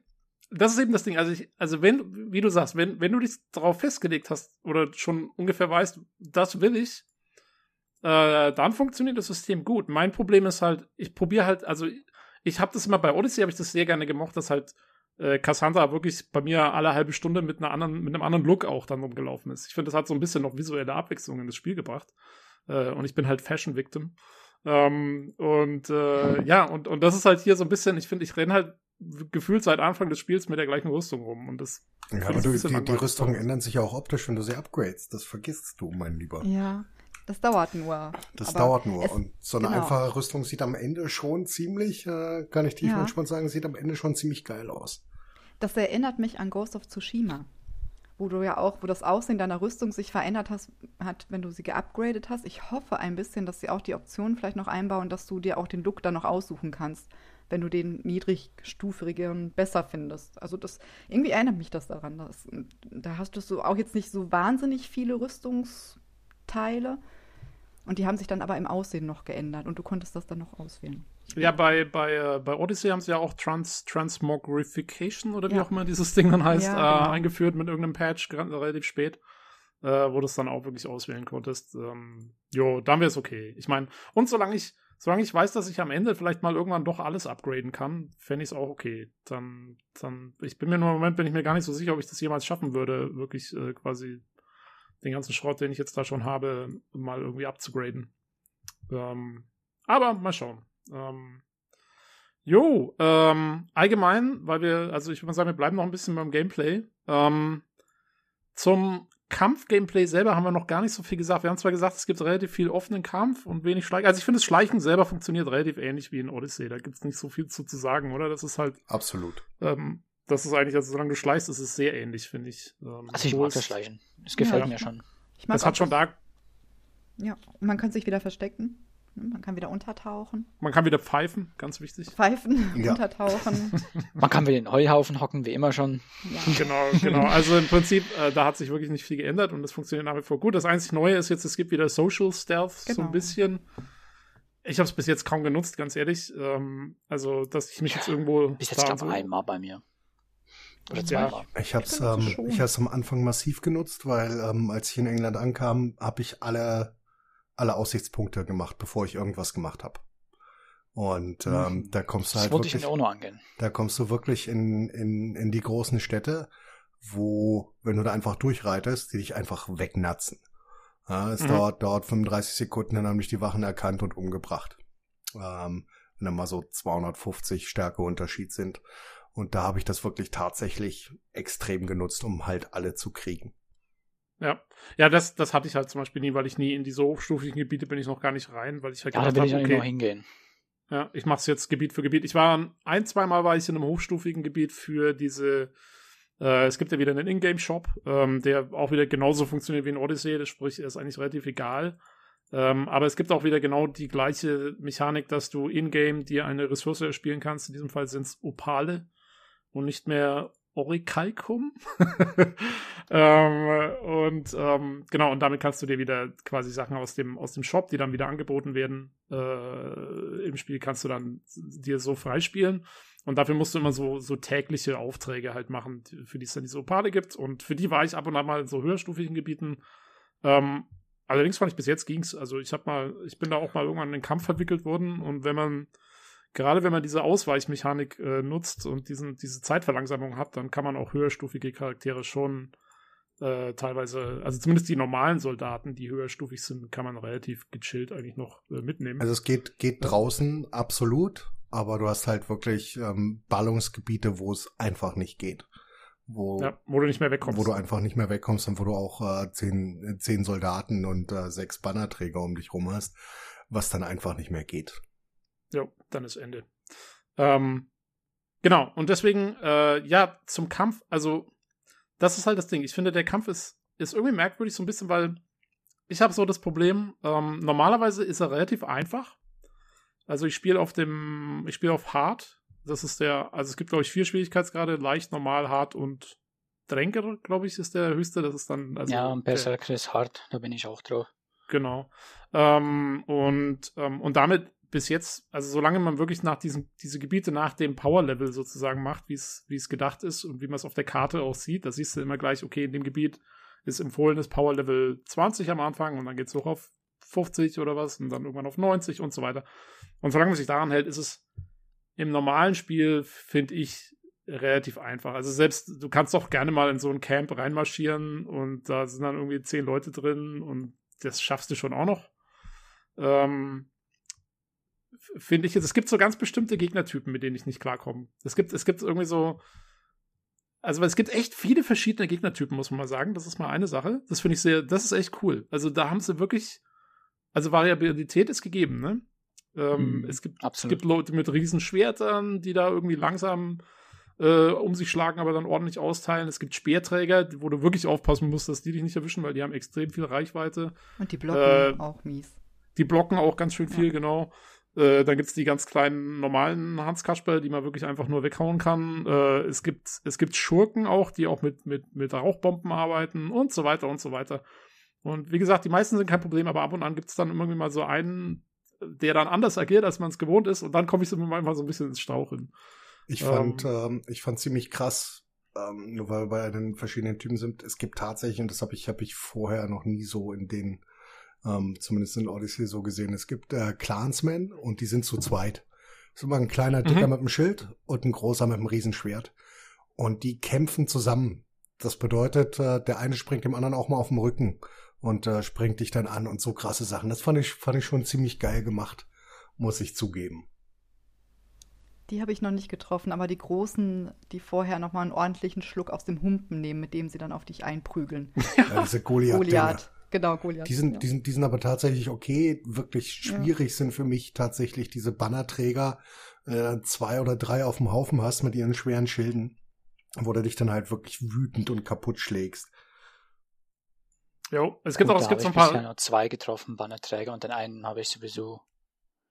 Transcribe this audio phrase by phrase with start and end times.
[0.50, 3.18] das ist eben das Ding, also ich, also wenn, wie du sagst, wenn wenn du
[3.18, 7.04] dich darauf festgelegt hast oder schon ungefähr weißt, das will ich,
[8.02, 9.88] äh, dann funktioniert das System gut.
[9.88, 11.86] Mein Problem ist halt, ich probiere halt, also
[12.44, 14.74] ich, habe das immer bei Odyssey, habe ich das sehr gerne gemocht, dass halt
[15.18, 18.64] äh, Cassandra wirklich bei mir alle halbe Stunde mit einer anderen, mit einem anderen Look
[18.64, 19.66] auch dann rumgelaufen ist.
[19.66, 22.12] Ich finde, das hat so ein bisschen noch visuelle Abwechslung in das Spiel gebracht.
[22.68, 24.14] Äh, und ich bin halt Fashion Victim.
[24.64, 28.24] Ähm, und äh, ja, und, und das ist halt hier so ein bisschen, ich finde,
[28.24, 28.74] ich renne halt
[29.30, 31.48] gefühlt seit Anfang des Spiels mit der gleichen Rüstung rum.
[31.48, 32.98] Und das Ja, aber ist du, ein bisschen die, die.
[32.98, 35.08] Rüstungen ändern sich ja auch optisch, wenn du sie upgrades.
[35.08, 36.42] Das vergisst du, mein Lieber.
[36.44, 36.84] Ja,
[37.26, 38.12] das dauert nur.
[38.36, 39.04] Das Aber dauert nur.
[39.04, 39.80] es- Und so eine genau.
[39.82, 43.00] einfache Rüstung sieht am Ende schon ziemlich, äh, kann ich tief Ja.
[43.00, 45.04] entspannt sagen, sieht am Ende schon ziemlich geil aus.
[45.60, 47.44] Das erinnert mich an Ghost of Tsushima.
[48.18, 51.50] wo du ja auch, wo das Aussehen deiner Rüstung sich verändert hast, hat, wenn du
[51.50, 52.46] sie geupgradet hast.
[52.46, 55.58] Ich hoffe ein bisschen, dass sie auch die Option vielleicht noch einbauen, dass du dir
[55.58, 57.10] auch den Look dann noch aussuchen kannst,
[57.48, 60.40] wenn du den niedrigstufigeren besser findest.
[60.42, 60.78] Also das,
[61.08, 62.18] irgendwie erinnert mich das daran.
[62.18, 62.46] Dass,
[62.90, 66.98] da hast du so auch jetzt nicht so wahnsinnig viele Rüstungsteile.
[67.86, 70.38] Und die haben sich dann aber im Aussehen noch geändert und du konntest das dann
[70.38, 71.04] noch auswählen.
[71.36, 75.62] Ja, bei, bei, äh, bei Odyssey haben sie ja auch Trans Transmogrification oder wie ja.
[75.62, 77.10] auch immer dieses Ding dann heißt, ja, genau.
[77.10, 79.20] äh, eingeführt mit irgendeinem Patch relativ spät,
[79.82, 81.76] äh, wo du es dann auch wirklich auswählen konntest.
[81.76, 83.54] Ähm, jo, dann wäre es okay.
[83.56, 86.84] Ich meine, und solange ich, solange ich weiß, dass ich am Ende vielleicht mal irgendwann
[86.84, 89.10] doch alles upgraden kann, fände ich es auch okay.
[89.24, 91.92] Dann, dann, ich bin mir nur im Moment, bin ich mir gar nicht so sicher,
[91.92, 94.22] ob ich das jemals schaffen würde, wirklich äh, quasi
[95.04, 98.12] den ganzen Schrott, den ich jetzt da schon habe, mal irgendwie abzugraden.
[98.90, 99.44] Ähm,
[99.84, 100.64] aber mal schauen.
[100.92, 101.42] Ähm,
[102.44, 106.14] jo, ähm, allgemein, weil wir, also ich würde mal sagen, wir bleiben noch ein bisschen
[106.14, 106.84] beim Gameplay.
[107.06, 107.62] Ähm,
[108.54, 111.42] zum Kampf-Gameplay selber haben wir noch gar nicht so viel gesagt.
[111.42, 114.06] Wir haben zwar gesagt, es gibt relativ viel offenen Kampf und wenig Schleichen.
[114.06, 116.68] Also ich finde, das Schleichen selber funktioniert relativ ähnlich wie in Odyssey.
[116.68, 118.28] Da gibt es nicht so viel zu, zu sagen, oder?
[118.28, 118.76] Das ist halt.
[118.86, 119.44] Absolut.
[119.60, 122.74] Ähm, das ist eigentlich, also solange du schleichst, ist es sehr ähnlich, finde ich.
[122.82, 124.00] Ähm, also ich mag das Schleichen.
[124.24, 124.66] Es gefällt ja.
[124.66, 125.02] mir schon.
[125.38, 126.14] Ich mag das hat schon da.
[127.18, 128.85] Ja, und man kann sich wieder verstecken.
[129.18, 130.46] Man kann wieder untertauchen.
[130.60, 132.10] Man kann wieder pfeifen, ganz wichtig.
[132.10, 132.92] Pfeifen, ja.
[132.92, 133.72] untertauchen.
[134.14, 136.00] Man kann wieder in den Heuhaufen hocken, wie immer schon.
[136.24, 136.40] Ja.
[136.58, 137.26] Genau, genau.
[137.26, 140.16] Also im Prinzip, äh, da hat sich wirklich nicht viel geändert und das funktioniert nach
[140.16, 140.54] wie vor gut.
[140.54, 142.94] Das einzig Neue ist jetzt, es gibt wieder Social Stealth, genau.
[142.94, 143.10] so ein genau.
[143.10, 143.60] bisschen.
[144.64, 146.32] Ich habe es bis jetzt kaum genutzt, ganz ehrlich.
[146.38, 148.48] Ähm, also, dass ich mich jetzt irgendwo.
[148.50, 149.82] Bis jetzt gab so einmal bei mir.
[150.90, 154.90] Oder ja, ich habe es ähm, ich hab's am Anfang massiv genutzt, weil ähm, als
[154.90, 156.95] ich in England ankam, habe ich alle
[157.56, 160.00] alle Aussichtspunkte gemacht, bevor ich irgendwas gemacht habe.
[160.92, 161.90] Und ähm, mhm.
[161.90, 163.38] da kommst du halt das wirklich, ich auch noch angehen.
[163.58, 166.48] da kommst du wirklich in, in, in die großen Städte,
[167.00, 170.40] wo, wenn du da einfach durchreitest, die dich einfach wegnatzen.
[171.08, 171.48] Ja, es mhm.
[171.48, 174.76] dauert, dauert 35 Sekunden, dann haben dich die Wachen erkannt und umgebracht.
[175.34, 175.86] Ähm,
[176.18, 178.80] wenn da mal so 250 Stärkeunterschied sind.
[179.32, 183.54] Und da habe ich das wirklich tatsächlich extrem genutzt, um halt alle zu kriegen.
[184.40, 184.60] Ja,
[184.98, 187.56] ja, das, das hatte ich halt zum Beispiel nie, weil ich nie in diese hochstufigen
[187.56, 189.54] Gebiete bin ich noch gar nicht rein, weil ich halt ja, da will hab, ich
[189.54, 190.24] okay, noch hingehen.
[190.90, 192.24] Ja, ich mache es jetzt Gebiet für Gebiet.
[192.24, 195.72] Ich war ein, zweimal war ich in einem hochstufigen Gebiet für diese.
[196.38, 199.96] Äh, es gibt ja wieder einen Ingame-Shop, ähm, der auch wieder genauso funktioniert wie in
[199.96, 200.38] Odyssey.
[200.38, 201.98] Das sprich, er ist eigentlich relativ egal.
[202.52, 206.70] Ähm, aber es gibt auch wieder genau die gleiche Mechanik, dass du in-game dir eine
[206.70, 207.68] Ressource erspielen kannst.
[207.68, 209.08] In diesem Fall sind es Opale
[209.72, 211.72] und nicht mehr Orichalcum.
[213.10, 217.52] ähm, und ähm, genau, und damit kannst du dir wieder quasi Sachen aus dem, aus
[217.52, 222.14] dem Shop, die dann wieder angeboten werden, äh, im Spiel kannst du dann dir so
[222.14, 222.84] freispielen.
[223.24, 226.62] Und dafür musst du immer so, so tägliche Aufträge halt machen, für die es dann
[226.62, 227.34] diese Opale gibt.
[227.34, 229.78] Und für die war ich ab und an mal in so höherstufigen Gebieten.
[230.44, 230.84] Ähm,
[231.26, 232.36] allerdings fand ich bis jetzt ging's.
[232.36, 235.20] Also ich hab mal, ich bin da auch mal irgendwann in den Kampf verwickelt worden.
[235.20, 235.88] Und wenn man
[236.56, 240.96] gerade wenn man diese Ausweichmechanik äh, nutzt und diesen, diese Zeitverlangsamung hat, dann kann man
[240.96, 242.72] auch höherstufige Charaktere schon
[243.40, 248.38] äh, teilweise, also zumindest die normalen Soldaten, die höherstufig sind, kann man relativ gechillt eigentlich
[248.38, 249.20] noch äh, mitnehmen.
[249.20, 254.72] Also es geht, geht draußen absolut, aber du hast halt wirklich ähm, Ballungsgebiete, wo es
[254.78, 255.66] einfach nicht geht.
[256.26, 257.60] Wo, ja, wo du nicht mehr wegkommst.
[257.60, 261.30] Wo du einfach nicht mehr wegkommst und wo du auch äh, zehn, zehn Soldaten und
[261.30, 263.14] äh, sechs Bannerträger um dich rum hast,
[263.68, 265.02] was dann einfach nicht mehr geht.
[265.72, 266.64] Ja, dann ist Ende.
[267.36, 267.90] Ähm,
[268.62, 271.52] genau, und deswegen, äh, ja, zum Kampf, also,
[272.18, 272.82] das ist halt das Ding.
[272.82, 275.34] Ich finde, der Kampf ist, ist irgendwie merkwürdig, so ein bisschen, weil
[276.08, 279.36] ich habe so das Problem, ähm, normalerweise ist er relativ einfach.
[280.26, 282.60] Also ich spiele auf dem, ich spiele auf Hard.
[282.84, 286.36] Das ist der, also es gibt, glaube ich, vier Schwierigkeitsgrade, leicht, normal, hart und
[286.88, 288.42] Dränker, glaube ich, ist der höchste.
[288.42, 289.12] Das ist dann, also.
[289.12, 291.26] Ja, besser ist hart, da bin ich auch drauf.
[291.68, 292.08] Genau.
[292.52, 297.52] Ähm, und, ähm, und damit bis jetzt, also solange man wirklich nach diesen, diese Gebiete
[297.52, 301.04] nach dem Power-Level sozusagen macht, wie es, gedacht ist und wie man es auf der
[301.04, 303.38] Karte auch sieht, da siehst du immer gleich, okay, in dem Gebiet
[303.84, 306.90] ist empfohlenes Power-Level 20 am Anfang und dann geht es hoch auf
[307.26, 309.64] 50 oder was und dann irgendwann auf 90 und so weiter.
[310.22, 311.46] Und solange man sich daran hält, ist es
[312.16, 314.16] im normalen Spiel, finde ich,
[314.48, 315.34] relativ einfach.
[315.34, 319.24] Also selbst, du kannst doch gerne mal in so ein Camp reinmarschieren und da sind
[319.24, 322.30] dann irgendwie zehn Leute drin und das schaffst du schon auch noch.
[323.18, 323.90] Ähm,
[325.36, 328.28] finde ich jetzt, es gibt so ganz bestimmte Gegnertypen, mit denen ich nicht klarkomme.
[328.44, 329.60] Es gibt, es gibt irgendwie so,
[330.82, 333.34] also es gibt echt viele verschiedene Gegnertypen, muss man mal sagen.
[333.34, 334.22] Das ist mal eine Sache.
[334.28, 335.66] Das finde ich sehr, das ist echt cool.
[335.70, 336.80] Also da haben sie wirklich,
[337.52, 339.20] also Variabilität ist gegeben, ne?
[339.76, 343.78] Ähm, mm, es, gibt, es gibt Leute mit Riesenschwertern, die da irgendwie langsam
[344.38, 346.48] äh, um sich schlagen, aber dann ordentlich austeilen.
[346.48, 349.62] Es gibt Speerträger, wo du wirklich aufpassen musst, dass die dich nicht erwischen, weil die
[349.62, 350.92] haben extrem viel Reichweite.
[351.18, 352.54] Und die blocken Äh, auch mies.
[352.96, 354.12] Die blocken auch ganz schön viel, Ja.
[354.12, 354.52] genau.
[354.96, 358.78] Äh, dann gibt's die ganz kleinen normalen Hans Kasper, die man wirklich einfach nur weghauen
[358.78, 359.26] kann.
[359.26, 363.72] Äh, es gibt es gibt Schurken auch, die auch mit mit mit Rauchbomben arbeiten und
[363.72, 364.62] so weiter und so weiter.
[365.22, 367.74] Und wie gesagt, die meisten sind kein Problem, aber ab und an gibt's dann irgendwie
[367.74, 368.64] mal so einen,
[369.02, 371.74] der dann anders agiert, als man es gewohnt ist, und dann komme ich so manchmal
[371.74, 372.72] so ein bisschen ins Stauchen.
[373.26, 373.48] Ich Ähm.
[373.48, 375.44] fand, ähm, ich fand ziemlich krass,
[375.76, 377.82] ähm, nur weil wir bei den verschiedenen Typen sind.
[377.82, 381.00] Es gibt tatsächlich, und das habe ich, habe ich vorher noch nie so in den,
[381.66, 383.34] ähm, zumindest in Odyssey so gesehen.
[383.34, 385.84] Es gibt äh, Clansmen und die sind zu zweit.
[386.32, 387.30] Das ist immer ein kleiner Dicker Mhm.
[387.30, 389.52] mit einem Schild und ein großer mit einem Riesenschwert.
[390.16, 391.64] Und die kämpfen zusammen.
[391.98, 394.78] Das bedeutet, äh, der eine springt dem anderen auch mal auf den Rücken
[395.20, 397.30] und äh, springt dich dann an und so krasse Sachen.
[397.30, 399.26] Das fand ich, fand ich schon ziemlich geil gemacht,
[399.78, 400.68] muss ich zugeben.
[402.30, 406.10] Die habe ich noch nicht getroffen, aber die Großen, die vorher nochmal einen ordentlichen Schluck
[406.10, 408.52] aus dem Humpen nehmen, mit dem sie dann auf dich einprügeln.
[408.76, 409.56] Ja, diese Goliath.
[409.56, 410.10] Goliath.
[410.40, 410.88] Genau, Goliath.
[410.88, 411.18] Die sind, ja.
[411.18, 412.82] die, sind, die sind aber tatsächlich okay.
[412.84, 413.56] Wirklich Ja.
[413.56, 416.18] schwierig sind für mich tatsächlich diese Bannerträger.
[416.66, 419.78] Äh, zwei oder drei auf dem Haufen hast mit ihren schweren Schilden,
[420.36, 422.90] wo du dich dann halt wirklich wütend und kaputt schlägst.
[424.72, 425.88] Jo, es gibt Gut, auch, es gibt habe so ein ich paar.
[425.88, 428.80] bisher nur zwei getroffen, Bannerträger, und den einen habe ich sowieso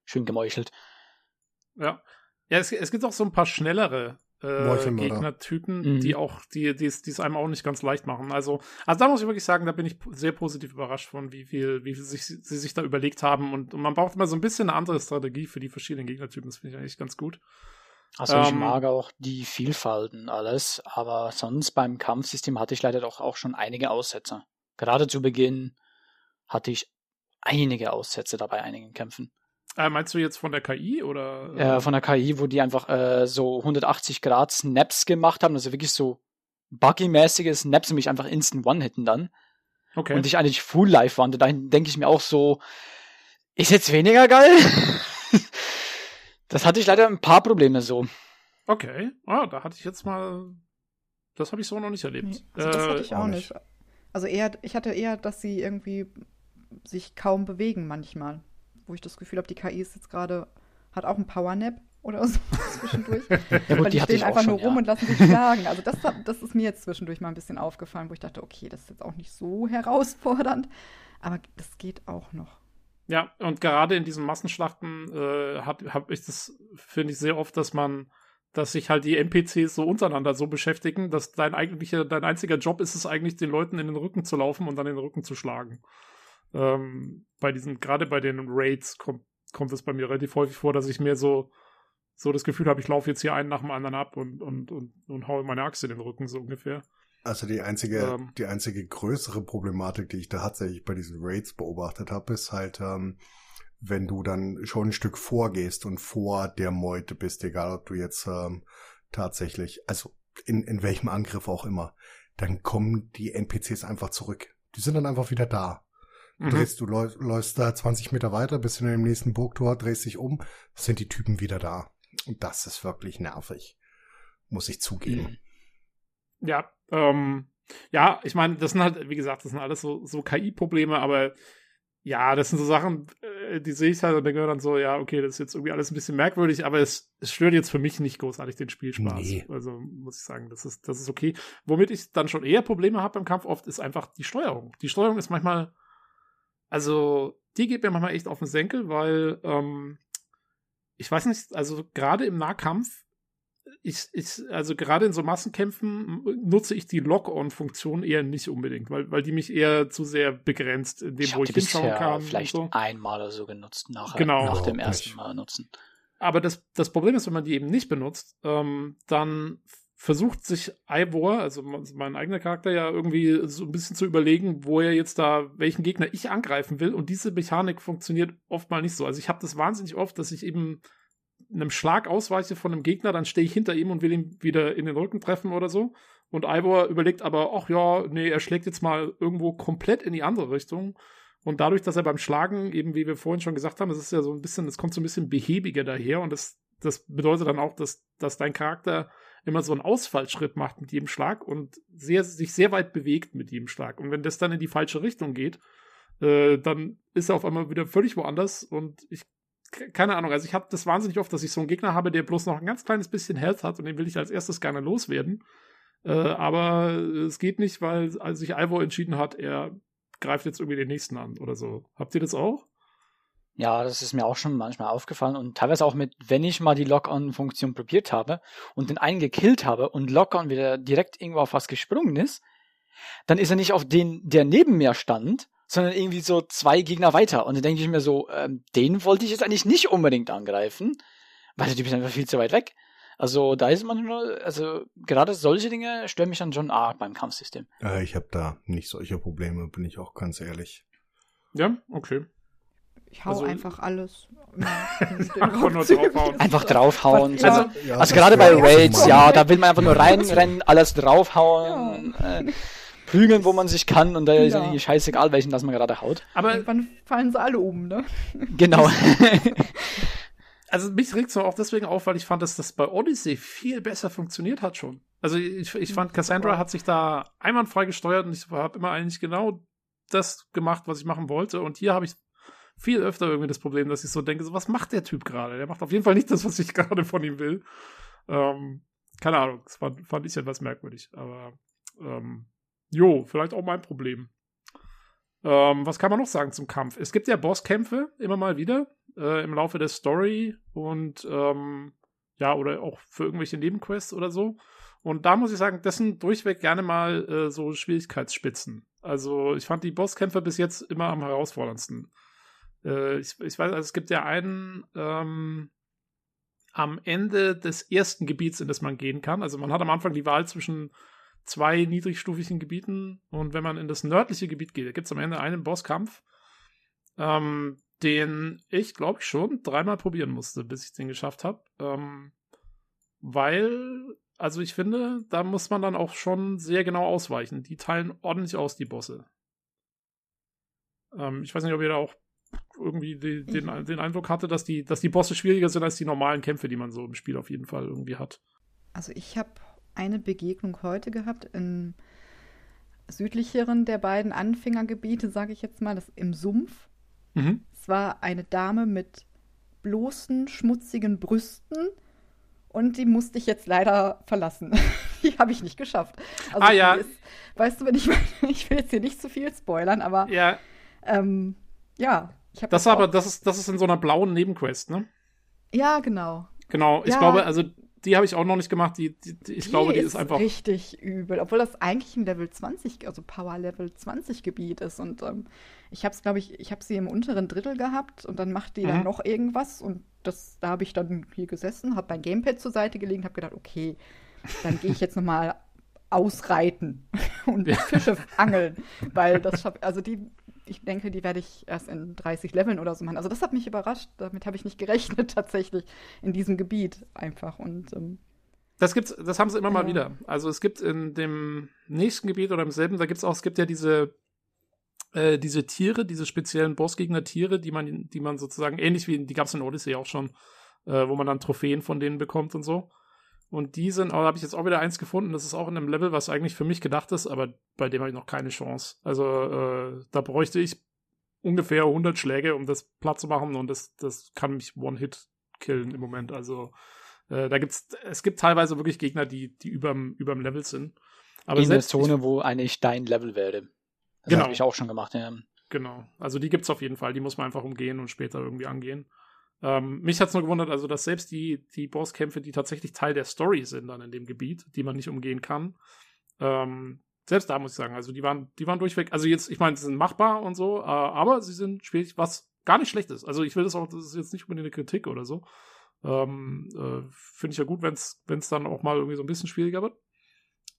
[0.03, 0.72] schön gemeuchelt.
[1.76, 2.03] Ja.
[2.49, 4.91] Ja, es, es gibt auch so ein paar schnellere äh.
[4.91, 5.99] Gegnertypen, Mhm.
[6.02, 8.32] die auch, die, die, es- die es einem auch nicht ganz leicht machen.
[8.32, 11.45] Also, also da muss ich wirklich sagen, da bin ich sehr positiv überrascht von, wie
[11.45, 13.53] viel, wie viel sich, sie sich da überlegt haben.
[13.53, 16.49] Und, und man braucht immer so ein bisschen eine andere Strategie für die verschiedenen Gegnertypen.
[16.49, 17.40] Das finde ich eigentlich ganz gut.
[18.18, 22.82] Also ich Ähm, mag auch die Vielfalt und alles, aber sonst beim Kampfsystem hatte ich
[22.82, 24.45] leider doch auch schon einige Aussetzer.
[24.78, 25.76] Gerade zu Beginn
[26.48, 26.90] hatte ich
[27.41, 29.32] einige Aussätze dabei einigen Kämpfen.
[29.77, 31.53] Äh, meinst du jetzt von der KI oder?
[31.56, 35.72] Äh, von der KI, wo die einfach äh, so 180 Grad Snaps gemacht haben, also
[35.72, 36.22] wirklich so
[36.72, 39.30] buggy-mäßige Snaps und mich einfach instant one-hitten dann.
[39.95, 40.14] okay.
[40.14, 41.26] Und ich eigentlich Full Life war.
[41.26, 42.60] Und da denke ich mir auch so,
[43.56, 44.52] ist jetzt weniger geil?
[46.47, 48.06] das hatte ich leider ein paar Probleme so.
[48.68, 49.11] okay.
[49.26, 50.53] Ah, da hatte ich jetzt mal.
[51.35, 52.27] Das habe ich so noch nicht erlebt.
[52.27, 53.53] Nee, also das hatte Äh, ich auch auch nicht.
[54.14, 56.06] Also eher, ich hatte eher, dass sie irgendwie
[56.85, 58.41] sich kaum bewegen manchmal.
[58.88, 60.48] Wo ich das Gefühl habe, die KI ist jetzt gerade,
[60.91, 62.40] hat auch einen Powernap oder so
[62.80, 63.24] zwischendurch.
[63.30, 64.78] Ja Weil gut, die, die stehen einfach schon, nur rum ja.
[64.80, 65.68] und lassen sich schlagen.
[65.68, 68.70] Also das, das ist mir jetzt zwischendurch mal ein bisschen aufgefallen, wo ich dachte, okay,
[68.70, 70.70] das ist jetzt auch nicht so herausfordernd.
[71.20, 72.60] Aber das geht auch noch.
[73.07, 77.56] Ja, und gerade in diesen Massenschlachten äh, habe hab ich das, finde ich, sehr oft,
[77.57, 78.12] dass man,
[78.53, 82.82] dass sich halt die NPCs so untereinander so beschäftigen, dass dein eigentlicher, dein einziger Job
[82.82, 85.24] ist es eigentlich, den Leuten in den Rücken zu laufen und dann in den Rücken
[85.24, 85.80] zu schlagen.
[86.53, 89.23] Ähm, bei diesen, gerade bei den Raids kommt,
[89.53, 91.51] kommt es bei mir relativ häufig vor, dass ich mir so,
[92.15, 94.72] so das Gefühl habe, ich laufe jetzt hier einen nach dem anderen ab und, und,
[94.72, 96.84] und, und haue meine Axt in den Rücken, so ungefähr.
[97.23, 98.31] Also die einzige, Ähm.
[98.38, 102.80] die einzige größere Problematik, die ich da tatsächlich bei diesen Raids beobachtet habe, ist halt,
[102.80, 103.17] ähm,
[103.80, 107.95] wenn du dann schon ein Stück vorgehst und vor der Meute bist, egal ob du
[107.95, 108.63] jetzt ähm,
[109.11, 110.13] tatsächlich, also
[110.45, 111.95] in, in welchem Angriff auch immer,
[112.38, 114.55] dann kommen die NPCs einfach zurück.
[114.76, 115.84] Die sind dann einfach wieder da.
[116.38, 116.49] Du, Mhm.
[116.52, 120.18] drehst, du läufst, läufst da 20 Meter weiter, bist in dem nächsten Burgtor, drehst dich
[120.18, 120.41] um,
[120.74, 121.91] sind die Typen wieder da.
[122.28, 123.78] Und das ist wirklich nervig.
[124.49, 125.38] Muss ich zugeben.
[126.41, 127.48] Ja, ähm,
[127.91, 131.34] ja, ich meine, das sind halt, wie gesagt, das sind alles so, so KI-Probleme, aber
[132.03, 133.07] ja, das sind so Sachen,
[133.49, 135.72] äh, die sehe ich halt und denke dann so, ja, okay, das ist jetzt irgendwie
[135.72, 139.20] alles ein bisschen merkwürdig, aber es, es stört jetzt für mich nicht großartig den Spielspaß.
[139.22, 139.45] Nee.
[139.49, 141.34] Also muss ich sagen, das ist, das ist okay.
[141.66, 144.74] Womit ich dann schon eher Probleme habe beim Kampf oft, ist einfach die Steuerung.
[144.84, 145.74] Die Steuerung ist manchmal,
[146.70, 149.98] also die geht mir manchmal echt auf den Senkel, weil ähm,
[150.98, 153.06] ich weiß nicht, also gerade im Nahkampf
[153.82, 159.10] ich, ich, also gerade in so Massenkämpfen nutze ich die Lock-on-Funktion eher nicht unbedingt, weil,
[159.12, 162.22] weil die mich eher zu sehr begrenzt, in dem, Ich wo ich die hinschauen kann.
[162.22, 162.68] vielleicht so.
[162.72, 164.46] einmal oder so genutzt, nach, Genau.
[164.46, 165.16] nach dem ersten.
[165.16, 165.70] Mal nutzen.
[166.20, 169.62] Aber das, das Problem ist, wenn man die eben nicht benutzt, ähm, dann
[169.97, 174.81] versucht sich Ivor, also mein eigener Charakter, ja irgendwie so ein bisschen zu überlegen, wo
[174.81, 176.93] er jetzt da, welchen Gegner ich angreifen will.
[176.93, 179.05] Und diese Mechanik funktioniert oft mal nicht so.
[179.05, 180.81] Also ich habe das wahnsinnig oft, dass ich eben
[181.53, 184.76] einem Schlag ausweiche von einem Gegner, dann stehe ich hinter ihm und will ihn wieder
[184.76, 185.93] in den Rücken treffen oder so.
[186.30, 190.23] Und Ivor überlegt aber, ach ja, nee, er schlägt jetzt mal irgendwo komplett in die
[190.23, 190.97] andere Richtung.
[191.45, 194.11] Und dadurch, dass er beim Schlagen, eben wie wir vorhin schon gesagt haben, es ist
[194.11, 197.48] ja so ein bisschen, es kommt so ein bisschen behäbiger daher und das, das bedeutet
[197.48, 199.10] dann auch, dass, dass dein Charakter
[199.45, 203.52] immer so einen Ausfallschritt macht mit jedem Schlag und sehr, sich sehr weit bewegt mit
[203.52, 203.99] jedem Schlag.
[203.99, 205.60] Und wenn das dann in die falsche Richtung geht,
[206.22, 209.24] äh, dann ist er auf einmal wieder völlig woanders und ich
[209.94, 212.24] keine Ahnung, also ich habe das wahnsinnig oft, dass ich so einen Gegner habe, der
[212.24, 214.80] bloß noch ein ganz kleines bisschen Health hat und den will ich als erstes gerne
[214.80, 215.44] loswerden.
[216.03, 219.76] Äh, aber es geht nicht, weil sich Ivor entschieden hat, er
[220.22, 221.84] greift jetzt irgendwie den nächsten an oder so.
[221.95, 222.68] Habt ihr das auch?
[223.57, 226.76] Ja, das ist mir auch schon manchmal aufgefallen und teilweise auch mit, wenn ich mal
[226.76, 228.41] die Lock-on-Funktion probiert habe
[228.76, 232.44] und den einen gekillt habe und Lock-on wieder direkt irgendwo auf was gesprungen ist,
[233.27, 237.14] dann ist er nicht auf den, der neben mir stand, sondern irgendwie so zwei Gegner
[237.14, 237.45] weiter.
[237.45, 240.98] Und dann denke ich mir so, ähm, den wollte ich jetzt eigentlich nicht unbedingt angreifen,
[241.56, 242.76] weil der Typ ist einfach viel zu weit weg.
[243.18, 247.14] Also da ist man nur, also gerade solche Dinge stören mich dann schon arg beim
[247.14, 247.68] Kampfsystem.
[247.82, 250.86] Äh, ich habe da nicht solche Probleme, bin ich auch ganz ehrlich.
[251.53, 252.26] Ja, okay.
[253.11, 254.27] Ich hau Also- einfach alles.
[254.99, 256.40] Einfach draufhauen.
[256.40, 257.38] Einfach draufhauen.
[257.38, 257.49] Ja.
[257.49, 262.15] Also, Ja, also gerade bei Raids, ja, da will man einfach nur reinrennen, alles draufhauen,
[262.15, 262.45] äh,
[263.06, 264.61] prügeln, wo man sich kann und da ist Ja.
[264.64, 266.23] eigentlich scheißegal, welchen das man gerade haut.
[266.34, 268.06] Aber Irgendwann fallen sie alle um, ne?
[268.57, 268.90] Genau.
[270.69, 273.82] also mich regt es auch deswegen auf, weil ich fand, dass das bei Odyssey viel
[273.82, 275.02] besser funktioniert hat schon.
[275.22, 279.19] Also ich, ich fand, Cassandra hat sich da einwandfrei gesteuert und ich habe immer eigentlich
[279.19, 279.60] genau
[280.11, 281.61] das gemacht, was ich machen wollte.
[281.61, 282.14] Und hier habe ich
[282.77, 285.57] viel öfter irgendwie das Problem, dass ich so denke, so, was macht der Typ gerade?
[285.57, 287.64] Der macht auf jeden Fall nicht das, was ich gerade von ihm will.
[288.27, 288.81] Ähm,
[289.22, 291.10] keine Ahnung, das fand, fand ich etwas merkwürdig.
[291.14, 291.53] Aber
[291.99, 292.45] ähm,
[292.89, 294.30] jo, vielleicht auch mein Problem.
[295.43, 296.97] Ähm, was kann man noch sagen zum Kampf?
[296.99, 301.93] Es gibt ja Bosskämpfe immer mal wieder äh, im Laufe der Story und ähm,
[302.38, 304.57] ja, oder auch für irgendwelche Nebenquests oder so.
[305.03, 308.88] Und da muss ich sagen, das sind durchweg gerne mal äh, so Schwierigkeitsspitzen.
[309.02, 312.11] Also ich fand die Bosskämpfe bis jetzt immer am herausforderndsten.
[312.86, 315.72] Äh, ich, ich weiß, also es gibt ja einen ähm,
[316.72, 319.41] am Ende des ersten Gebiets, in das man gehen kann.
[319.41, 320.91] Also man hat am Anfang die Wahl zwischen
[321.45, 325.40] zwei niedrigstufigen Gebieten und wenn man in das nördliche Gebiet geht, gibt es am Ende
[325.40, 326.24] einen Bosskampf,
[327.18, 331.64] ähm, den ich, glaube ich, schon dreimal probieren musste, bis ich den geschafft habe.
[331.80, 332.34] Ähm,
[333.22, 337.64] weil, also ich finde, da muss man dann auch schon sehr genau ausweichen.
[337.64, 339.26] Die teilen ordentlich aus, die Bosse.
[341.18, 342.16] Ähm, ich weiß nicht, ob ihr da auch
[342.77, 346.05] irgendwie die, den, den Eindruck hatte, dass die, dass die Bosse schwieriger sind als die
[346.05, 348.41] normalen Kämpfe, die man so im Spiel auf jeden Fall irgendwie hat.
[348.93, 349.49] Also ich habe
[349.93, 351.93] eine Begegnung heute gehabt im
[353.07, 356.89] südlicheren der beiden Anfängergebiete, sage ich jetzt mal, das im Sumpf.
[357.34, 357.61] Mhm.
[357.73, 359.26] Es war eine Dame mit
[359.84, 361.89] bloßen, schmutzigen Brüsten
[362.69, 364.72] und die musste ich jetzt leider verlassen.
[365.23, 366.15] die habe ich nicht geschafft.
[366.47, 366.95] Also Ah, ja.
[366.95, 367.09] Ist,
[367.55, 368.09] weißt du, wenn ich
[368.41, 370.57] ich will jetzt hier nicht zu viel spoilern, aber Ja,
[371.03, 371.55] ähm,
[371.97, 375.07] ja, ich habe das aber, das ist, das ist in so einer blauen Nebenquest, ne?
[375.73, 376.47] Ja, genau.
[376.69, 377.19] Genau, ich Ja.
[377.19, 377.63] glaube, also
[378.05, 378.97] die habe ich auch noch nicht gemacht.
[378.97, 380.39] Die, die, die ich glaube, die ist, einfach.
[380.39, 385.22] richtig übel, obwohl das eigentlich ein Level 20, also Power Level 20 Gebiet ist und
[385.23, 385.45] ähm,
[385.91, 388.77] ich habe es, glaube ich, ich habe sie im unteren Drittel gehabt und dann macht
[388.77, 388.88] die Mhm.
[388.88, 392.72] dann noch irgendwas und das, da habe ich dann hier gesessen, habe mein Gamepad zur
[392.72, 393.95] Seite gelegt, habe gedacht, okay,
[394.61, 395.55] dann gehe ich jetzt noch mal
[396.09, 397.07] ausreiten
[397.45, 398.77] und Fische angeln,
[399.13, 400.19] weil das also die
[400.66, 403.18] ich denke, die werde ich erst in 30 Leveln oder so machen.
[403.18, 404.10] Also das hat mich überrascht.
[404.18, 405.86] Damit habe ich nicht gerechnet tatsächlich
[406.22, 407.60] in diesem Gebiet einfach.
[407.60, 408.18] Und ähm,
[408.80, 409.88] Das gibt's, das haben sie immer mal Ja.
[409.90, 410.18] wieder.
[410.26, 413.58] Also es gibt in dem nächsten Gebiet oder im selben, da gibt's auch, es gibt
[413.58, 414.16] ja diese,
[415.14, 419.54] äh, diese Tiere, diese speziellen Bossgegner-Tiere, die man, die man sozusagen, ähnlich wie, die gab's
[419.54, 420.32] in Odyssey auch schon,
[420.86, 422.92] äh, wo man dann Trophäen von denen bekommt und so.
[423.49, 425.67] Und die sind, aber da habe ich jetzt auch wieder eins gefunden, das ist auch
[425.67, 428.26] in einem Level, was eigentlich für mich gedacht ist, aber bei dem habe ich noch
[428.26, 428.95] keine Chance.
[429.03, 430.84] Also äh, da bräuchte ich
[431.41, 435.27] ungefähr 100 Schläge, um das platt zu machen und das, das kann mich One-Hit
[435.59, 436.31] killen im Moment.
[436.31, 436.72] Also
[437.30, 440.99] äh, da gibt's, es gibt teilweise wirklich Gegner, die, die überm, überm Level sind.
[441.45, 443.61] Aber in der Zone, wo eigentlich dein Level wäre.
[443.61, 444.43] Das Genau.
[444.45, 445.31] habe ich auch schon gemacht, ja.
[445.69, 446.03] Genau.
[446.17, 447.13] Also die gibt's auf jeden Fall.
[447.13, 449.05] Die muss man einfach umgehen und später irgendwie angehen.
[449.66, 453.26] Ähm, mich hat's nur gewundert, also dass selbst die, die Bosskämpfe, die tatsächlich Teil der
[453.26, 455.76] Story sind dann in dem Gebiet, die man nicht umgehen kann,
[456.40, 459.58] ähm, selbst da muss ich sagen, also die waren, die waren durchweg, also jetzt, ich
[459.60, 463.10] meine, sie sind machbar und so, äh, aber sie sind schwierig, was gar nicht schlecht
[463.10, 463.26] ist.
[463.26, 465.44] Also ich will das auch, das ist jetzt nicht unbedingt eine Kritik oder so.
[466.04, 469.50] Ähm, äh, Finde ich ja gut, wenn es dann auch mal irgendwie so ein bisschen
[469.50, 469.98] schwieriger wird.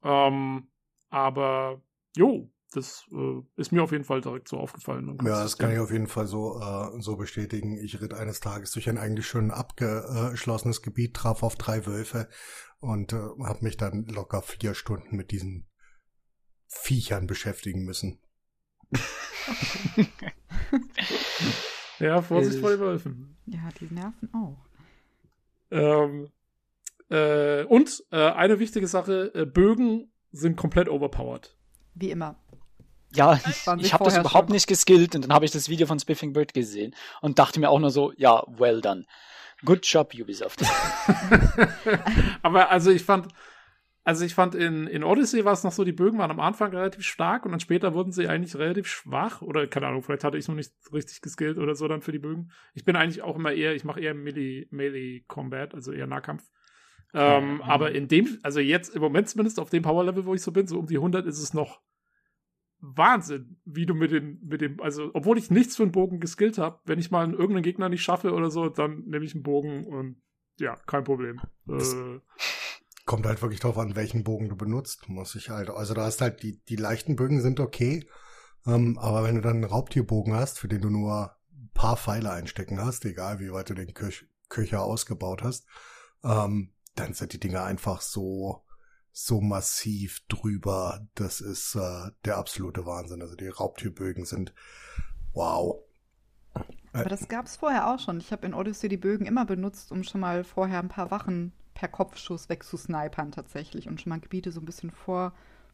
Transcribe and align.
Ähm, 0.04 0.68
aber 1.08 1.82
jo, 2.16 2.52
das 2.76 3.06
äh, 3.12 3.42
ist 3.56 3.72
mir 3.72 3.82
auf 3.82 3.92
jeden 3.92 4.04
Fall 4.04 4.20
direkt 4.20 4.48
so 4.48 4.58
aufgefallen. 4.58 5.16
Ja, 5.24 5.42
das 5.42 5.58
kann 5.58 5.72
ich 5.72 5.78
auf 5.78 5.90
jeden 5.90 6.06
Fall 6.06 6.26
so, 6.26 6.60
äh, 6.60 7.00
so 7.00 7.16
bestätigen. 7.16 7.78
Ich 7.78 8.00
ritt 8.00 8.14
eines 8.14 8.40
Tages 8.40 8.72
durch 8.72 8.88
ein 8.88 8.98
eigentlich 8.98 9.26
schön 9.26 9.50
abgeschlossenes 9.50 10.82
Gebiet, 10.82 11.14
traf 11.14 11.42
auf 11.42 11.56
drei 11.56 11.86
Wölfe 11.86 12.28
und 12.78 13.12
äh, 13.12 13.16
habe 13.16 13.64
mich 13.64 13.76
dann 13.76 14.04
locker 14.06 14.42
vier 14.42 14.74
Stunden 14.74 15.16
mit 15.16 15.30
diesen 15.30 15.66
Viechern 16.68 17.26
beschäftigen 17.26 17.84
müssen. 17.84 18.20
Ja, 21.98 22.20
Vorsicht 22.20 22.58
vor 22.58 22.70
den 22.70 22.80
Wölfen. 22.80 23.36
ja, 23.46 23.70
die 23.80 23.92
nerven 23.92 24.28
auch. 24.34 24.66
Ähm, 25.70 26.28
äh, 27.08 27.64
und 27.64 28.04
äh, 28.10 28.16
eine 28.16 28.58
wichtige 28.58 28.86
Sache, 28.86 29.32
äh, 29.34 29.46
Bögen 29.46 30.12
sind 30.32 30.56
komplett 30.56 30.88
overpowered. 30.88 31.56
Wie 31.94 32.10
immer. 32.10 32.36
Ja, 33.16 33.40
ich 33.78 33.92
habe 33.92 34.04
das 34.04 34.18
überhaupt 34.18 34.48
schon. 34.48 34.54
nicht 34.54 34.66
geskillt 34.66 35.14
und 35.14 35.24
dann 35.24 35.32
habe 35.32 35.44
ich 35.44 35.50
das 35.50 35.68
Video 35.68 35.86
von 35.86 35.98
Spiffing 35.98 36.32
Bird 36.32 36.54
gesehen 36.54 36.94
und 37.20 37.38
dachte 37.38 37.60
mir 37.60 37.70
auch 37.70 37.80
nur 37.80 37.90
so, 37.90 38.12
ja, 38.16 38.44
well 38.46 38.80
done. 38.80 39.06
Good 39.64 39.86
job, 39.86 40.12
Ubisoft. 40.14 40.62
Aber 42.42 42.70
also 42.70 42.90
ich 42.90 43.02
fand, 43.02 43.28
also 44.04 44.24
ich 44.24 44.34
fand 44.34 44.54
in, 44.54 44.86
in 44.86 45.02
Odyssey 45.02 45.44
war 45.44 45.52
es 45.52 45.64
noch 45.64 45.72
so, 45.72 45.82
die 45.82 45.92
Bögen 45.92 46.18
waren 46.18 46.30
am 46.30 46.40
Anfang 46.40 46.70
relativ 46.70 47.04
stark 47.04 47.44
und 47.44 47.52
dann 47.52 47.60
später 47.60 47.94
wurden 47.94 48.12
sie 48.12 48.28
eigentlich 48.28 48.54
relativ 48.54 48.86
schwach. 48.86 49.42
Oder 49.42 49.66
keine 49.66 49.88
Ahnung, 49.88 50.02
vielleicht 50.02 50.22
hatte 50.22 50.38
ich 50.38 50.46
noch 50.46 50.54
nicht 50.54 50.72
richtig 50.92 51.22
geskillt 51.22 51.58
oder 51.58 51.74
so 51.74 51.88
dann 51.88 52.02
für 52.02 52.12
die 52.12 52.18
Bögen. 52.18 52.52
Ich 52.74 52.84
bin 52.84 52.94
eigentlich 52.94 53.22
auch 53.22 53.34
immer 53.34 53.52
eher, 53.52 53.74
ich 53.74 53.84
mache 53.84 54.00
eher 54.00 54.14
Melee, 54.14 54.68
Melee 54.70 55.24
Combat, 55.26 55.74
also 55.74 55.90
eher 55.90 56.06
Nahkampf. 56.06 56.44
Ähm, 57.14 57.62
Aber 57.62 57.92
in 57.92 58.08
dem, 58.08 58.38
also 58.42 58.60
jetzt 58.60 58.94
im 58.94 59.00
Moment 59.00 59.28
zumindest 59.28 59.58
auf 59.58 59.70
dem 59.70 59.82
Power-Level, 59.82 60.26
wo 60.26 60.34
ich 60.34 60.42
so 60.42 60.52
bin, 60.52 60.66
so 60.66 60.78
um 60.78 60.86
die 60.86 60.98
100 60.98 61.26
ist 61.26 61.40
es 61.40 61.54
noch 61.54 61.80
Wahnsinn, 62.94 63.58
wie 63.64 63.86
du 63.86 63.94
mit 63.94 64.12
dem, 64.12 64.38
mit 64.42 64.60
dem, 64.60 64.80
also 64.80 65.10
obwohl 65.14 65.38
ich 65.38 65.50
nichts 65.50 65.76
für 65.76 65.82
einen 65.82 65.92
Bogen 65.92 66.20
geskillt 66.20 66.58
habe, 66.58 66.80
wenn 66.84 66.98
ich 66.98 67.10
mal 67.10 67.24
einen 67.24 67.32
irgendeinen 67.32 67.62
Gegner 67.62 67.88
nicht 67.88 68.02
schaffe 68.02 68.32
oder 68.32 68.50
so, 68.50 68.68
dann 68.68 69.04
nehme 69.06 69.24
ich 69.24 69.34
einen 69.34 69.42
Bogen 69.42 69.86
und 69.86 70.22
ja, 70.58 70.76
kein 70.86 71.04
Problem. 71.04 71.40
Äh, 71.68 72.20
Kommt 73.04 73.26
halt 73.26 73.42
wirklich 73.42 73.60
drauf 73.60 73.78
an, 73.78 73.96
welchen 73.96 74.24
Bogen 74.24 74.48
du 74.48 74.56
benutzt, 74.56 75.08
muss 75.08 75.34
ich 75.34 75.50
halt. 75.50 75.70
Also 75.70 75.94
da 75.94 76.04
hast 76.04 76.20
halt 76.20 76.42
die, 76.42 76.62
die 76.64 76.76
leichten 76.76 77.16
Bögen 77.16 77.40
sind 77.40 77.60
okay. 77.60 78.08
Ähm, 78.66 78.98
aber 78.98 79.22
wenn 79.24 79.36
du 79.36 79.40
dann 79.42 79.56
einen 79.56 79.64
Raubtierbogen 79.64 80.34
hast, 80.34 80.58
für 80.58 80.68
den 80.68 80.80
du 80.80 80.90
nur 80.90 81.36
ein 81.52 81.70
paar 81.72 81.96
Pfeile 81.96 82.32
einstecken 82.32 82.80
hast, 82.80 83.04
egal 83.04 83.38
wie 83.38 83.52
weit 83.52 83.70
du 83.70 83.74
den 83.74 83.94
Köch 83.94 84.26
Köcher 84.48 84.82
ausgebaut 84.82 85.42
hast, 85.42 85.66
ähm, 86.22 86.72
dann 86.94 87.14
sind 87.14 87.32
die 87.32 87.40
Dinger 87.40 87.64
einfach 87.64 88.00
so, 88.00 88.64
so 89.18 89.40
massiv 89.40 90.20
drüber. 90.28 91.06
Das 91.14 91.40
ist 91.40 91.74
äh, 91.74 92.10
der 92.26 92.36
absolute 92.36 92.84
Wahnsinn. 92.84 93.22
Also 93.22 93.34
die 93.34 93.48
Raubtierbögen 93.48 94.26
sind 94.26 94.52
wow. 95.32 95.78
Aber 96.92 97.08
das 97.08 97.26
gab's 97.26 97.56
vorher 97.56 97.88
auch 97.88 97.98
schon. 97.98 98.18
Ich 98.18 98.30
habe 98.30 98.46
in 98.46 98.52
Odyssey 98.52 98.90
die 98.90 98.98
Bögen 98.98 99.24
immer 99.24 99.46
benutzt, 99.46 99.90
um 99.90 100.04
schon 100.04 100.20
mal 100.20 100.44
vorher 100.44 100.80
ein 100.80 100.90
paar 100.90 101.10
Wachen 101.10 101.54
per 101.72 101.88
Kopfschuss 101.88 102.50
wegzusnipern 102.50 103.32
tatsächlich 103.32 103.88
und 103.88 104.02
schon 104.02 104.10
mal 104.10 104.20
Gebiete 104.20 104.52
so 104.52 104.60
ein 104.60 104.66
bisschen 104.66 104.90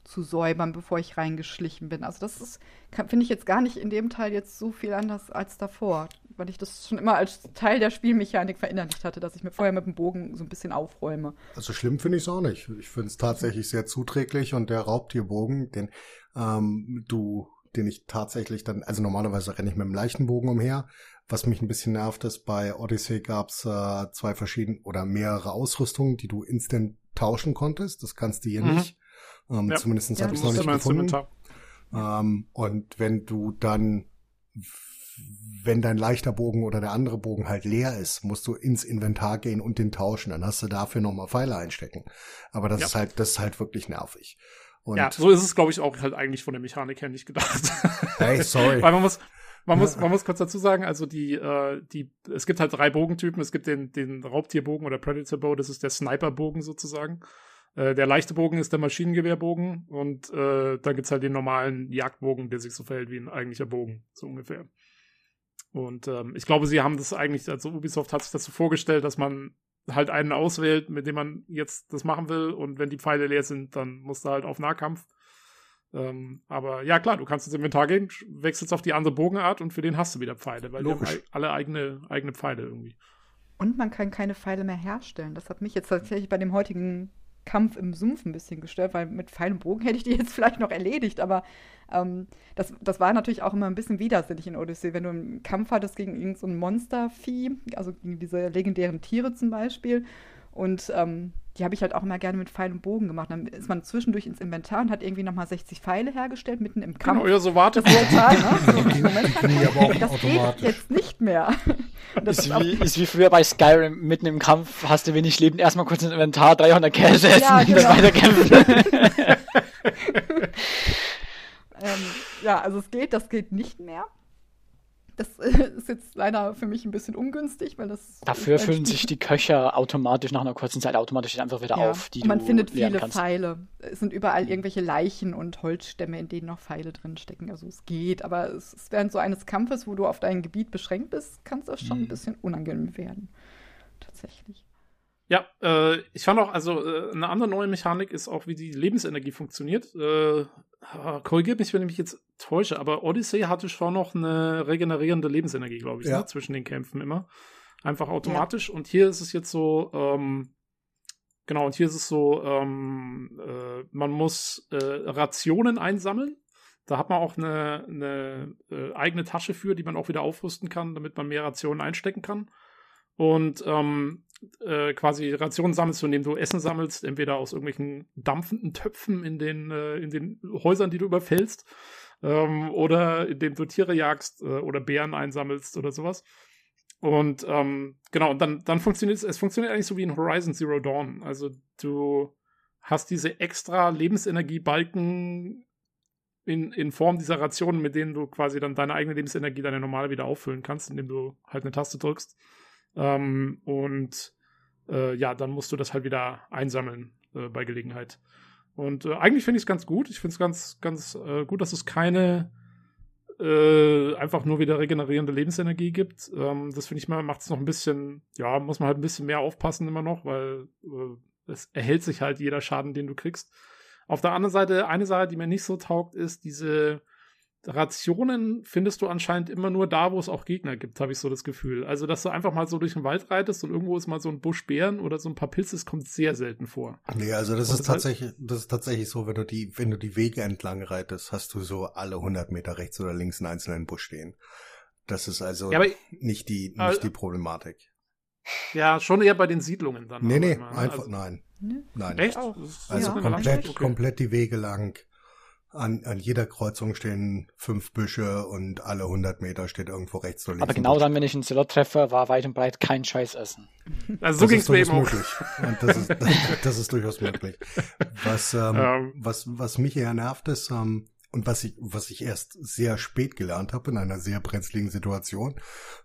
vorzusäubern, 0.02 0.72
bevor 0.72 0.98
ich 0.98 1.16
reingeschlichen 1.16 1.88
bin. 1.88 2.04
Also 2.04 2.20
das 2.20 2.40
ist, 2.40 2.60
finde 2.90 3.22
ich 3.22 3.28
jetzt 3.28 3.46
gar 3.46 3.60
nicht 3.60 3.76
in 3.76 3.90
dem 3.90 4.10
Teil 4.10 4.32
jetzt 4.32 4.58
so 4.58 4.72
viel 4.72 4.92
anders 4.92 5.30
als 5.30 5.58
davor, 5.58 6.08
weil 6.36 6.50
ich 6.50 6.58
das 6.58 6.88
schon 6.88 6.98
immer 6.98 7.14
als 7.14 7.42
Teil 7.54 7.78
der 7.78 7.90
Spielmechanik 7.90 8.58
verinnerlicht 8.58 9.04
hatte, 9.04 9.20
dass 9.20 9.36
ich 9.36 9.44
mir 9.44 9.50
vorher 9.50 9.72
mit 9.72 9.86
dem 9.86 9.94
Bogen 9.94 10.36
so 10.36 10.44
ein 10.44 10.48
bisschen 10.48 10.72
aufräume. 10.72 11.34
Also 11.54 11.72
schlimm 11.72 11.98
finde 11.98 12.18
ich 12.18 12.24
es 12.24 12.28
auch 12.28 12.40
nicht. 12.40 12.68
Ich 12.78 12.88
finde 12.88 13.08
es 13.08 13.16
tatsächlich 13.16 13.68
sehr 13.68 13.86
zuträglich 13.86 14.54
und 14.54 14.70
der 14.70 14.80
Raubtierbogen, 14.80 15.70
den 15.70 15.90
ähm, 16.36 17.04
du 17.08 17.48
den 17.74 17.86
ich 17.86 18.04
tatsächlich 18.06 18.64
dann, 18.64 18.82
also 18.82 19.00
normalerweise 19.00 19.56
renne 19.56 19.70
ich 19.70 19.76
mit 19.76 19.86
dem 19.86 19.94
leichten 19.94 20.26
Bogen 20.26 20.50
umher, 20.50 20.86
was 21.26 21.46
mich 21.46 21.62
ein 21.62 21.68
bisschen 21.68 21.94
nervt, 21.94 22.22
ist, 22.24 22.44
bei 22.44 22.74
Odyssey 22.74 23.20
gab's 23.20 23.64
äh, 23.64 24.12
zwei 24.12 24.34
verschiedene 24.34 24.80
oder 24.84 25.06
mehrere 25.06 25.52
Ausrüstungen, 25.52 26.18
die 26.18 26.28
du 26.28 26.42
instant 26.42 26.98
tauschen 27.14 27.54
konntest. 27.54 28.02
Das 28.02 28.14
kannst 28.14 28.44
du 28.44 28.50
hier 28.50 28.62
mhm. 28.62 28.74
nicht. 28.74 28.98
Ähm, 29.50 29.70
ja. 29.70 29.76
Zumindest 29.76 30.10
ja, 30.10 30.24
habe 30.24 30.34
ich 30.34 30.40
es 30.40 30.44
noch 30.44 30.52
nicht 30.52 30.66
gefunden. 30.66 31.14
Ähm, 31.94 32.46
und 32.52 32.98
wenn 32.98 33.26
du 33.26 33.52
dann, 33.52 34.06
wenn 35.64 35.82
dein 35.82 35.98
leichter 35.98 36.32
Bogen 36.32 36.64
oder 36.64 36.80
der 36.80 36.92
andere 36.92 37.18
Bogen 37.18 37.48
halt 37.48 37.64
leer 37.64 37.98
ist, 37.98 38.24
musst 38.24 38.46
du 38.46 38.54
ins 38.54 38.84
Inventar 38.84 39.38
gehen 39.38 39.60
und 39.60 39.78
den 39.78 39.92
tauschen. 39.92 40.30
Dann 40.30 40.44
hast 40.44 40.62
du 40.62 40.68
dafür 40.68 41.00
nochmal 41.00 41.28
Pfeile 41.28 41.56
einstecken. 41.56 42.04
Aber 42.50 42.68
das 42.68 42.80
ja. 42.80 42.86
ist 42.86 42.94
halt, 42.94 43.20
das 43.20 43.30
ist 43.32 43.38
halt 43.38 43.60
wirklich 43.60 43.88
nervig. 43.88 44.38
Und 44.84 44.96
ja, 44.96 45.10
so 45.12 45.30
ist 45.30 45.42
es, 45.42 45.54
glaube 45.54 45.70
ich, 45.70 45.78
auch 45.80 45.98
halt 45.98 46.14
eigentlich 46.14 46.42
von 46.42 46.54
der 46.54 46.60
Mechanik 46.60 47.02
her 47.02 47.08
nicht 47.08 47.26
gedacht. 47.26 47.72
Hey, 48.18 48.42
sorry. 48.42 48.82
Weil 48.82 48.92
man 48.92 49.02
muss, 49.02 49.20
man 49.64 49.78
muss, 49.78 49.96
man 49.96 50.10
muss 50.10 50.24
kurz 50.24 50.38
dazu 50.38 50.58
sagen, 50.58 50.84
also 50.84 51.06
die, 51.06 51.34
äh, 51.34 51.80
die, 51.92 52.10
es 52.34 52.46
gibt 52.46 52.58
halt 52.58 52.72
drei 52.72 52.90
Bogentypen. 52.90 53.40
Es 53.40 53.52
gibt 53.52 53.66
den, 53.66 53.92
den 53.92 54.24
Raubtierbogen 54.24 54.86
oder 54.86 54.98
Predator 54.98 55.38
Bow, 55.38 55.54
das 55.54 55.68
ist 55.68 55.84
der 55.84 55.90
Sniperbogen 55.90 56.62
sozusagen. 56.62 57.20
Äh, 57.74 57.94
der 57.94 58.06
leichte 58.06 58.34
Bogen 58.34 58.58
ist 58.58 58.72
der 58.72 58.80
Maschinengewehrbogen 58.80 59.86
und 59.88 60.30
äh, 60.30 60.78
dann 60.78 60.94
gibt's 60.94 61.10
halt 61.10 61.22
den 61.22 61.32
normalen 61.32 61.90
Jagdbogen, 61.90 62.50
der 62.50 62.58
sich 62.58 62.74
so 62.74 62.84
verhält 62.84 63.10
wie 63.10 63.18
ein 63.18 63.28
eigentlicher 63.28 63.66
Bogen, 63.66 64.04
so 64.12 64.26
ungefähr. 64.26 64.68
Und 65.72 66.06
ähm, 66.06 66.34
ich 66.36 66.44
glaube, 66.44 66.66
sie 66.66 66.82
haben 66.82 66.98
das 66.98 67.14
eigentlich, 67.14 67.48
also 67.48 67.70
Ubisoft 67.70 68.12
hat 68.12 68.22
sich 68.22 68.32
das 68.32 68.44
so 68.44 68.52
vorgestellt, 68.52 69.04
dass 69.04 69.16
man 69.16 69.54
halt 69.90 70.10
einen 70.10 70.32
auswählt, 70.32 70.90
mit 70.90 71.06
dem 71.06 71.14
man 71.14 71.44
jetzt 71.48 71.92
das 71.92 72.04
machen 72.04 72.28
will 72.28 72.50
und 72.50 72.78
wenn 72.78 72.90
die 72.90 72.98
Pfeile 72.98 73.26
leer 73.26 73.42
sind, 73.42 73.74
dann 73.74 74.00
musst 74.02 74.24
du 74.24 74.28
halt 74.28 74.44
auf 74.44 74.58
Nahkampf. 74.58 75.06
Ähm, 75.94 76.42
aber 76.48 76.82
ja, 76.82 77.00
klar, 77.00 77.16
du 77.16 77.24
kannst 77.24 77.46
ins 77.46 77.54
Inventar 77.54 77.86
gehen, 77.86 78.08
wechselst 78.28 78.72
auf 78.72 78.82
die 78.82 78.92
andere 78.92 79.14
Bogenart 79.14 79.60
und 79.60 79.72
für 79.72 79.82
den 79.82 79.96
hast 79.96 80.14
du 80.14 80.20
wieder 80.20 80.36
Pfeile, 80.36 80.72
weil 80.72 80.82
Logisch. 80.82 81.08
die 81.08 81.16
haben 81.16 81.22
alle 81.30 81.50
eigene, 81.52 82.00
eigene 82.08 82.32
Pfeile 82.32 82.62
irgendwie. 82.62 82.96
Und 83.58 83.78
man 83.78 83.90
kann 83.90 84.10
keine 84.10 84.34
Pfeile 84.34 84.64
mehr 84.64 84.76
herstellen. 84.76 85.34
Das 85.34 85.50
hat 85.50 85.62
mich 85.62 85.74
jetzt 85.74 85.88
tatsächlich 85.88 86.28
bei 86.28 86.38
dem 86.38 86.52
heutigen 86.52 87.10
Kampf 87.44 87.76
im 87.76 87.94
Sumpf 87.94 88.24
ein 88.24 88.32
bisschen 88.32 88.60
gestört, 88.60 88.94
weil 88.94 89.06
mit 89.06 89.30
und 89.40 89.58
Bogen 89.60 89.80
hätte 89.84 89.96
ich 89.96 90.04
die 90.04 90.14
jetzt 90.14 90.32
vielleicht 90.32 90.60
noch 90.60 90.70
erledigt, 90.70 91.20
aber 91.20 91.42
ähm, 91.90 92.26
das, 92.54 92.72
das 92.80 93.00
war 93.00 93.12
natürlich 93.12 93.42
auch 93.42 93.52
immer 93.52 93.66
ein 93.66 93.74
bisschen 93.74 93.98
widersinnig 93.98 94.46
in 94.46 94.56
Odyssey, 94.56 94.94
wenn 94.94 95.04
du 95.04 95.10
einen 95.10 95.42
Kampf 95.42 95.70
hattest 95.70 95.96
gegen 95.96 96.12
irgendein 96.12 96.36
so 96.36 96.46
Monstervieh, 96.46 97.52
also 97.76 97.92
gegen 97.92 98.18
diese 98.18 98.48
legendären 98.48 99.00
Tiere 99.00 99.34
zum 99.34 99.50
Beispiel 99.50 100.04
und 100.52 100.92
ähm, 100.94 101.32
die 101.58 101.64
habe 101.64 101.74
ich 101.74 101.82
halt 101.82 101.94
auch 101.94 102.02
immer 102.02 102.18
gerne 102.18 102.38
mit 102.38 102.48
Pfeil 102.48 102.72
und 102.72 102.80
Bogen 102.80 103.08
gemacht. 103.08 103.30
Dann 103.30 103.46
ist 103.46 103.68
man 103.68 103.82
zwischendurch 103.82 104.26
ins 104.26 104.40
Inventar 104.40 104.80
und 104.80 104.90
hat 104.90 105.02
irgendwie 105.02 105.22
nochmal 105.22 105.46
60 105.46 105.80
Pfeile 105.80 106.10
hergestellt, 106.10 106.62
mitten 106.62 106.80
im 106.82 106.98
Kampf. 106.98 107.20
Genau, 107.20 107.30
ja, 107.30 107.38
so 107.40 107.54
warte 107.54 107.82
das, 107.82 107.92
total, 107.92 108.38
ne? 108.38 108.58
so, 108.66 108.72
das 109.98 110.20
geht 110.20 110.60
jetzt 110.60 110.90
nicht 110.90 111.20
mehr. 111.20 111.54
Das 112.24 112.40
ist, 112.40 112.50
wie, 112.60 112.72
ist 112.72 112.98
wie 112.98 113.06
früher 113.06 113.30
bei 113.30 113.42
Skyrim, 113.42 114.06
mitten 114.06 114.26
im 114.26 114.38
Kampf 114.38 114.84
hast 114.86 115.06
du 115.06 115.14
wenig 115.14 115.40
Leben, 115.40 115.58
erstmal 115.58 115.86
kurz 115.86 116.02
ins 116.02 116.12
Inventar, 116.12 116.56
300 116.56 116.92
Käse 116.92 117.28
essen 117.28 117.40
ja, 117.40 117.62
genau. 117.62 117.78
und 117.78 117.84
dann 117.84 117.96
weiterkämpfen. 117.96 118.52
ähm, 121.80 122.00
ja, 122.42 122.60
also 122.60 122.80
es 122.80 122.90
geht, 122.90 123.14
das 123.14 123.30
geht 123.30 123.50
nicht 123.50 123.80
mehr. 123.80 124.04
Das 125.16 125.28
ist 125.38 125.88
jetzt 125.88 126.14
leider 126.14 126.54
für 126.54 126.66
mich 126.66 126.84
ein 126.84 126.90
bisschen 126.90 127.14
ungünstig, 127.14 127.78
weil 127.78 127.88
das. 127.88 128.20
Dafür 128.24 128.58
füllen 128.58 128.84
sich 128.84 129.06
die 129.06 129.18
Köcher 129.18 129.76
automatisch 129.76 130.32
nach 130.32 130.40
einer 130.40 130.54
kurzen 130.54 130.80
Zeit 130.80 130.96
automatisch 130.96 131.38
einfach 131.38 131.60
wieder 131.60 131.76
ja. 131.76 131.90
auf. 131.90 132.08
Die 132.10 132.24
man 132.24 132.40
findet 132.40 132.70
viele 132.70 132.98
kannst. 132.98 133.16
Pfeile. 133.16 133.58
Es 133.78 134.00
sind 134.00 134.12
überall 134.12 134.48
irgendwelche 134.48 134.80
Leichen 134.80 135.34
und 135.34 135.62
Holzstämme, 135.62 136.18
in 136.18 136.28
denen 136.28 136.46
noch 136.46 136.58
Pfeile 136.58 136.92
drin 136.92 137.16
stecken. 137.16 137.50
Also 137.50 137.66
es 137.66 137.84
geht, 137.84 138.24
aber 138.24 138.52
es, 138.52 138.72
es 138.72 138.90
während 138.90 139.12
so 139.12 139.18
eines 139.18 139.46
Kampfes, 139.46 139.86
wo 139.86 139.94
du 139.94 140.06
auf 140.06 140.20
dein 140.20 140.42
Gebiet 140.42 140.70
beschränkt 140.70 141.10
bist, 141.10 141.44
kann 141.44 141.60
es 141.60 141.68
auch 141.68 141.78
schon 141.78 141.98
mhm. 141.98 142.04
ein 142.04 142.08
bisschen 142.08 142.36
unangenehm 142.40 142.96
werden. 142.96 143.28
Tatsächlich. 144.00 144.64
Ja, 145.28 145.46
äh, 145.62 145.98
ich 146.12 146.24
fand 146.24 146.38
auch, 146.40 146.52
also 146.52 146.84
äh, 146.84 147.12
eine 147.12 147.28
andere 147.28 147.48
neue 147.48 147.68
Mechanik 147.68 148.10
ist 148.12 148.28
auch, 148.28 148.46
wie 148.46 148.54
die 148.54 148.72
Lebensenergie 148.72 149.30
funktioniert. 149.30 149.94
Äh, 149.94 150.44
korrigiert 151.22 151.58
mich, 151.58 151.72
wenn 151.72 151.82
ich 151.82 151.86
mich 151.86 151.98
jetzt 151.98 152.20
täusche, 152.38 152.78
aber 152.78 153.04
Odyssey 153.04 153.42
hatte 153.42 153.68
schon 153.68 153.94
noch 153.94 154.14
eine 154.14 154.66
regenerierende 154.66 155.28
Lebensenergie, 155.28 155.78
glaube 155.78 156.02
ich, 156.02 156.08
ja. 156.08 156.18
ne, 156.18 156.26
zwischen 156.26 156.52
den 156.52 156.64
Kämpfen 156.64 157.00
immer. 157.00 157.28
Einfach 157.82 158.08
automatisch. 158.08 158.68
Ja. 158.68 158.74
Und 158.74 158.86
hier 158.86 159.08
ist 159.08 159.20
es 159.20 159.32
jetzt 159.32 159.50
so, 159.50 159.90
ähm, 159.94 160.54
genau, 161.46 161.66
und 161.66 161.74
hier 161.74 161.86
ist 161.86 161.94
es 161.94 162.08
so, 162.08 162.42
ähm, 162.42 163.40
äh, 163.44 163.84
man 163.90 164.10
muss 164.10 164.66
äh, 164.70 164.76
Rationen 164.76 165.78
einsammeln. 165.78 166.36
Da 166.86 166.98
hat 166.98 167.10
man 167.10 167.18
auch 167.18 167.36
eine, 167.36 167.84
eine 167.88 168.56
äh, 168.70 168.92
eigene 168.94 169.24
Tasche 169.24 169.54
für, 169.54 169.74
die 169.74 169.84
man 169.84 169.96
auch 169.96 170.08
wieder 170.08 170.22
aufrüsten 170.22 170.68
kann, 170.68 170.94
damit 170.94 171.16
man 171.16 171.28
mehr 171.28 171.44
Rationen 171.44 171.80
einstecken 171.80 172.22
kann. 172.22 172.50
Und 173.16 173.62
ähm, 173.66 174.24
äh, 174.60 174.94
quasi 174.94 175.32
Rationen 175.32 175.74
sammelst, 175.74 176.02
indem 176.02 176.22
du 176.22 176.36
Essen 176.36 176.60
sammelst, 176.60 177.04
entweder 177.04 177.36
aus 177.36 177.52
irgendwelchen 177.52 178.08
dampfenden 178.16 178.72
Töpfen 178.72 179.24
in 179.24 179.38
den, 179.38 179.70
äh, 179.70 179.96
in 179.96 180.10
den 180.10 180.40
Häusern, 180.62 180.90
die 180.90 180.98
du 180.98 181.04
überfällst, 181.06 181.64
ähm, 182.22 182.70
oder 182.70 183.28
indem 183.28 183.54
du 183.54 183.64
Tiere 183.64 183.94
jagst 183.94 184.42
äh, 184.42 184.58
oder 184.58 184.80
Bären 184.80 185.14
einsammelst 185.14 185.76
oder 185.76 185.92
sowas. 185.92 186.24
Und 187.00 187.44
ähm, 187.48 187.96
genau, 188.12 188.30
und 188.30 188.40
dann, 188.40 188.62
dann 188.64 188.78
funktioniert 188.78 189.18
es, 189.18 189.24
es 189.24 189.38
funktioniert 189.38 189.72
eigentlich 189.72 189.86
so 189.86 189.96
wie 189.96 190.04
in 190.04 190.16
Horizon 190.16 190.54
Zero 190.54 190.78
Dawn. 190.78 191.22
Also 191.24 191.50
du 191.80 192.32
hast 192.80 193.10
diese 193.10 193.40
extra 193.40 193.88
Lebensenergiebalken 193.88 195.64
in, 196.44 196.72
in 196.72 196.92
Form 196.92 197.18
dieser 197.18 197.40
Rationen, 197.40 197.80
mit 197.80 197.94
denen 197.94 198.14
du 198.14 198.26
quasi 198.26 198.60
dann 198.60 198.74
deine 198.74 198.94
eigene 198.94 199.14
Lebensenergie, 199.14 199.62
deine 199.62 199.80
normale 199.80 200.10
wieder 200.10 200.24
auffüllen 200.24 200.62
kannst, 200.62 200.90
indem 200.90 201.08
du 201.08 201.36
halt 201.46 201.64
eine 201.64 201.72
Taste 201.72 201.98
drückst. 201.98 202.36
Ähm, 202.96 203.60
und 203.64 204.32
äh, 204.88 205.14
ja, 205.14 205.34
dann 205.34 205.50
musst 205.50 205.72
du 205.72 205.76
das 205.76 205.92
halt 205.92 206.04
wieder 206.04 206.40
einsammeln 206.50 207.12
äh, 207.34 207.48
bei 207.48 207.64
Gelegenheit. 207.64 208.18
Und 208.74 209.04
äh, 209.04 209.14
eigentlich 209.14 209.44
finde 209.44 209.56
ich 209.56 209.62
es 209.62 209.66
ganz 209.66 209.86
gut. 209.86 210.10
Ich 210.10 210.20
finde 210.20 210.32
es 210.32 210.38
ganz, 210.38 210.78
ganz 210.80 211.14
äh, 211.14 211.44
gut, 211.44 211.60
dass 211.60 211.72
es 211.72 211.84
keine 211.84 212.50
äh, 213.38 214.14
einfach 214.16 214.44
nur 214.44 214.58
wieder 214.58 214.78
regenerierende 214.78 215.32
Lebensenergie 215.32 215.92
gibt. 215.92 216.30
Ähm, 216.34 216.70
das 216.74 216.86
finde 216.86 216.98
ich 216.98 217.08
mal, 217.08 217.22
macht 217.22 217.40
es 217.40 217.50
noch 217.50 217.58
ein 217.58 217.64
bisschen, 217.64 218.22
ja, 218.38 218.58
muss 218.60 218.80
man 218.80 218.86
halt 218.86 218.98
ein 218.98 219.02
bisschen 219.02 219.26
mehr 219.26 219.40
aufpassen 219.40 219.88
immer 219.88 220.02
noch, 220.02 220.24
weil 220.24 220.68
äh, 220.84 221.50
es 221.50 221.68
erhält 221.72 222.02
sich 222.02 222.22
halt 222.22 222.40
jeder 222.40 222.60
Schaden, 222.60 222.94
den 222.94 223.06
du 223.06 223.14
kriegst. 223.14 223.52
Auf 224.06 224.20
der 224.20 224.32
anderen 224.32 224.52
Seite, 224.52 224.88
eine 224.88 225.06
Sache, 225.06 225.26
die 225.26 225.36
mir 225.36 225.46
nicht 225.46 225.64
so 225.64 225.76
taugt, 225.76 226.14
ist 226.14 226.44
diese 226.44 227.02
Rationen 227.64 228.64
findest 228.64 229.02
du 229.02 229.08
anscheinend 229.08 229.48
immer 229.50 229.70
nur 229.70 229.86
da, 229.86 230.10
wo 230.12 230.18
es 230.18 230.28
auch 230.28 230.44
Gegner 230.44 230.76
gibt, 230.76 230.98
habe 231.00 231.12
ich 231.12 231.18
so 231.18 231.28
das 231.28 231.44
Gefühl. 231.44 231.84
Also, 231.84 232.06
dass 232.06 232.22
du 232.22 232.28
einfach 232.28 232.52
mal 232.52 232.66
so 232.66 232.78
durch 232.78 232.94
den 232.94 233.04
Wald 233.04 233.30
reitest 233.30 233.62
und 233.64 233.70
irgendwo 233.70 233.96
ist 233.96 234.06
mal 234.06 234.20
so 234.20 234.28
ein 234.28 234.40
Busch 234.40 234.66
Beeren 234.66 234.98
oder 235.00 235.18
so 235.18 235.28
ein 235.28 235.34
paar 235.34 235.48
Pilze, 235.48 235.76
das 235.76 235.86
kommt 235.86 236.08
sehr 236.08 236.34
selten 236.34 236.66
vor. 236.66 237.00
Nee, 237.14 237.32
also 237.32 237.56
das 237.56 237.70
Und 237.70 237.80
ist 237.80 237.86
tatsächlich, 237.86 238.32
das 238.38 238.58
ist 238.58 238.68
tatsächlich 238.70 239.08
so, 239.08 239.26
wenn 239.26 239.34
du 239.34 239.44
die, 239.44 239.72
wenn 239.76 239.90
du 239.90 239.96
die 239.96 240.16
Wege 240.16 240.42
entlang 240.42 240.82
reitest, 240.82 241.32
hast 241.32 241.54
du 241.54 241.60
so 241.60 241.84
alle 241.86 242.16
100 242.16 242.50
Meter 242.50 242.78
rechts 242.78 243.00
oder 243.00 243.14
links 243.14 243.40
einen 243.40 243.52
einzelnen 243.52 243.86
Busch 243.86 244.02
stehen. 244.04 244.34
Das 245.06 245.28
ist 245.28 245.42
also 245.42 245.70
Ja, 245.72 245.78
aber 245.78 245.88
nicht 246.10 246.48
die, 246.48 246.70
nicht 246.70 246.80
Aber- 246.80 246.96
die 246.96 247.10
Problematik. 247.10 247.76
ja, 248.72 248.98
schon 249.00 249.22
eher 249.22 249.34
bei 249.34 249.46
den 249.46 249.60
Siedlungen 249.60 250.08
dann. 250.08 250.26
Nee, 250.26 250.38
nee, 250.40 250.56
ne? 250.56 250.68
einfach, 250.68 250.98
Also, 251.00 251.10
nein, 251.10 251.42
Ne? 251.60 251.84
nein. 251.94 252.18
Echt? 252.18 252.36
Also 252.36 252.56
Ja, 252.90 253.20
komplett, 253.20 253.68
Okay. 253.68 253.78
komplett 253.84 254.18
die 254.18 254.32
Wege 254.32 254.56
lang. 254.56 254.98
An, 255.72 256.04
an 256.04 256.18
jeder 256.18 256.44
Kreuzung 256.46 256.94
stehen 256.94 257.50
fünf 257.56 257.92
Büsche 257.92 258.46
und 258.46 258.82
alle 258.82 259.04
100 259.04 259.40
Meter 259.40 259.68
steht 259.68 259.88
irgendwo 259.88 260.18
rechts 260.18 260.46
oder 260.46 260.56
links. 260.56 260.62
Aber 260.64 260.74
genau 260.74 260.98
dann, 260.98 261.14
wenn 261.14 261.22
ich 261.22 261.34
einen 261.34 261.42
Slot 261.42 261.70
treffe, 261.70 262.10
war 262.10 262.28
weit 262.28 262.44
und 262.44 262.52
breit 262.54 262.78
kein 262.80 263.04
Scheiß 263.04 263.34
essen. 263.34 263.68
Also 264.20 264.40
so 264.40 264.44
Das 264.44 264.50
ging 264.50 264.58
ist 264.58 264.64
es 264.64 264.68
mir 264.68 264.78
eben 264.80 264.98
möglich. 264.98 265.26
Und 265.58 265.82
das 265.82 265.96
ist, 265.96 266.10
das 266.64 266.78
ist 266.78 266.92
durchaus 266.92 267.20
möglich. 267.20 267.58
Was, 268.24 268.52
ähm, 268.54 268.76
Ähm. 268.76 269.12
was, 269.16 269.44
was 269.46 269.78
mich 269.78 269.96
eher 269.96 270.12
nervt 270.14 270.48
ist, 270.48 270.70
ähm, 270.70 271.08
und 271.34 271.46
was 271.46 271.64
ich, 271.64 271.74
was 271.80 272.10
ich 272.10 272.22
erst 272.22 272.58
sehr 272.60 272.98
spät 272.98 273.36
gelernt 273.36 273.72
habe 273.72 273.90
in 273.90 273.96
einer 273.96 274.18
sehr 274.18 274.40
brenzligen 274.40 274.90
Situation, 274.90 275.58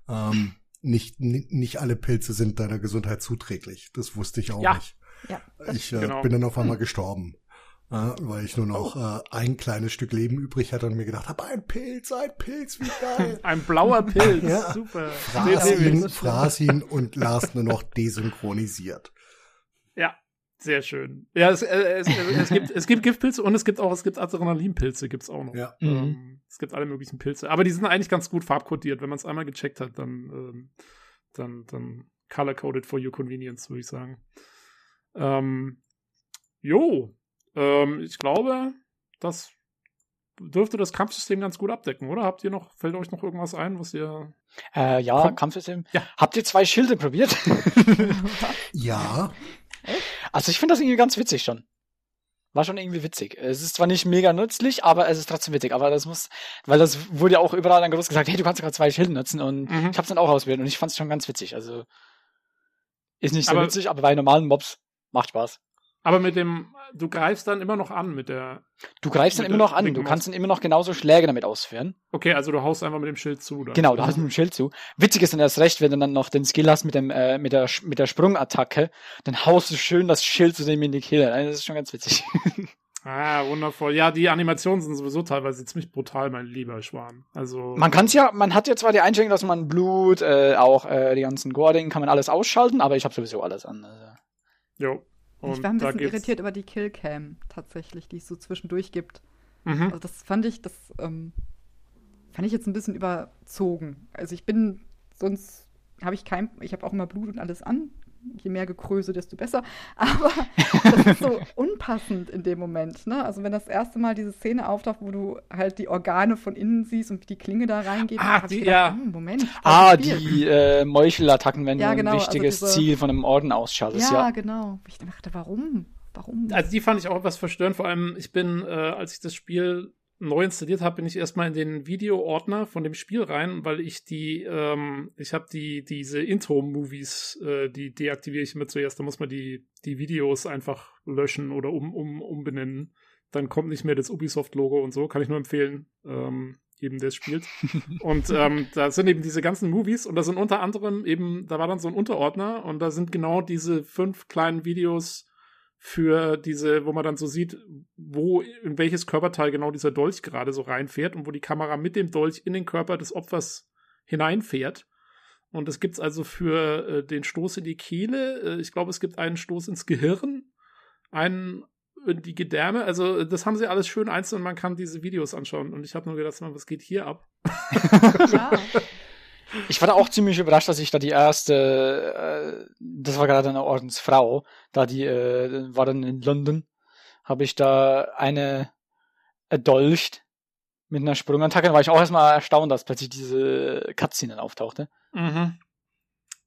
ähm, 0.07 0.53
nicht, 0.81 1.19
nicht, 1.19 1.81
alle 1.81 1.97
Pilze 1.97 2.31
sind 2.31 2.59
deiner 2.61 2.79
Gesundheit 2.79 3.21
zuträglich. 3.21 3.89
Das 3.93 4.15
wusste 4.15 4.39
ich 4.39 4.53
auch 4.53 4.61
Ja. 4.61 4.75
nicht. 4.75 4.95
Ja, 5.27 5.41
das 5.57 5.75
Ich 5.75 5.91
äh, 5.91 5.99
Genau. 5.99 6.21
bin 6.21 6.31
dann 6.31 6.43
auf 6.45 6.57
einmal 6.57 6.77
gestorben. 6.77 7.35
Äh, 7.89 8.15
weil 8.21 8.43
ich 8.43 8.57
nur 8.57 8.65
noch 8.65 8.97
äh, 8.97 9.23
ein 9.31 9.55
kleines 9.55 9.93
Stück 9.93 10.11
Leben 10.11 10.37
übrig 10.39 10.73
hatte 10.73 10.87
und 10.87 10.95
mir 10.97 11.05
gedacht 11.05 11.29
habe, 11.29 11.45
ein 11.45 11.65
Pilz, 11.65 12.11
ein 12.11 12.31
Pilz, 12.37 12.81
wie 12.81 12.91
geil. 12.99 13.39
Ein 13.43 13.61
blauer 13.61 14.01
Pilz, 14.03 14.43
Ja. 14.43 14.73
super. 14.73 15.07
fraß 15.09 15.79
ihn, 15.79 16.09
fraß 16.09 16.59
ihn 16.61 16.83
und 16.83 17.15
las 17.15 17.55
nur 17.55 17.63
noch 17.63 17.83
desynchronisiert. 17.83 19.13
Ja, 19.95 20.17
sehr 20.57 20.81
schön. 20.81 21.27
Ja, 21.33 21.49
es, 21.49 21.61
äh, 21.61 21.99
es, 21.99 22.07
es, 22.09 22.17
es, 22.17 22.49
gibt, 22.49 22.71
es 22.71 22.87
gibt 22.87 23.03
Giftpilze 23.03 23.41
und 23.41 23.55
es 23.55 23.63
gibt 23.63 23.79
auch, 23.79 23.93
es 23.93 24.03
gibt 24.03 24.17
Adrenalinpilze, 24.17 25.07
gibt's 25.07 25.29
auch 25.29 25.45
noch. 25.45 25.55
Ja. 25.55 25.73
Ähm, 25.79 26.41
es 26.49 26.57
gibt 26.57 26.73
alle 26.73 26.85
möglichen 26.85 27.19
Pilze. 27.19 27.49
Aber 27.49 27.63
die 27.63 27.71
sind 27.71 27.85
eigentlich 27.85 28.09
ganz 28.09 28.29
gut 28.29 28.43
farbkodiert. 28.43 28.99
Wenn 29.01 29.09
man 29.09 29.17
es 29.17 29.25
einmal 29.25 29.45
gecheckt 29.45 29.79
hat, 29.79 29.97
dann, 29.97 30.09
ähm, 30.33 30.69
dann, 31.33 31.65
dann 31.67 32.09
color-coded 32.29 32.85
for 32.85 32.99
your 32.99 33.11
convenience, 33.13 33.69
würde 33.69 33.79
ich 33.79 33.87
sagen. 33.87 34.17
Ähm, 35.15 35.81
jo, 36.61 37.16
ähm, 37.57 37.99
ich 38.01 38.17
glaube, 38.17 38.71
das 39.19 39.49
dürfte 40.39 40.77
das 40.77 40.93
Kampfsystem 40.93 41.39
ganz 41.39 41.57
gut 41.57 41.71
abdecken, 41.71 42.09
oder? 42.09 42.23
Habt 42.23 42.43
ihr 42.43 42.51
noch, 42.51 42.71
fällt 42.75 42.93
euch 42.95 43.09
noch 43.11 43.23
irgendwas 43.23 43.55
ein, 43.55 43.79
was 43.79 43.93
ihr. 43.93 44.31
Äh, 44.75 45.01
ja, 45.01 45.21
Komm. 45.23 45.35
Kampfsystem. 45.35 45.85
Ja. 45.93 46.03
Habt 46.17 46.37
ihr 46.37 46.43
zwei 46.43 46.63
Schilde 46.65 46.95
probiert? 46.95 47.35
Ja, 48.73 49.31
also 50.31 50.51
ich 50.51 50.59
finde 50.59 50.73
das 50.73 50.79
irgendwie 50.79 50.97
ganz 50.97 51.17
witzig 51.17 51.43
schon. 51.43 51.65
War 52.53 52.63
schon 52.63 52.77
irgendwie 52.77 53.03
witzig. 53.03 53.37
Es 53.39 53.61
ist 53.61 53.75
zwar 53.75 53.87
nicht 53.87 54.05
mega 54.05 54.33
nützlich, 54.33 54.83
aber 54.83 55.07
es 55.09 55.17
ist 55.17 55.29
trotzdem 55.29 55.53
witzig. 55.53 55.73
Aber 55.73 55.89
das 55.89 56.05
muss, 56.05 56.29
weil 56.65 56.79
das 56.79 56.97
wurde 57.11 57.33
ja 57.33 57.39
auch 57.39 57.53
überall 57.53 57.81
dann 57.81 57.91
groß 57.91 58.07
gesagt, 58.07 58.27
hey, 58.29 58.35
du 58.37 58.43
kannst 58.43 58.57
sogar 58.57 58.71
zwei 58.73 58.91
Schilde 58.91 59.13
nutzen 59.13 59.41
und 59.41 59.69
Mhm. 59.69 59.89
ich 59.91 59.97
hab's 59.97 60.07
dann 60.09 60.17
auch 60.17 60.29
ausprobiert 60.29 60.59
und 60.59 60.65
ich 60.67 60.77
fand's 60.77 60.95
schon 60.97 61.09
ganz 61.09 61.27
witzig. 61.27 61.55
Also 61.55 61.85
ist 63.19 63.33
nicht 63.33 63.45
so 63.47 63.51
Aber- 63.53 63.63
witzig, 63.63 63.89
aber 63.89 64.01
bei 64.01 64.13
normalen 64.15 64.47
Mobs 64.47 64.79
macht 65.11 65.29
Spaß. 65.29 65.59
Aber 66.03 66.19
mit 66.19 66.35
dem, 66.35 66.73
du 66.93 67.09
greifst 67.09 67.47
dann 67.47 67.61
immer 67.61 67.75
noch 67.75 67.91
an 67.91 68.15
mit 68.15 68.29
der. 68.29 68.63
Du 69.01 69.09
greifst 69.09 69.39
dann 69.39 69.45
immer 69.45 69.57
noch 69.57 69.73
an, 69.73 69.93
du 69.93 70.03
kannst 70.03 70.27
dann 70.27 70.33
immer 70.33 70.47
noch 70.47 70.61
genauso 70.61 70.93
Schläge 70.93 71.27
damit 71.27 71.43
ausführen. 71.43 71.95
Okay, 72.11 72.33
also 72.33 72.51
du 72.51 72.61
haust 72.61 72.83
einfach 72.83 72.99
mit 72.99 73.09
dem 73.09 73.15
Schild 73.17 73.41
zu. 73.43 73.65
Dann. 73.65 73.73
Genau, 73.73 73.95
du 73.95 74.05
hast 74.05 74.17
mit 74.17 74.27
dem 74.27 74.31
Schild 74.31 74.53
zu. 74.53 74.69
Witzig 74.95 75.23
ist 75.23 75.33
dann 75.33 75.39
erst 75.39 75.59
recht, 75.59 75.81
wenn 75.81 75.91
du 75.91 75.97
dann 75.97 76.13
noch 76.13 76.29
den 76.29 76.45
Skill 76.45 76.69
hast 76.69 76.85
mit 76.85 76.95
dem 76.95 77.09
äh, 77.09 77.37
mit 77.39 77.51
der 77.51 77.67
mit 77.83 77.99
der 77.99 78.07
Sprungattacke, 78.07 78.89
dann 79.25 79.45
haust 79.45 79.71
du 79.71 79.75
schön 79.75 80.07
das 80.07 80.23
Schild 80.23 80.55
zu 80.55 80.63
dem 80.63 80.81
in 80.81 80.91
die 80.91 81.01
Kehle. 81.01 81.27
Das 81.27 81.55
ist 81.55 81.65
schon 81.65 81.75
ganz 81.75 81.91
witzig. 81.91 82.23
Ah, 83.09 83.47
wundervoll. 83.47 83.95
Ja, 83.95 84.11
die 84.11 84.27
Animationen 84.27 84.81
sind 84.81 84.97
sowieso 84.97 85.21
teilweise 85.21 85.63
ziemlich 85.63 85.93
brutal, 85.93 86.29
mein 86.29 86.45
lieber 86.45 86.81
Schwan. 86.81 87.23
Also. 87.33 87.73
Man 87.77 87.89
kann's 87.89 88.11
ja, 88.11 88.31
man 88.33 88.53
hat 88.53 88.67
ja 88.67 88.75
zwar 88.75 88.91
die 88.91 88.99
Einstellung, 88.99 89.29
dass 89.29 89.43
man 89.43 89.69
Blut, 89.69 90.21
äh, 90.21 90.55
auch 90.57 90.83
äh, 90.85 91.15
die 91.15 91.21
ganzen 91.21 91.53
Gore-Dingen 91.53 91.89
kann 91.89 92.01
man 92.01 92.09
alles 92.09 92.27
ausschalten, 92.27 92.81
aber 92.81 92.97
ich 92.97 93.05
habe 93.05 93.15
sowieso 93.15 93.41
alles 93.41 93.65
an. 93.65 93.85
Also. 93.85 94.11
Jo. 94.79 95.05
Ich 95.41 95.63
war 95.63 95.69
ein 95.69 95.77
bisschen 95.77 95.99
irritiert 95.99 96.39
über 96.39 96.51
die 96.51 96.63
Killcam 96.63 97.37
tatsächlich, 97.49 98.07
die 98.07 98.17
es 98.17 98.27
so 98.27 98.35
zwischendurch 98.35 98.91
gibt. 98.91 99.21
Mhm. 99.65 99.83
Also 99.83 99.99
das 99.99 100.23
fand 100.23 100.45
ich, 100.45 100.61
das 100.61 100.73
ähm, 100.99 101.31
fand 102.31 102.45
ich 102.45 102.51
jetzt 102.51 102.67
ein 102.67 102.73
bisschen 102.73 102.95
überzogen. 102.95 104.07
Also 104.13 104.33
ich 104.33 104.45
bin 104.45 104.81
sonst 105.15 105.67
habe 106.01 106.15
ich 106.15 106.25
kein, 106.25 106.49
ich 106.61 106.73
habe 106.73 106.85
auch 106.85 106.93
immer 106.93 107.07
Blut 107.07 107.29
und 107.29 107.39
alles 107.39 107.61
an. 107.61 107.91
Je 108.43 108.49
mehr 108.49 108.65
Gekröse, 108.65 109.13
desto 109.13 109.35
besser. 109.35 109.63
Aber 109.95 110.31
das 110.83 111.05
ist 111.05 111.19
so 111.19 111.39
unpassend 111.55 112.29
in 112.29 112.43
dem 112.43 112.59
Moment. 112.59 113.07
Ne? 113.07 113.23
Also 113.23 113.43
wenn 113.43 113.51
das 113.51 113.67
erste 113.67 113.99
Mal 113.99 114.15
diese 114.15 114.31
Szene 114.31 114.67
auftaucht, 114.69 114.97
wo 115.01 115.11
du 115.11 115.39
halt 115.51 115.77
die 115.79 115.87
Organe 115.87 116.37
von 116.37 116.55
innen 116.55 116.83
siehst 116.85 117.11
und 117.11 117.21
wie 117.21 117.25
die 117.25 117.35
Klinge 117.37 117.67
da 117.67 117.81
reingeht, 117.81 118.19
Ah, 118.21 118.45
die- 118.47 118.55
ich 118.55 118.59
gedacht, 118.61 118.95
ja. 118.95 118.97
hm, 119.03 119.11
Moment. 119.11 119.45
Ah, 119.63 119.97
die 119.97 120.45
äh, 120.45 120.85
Meuchelattacken, 120.85 121.65
wenn 121.65 121.79
Ja, 121.79 121.91
du 121.91 121.97
genau, 121.97 122.11
ein 122.11 122.17
also 122.17 122.27
wichtiges 122.27 122.59
diese- 122.59 122.71
Ziel 122.71 122.97
von 122.97 123.09
einem 123.09 123.23
Orden 123.23 123.51
ausschaltest, 123.51 124.11
Ja, 124.11 124.25
ja. 124.27 124.31
genau. 124.31 124.79
Ich 124.87 124.97
dachte, 124.97 125.29
warum? 125.33 125.85
Warum? 126.13 126.47
Also 126.51 126.71
die 126.71 126.79
fand 126.79 126.99
ich 126.99 127.07
auch 127.07 127.17
etwas 127.17 127.37
verstörend. 127.37 127.75
Vor 127.75 127.87
allem, 127.87 128.15
ich 128.17 128.31
bin, 128.31 128.63
äh, 128.67 128.71
als 128.71 129.13
ich 129.13 129.19
das 129.19 129.35
Spiel 129.35 129.93
neu 130.19 130.43
installiert 130.43 130.81
habe, 130.81 130.97
bin 130.97 131.05
ich 131.05 131.17
erstmal 131.17 131.47
in 131.47 131.53
den 131.53 131.87
Videoordner 131.87 132.65
von 132.65 132.83
dem 132.83 132.93
Spiel 132.93 133.23
rein, 133.23 133.63
weil 133.63 133.79
ich 133.79 134.03
die, 134.03 134.43
ähm, 134.43 135.11
ich 135.15 135.33
habe 135.33 135.45
die, 135.51 135.83
diese 135.83 136.21
Intro-Movies, 136.21 137.39
äh, 137.43 137.69
die 137.69 137.93
deaktiviere 137.93 138.43
ich 138.43 138.55
immer 138.55 138.67
zuerst. 138.67 138.99
Da 138.99 139.03
muss 139.03 139.19
man 139.19 139.29
die, 139.29 139.67
die 139.85 139.97
Videos 139.97 140.45
einfach 140.45 140.91
löschen 141.05 141.51
oder 141.51 141.71
um, 141.71 141.93
um, 141.93 142.21
umbenennen. 142.21 142.93
Dann 143.31 143.49
kommt 143.49 143.69
nicht 143.69 143.83
mehr 143.83 143.95
das 143.95 144.09
Ubisoft-Logo 144.09 144.83
und 144.83 144.91
so. 144.91 145.07
Kann 145.07 145.21
ich 145.21 145.29
nur 145.29 145.37
empfehlen, 145.37 145.87
ähm, 146.05 146.57
jedem, 146.79 146.99
der 146.99 147.09
es 147.09 147.15
spielt. 147.15 147.45
und 148.01 148.29
ähm, 148.31 148.67
da 148.73 148.89
sind 148.89 149.07
eben 149.07 149.21
diese 149.21 149.41
ganzen 149.41 149.69
Movies 149.69 150.05
und 150.05 150.15
da 150.15 150.23
sind 150.23 150.37
unter 150.37 150.61
anderem 150.61 151.05
eben, 151.05 151.45
da 151.47 151.59
war 151.59 151.67
dann 151.67 151.79
so 151.79 151.87
ein 151.87 151.93
Unterordner 151.93 152.65
und 152.65 152.79
da 152.79 152.89
sind 152.89 153.11
genau 153.11 153.41
diese 153.41 153.83
fünf 153.83 154.27
kleinen 154.27 154.65
Videos 154.65 155.27
für 155.79 156.37
diese, 156.37 156.85
wo 156.85 156.93
man 156.93 157.03
dann 157.03 157.17
so 157.17 157.27
sieht, 157.27 157.57
wo, 157.95 158.41
in 158.41 158.77
welches 158.77 159.05
Körperteil 159.05 159.51
genau 159.51 159.71
dieser 159.71 159.91
Dolch 159.91 160.21
gerade 160.21 160.51
so 160.51 160.61
reinfährt 160.61 161.15
und 161.15 161.27
wo 161.27 161.31
die 161.31 161.39
Kamera 161.39 161.77
mit 161.77 161.95
dem 161.95 162.11
Dolch 162.11 162.41
in 162.45 162.53
den 162.53 162.65
Körper 162.65 162.97
des 162.97 163.15
Opfers 163.15 163.69
hineinfährt. 164.05 164.87
Und 165.51 165.67
das 165.67 165.79
gibt's 165.79 165.99
also 165.99 166.23
für 166.23 166.87
äh, 166.87 167.05
den 167.05 167.23
Stoß 167.23 167.57
in 167.57 167.63
die 167.63 167.77
Kehle. 167.77 168.41
Äh, 168.41 168.61
ich 168.61 168.71
glaube, 168.71 168.89
es 168.89 168.99
gibt 168.99 169.17
einen 169.17 169.37
Stoß 169.37 169.67
ins 169.67 169.85
Gehirn, 169.85 170.51
einen 171.11 171.63
in 172.05 172.21
die 172.21 172.35
Gedärme. 172.35 172.83
Also, 172.83 173.19
äh, 173.19 173.27
das 173.27 173.45
haben 173.45 173.55
sie 173.55 173.67
alles 173.67 173.87
schön 173.87 174.09
einzeln. 174.09 174.41
Man 174.41 174.55
kann 174.55 174.75
diese 174.75 175.03
Videos 175.03 175.33
anschauen. 175.33 175.73
Und 175.73 175.85
ich 175.85 175.95
habe 175.95 176.09
nur 176.09 176.17
gedacht, 176.17 176.35
was 176.41 176.65
geht 176.65 176.81
hier 176.81 177.05
ab? 177.05 177.27
ja. 178.31 178.51
Ich 179.69 179.81
war 179.81 179.87
da 179.87 179.93
auch 179.93 180.09
ziemlich 180.09 180.39
überrascht, 180.39 180.67
dass 180.67 180.79
ich 180.79 180.91
da 180.91 180.99
die 180.99 181.09
erste, 181.09 182.67
äh, 182.67 182.73
das 182.79 183.17
war 183.17 183.27
gerade 183.27 183.49
eine 183.49 183.63
Ordensfrau, 183.63 184.45
da 184.71 184.85
die 184.85 185.05
äh, 185.05 185.75
war 185.75 185.85
dann 185.85 186.03
in 186.03 186.21
London, 186.21 186.67
habe 187.23 187.43
ich 187.43 187.55
da 187.55 188.09
eine 188.15 188.71
erdolcht 189.49 190.23
mit 190.89 191.01
einer 191.01 191.15
Sprungattacke. 191.15 191.67
Da 191.67 191.73
war 191.73 191.81
ich 191.81 191.89
auch 191.89 191.99
erstmal 191.99 192.33
erstaunt, 192.33 192.71
dass 192.71 192.85
plötzlich 192.85 193.09
diese 193.09 193.93
Cutscene 193.95 194.35
dann 194.35 194.39
auftauchte. 194.39 194.89
Mhm. 195.13 195.59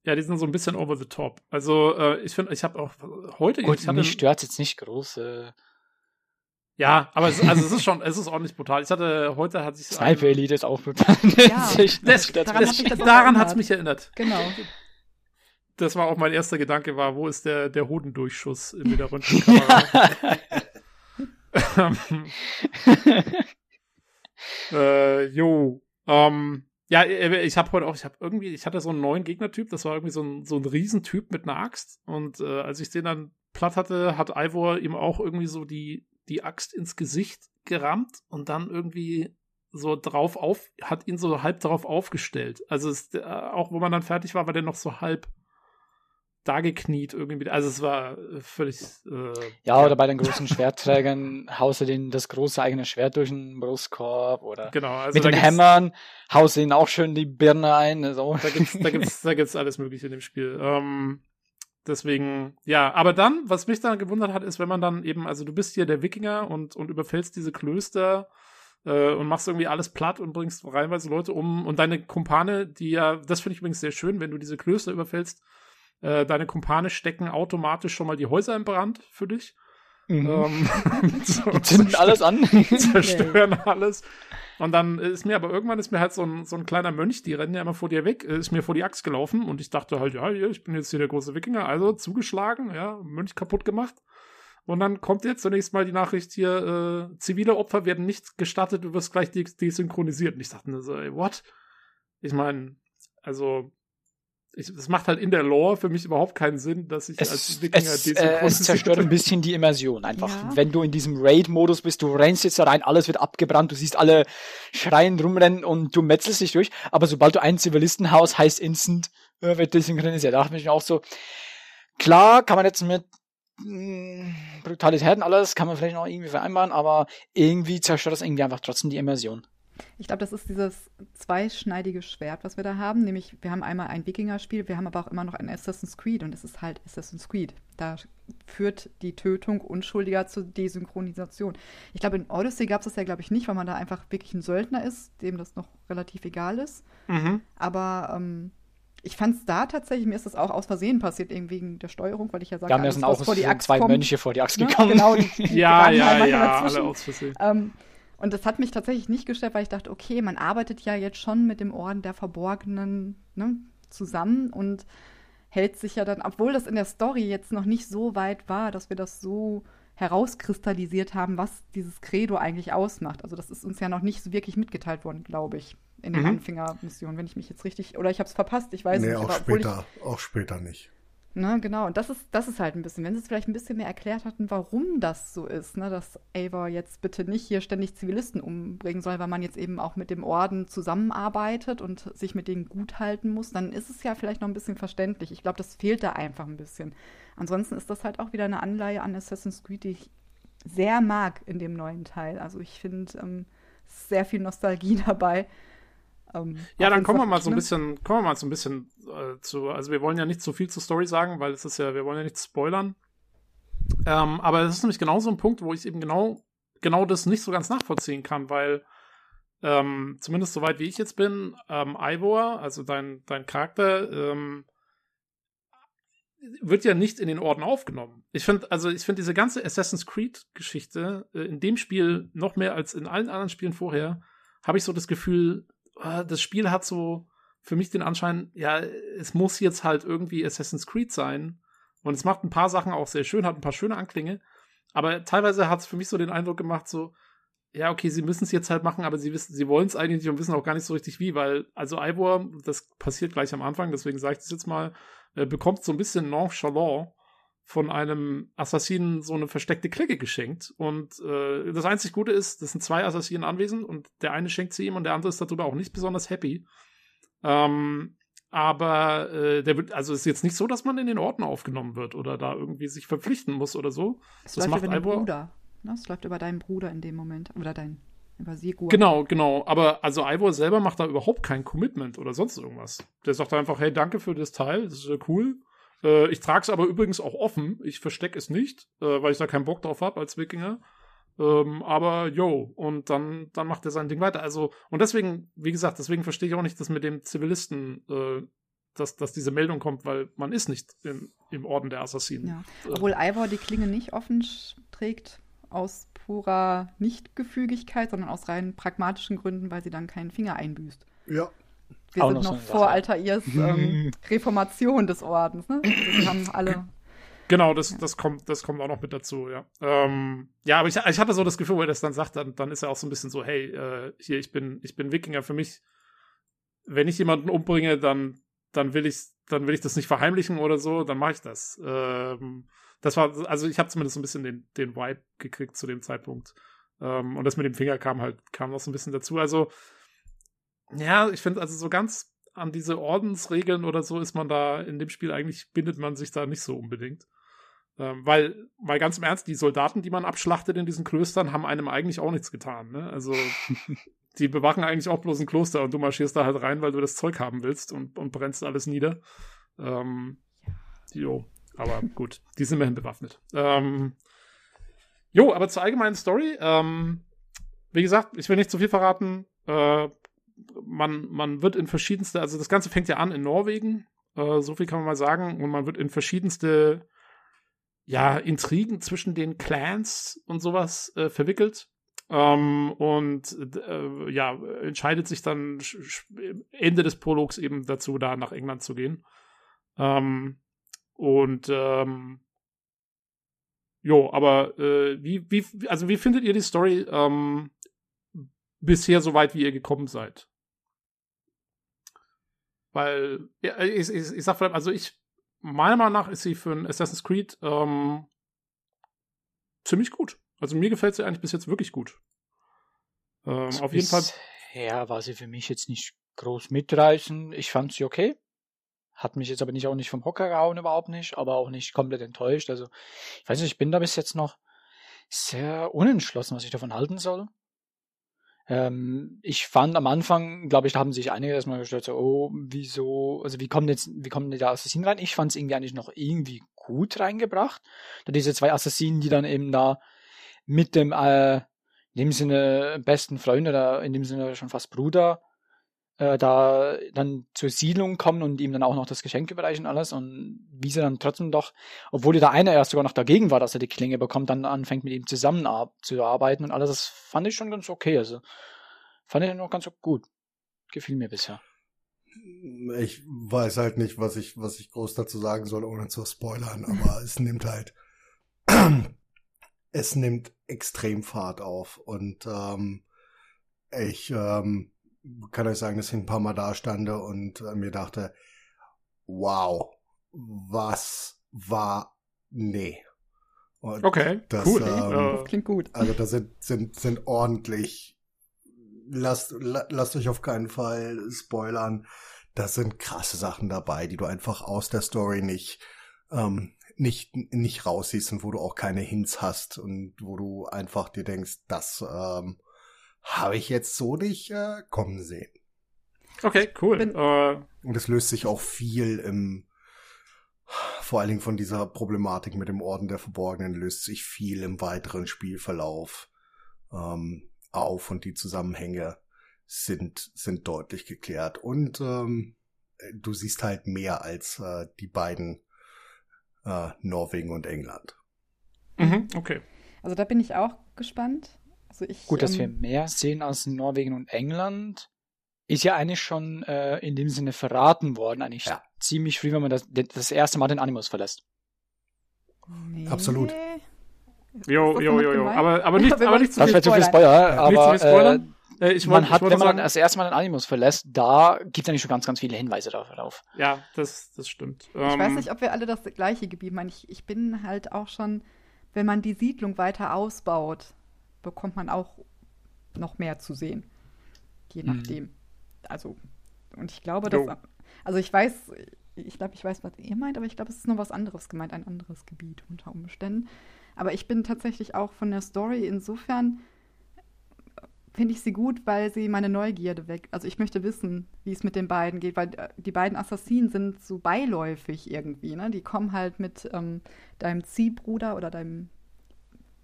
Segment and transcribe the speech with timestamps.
[0.05, 1.43] Ja, die sind so ein bisschen over the top.
[1.51, 2.93] Also, äh, ich finde, ich habe auch
[3.39, 3.62] heute.
[3.62, 5.18] Gut, ich mich stört jetzt nicht groß.
[5.18, 5.52] Äh,
[6.81, 8.82] Ja, aber es, also es ist schon, es ist ordentlich brutal.
[8.82, 11.15] Ich hatte, heute hatte ich Sniper Elite ist auch brutal.
[11.36, 14.11] Ja, Sich- Das, daran hat daran hat's mich erinnert.
[14.16, 14.40] Genau.
[15.77, 20.09] Das war auch mein erster Gedanke, war, wo ist der, der Hodendurchschuss mit der Röntgenkamera?
[24.73, 25.82] äh, jo.
[26.07, 29.69] Ähm, ja, ich habe heute auch, ich habe irgendwie, ich hatte so einen neuen Gegnertyp,
[29.69, 32.01] das war irgendwie so ein, so ein Riesentyp mit einer Axt.
[32.07, 36.07] Und äh, als ich den dann platt hatte, hat Ivor ihm auch irgendwie so die,
[36.31, 39.36] die Axt ins Gesicht gerammt und dann irgendwie
[39.73, 42.61] so drauf auf, hat ihn so halb drauf aufgestellt.
[42.69, 45.28] Also es, äh, auch wo man dann fertig war, war der noch so halb
[46.44, 47.51] da gekniet irgendwie.
[47.51, 48.81] Also es war völlig.
[49.07, 49.32] Äh,
[49.65, 53.61] ja, oder bei den großen Schwertträgern haust du den das große eigene Schwert durch den
[53.61, 55.94] Brustkorb oder genau, also mit den Hämmern
[56.32, 58.15] haust du ihnen auch schön die Birne ein.
[58.15, 58.39] So.
[58.43, 60.59] Da gibt's, da gibt's, da gibt's alles Mögliche in dem Spiel.
[60.61, 61.23] Ähm,
[61.86, 65.44] deswegen, ja, aber dann, was mich dann gewundert hat, ist, wenn man dann eben, also
[65.44, 68.28] du bist hier der Wikinger und, und überfällst diese Klöster
[68.85, 72.90] äh, und machst irgendwie alles platt und bringst reinweise Leute um und deine Kumpane, die
[72.90, 75.43] ja, das finde ich übrigens sehr schön, wenn du diese Klöster überfällst,
[76.01, 79.55] äh, deine Kumpane stecken automatisch schon mal die Häuser in Brand für dich.
[80.11, 80.27] Mhm.
[80.27, 82.45] Ähm, so, zünden alles an.
[82.78, 84.03] zerstören alles.
[84.59, 87.23] Und dann ist mir aber irgendwann ist mir halt so ein, so ein kleiner Mönch,
[87.23, 89.61] die rennen ja immer vor dir weg, äh, ist mir vor die Axt gelaufen und
[89.61, 93.35] ich dachte halt, ja, ich bin jetzt hier der große Wikinger, also zugeschlagen, ja, Mönch
[93.35, 93.95] kaputt gemacht.
[94.66, 98.85] Und dann kommt jetzt zunächst mal die Nachricht hier, äh, zivile Opfer werden nicht gestattet,
[98.85, 100.35] du wirst gleich desynchronisiert.
[100.35, 101.43] Und ich dachte mir so, ey, what?
[102.20, 102.77] Ich meine,
[103.23, 103.73] also
[104.56, 107.62] es macht halt in der Lore für mich überhaupt keinen Sinn, dass ich es, als
[107.62, 110.28] Wikinger es, äh, es zerstört ein bisschen die Immersion einfach.
[110.28, 110.51] Ja.
[110.55, 113.77] Wenn du in diesem Raid-Modus bist, du rennst jetzt da rein, alles wird abgebrannt, du
[113.77, 114.27] siehst alle
[114.72, 119.10] schreien rumrennen und du metzelst dich durch, aber sobald du ein Zivilistenhaus heißt instant,
[119.40, 120.35] äh, wird desynchronisiert.
[120.35, 121.01] Da dachte ich mir auch so,
[121.98, 123.05] klar kann man jetzt mit
[123.59, 128.43] mh, mm, Brutalitäten alles, kann man vielleicht noch irgendwie vereinbaren, aber irgendwie zerstört das irgendwie
[128.43, 129.47] einfach trotzdem die Immersion.
[129.98, 133.05] Ich glaube, das ist dieses zweischneidige Schwert, was wir da haben.
[133.05, 136.23] Nämlich, wir haben einmal ein Wikinger-Spiel, wir haben aber auch immer noch ein Assassin's Creed
[136.23, 137.55] und es ist halt Assassin's Creed.
[137.77, 137.97] Da
[138.47, 141.57] führt die Tötung Unschuldiger zur Desynchronisation.
[141.94, 144.05] Ich glaube, in Odyssey gab es das ja, glaube ich, nicht, weil man da einfach
[144.11, 146.85] wirklich ein Söldner ist, dem das noch relativ egal ist.
[147.09, 147.40] Mhm.
[147.57, 148.52] Aber ähm,
[149.02, 151.89] ich fand es da tatsächlich, mir ist das auch aus Versehen passiert, eben wegen der
[151.89, 153.90] Steuerung, weil ich ja sage, ja, mir sind auch vor die Axt zwei kommt.
[153.90, 154.66] Mönche vor die Axt ne?
[154.66, 154.90] gekommen.
[154.90, 157.35] Ja, genau, die, die ja, ja, ja, alle aus Versehen.
[157.40, 157.73] Ähm,
[158.20, 161.18] und das hat mich tatsächlich nicht gestört, weil ich dachte, okay, man arbeitet ja jetzt
[161.18, 163.56] schon mit dem Orden der Verborgenen ne,
[163.88, 164.86] zusammen und
[165.48, 168.70] hält sich ja dann, obwohl das in der Story jetzt noch nicht so weit war,
[168.70, 169.64] dass wir das so
[169.94, 173.24] herauskristallisiert haben, was dieses Credo eigentlich ausmacht.
[173.24, 176.22] Also das ist uns ja noch nicht so wirklich mitgeteilt worden, glaube ich, in den
[176.22, 176.28] mhm.
[176.28, 179.16] Anfängermissionen, wenn ich mich jetzt richtig, oder ich habe es verpasst, ich weiß nee, nicht.
[179.16, 180.90] Auch später, ich, auch später nicht.
[181.32, 183.52] Ne, genau, und das ist, das ist halt ein bisschen, wenn sie es vielleicht ein
[183.52, 187.61] bisschen mehr erklärt hatten, warum das so ist, ne, dass Ava jetzt bitte nicht hier
[187.61, 192.35] ständig Zivilisten umbringen soll, weil man jetzt eben auch mit dem Orden zusammenarbeitet und sich
[192.35, 195.31] mit denen gut halten muss, dann ist es ja vielleicht noch ein bisschen verständlich.
[195.31, 196.94] Ich glaube, das fehlt da einfach ein bisschen.
[197.36, 200.11] Ansonsten ist das halt auch wieder eine Anleihe an Assassin's Creed, die ich
[200.65, 202.40] sehr mag in dem neuen Teil.
[202.40, 203.47] Also ich finde ähm,
[203.86, 205.47] sehr viel Nostalgie dabei.
[206.35, 208.90] Ähm, ja, dann kommen wir mal so ein bisschen, kommen wir mal so ein bisschen
[209.07, 211.78] äh, zu, also wir wollen ja nicht zu viel zur Story sagen, weil es ist
[211.78, 212.94] ja, wir wollen ja nicht spoilern.
[214.07, 216.43] Ähm, aber es ist nämlich genau so ein Punkt, wo ich eben genau,
[216.81, 218.85] genau das nicht so ganz nachvollziehen kann, weil
[219.62, 224.65] ähm, zumindest soweit wie ich jetzt bin, ähm, Ivor, also dein, dein Charakter, ähm,
[226.62, 228.24] wird ja nicht in den Orden aufgenommen.
[228.32, 232.74] Ich finde, also ich finde diese ganze Assassin's Creed-Geschichte äh, in dem Spiel noch mehr
[232.74, 234.23] als in allen anderen Spielen vorher,
[234.65, 235.66] habe ich so das Gefühl,
[236.02, 237.27] das Spiel hat so
[237.62, 241.60] für mich den Anschein, ja, es muss jetzt halt irgendwie Assassin's Creed sein.
[242.02, 244.40] Und es macht ein paar Sachen auch sehr schön, hat ein paar schöne Anklänge.
[244.93, 247.12] Aber teilweise hat es für mich so den Eindruck gemacht, so,
[247.72, 250.22] ja, okay, sie müssen es jetzt halt machen, aber sie wissen, sie wollen es eigentlich
[250.22, 253.52] nicht und wissen auch gar nicht so richtig wie, weil, also Ivor, das passiert gleich
[253.55, 254.93] am Anfang, deswegen sage ich das jetzt mal,
[255.36, 257.12] äh, bekommt so ein bisschen nonchalant
[257.70, 260.74] von einem Assassinen so eine versteckte Klicke geschenkt.
[260.76, 264.72] Und äh, das einzig Gute ist, das sind zwei Assassinen anwesend und der eine schenkt
[264.72, 266.66] sie ihm und der andere ist darüber auch nicht besonders happy.
[267.44, 268.16] Ähm,
[268.51, 271.94] aber äh, der wird, also ist jetzt nicht so, dass man in den Orten aufgenommen
[271.94, 274.18] wird oder da irgendwie sich verpflichten muss oder so.
[274.44, 275.52] Es das läuft macht über den Bruder.
[275.84, 275.92] Ne?
[275.94, 277.51] Es läuft über deinen Bruder in dem Moment.
[277.55, 277.98] Oder dein
[278.40, 278.88] über Sigur.
[278.88, 279.62] Genau, genau.
[279.66, 282.98] Aber also Ivor selber macht da überhaupt kein Commitment oder sonst irgendwas.
[283.26, 285.60] Der sagt einfach, hey, danke für das Teil, das ist ja cool.
[286.02, 287.78] Äh, ich trage es aber übrigens auch offen.
[287.85, 290.81] Ich verstecke es nicht, äh, weil ich da keinen Bock drauf habe als Wikinger.
[291.39, 294.43] Ähm, aber yo, und dann, dann macht er sein Ding weiter.
[294.43, 298.43] Also, und deswegen, wie gesagt, deswegen verstehe ich auch nicht, dass mit dem Zivilisten, äh,
[298.94, 302.47] dass, dass diese Meldung kommt, weil man ist nicht im, im Orden der Assassinen.
[302.47, 302.62] Ja.
[302.85, 302.93] Äh.
[302.93, 304.44] Obwohl Ivor die Klinge nicht offen
[304.90, 305.40] trägt,
[305.70, 311.06] aus purer Nichtgefügigkeit, sondern aus rein pragmatischen Gründen, weil sie dann keinen Finger einbüßt.
[311.27, 311.51] Ja,
[312.12, 315.81] wir sind noch, noch vor Alter Ihrs ähm, Reformation des Ordens, ne?
[315.82, 316.89] Wir haben alle.
[317.49, 319.66] Genau, das, das, kommt, das kommt auch noch mit dazu, ja.
[319.81, 322.55] Ähm, ja, aber ich, ich hatte so das Gefühl, weil er das dann sagt, dann,
[322.55, 325.11] dann ist er auch so ein bisschen so, hey, äh, hier, ich bin, ich bin
[325.11, 325.82] Wikinger für mich.
[326.85, 328.41] Wenn ich jemanden umbringe, dann,
[328.73, 331.81] dann will ich, dann will ich das nicht verheimlichen oder so, dann mache ich das.
[331.85, 332.69] Ähm,
[333.01, 336.03] das war, also ich habe zumindest so ein bisschen den, den Vibe gekriegt zu dem
[336.03, 336.55] Zeitpunkt.
[337.01, 339.39] Ähm, und das mit dem Finger kam halt, kam noch so ein bisschen dazu.
[339.39, 339.70] Also,
[340.96, 344.98] ja, ich finde also so ganz an diese Ordensregeln oder so ist man da in
[344.98, 347.26] dem Spiel eigentlich, bindet man sich da nicht so unbedingt.
[347.98, 351.66] Ähm, weil, weil ganz im Ernst, die Soldaten, die man abschlachtet in diesen Klöstern, haben
[351.66, 352.90] einem eigentlich auch nichts getan.
[352.90, 353.10] Ne?
[353.10, 353.34] Also
[354.38, 357.00] die bewachen eigentlich auch bloß ein Kloster und du marschierst da halt rein, weil du
[357.00, 359.20] das Zeug haben willst und, und brennst alles nieder.
[359.78, 360.38] Ähm,
[361.12, 361.44] jo,
[361.76, 363.40] aber gut, die sind immerhin bewaffnet.
[363.54, 364.16] Ähm,
[365.32, 366.56] jo, aber zur allgemeinen Story.
[366.60, 367.22] Ähm,
[367.92, 369.46] wie gesagt, ich will nicht zu viel verraten.
[369.66, 370.08] Äh,
[370.85, 374.07] man, man wird in verschiedenste, also das Ganze fängt ja an in Norwegen,
[374.37, 377.09] äh, so viel kann man mal sagen, und man wird in verschiedenste,
[378.07, 381.89] ja, Intrigen zwischen den Clans und sowas äh, verwickelt.
[382.28, 385.78] Ähm, und äh, ja, entscheidet sich dann
[386.70, 389.24] Ende des Prologs eben dazu, da nach England zu gehen.
[389.99, 390.61] Ähm,
[391.15, 392.41] und ähm,
[394.03, 397.70] jo, aber äh, wie, wie, also wie findet ihr die Story ähm,
[398.81, 400.49] bisher so weit, wie ihr gekommen seid?
[402.92, 405.18] Weil, ja, ich, ich, ich sag vor allem, also ich,
[405.60, 408.26] meiner Meinung nach ist sie für ein Assassin's Creed ähm,
[409.84, 410.38] ziemlich gut.
[410.60, 412.18] Also mir gefällt sie eigentlich bis jetzt wirklich gut.
[413.46, 414.22] Ähm, also auf jeden Fall.
[414.72, 417.52] Ja, war sie für mich jetzt nicht groß mitreißen.
[417.52, 418.36] Ich fand sie okay.
[419.12, 421.92] Hat mich jetzt aber nicht auch nicht vom Hocker gehauen, überhaupt nicht, aber auch nicht
[421.92, 422.70] komplett enttäuscht.
[422.70, 422.88] Also,
[423.42, 424.56] ich weiß nicht, ich bin da bis jetzt noch
[425.28, 427.46] sehr unentschlossen, was ich davon halten soll.
[428.69, 432.51] Ähm, ich fand am Anfang, glaube ich, da haben sich einige erstmal gestellt, so, oh,
[432.53, 435.19] wieso, also wie kommt jetzt, wie kommt der Assassin rein?
[435.19, 437.82] Ich fand es irgendwie eigentlich noch irgendwie gut reingebracht.
[438.24, 439.99] Da diese zwei Assassinen, die dann eben da
[440.66, 441.57] mit dem, äh,
[442.15, 445.43] in dem Sinne besten Freund oder in dem Sinne schon fast Bruder,
[446.20, 449.90] äh, da dann zur Siedlung kommen und ihm dann auch noch das Geschenk überreichen und
[449.90, 451.72] alles und wie sie dann trotzdem doch,
[452.12, 455.02] obwohl der eine erst sogar noch dagegen war, dass er die Klinge bekommt, dann anfängt
[455.02, 455.66] mit ihm zusammen
[456.02, 458.42] zu arbeiten und alles, das fand ich schon ganz okay, also
[459.26, 460.26] fand ich noch ganz gut.
[460.92, 461.60] Gefiel mir bisher.
[462.98, 466.84] Ich weiß halt nicht, was ich, was ich groß dazu sagen soll, ohne zu spoilern,
[466.84, 467.94] aber es nimmt halt,
[469.92, 473.05] es nimmt extrem Fahrt auf und ähm,
[473.90, 474.89] ich ähm,
[475.51, 478.34] kann euch sagen, dass ich ein paar Mal da stande und äh, mir dachte,
[479.26, 479.94] wow,
[480.32, 482.16] was war,
[482.51, 483.02] nee.
[483.80, 484.82] Und okay, das, cool.
[484.82, 485.90] Ähm, das klingt gut.
[485.92, 488.18] Also da sind, sind, sind ordentlich,
[489.09, 492.06] lasst, lasst euch auf keinen Fall spoilern.
[492.55, 495.80] Da sind krasse Sachen dabei, die du einfach aus der Story nicht,
[496.30, 501.09] ähm, nicht, nicht raussiehst und wo du auch keine Hints hast und wo du einfach
[501.09, 502.59] dir denkst, das, ähm,
[503.22, 505.51] habe ich jetzt so nicht äh, kommen sehen.
[506.42, 506.98] Okay, cool.
[506.98, 509.66] Bin, uh, und es löst sich auch viel im,
[511.02, 514.80] vor allen Dingen von dieser Problematik mit dem Orden der Verborgenen, löst sich viel im
[514.80, 516.30] weiteren Spielverlauf
[516.92, 519.18] ähm, auf und die Zusammenhänge
[519.66, 521.59] sind, sind deutlich geklärt.
[521.59, 522.56] Und ähm,
[523.14, 525.60] du siehst halt mehr als äh, die beiden
[526.64, 528.16] äh, Norwegen und England.
[528.98, 529.60] Mhm, okay.
[530.02, 531.59] Also da bin ich auch gespannt.
[531.90, 535.10] Also ich, Gut, dass ähm, wir mehr sehen aus Norwegen und England,
[535.66, 538.82] ist ja eigentlich schon äh, in dem Sinne verraten worden, eigentlich ja.
[538.98, 541.42] ziemlich früh, wenn man das, das erste Mal den Animus verlässt.
[542.88, 543.08] Nee.
[543.08, 543.52] Absolut.
[544.66, 545.48] Jo, jo, jo, jo.
[545.48, 547.90] Aber, aber nicht, aber nicht zu viel Das wäre zu viel Spoiler, aber nicht zu
[547.90, 548.40] viel Spoiler.
[548.80, 551.04] Äh, ich wollt, man hat, ich wenn man sagen, das erste Mal den Animus verlässt,
[551.08, 553.42] da gibt es eigentlich schon ganz, ganz viele Hinweise darauf.
[553.56, 554.88] Ja, das, das stimmt.
[554.88, 556.88] Ich ähm, weiß nicht, ob wir alle das gleiche Gebiet meinen.
[556.88, 558.42] Ich, ich bin halt auch schon,
[558.94, 560.94] wenn man die Siedlung weiter ausbaut,
[561.42, 562.18] bekommt man auch
[562.96, 563.84] noch mehr zu sehen.
[564.72, 564.88] Je mhm.
[564.88, 565.24] nachdem.
[565.24, 565.30] Mhm.
[565.88, 566.16] Also,
[566.76, 567.58] und ich glaube, dass.
[568.04, 568.72] Also, ich weiß,
[569.16, 571.48] ich glaube, ich weiß, was ihr meint, aber ich glaube, es ist noch was anderes
[571.48, 573.48] gemeint, ein anderes Gebiet unter Umständen.
[573.96, 576.60] Aber ich bin tatsächlich auch von der Story insofern
[578.14, 580.28] finde ich sie gut, weil sie meine Neugierde weg.
[580.30, 583.70] Also ich möchte wissen, wie es mit den beiden geht, weil äh, die beiden Assassinen
[583.70, 585.56] sind so beiläufig irgendwie.
[585.56, 585.70] Ne?
[585.70, 587.00] Die kommen halt mit ähm,
[587.38, 588.88] deinem Ziehbruder oder deinem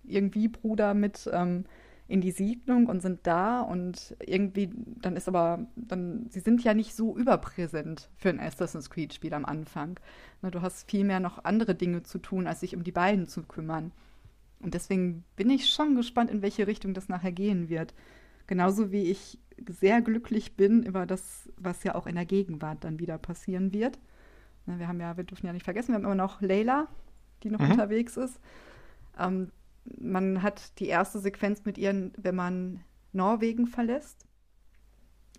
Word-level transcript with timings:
irgendwie 0.09 0.49
Bruder 0.49 0.95
mit 0.95 1.29
ähm, 1.33 1.65
in 2.09 2.21
die 2.21 2.31
Siedlung 2.31 2.87
und 2.87 3.03
sind 3.03 3.27
da 3.27 3.61
und 3.61 4.17
irgendwie, 4.25 4.71
dann 5.01 5.17
ist 5.17 5.27
aber, 5.27 5.67
dann, 5.75 6.27
sie 6.31 6.41
sind 6.41 6.63
ja 6.63 6.73
nicht 6.73 6.95
so 6.95 7.17
überpräsent 7.17 8.11
für 8.17 8.29
ein 8.29 8.39
Assassin's 8.39 8.91
Creed-Spiel 8.91 9.35
am 9.35 9.45
Anfang. 9.45 9.99
Ne, 10.41 10.53
du 10.53 10.63
hast 10.63 10.89
viel 10.89 11.05
mehr 11.05 11.19
noch 11.19 11.45
andere 11.45 11.75
Dinge 11.75 12.05
zu 12.05 12.19
tun, 12.19 12.47
als 12.47 12.61
sich 12.61 12.77
um 12.77 12.85
die 12.85 12.93
beiden 12.93 13.27
zu 13.27 13.43
kümmern. 13.43 13.91
Und 14.61 14.75
deswegen 14.75 15.25
bin 15.35 15.51
ich 15.51 15.69
schon 15.69 15.97
gespannt, 15.97 16.31
in 16.31 16.43
welche 16.43 16.67
Richtung 16.67 16.95
das 16.95 17.09
nachher 17.09 17.33
gehen 17.33 17.69
wird. 17.69 17.93
Genauso 18.47 18.93
wie 18.93 19.11
ich 19.11 19.41
sehr 19.69 20.01
glücklich 20.01 20.55
bin 20.55 20.85
über 20.85 21.07
das, 21.07 21.51
was 21.57 21.83
ja 21.83 21.97
auch 21.97 22.07
in 22.07 22.15
der 22.15 22.27
Gegenwart 22.27 22.85
dann 22.85 23.01
wieder 23.01 23.19
passieren 23.19 23.73
wird. 23.73 23.99
Ne, 24.67 24.79
wir 24.79 24.87
haben 24.87 25.01
ja, 25.01 25.17
wir 25.17 25.25
dürfen 25.25 25.47
ja 25.47 25.53
nicht 25.53 25.65
vergessen, 25.65 25.89
wir 25.89 25.97
haben 25.97 26.05
immer 26.05 26.15
noch 26.15 26.41
Layla, 26.41 26.87
die 27.43 27.51
noch 27.51 27.59
mhm. 27.59 27.73
unterwegs 27.73 28.17
ist. 28.17 28.39
Ähm, 29.19 29.51
man 29.99 30.43
hat 30.43 30.79
die 30.79 30.89
erste 30.89 31.19
Sequenz 31.19 31.65
mit 31.65 31.79
ihr, 31.79 32.11
wenn 32.17 32.35
man 32.35 32.81
Norwegen 33.13 33.67
verlässt. 33.67 34.27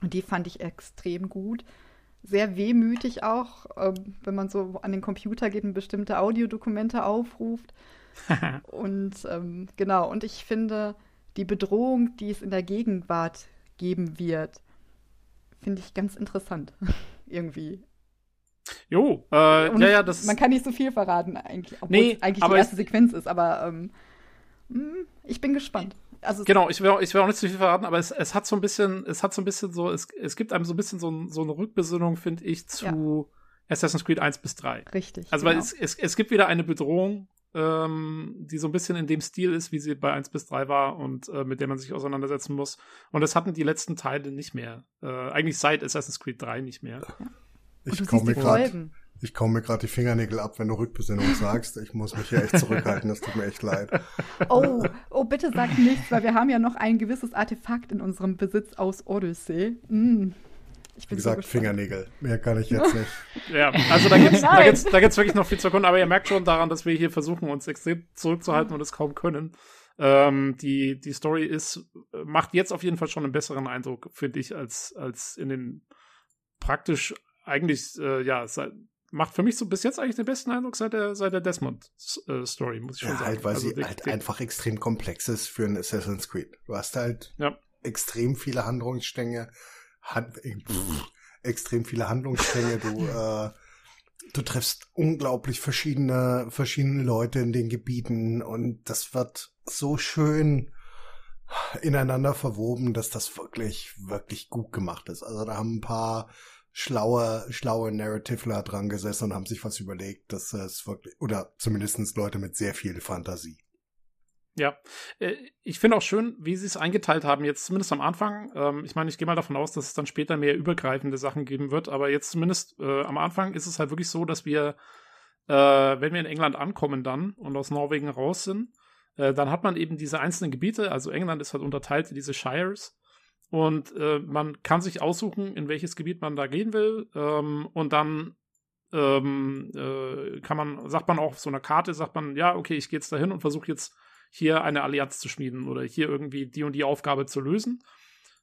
Und 0.02 0.14
die 0.14 0.22
fand 0.22 0.48
ich 0.48 0.60
extrem 0.60 1.30
gut. 1.30 1.64
Sehr 2.24 2.57
wehmütig 2.57 3.24
auch, 3.24 3.65
äh, 3.78 3.94
wenn 4.24 4.36
man 4.36 4.49
so 4.49 4.80
an 4.82 4.91
den 4.91 5.02
Computer 5.02 5.49
geht 5.49 5.64
und 5.64 5.74
bestimmte 5.74 6.19
Audiodokumente 6.19 7.03
aufruft. 7.03 7.74
und 8.64 9.15
ähm, 9.30 9.68
genau, 9.78 10.10
und 10.10 10.24
ich 10.24 10.44
finde, 10.44 10.95
die 11.38 11.45
Bedrohung, 11.45 12.18
die 12.18 12.32
es 12.32 12.41
in 12.41 12.49
der 12.49 12.64
Gegenwart 12.64 13.48
geben 13.78 14.19
wird, 14.19 14.61
finde 15.61 15.82
ich 15.82 15.94
ganz 15.94 16.15
interessant. 16.15 16.74
irgendwie. 17.30 17.84
Jo, 18.90 19.26
äh, 19.32 19.80
ja, 19.80 19.90
ja, 19.90 20.03
das. 20.03 20.26
Man 20.26 20.36
kann 20.36 20.49
nicht 20.49 20.65
so 20.65 20.72
viel 20.72 20.91
verraten, 20.91 21.38
eigentlich, 21.38 21.82
obwohl 21.82 21.98
Nee, 21.98 22.14
es 22.14 22.22
eigentlich 22.22 22.44
die 22.44 22.56
erste 22.56 22.76
Sequenz 22.76 23.14
ist, 23.14 23.28
aber 23.28 23.65
ähm, 23.65 23.76
hm, 23.76 23.91
ich 25.23 25.41
bin 25.41 25.53
gespannt. 25.53 25.95
Also, 26.22 26.44
Genau, 26.44 26.69
ich 26.69 26.81
will, 26.81 26.89
auch- 26.89 27.02
ich 27.02 27.14
will 27.14 27.22
auch 27.22 27.27
nicht 27.27 27.38
zu 27.38 27.48
viel 27.48 27.57
verraten, 27.57 27.85
aber 27.85 27.99
es, 27.99 28.11
es 28.11 28.34
hat 28.34 28.45
so 28.48 28.56
ein 28.56 28.61
bisschen, 28.61 29.06
es 29.06 29.22
hat 29.23 29.34
so 29.34 29.41
ein 29.41 29.45
bisschen 29.45 29.72
so, 29.72 29.89
es, 29.91 30.07
es 30.19 30.35
gibt 30.35 30.52
einem 30.52 30.65
so 30.65 30.73
ein 30.73 30.77
bisschen 30.77 30.99
so, 30.99 31.10
ein, 31.11 31.30
so 31.30 31.41
eine 31.44 31.52
Rückbesinnung, 31.56 32.18
finde 32.18 32.44
ich, 32.44 32.68
zu 32.68 33.30
Assassin's 33.69 34.03
Creed 34.03 34.19
1 34.19 34.39
bis 34.39 34.56
3. 34.56 34.84
richtig. 34.94 35.27
Also, 35.31 35.45
weil 35.45 35.53
genau. 35.53 35.64
es, 35.65 35.73
es, 35.73 35.95
es 35.95 36.15
gibt 36.15 36.31
wieder 36.31 36.48
eine 36.48 36.64
Bedrohung, 36.64 37.27
ähm, 37.53 38.35
die 38.39 38.57
so 38.57 38.68
ein 38.68 38.72
bisschen 38.72 38.95
in 38.98 39.07
dem 39.07 39.22
Stil 39.22 39.53
ist, 39.53 39.72
wie 39.72 39.80
sie 39.80 39.94
bei 39.95 40.11
1 40.11 40.30
bis 40.30 40.48
3 40.48 40.68
war 40.68 40.98
und 40.98 41.30
äh, 41.30 41.44
mit 41.44 41.60
der 41.61 41.68
man 41.68 41.77
sich 41.77 41.94
auseinandersetzen 41.94 42.56
muss. 42.56 42.77
Und 43.11 43.22
das 43.22 43.35
hatten 43.35 43.53
die 43.53 43.64
letzten 43.64 43.95
Teile 43.95 44.31
nicht 44.31 44.53
mehr. 44.53 44.84
Äh, 45.02 45.07
eigentlich 45.31 45.57
seit 45.57 45.84
Assassin's 45.84 46.19
Creed 46.19 46.41
3 46.41 46.61
nicht 46.61 46.81
mehr. 46.84 47.02
Und 47.19 47.94
Ich 47.94 47.99
du 47.99 48.06
komme 48.06 48.23
mir 48.23 48.34
siehst 48.35 48.38
die 48.38 48.41
gerade. 48.41 48.89
Ich 49.22 49.34
kaum 49.34 49.53
mir 49.53 49.61
gerade 49.61 49.80
die 49.80 49.88
Fingernägel 49.88 50.39
ab, 50.39 50.60
wenn 50.60 50.68
du 50.68 50.76
Rückbesinnung 50.76 51.34
sagst. 51.39 51.77
Ich 51.77 51.94
muss 51.94 52.15
mich 52.15 52.30
hier 52.30 52.44
echt 52.44 52.60
zurückhalten, 52.60 53.10
das 53.10 53.22
tut 53.22 53.35
mir 53.35 53.45
echt 53.45 53.64
leid. 53.64 53.89
Oh, 54.49 54.84
oh, 55.10 55.23
bitte 55.23 55.52
sag 55.53 55.77
nichts, 55.77 56.11
weil 56.11 56.23
wir 56.23 56.34
haben 56.34 56.49
ja 56.49 56.60
noch 56.60 56.76
ein 56.76 56.98
gewisses 56.98 57.34
Artefakt 57.34 57.91
in 57.91 58.02
unserem 58.02 58.38
Besitz 58.38 58.73
aus 58.73 59.06
Odyssey. 59.06 59.77
Mm. 59.88 60.31
Ich 60.95 61.06
Wie 61.06 61.10
bin 61.10 61.19
so 61.19 61.30
gesagt, 61.30 61.38
gespannt. 61.38 61.45
Fingernägel. 61.45 62.07
Mehr 62.22 62.39
kann 62.39 62.60
ich 62.60 62.69
jetzt 62.69 62.94
nicht. 62.95 63.07
Ja, 63.53 63.72
also 63.91 64.10
da 64.10 64.18
gibt's, 64.18 64.41
da 64.41 64.64
gibt's, 64.64 64.84
da 64.84 64.99
gibt's 64.99 65.18
wirklich 65.18 65.35
noch 65.35 65.45
viel 65.45 65.60
zu 65.60 65.68
erkunden, 65.68 65.85
aber 65.85 65.99
ihr 65.99 66.07
merkt 66.07 66.27
schon 66.27 66.44
daran, 66.44 66.69
dass 66.69 66.85
wir 66.85 66.95
hier 66.95 67.11
versuchen, 67.11 67.49
uns 67.49 67.68
extrem 67.68 68.07
zurückzuhalten 68.15 68.73
und 68.73 68.81
es 68.81 68.91
kaum 68.91 69.14
können. 69.14 69.56
Ähm, 69.99 70.57
die, 70.60 70.99
die 70.99 71.14
Story 71.14 71.45
ist, 71.45 71.88
macht 72.26 72.53
jetzt 72.53 72.72
auf 72.72 72.84
jeden 72.84 72.98
Fall 72.98 73.07
schon 73.07 73.23
einen 73.23 73.31
besseren 73.31 73.68
Eindruck, 73.68 74.10
finde 74.11 74.39
ich, 74.39 74.56
als, 74.56 74.94
als 74.95 75.38
in 75.38 75.49
den 75.49 75.88
praktisch 76.60 77.14
eigentlich, 77.45 77.94
äh, 77.99 78.22
ja, 78.23 78.45
seit, 78.48 78.72
macht 79.12 79.34
für 79.34 79.44
mich 79.44 79.58
so 79.58 79.66
bis 79.66 79.84
jetzt 79.84 80.00
eigentlich 80.00 80.16
den 80.16 80.26
besten 80.26 80.52
Eindruck 80.52 80.76
seit 80.76 80.94
der, 80.94 81.16
seit 81.16 81.34
der 81.34 81.42
Desmond-Story, 81.42 82.80
muss 82.82 82.98
ich 82.98 83.02
schon 83.02 83.12
Ja, 83.12 83.16
sagen. 83.18 83.26
halt, 83.28 83.44
weil 83.44 83.56
Also 83.56 83.70
sie 83.70 83.84
halt 83.84 84.06
einfach 84.06 84.40
extrem 84.40 84.80
komplex 84.80 85.28
ist 85.28 85.48
für 85.48 85.66
ein 85.66 85.78
Assassin's 85.78 86.28
Creed. 86.30 86.58
Du 86.66 86.76
hast 86.76 86.96
halt 86.96 87.34
Ja. 87.38 87.58
extrem 87.84 88.36
viele 88.36 88.66
Handlungsstränge, 88.66 89.50
Hand, 90.02 90.44
äh, 90.44 90.58
pff, 90.60 91.06
extrem 91.44 91.86
viele 91.86 92.10
Handlungsstränge. 92.10 92.80
Du, 92.80 93.08
äh, 93.08 93.52
du 94.34 94.42
triffst 94.42 94.88
unglaublich 94.94 95.62
verschiedene, 95.62 96.48
verschiedene 96.50 97.04
Leute 97.04 97.40
in 97.40 97.54
den 97.54 97.70
Gebieten 97.70 98.42
und 98.42 98.90
das 98.90 99.14
wird 99.14 99.54
so 99.66 99.98
schön 99.98 100.72
ineinander 101.82 102.34
verwoben, 102.34 102.94
dass 102.94 103.10
das 103.10 103.38
wirklich, 103.38 103.94
wirklich 103.98 104.50
gut 104.50 104.74
gemacht 104.74 105.08
ist. 105.08 105.24
Also 105.24 105.46
da 105.46 105.56
haben 105.56 105.78
ein 105.78 105.82
paar 105.82 106.30
schlaue, 106.80 107.44
schlaue 107.49 107.91
Narrativeler 107.91 108.62
dran 108.62 108.88
gesessen 108.88 109.26
und 109.26 109.34
haben 109.34 109.48
sich 109.48 109.66
was 109.66 109.80
überlegt, 109.80 110.32
dass 110.32 110.54
es 110.54 110.86
wirklich, 110.86 111.16
oder 111.20 111.56
zumindestens 111.58 112.16
Leute 112.16 112.38
mit 112.38 112.56
sehr 112.56 112.76
viel 112.76 113.02
Fantasie. 113.02 113.58
Ja, 114.56 114.78
äh, 115.18 115.34
ich 115.64 115.80
finde 115.80 115.98
auch 115.98 116.04
schön, 116.04 116.36
wie 116.40 116.56
sie 116.56 116.68
es 116.68 116.78
eingeteilt 116.78 117.26
haben, 117.26 117.45
jetzt 117.45 117.66
zumindest 117.66 117.91
am 117.94 118.02
Anfang. 118.02 118.52
Ähm, 118.54 118.86
ich 118.86 118.94
meine, 118.94 119.10
ich 119.10 119.18
gehe 119.18 119.26
mal 119.26 119.34
davon 119.34 119.56
aus, 119.56 119.72
dass 119.72 119.88
es 119.88 119.94
dann 119.95 120.06
später 120.06 120.38
mehr 120.38 120.56
übergreifende 120.56 121.18
Sachen 121.18 121.45
geben 121.45 121.72
wird, 121.72 121.90
aber 121.90 122.12
jetzt 122.12 122.30
zumindest 122.30 122.80
äh, 122.80 123.02
am 123.02 123.18
Anfang 123.18 123.56
ist 123.56 123.66
es 123.66 123.80
halt 123.80 123.90
wirklich 123.90 124.10
so, 124.10 124.24
dass 124.24 124.45
wir, 124.45 124.76
äh, 125.48 125.54
wenn 125.56 126.14
wir 126.14 126.20
in 126.20 126.28
England 126.28 126.56
ankommen 126.56 127.04
dann 127.04 127.32
und 127.38 127.58
aus 127.58 127.72
Norwegen 127.72 128.08
raus 128.08 128.44
sind, 128.44 128.70
äh, 129.16 129.34
dann 129.34 129.49
hat 129.49 129.64
man 129.64 129.78
eben 129.78 129.98
diese 129.98 130.20
einzelnen 130.20 130.52
Gebiete, 130.52 130.91
also 130.91 131.10
England 131.10 131.41
ist 131.41 131.54
halt 131.54 131.64
unterteilt 131.64 132.10
in 132.10 132.16
diese 132.16 132.36
Shires 132.36 132.97
und 133.49 133.95
äh, 133.95 134.19
man 134.19 134.61
kann 134.64 134.82
sich 134.82 135.02
aussuchen, 135.02 135.56
in 135.56 135.68
welches 135.68 135.95
Gebiet 135.95 136.22
man 136.22 136.36
da 136.36 136.48
gehen 136.48 136.74
will 136.74 137.10
ähm, 137.15 137.68
und 137.74 137.94
dann 137.94 138.36
ähm, 138.94 139.72
äh, 139.76 140.40
kann 140.41 140.57
man, 140.57 140.90
sagt 140.90 141.07
man 141.07 141.19
auch 141.19 141.32
auf 141.32 141.40
so 141.40 141.49
einer 141.49 141.60
Karte, 141.60 141.94
sagt 141.94 142.15
man, 142.15 142.36
ja, 142.36 142.56
okay, 142.56 142.76
ich 142.76 142.90
gehe 142.90 142.98
jetzt 142.98 143.11
dahin 143.11 143.32
und 143.32 143.41
versuche 143.41 143.68
jetzt 143.68 143.95
hier 144.30 144.64
eine 144.64 144.84
Allianz 144.84 145.19
zu 145.19 145.30
schmieden 145.30 145.68
oder 145.68 145.84
hier 145.84 146.10
irgendwie 146.10 146.48
die 146.48 146.64
und 146.64 146.74
die 146.74 146.84
Aufgabe 146.84 147.26
zu 147.26 147.40
lösen. 147.40 147.84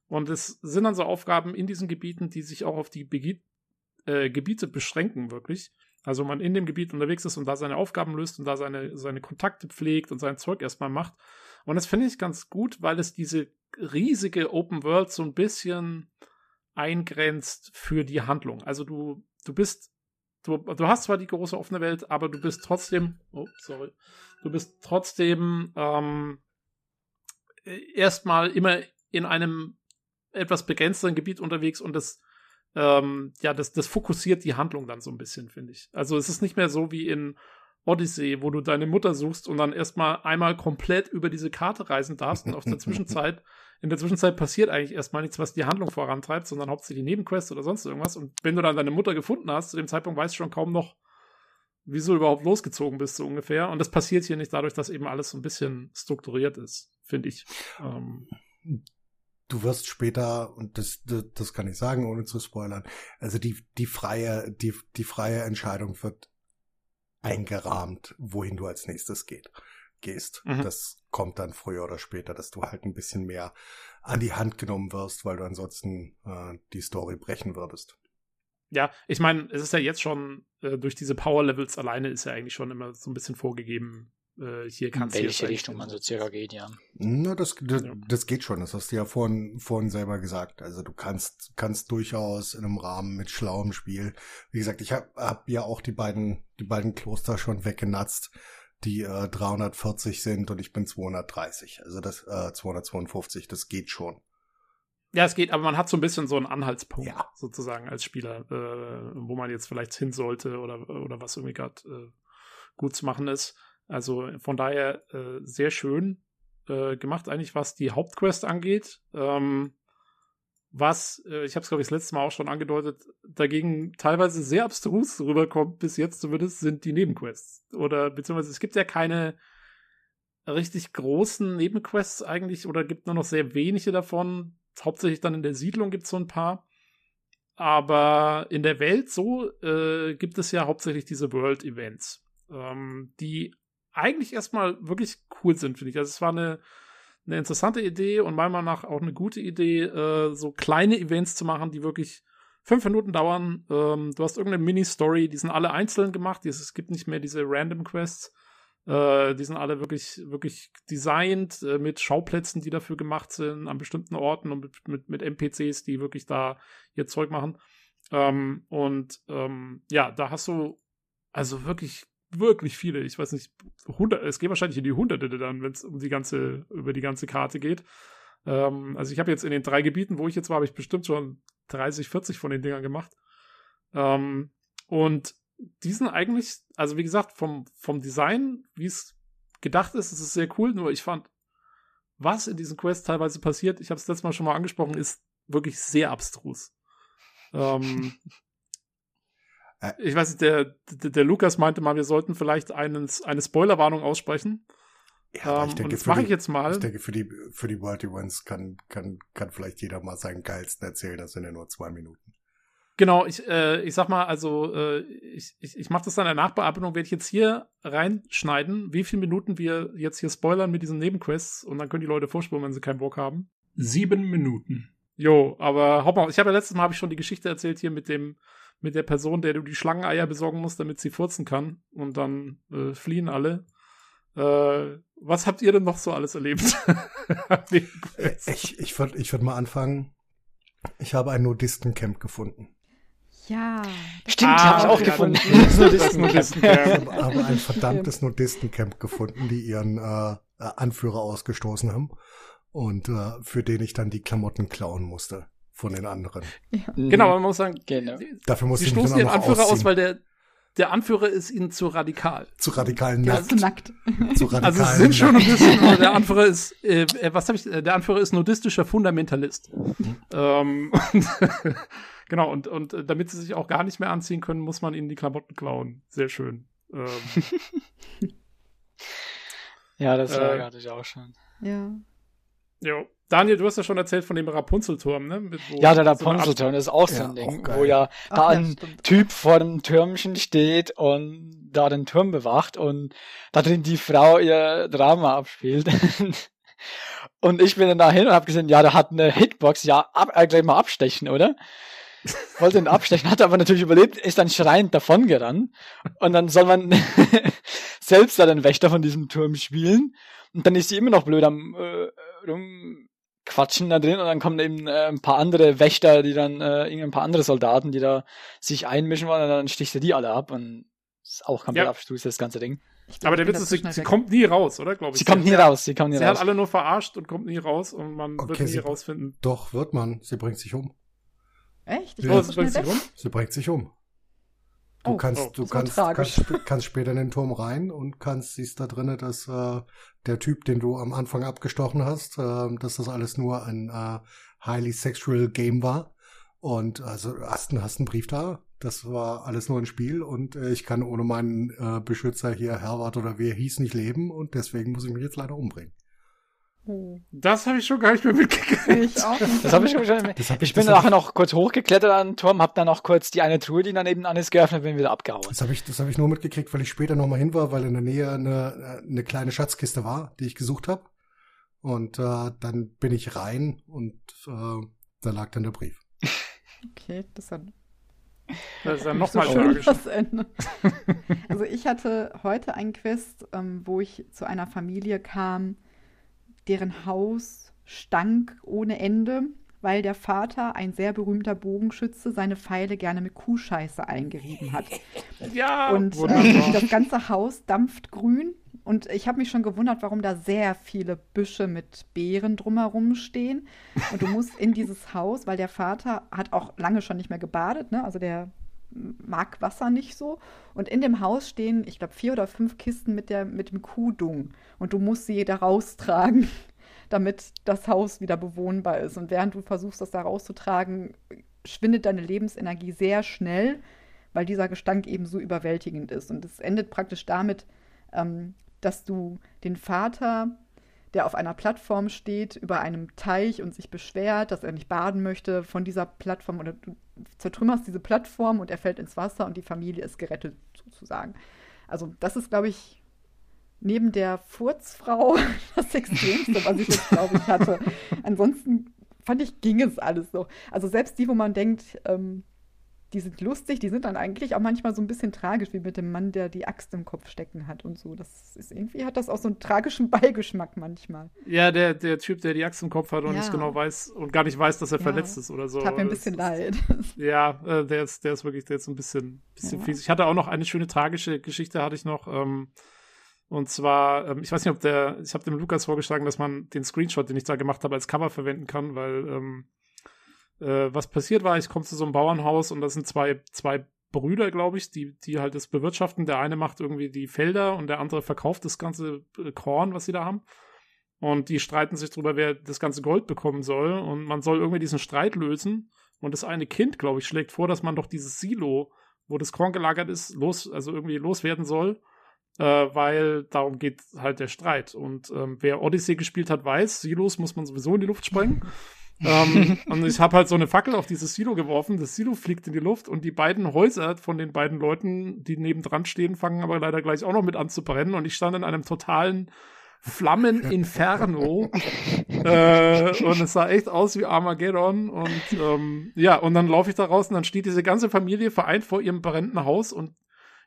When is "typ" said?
289.02-289.32, 340.38-340.64, 462.18-462.40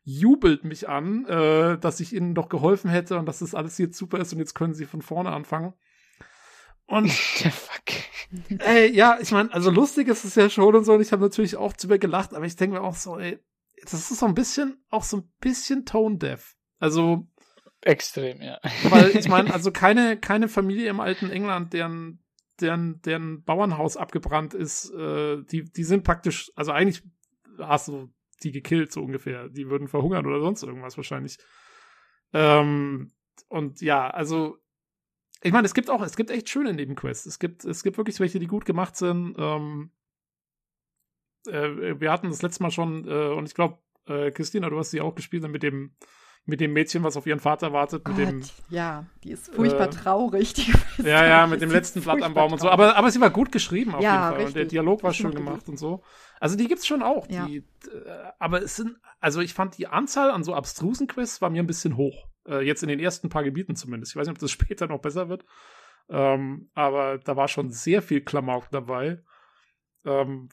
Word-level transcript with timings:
jubelt 0.03 0.63
mich 0.63 0.87
an, 0.87 1.25
äh, 1.25 1.77
dass 1.77 1.99
ich 1.99 2.13
ihnen 2.13 2.33
doch 2.33 2.47
geholfen 2.47 2.89
hätte 2.89 3.19
und 3.19 3.25
dass 3.25 3.39
das 3.39 3.53
alles 3.53 3.77
jetzt 3.77 3.97
super 3.97 4.19
ist 4.19 4.31
und 4.31 4.39
jetzt 4.39 4.55
können 4.55 4.73
sie 4.73 4.85
von 4.85 5.01
vorne 5.01 5.31
anfangen. 5.31 5.73
Und 6.87 7.11
fuck. 7.11 8.59
Ey, 8.59 8.91
ja, 8.93 9.19
ich 9.21 9.31
meine, 9.31 9.53
also 9.53 9.69
lustig 9.69 10.07
ist 10.07 10.25
es 10.25 10.35
ja 10.35 10.49
schon 10.49 10.75
und 10.75 10.83
so, 10.83 10.93
und 10.93 11.01
ich 11.01 11.11
habe 11.11 11.21
natürlich 11.21 11.55
auch 11.55 11.73
drüber 11.73 11.97
gelacht, 11.97 12.33
aber 12.33 12.45
ich 12.45 12.55
denke 12.55 12.77
mir 12.77 12.83
auch 12.83 12.95
so, 12.95 13.17
ey, 13.17 13.39
das 13.83 13.93
ist 13.93 14.19
so 14.19 14.25
ein 14.25 14.33
bisschen, 14.33 14.83
auch 14.89 15.03
so 15.03 15.17
ein 15.17 15.31
bisschen 15.39 15.85
tone 15.85 16.17
deaf. 16.17 16.55
Also 16.79 17.27
extrem, 17.81 18.41
ja. 18.41 18.59
Weil 18.89 19.09
ich 19.15 19.27
meine, 19.27 19.53
also 19.53 19.71
keine, 19.71 20.17
keine 20.17 20.47
Familie 20.47 20.89
im 20.89 20.99
alten 20.99 21.29
England, 21.29 21.73
deren, 21.73 22.23
deren, 22.59 23.01
deren 23.01 23.43
Bauernhaus 23.43 23.97
abgebrannt 23.97 24.53
ist, 24.53 24.91
äh, 24.91 25.43
die, 25.43 25.63
die 25.63 25.83
sind 25.83 26.03
praktisch, 26.03 26.51
also 26.55 26.71
eigentlich 26.71 27.03
hast 27.59 27.87
du 27.87 28.09
die 28.43 28.51
gekillt, 28.51 28.91
so 28.91 29.01
ungefähr. 29.01 29.49
Die 29.49 29.69
würden 29.69 29.87
verhungern 29.87 30.25
oder 30.25 30.41
sonst 30.41 30.63
irgendwas 30.63 30.97
wahrscheinlich. 30.97 31.37
Ähm, 32.33 33.11
und 33.47 33.81
ja, 33.81 34.09
also 34.09 34.57
ich 35.41 35.51
meine, 35.51 35.65
es 35.65 35.73
gibt 35.73 35.89
auch, 35.89 36.01
es 36.01 36.15
gibt 36.15 36.31
echt 36.31 36.49
schöne 36.49 36.73
Nebenquests. 36.73 37.25
Es 37.25 37.39
gibt, 37.39 37.65
es 37.65 37.83
gibt 37.83 37.97
wirklich 37.97 38.19
welche, 38.19 38.39
die 38.39 38.47
gut 38.47 38.65
gemacht 38.65 38.95
sind. 38.95 39.35
Ähm, 39.37 39.91
äh, 41.47 41.99
wir 41.99 42.11
hatten 42.11 42.29
das 42.29 42.41
letzte 42.41 42.63
Mal 42.63 42.71
schon, 42.71 43.07
äh, 43.07 43.29
und 43.29 43.47
ich 43.47 43.53
glaube, 43.53 43.77
äh, 44.07 44.31
Christina, 44.31 44.69
du 44.69 44.77
hast 44.77 44.91
sie 44.91 45.01
auch 45.01 45.15
gespielt 45.15 45.47
mit 45.47 45.63
dem, 45.63 45.95
mit 46.45 46.61
dem 46.61 46.71
Mädchen, 46.71 47.03
was 47.03 47.17
auf 47.17 47.27
ihren 47.27 47.39
Vater 47.39 47.73
wartet. 47.73 48.05
Gott, 48.05 48.17
mit 48.17 48.29
dem, 48.29 48.41
ja, 48.69 49.05
die 49.23 49.31
ist 49.31 49.53
furchtbar 49.53 49.87
äh, 49.87 49.89
traurig. 49.89 50.53
Die 50.53 50.73
ja, 51.03 51.25
ja, 51.25 51.47
mit 51.47 51.61
dem 51.61 51.69
letzten 51.69 52.01
Blatt 52.01 52.21
am 52.21 52.33
Baum 52.33 52.53
und 52.53 52.61
so. 52.61 52.69
Aber, 52.69 52.95
aber 52.95 53.11
sie 53.11 53.19
war 53.19 53.29
gut 53.29 53.51
geschrieben 53.51 53.93
auf 53.93 54.01
ja, 54.01 54.11
jeden 54.11 54.23
Fall. 54.23 54.33
Richtig. 54.33 54.47
Und 54.47 54.55
der 54.55 54.65
Dialog 54.65 55.03
war 55.03 55.13
schön 55.13 55.35
gemacht 55.35 55.65
gut. 55.65 55.69
und 55.69 55.77
so. 55.77 56.03
Also 56.39 56.55
die 56.55 56.67
gibt's 56.67 56.87
schon 56.87 57.03
auch. 57.03 57.29
Ja. 57.29 57.45
Die, 57.45 57.57
äh, 57.57 57.63
aber 58.39 58.63
es 58.63 58.77
sind, 58.77 58.95
also 59.19 59.41
ich 59.41 59.53
fand 59.53 59.77
die 59.77 59.87
Anzahl 59.87 60.31
an 60.31 60.43
so 60.43 60.53
abstrusen 60.53 61.07
Quests 61.07 61.41
war 61.41 61.49
mir 61.49 61.61
ein 61.61 61.67
bisschen 61.67 61.97
hoch. 61.97 62.27
Äh, 62.47 62.61
jetzt 62.61 62.83
in 62.83 62.89
den 62.89 62.99
ersten 62.99 63.29
paar 63.29 63.43
Gebieten 63.43 63.75
zumindest. 63.75 64.11
Ich 64.11 64.15
weiß 64.15 64.27
nicht, 64.27 64.35
ob 64.35 64.39
das 64.39 64.51
später 64.51 64.87
noch 64.87 65.01
besser 65.01 65.29
wird. 65.29 65.45
Ähm, 66.09 66.69
aber 66.73 67.17
da 67.17 67.35
war 67.35 67.47
schon 67.47 67.71
sehr 67.71 68.01
viel 68.01 68.21
Klamauk 68.21 68.69
dabei. 68.71 69.21
Ähm, 70.05 70.49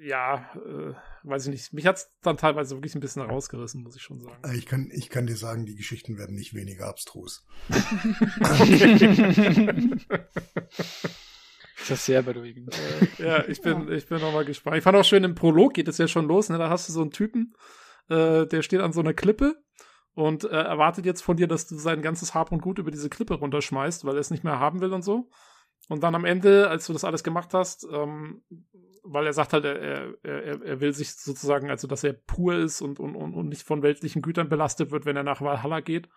ja, 0.00 0.50
äh, 0.54 0.94
weiß 1.24 1.46
ich 1.46 1.52
nicht. 1.52 1.72
Mich 1.72 1.86
hat 1.86 1.96
es 1.96 2.10
dann 2.22 2.38
teilweise 2.38 2.76
wirklich 2.76 2.94
ein 2.94 3.00
bisschen 3.00 3.22
rausgerissen, 3.22 3.82
muss 3.82 3.96
ich 3.96 4.02
schon 4.02 4.20
sagen. 4.20 4.42
Äh, 4.44 4.56
ich 4.56 4.66
kann, 4.66 4.90
ich 4.92 5.10
kann 5.10 5.26
dir 5.26 5.36
sagen, 5.36 5.66
die 5.66 5.74
Geschichten 5.74 6.18
werden 6.18 6.34
nicht 6.34 6.54
weniger 6.54 6.86
abstrus. 6.86 7.46
Das 11.88 12.00
ist 12.00 12.06
sehr 12.06 12.22
beruhigend. 12.22 12.76
Äh, 13.18 13.24
ja, 13.24 13.44
ich 13.46 13.60
bin, 13.60 13.92
ich 13.92 14.08
bin 14.08 14.20
nochmal 14.20 14.44
gespannt. 14.44 14.78
Ich 14.78 14.82
fand 14.82 14.96
auch 14.96 15.04
schön, 15.04 15.22
im 15.22 15.36
Prolog 15.36 15.74
geht 15.74 15.86
es 15.86 15.98
ja 15.98 16.08
schon 16.08 16.26
los, 16.26 16.48
ne? 16.48 16.58
Da 16.58 16.68
hast 16.68 16.88
du 16.88 16.92
so 16.92 17.00
einen 17.00 17.12
Typen, 17.12 17.54
äh, 18.08 18.46
der 18.46 18.62
steht 18.62 18.80
an 18.80 18.92
so 18.92 19.00
einer 19.00 19.14
Klippe 19.14 19.54
und 20.16 20.44
äh, 20.44 20.48
erwartet 20.48 21.04
jetzt 21.04 21.20
von 21.20 21.36
dir, 21.36 21.46
dass 21.46 21.66
du 21.66 21.76
sein 21.76 22.00
ganzes 22.00 22.34
Hab 22.34 22.50
und 22.50 22.62
Gut 22.62 22.78
über 22.78 22.90
diese 22.90 23.10
Klippe 23.10 23.34
runterschmeißt, 23.34 24.06
weil 24.06 24.14
er 24.14 24.20
es 24.20 24.30
nicht 24.30 24.44
mehr 24.44 24.58
haben 24.58 24.80
will 24.80 24.94
und 24.94 25.02
so. 25.02 25.28
Und 25.90 26.02
dann 26.02 26.14
am 26.14 26.24
Ende, 26.24 26.70
als 26.70 26.86
du 26.86 26.94
das 26.94 27.04
alles 27.04 27.22
gemacht 27.22 27.52
hast, 27.52 27.86
ähm, 27.92 28.42
weil 29.04 29.26
er 29.26 29.34
sagt 29.34 29.52
halt, 29.52 29.66
er, 29.66 30.14
er, 30.22 30.62
er 30.62 30.80
will 30.80 30.94
sich 30.94 31.14
sozusagen, 31.14 31.68
also 31.68 31.86
dass 31.86 32.02
er 32.02 32.14
pur 32.14 32.54
ist 32.54 32.80
und, 32.80 32.98
und, 32.98 33.14
und 33.14 33.48
nicht 33.48 33.62
von 33.62 33.82
weltlichen 33.82 34.22
Gütern 34.22 34.48
belastet 34.48 34.90
wird, 34.90 35.04
wenn 35.04 35.16
er 35.16 35.22
nach 35.22 35.42
Valhalla 35.42 35.80
geht. 35.80 36.08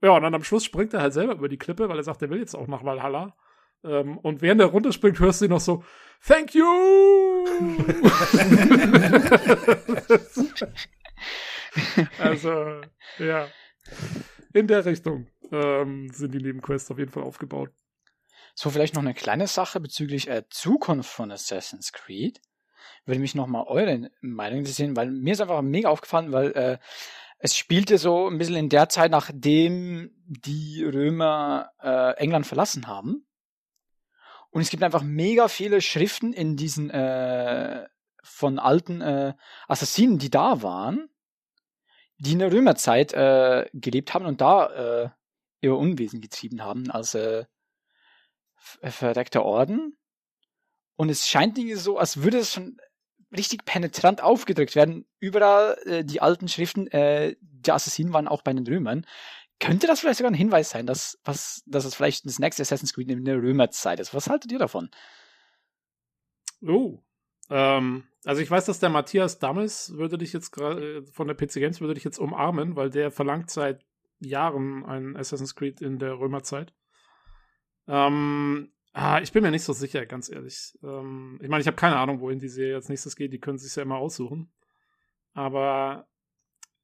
Ja, 0.00 0.12
und 0.12 0.22
dann 0.22 0.34
am 0.34 0.42
Schluss 0.42 0.64
springt 0.64 0.94
er 0.94 1.02
halt 1.02 1.12
selber 1.12 1.34
über 1.34 1.50
die 1.50 1.58
Klippe, 1.58 1.90
weil 1.90 1.98
er 1.98 2.04
sagt, 2.04 2.22
er 2.22 2.30
will 2.30 2.38
jetzt 2.38 2.54
auch 2.54 2.66
nach 2.66 2.82
Valhalla. 2.82 3.36
Ähm, 3.84 4.16
und 4.16 4.40
während 4.40 4.62
er 4.62 4.68
runterspringt, 4.68 5.20
hörst 5.20 5.42
du 5.42 5.44
ihn 5.44 5.50
noch 5.50 5.60
so, 5.60 5.84
Thank 6.26 6.54
you! 6.54 6.64
also, 12.18 12.80
ja. 13.18 13.48
In 14.52 14.66
der 14.66 14.84
Richtung 14.84 15.28
ähm, 15.52 16.10
sind 16.12 16.32
die 16.32 16.42
Nebenquests 16.42 16.90
auf 16.90 16.98
jeden 16.98 17.10
Fall 17.10 17.22
aufgebaut. 17.22 17.70
So, 18.54 18.70
vielleicht 18.70 18.94
noch 18.94 19.02
eine 19.02 19.14
kleine 19.14 19.46
Sache 19.46 19.80
bezüglich 19.80 20.28
äh, 20.28 20.42
Zukunft 20.50 21.10
von 21.10 21.30
Assassin's 21.30 21.92
Creed. 21.92 22.40
Würde 23.04 23.20
mich 23.20 23.34
nochmal 23.34 23.64
eure 23.68 24.10
Meinung 24.20 24.60
interessieren, 24.60 24.96
weil 24.96 25.10
mir 25.10 25.32
ist 25.32 25.40
einfach 25.40 25.62
mega 25.62 25.88
aufgefallen, 25.88 26.32
weil 26.32 26.52
äh, 26.52 26.78
es 27.38 27.56
spielte 27.56 27.98
so 27.98 28.28
ein 28.28 28.38
bisschen 28.38 28.56
in 28.56 28.68
der 28.68 28.88
Zeit, 28.88 29.12
nachdem 29.12 30.10
die 30.26 30.82
Römer 30.82 31.70
äh, 31.80 32.16
England 32.16 32.46
verlassen 32.46 32.88
haben. 32.88 33.26
Und 34.50 34.62
es 34.62 34.70
gibt 34.70 34.82
einfach 34.82 35.02
mega 35.02 35.48
viele 35.48 35.80
Schriften 35.80 36.32
in 36.32 36.56
diesen 36.56 36.90
äh, 36.90 37.86
von 38.22 38.58
alten 38.58 39.00
äh, 39.00 39.34
Assassinen, 39.68 40.18
die 40.18 40.30
da 40.30 40.62
waren 40.62 41.08
die 42.18 42.32
in 42.32 42.40
der 42.40 42.52
Römerzeit 42.52 43.12
äh, 43.12 43.66
gelebt 43.72 44.14
haben 44.14 44.26
und 44.26 44.40
da 44.40 45.04
äh, 45.04 45.10
ihr 45.60 45.76
Unwesen 45.76 46.20
getrieben 46.20 46.62
haben 46.62 46.90
als 46.90 47.14
äh, 47.14 47.44
verdeckter 48.82 49.44
Orden. 49.44 49.96
Und 50.96 51.10
es 51.10 51.28
scheint 51.28 51.56
irgendwie 51.58 51.76
so, 51.76 51.98
als 51.98 52.22
würde 52.22 52.38
es 52.38 52.52
schon 52.52 52.78
richtig 53.36 53.64
penetrant 53.64 54.22
aufgedrückt 54.22 54.74
werden. 54.74 55.06
Überall 55.20 55.78
äh, 55.84 56.04
die 56.04 56.20
alten 56.20 56.48
Schriften, 56.48 56.88
äh, 56.88 57.36
die 57.40 57.70
Assassinen 57.70 58.12
waren 58.12 58.28
auch 58.28 58.42
bei 58.42 58.52
den 58.52 58.66
Römern. 58.66 59.06
Könnte 59.60 59.86
das 59.86 60.00
vielleicht 60.00 60.18
sogar 60.18 60.30
ein 60.30 60.34
Hinweis 60.34 60.70
sein, 60.70 60.86
dass, 60.86 61.18
was, 61.24 61.62
dass 61.66 61.84
es 61.84 61.94
vielleicht 61.94 62.26
das 62.26 62.38
nächste 62.38 62.62
Assassin's 62.62 62.94
Creed 62.94 63.10
in 63.10 63.24
der 63.24 63.36
Römerzeit 63.36 64.00
ist? 64.00 64.14
Was 64.14 64.28
haltet 64.28 64.52
ihr 64.52 64.58
davon? 64.58 64.90
Oh, 66.62 67.02
ähm, 67.50 68.04
also 68.24 68.42
ich 68.42 68.50
weiß, 68.50 68.66
dass 68.66 68.80
der 68.80 68.90
Matthias 68.90 69.38
Dammes 69.38 69.94
würde 69.96 70.18
dich 70.18 70.32
jetzt 70.32 70.50
gerade 70.50 70.98
äh, 70.98 71.02
von 71.06 71.26
der 71.26 71.36
PC 71.36 71.54
Games 71.54 71.80
würde 71.80 71.94
dich 71.94 72.04
jetzt 72.04 72.18
umarmen, 72.18 72.76
weil 72.76 72.90
der 72.90 73.10
verlangt 73.10 73.50
seit 73.50 73.84
Jahren 74.20 74.84
ein 74.84 75.16
Assassin's 75.16 75.54
Creed 75.54 75.80
in 75.80 75.98
der 75.98 76.18
Römerzeit. 76.18 76.74
Ähm, 77.86 78.70
ah, 78.92 79.20
ich 79.22 79.32
bin 79.32 79.42
mir 79.42 79.50
nicht 79.50 79.64
so 79.64 79.72
sicher, 79.72 80.04
ganz 80.06 80.28
ehrlich. 80.28 80.76
Ähm, 80.82 81.38
ich 81.42 81.48
meine, 81.48 81.60
ich 81.60 81.66
habe 81.66 81.76
keine 81.76 81.96
Ahnung, 81.96 82.20
wohin 82.20 82.38
die 82.38 82.48
Serie 82.48 82.74
als 82.74 82.88
nächstes 82.88 83.16
geht. 83.16 83.32
Die 83.32 83.40
können 83.40 83.58
sich 83.58 83.74
ja 83.74 83.82
immer 83.82 83.96
aussuchen. 83.96 84.52
Aber 85.32 86.08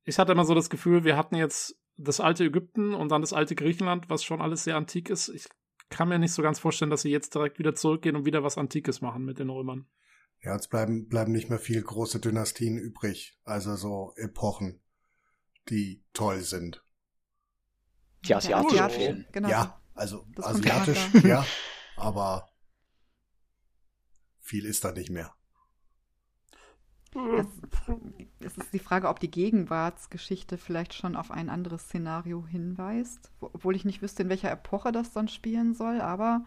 ich 0.05 0.19
hatte 0.19 0.33
immer 0.33 0.45
so 0.45 0.55
das 0.55 0.71
Gefühl, 0.71 1.05
wir 1.05 1.17
hatten 1.17 1.35
jetzt 1.35 1.79
das 1.97 2.21
alte 2.21 2.45
Ägypten 2.45 2.95
und 2.95 3.11
dann 3.11 3.21
das 3.21 3.33
alte 3.33 3.55
Griechenland, 3.55 4.09
was 4.09 4.25
schon 4.25 4.41
alles 4.41 4.65
sehr 4.65 4.77
antik 4.77 5.11
ist. 5.11 5.29
Ich 5.29 5.49
kann 5.91 6.09
mir 6.09 6.19
nicht 6.19 6.33
so 6.33 6.43
ganz 6.43 6.59
vorstellen, 6.59 6.91
dass 6.91 7.03
sie 7.03 7.11
jetzt 7.11 7.35
direkt 7.35 7.59
wieder 7.59 7.75
zurückgehen 7.75 8.17
und 8.17 8.25
wieder 8.25 8.43
was 8.43 8.59
Antikes 8.59 9.01
machen 9.01 9.25
mit 9.25 9.39
den 9.39 9.51
Römern. 9.51 9.87
Ja, 10.45 10.57
es 10.57 10.69
bleiben, 10.69 11.09
bleiben 11.09 11.33
nicht 11.33 11.49
mehr 11.49 11.59
viel 11.59 11.83
große 11.83 12.21
Dynastien 12.21 12.77
übrig. 12.77 13.41
Also 13.45 13.77
so 13.77 14.13
Epochen, 14.17 14.81
die 15.71 16.05
toll 16.13 16.41
sind. 16.41 16.85
Die 18.27 18.35
asiatischen. 18.35 19.27
Genau. 19.33 19.49
Ja, 19.49 19.81
also 19.95 20.27
das 20.35 20.47
asiatisch, 20.47 21.09
ja, 21.25 21.47
aber 21.97 22.49
viel 24.41 24.67
ist 24.67 24.85
da 24.85 24.93
nicht 24.93 25.11
mehr. 25.11 25.35
Es, 28.41 28.57
ist 28.59 28.73
die 28.73 28.81
Frage, 28.81 29.09
ob 29.09 29.21
die 29.21 29.31
Gegenwartsgeschichte 29.31 30.59
vielleicht 30.59 30.95
schon 30.95 31.15
auf 31.15 31.31
ein 31.31 31.49
anderes 31.49 31.85
Szenario 31.85 32.45
hinweist, 32.45 33.31
obwohl 33.41 33.77
ich 33.77 33.85
nicht 33.85 34.03
wüsste, 34.03 34.25
in 34.25 34.29
welcher 34.29 34.51
Epoche 34.51 34.91
das 34.91 35.13
dann 35.13 35.29
spielen 35.29 35.75
soll, 35.75 36.01
aber 36.01 36.45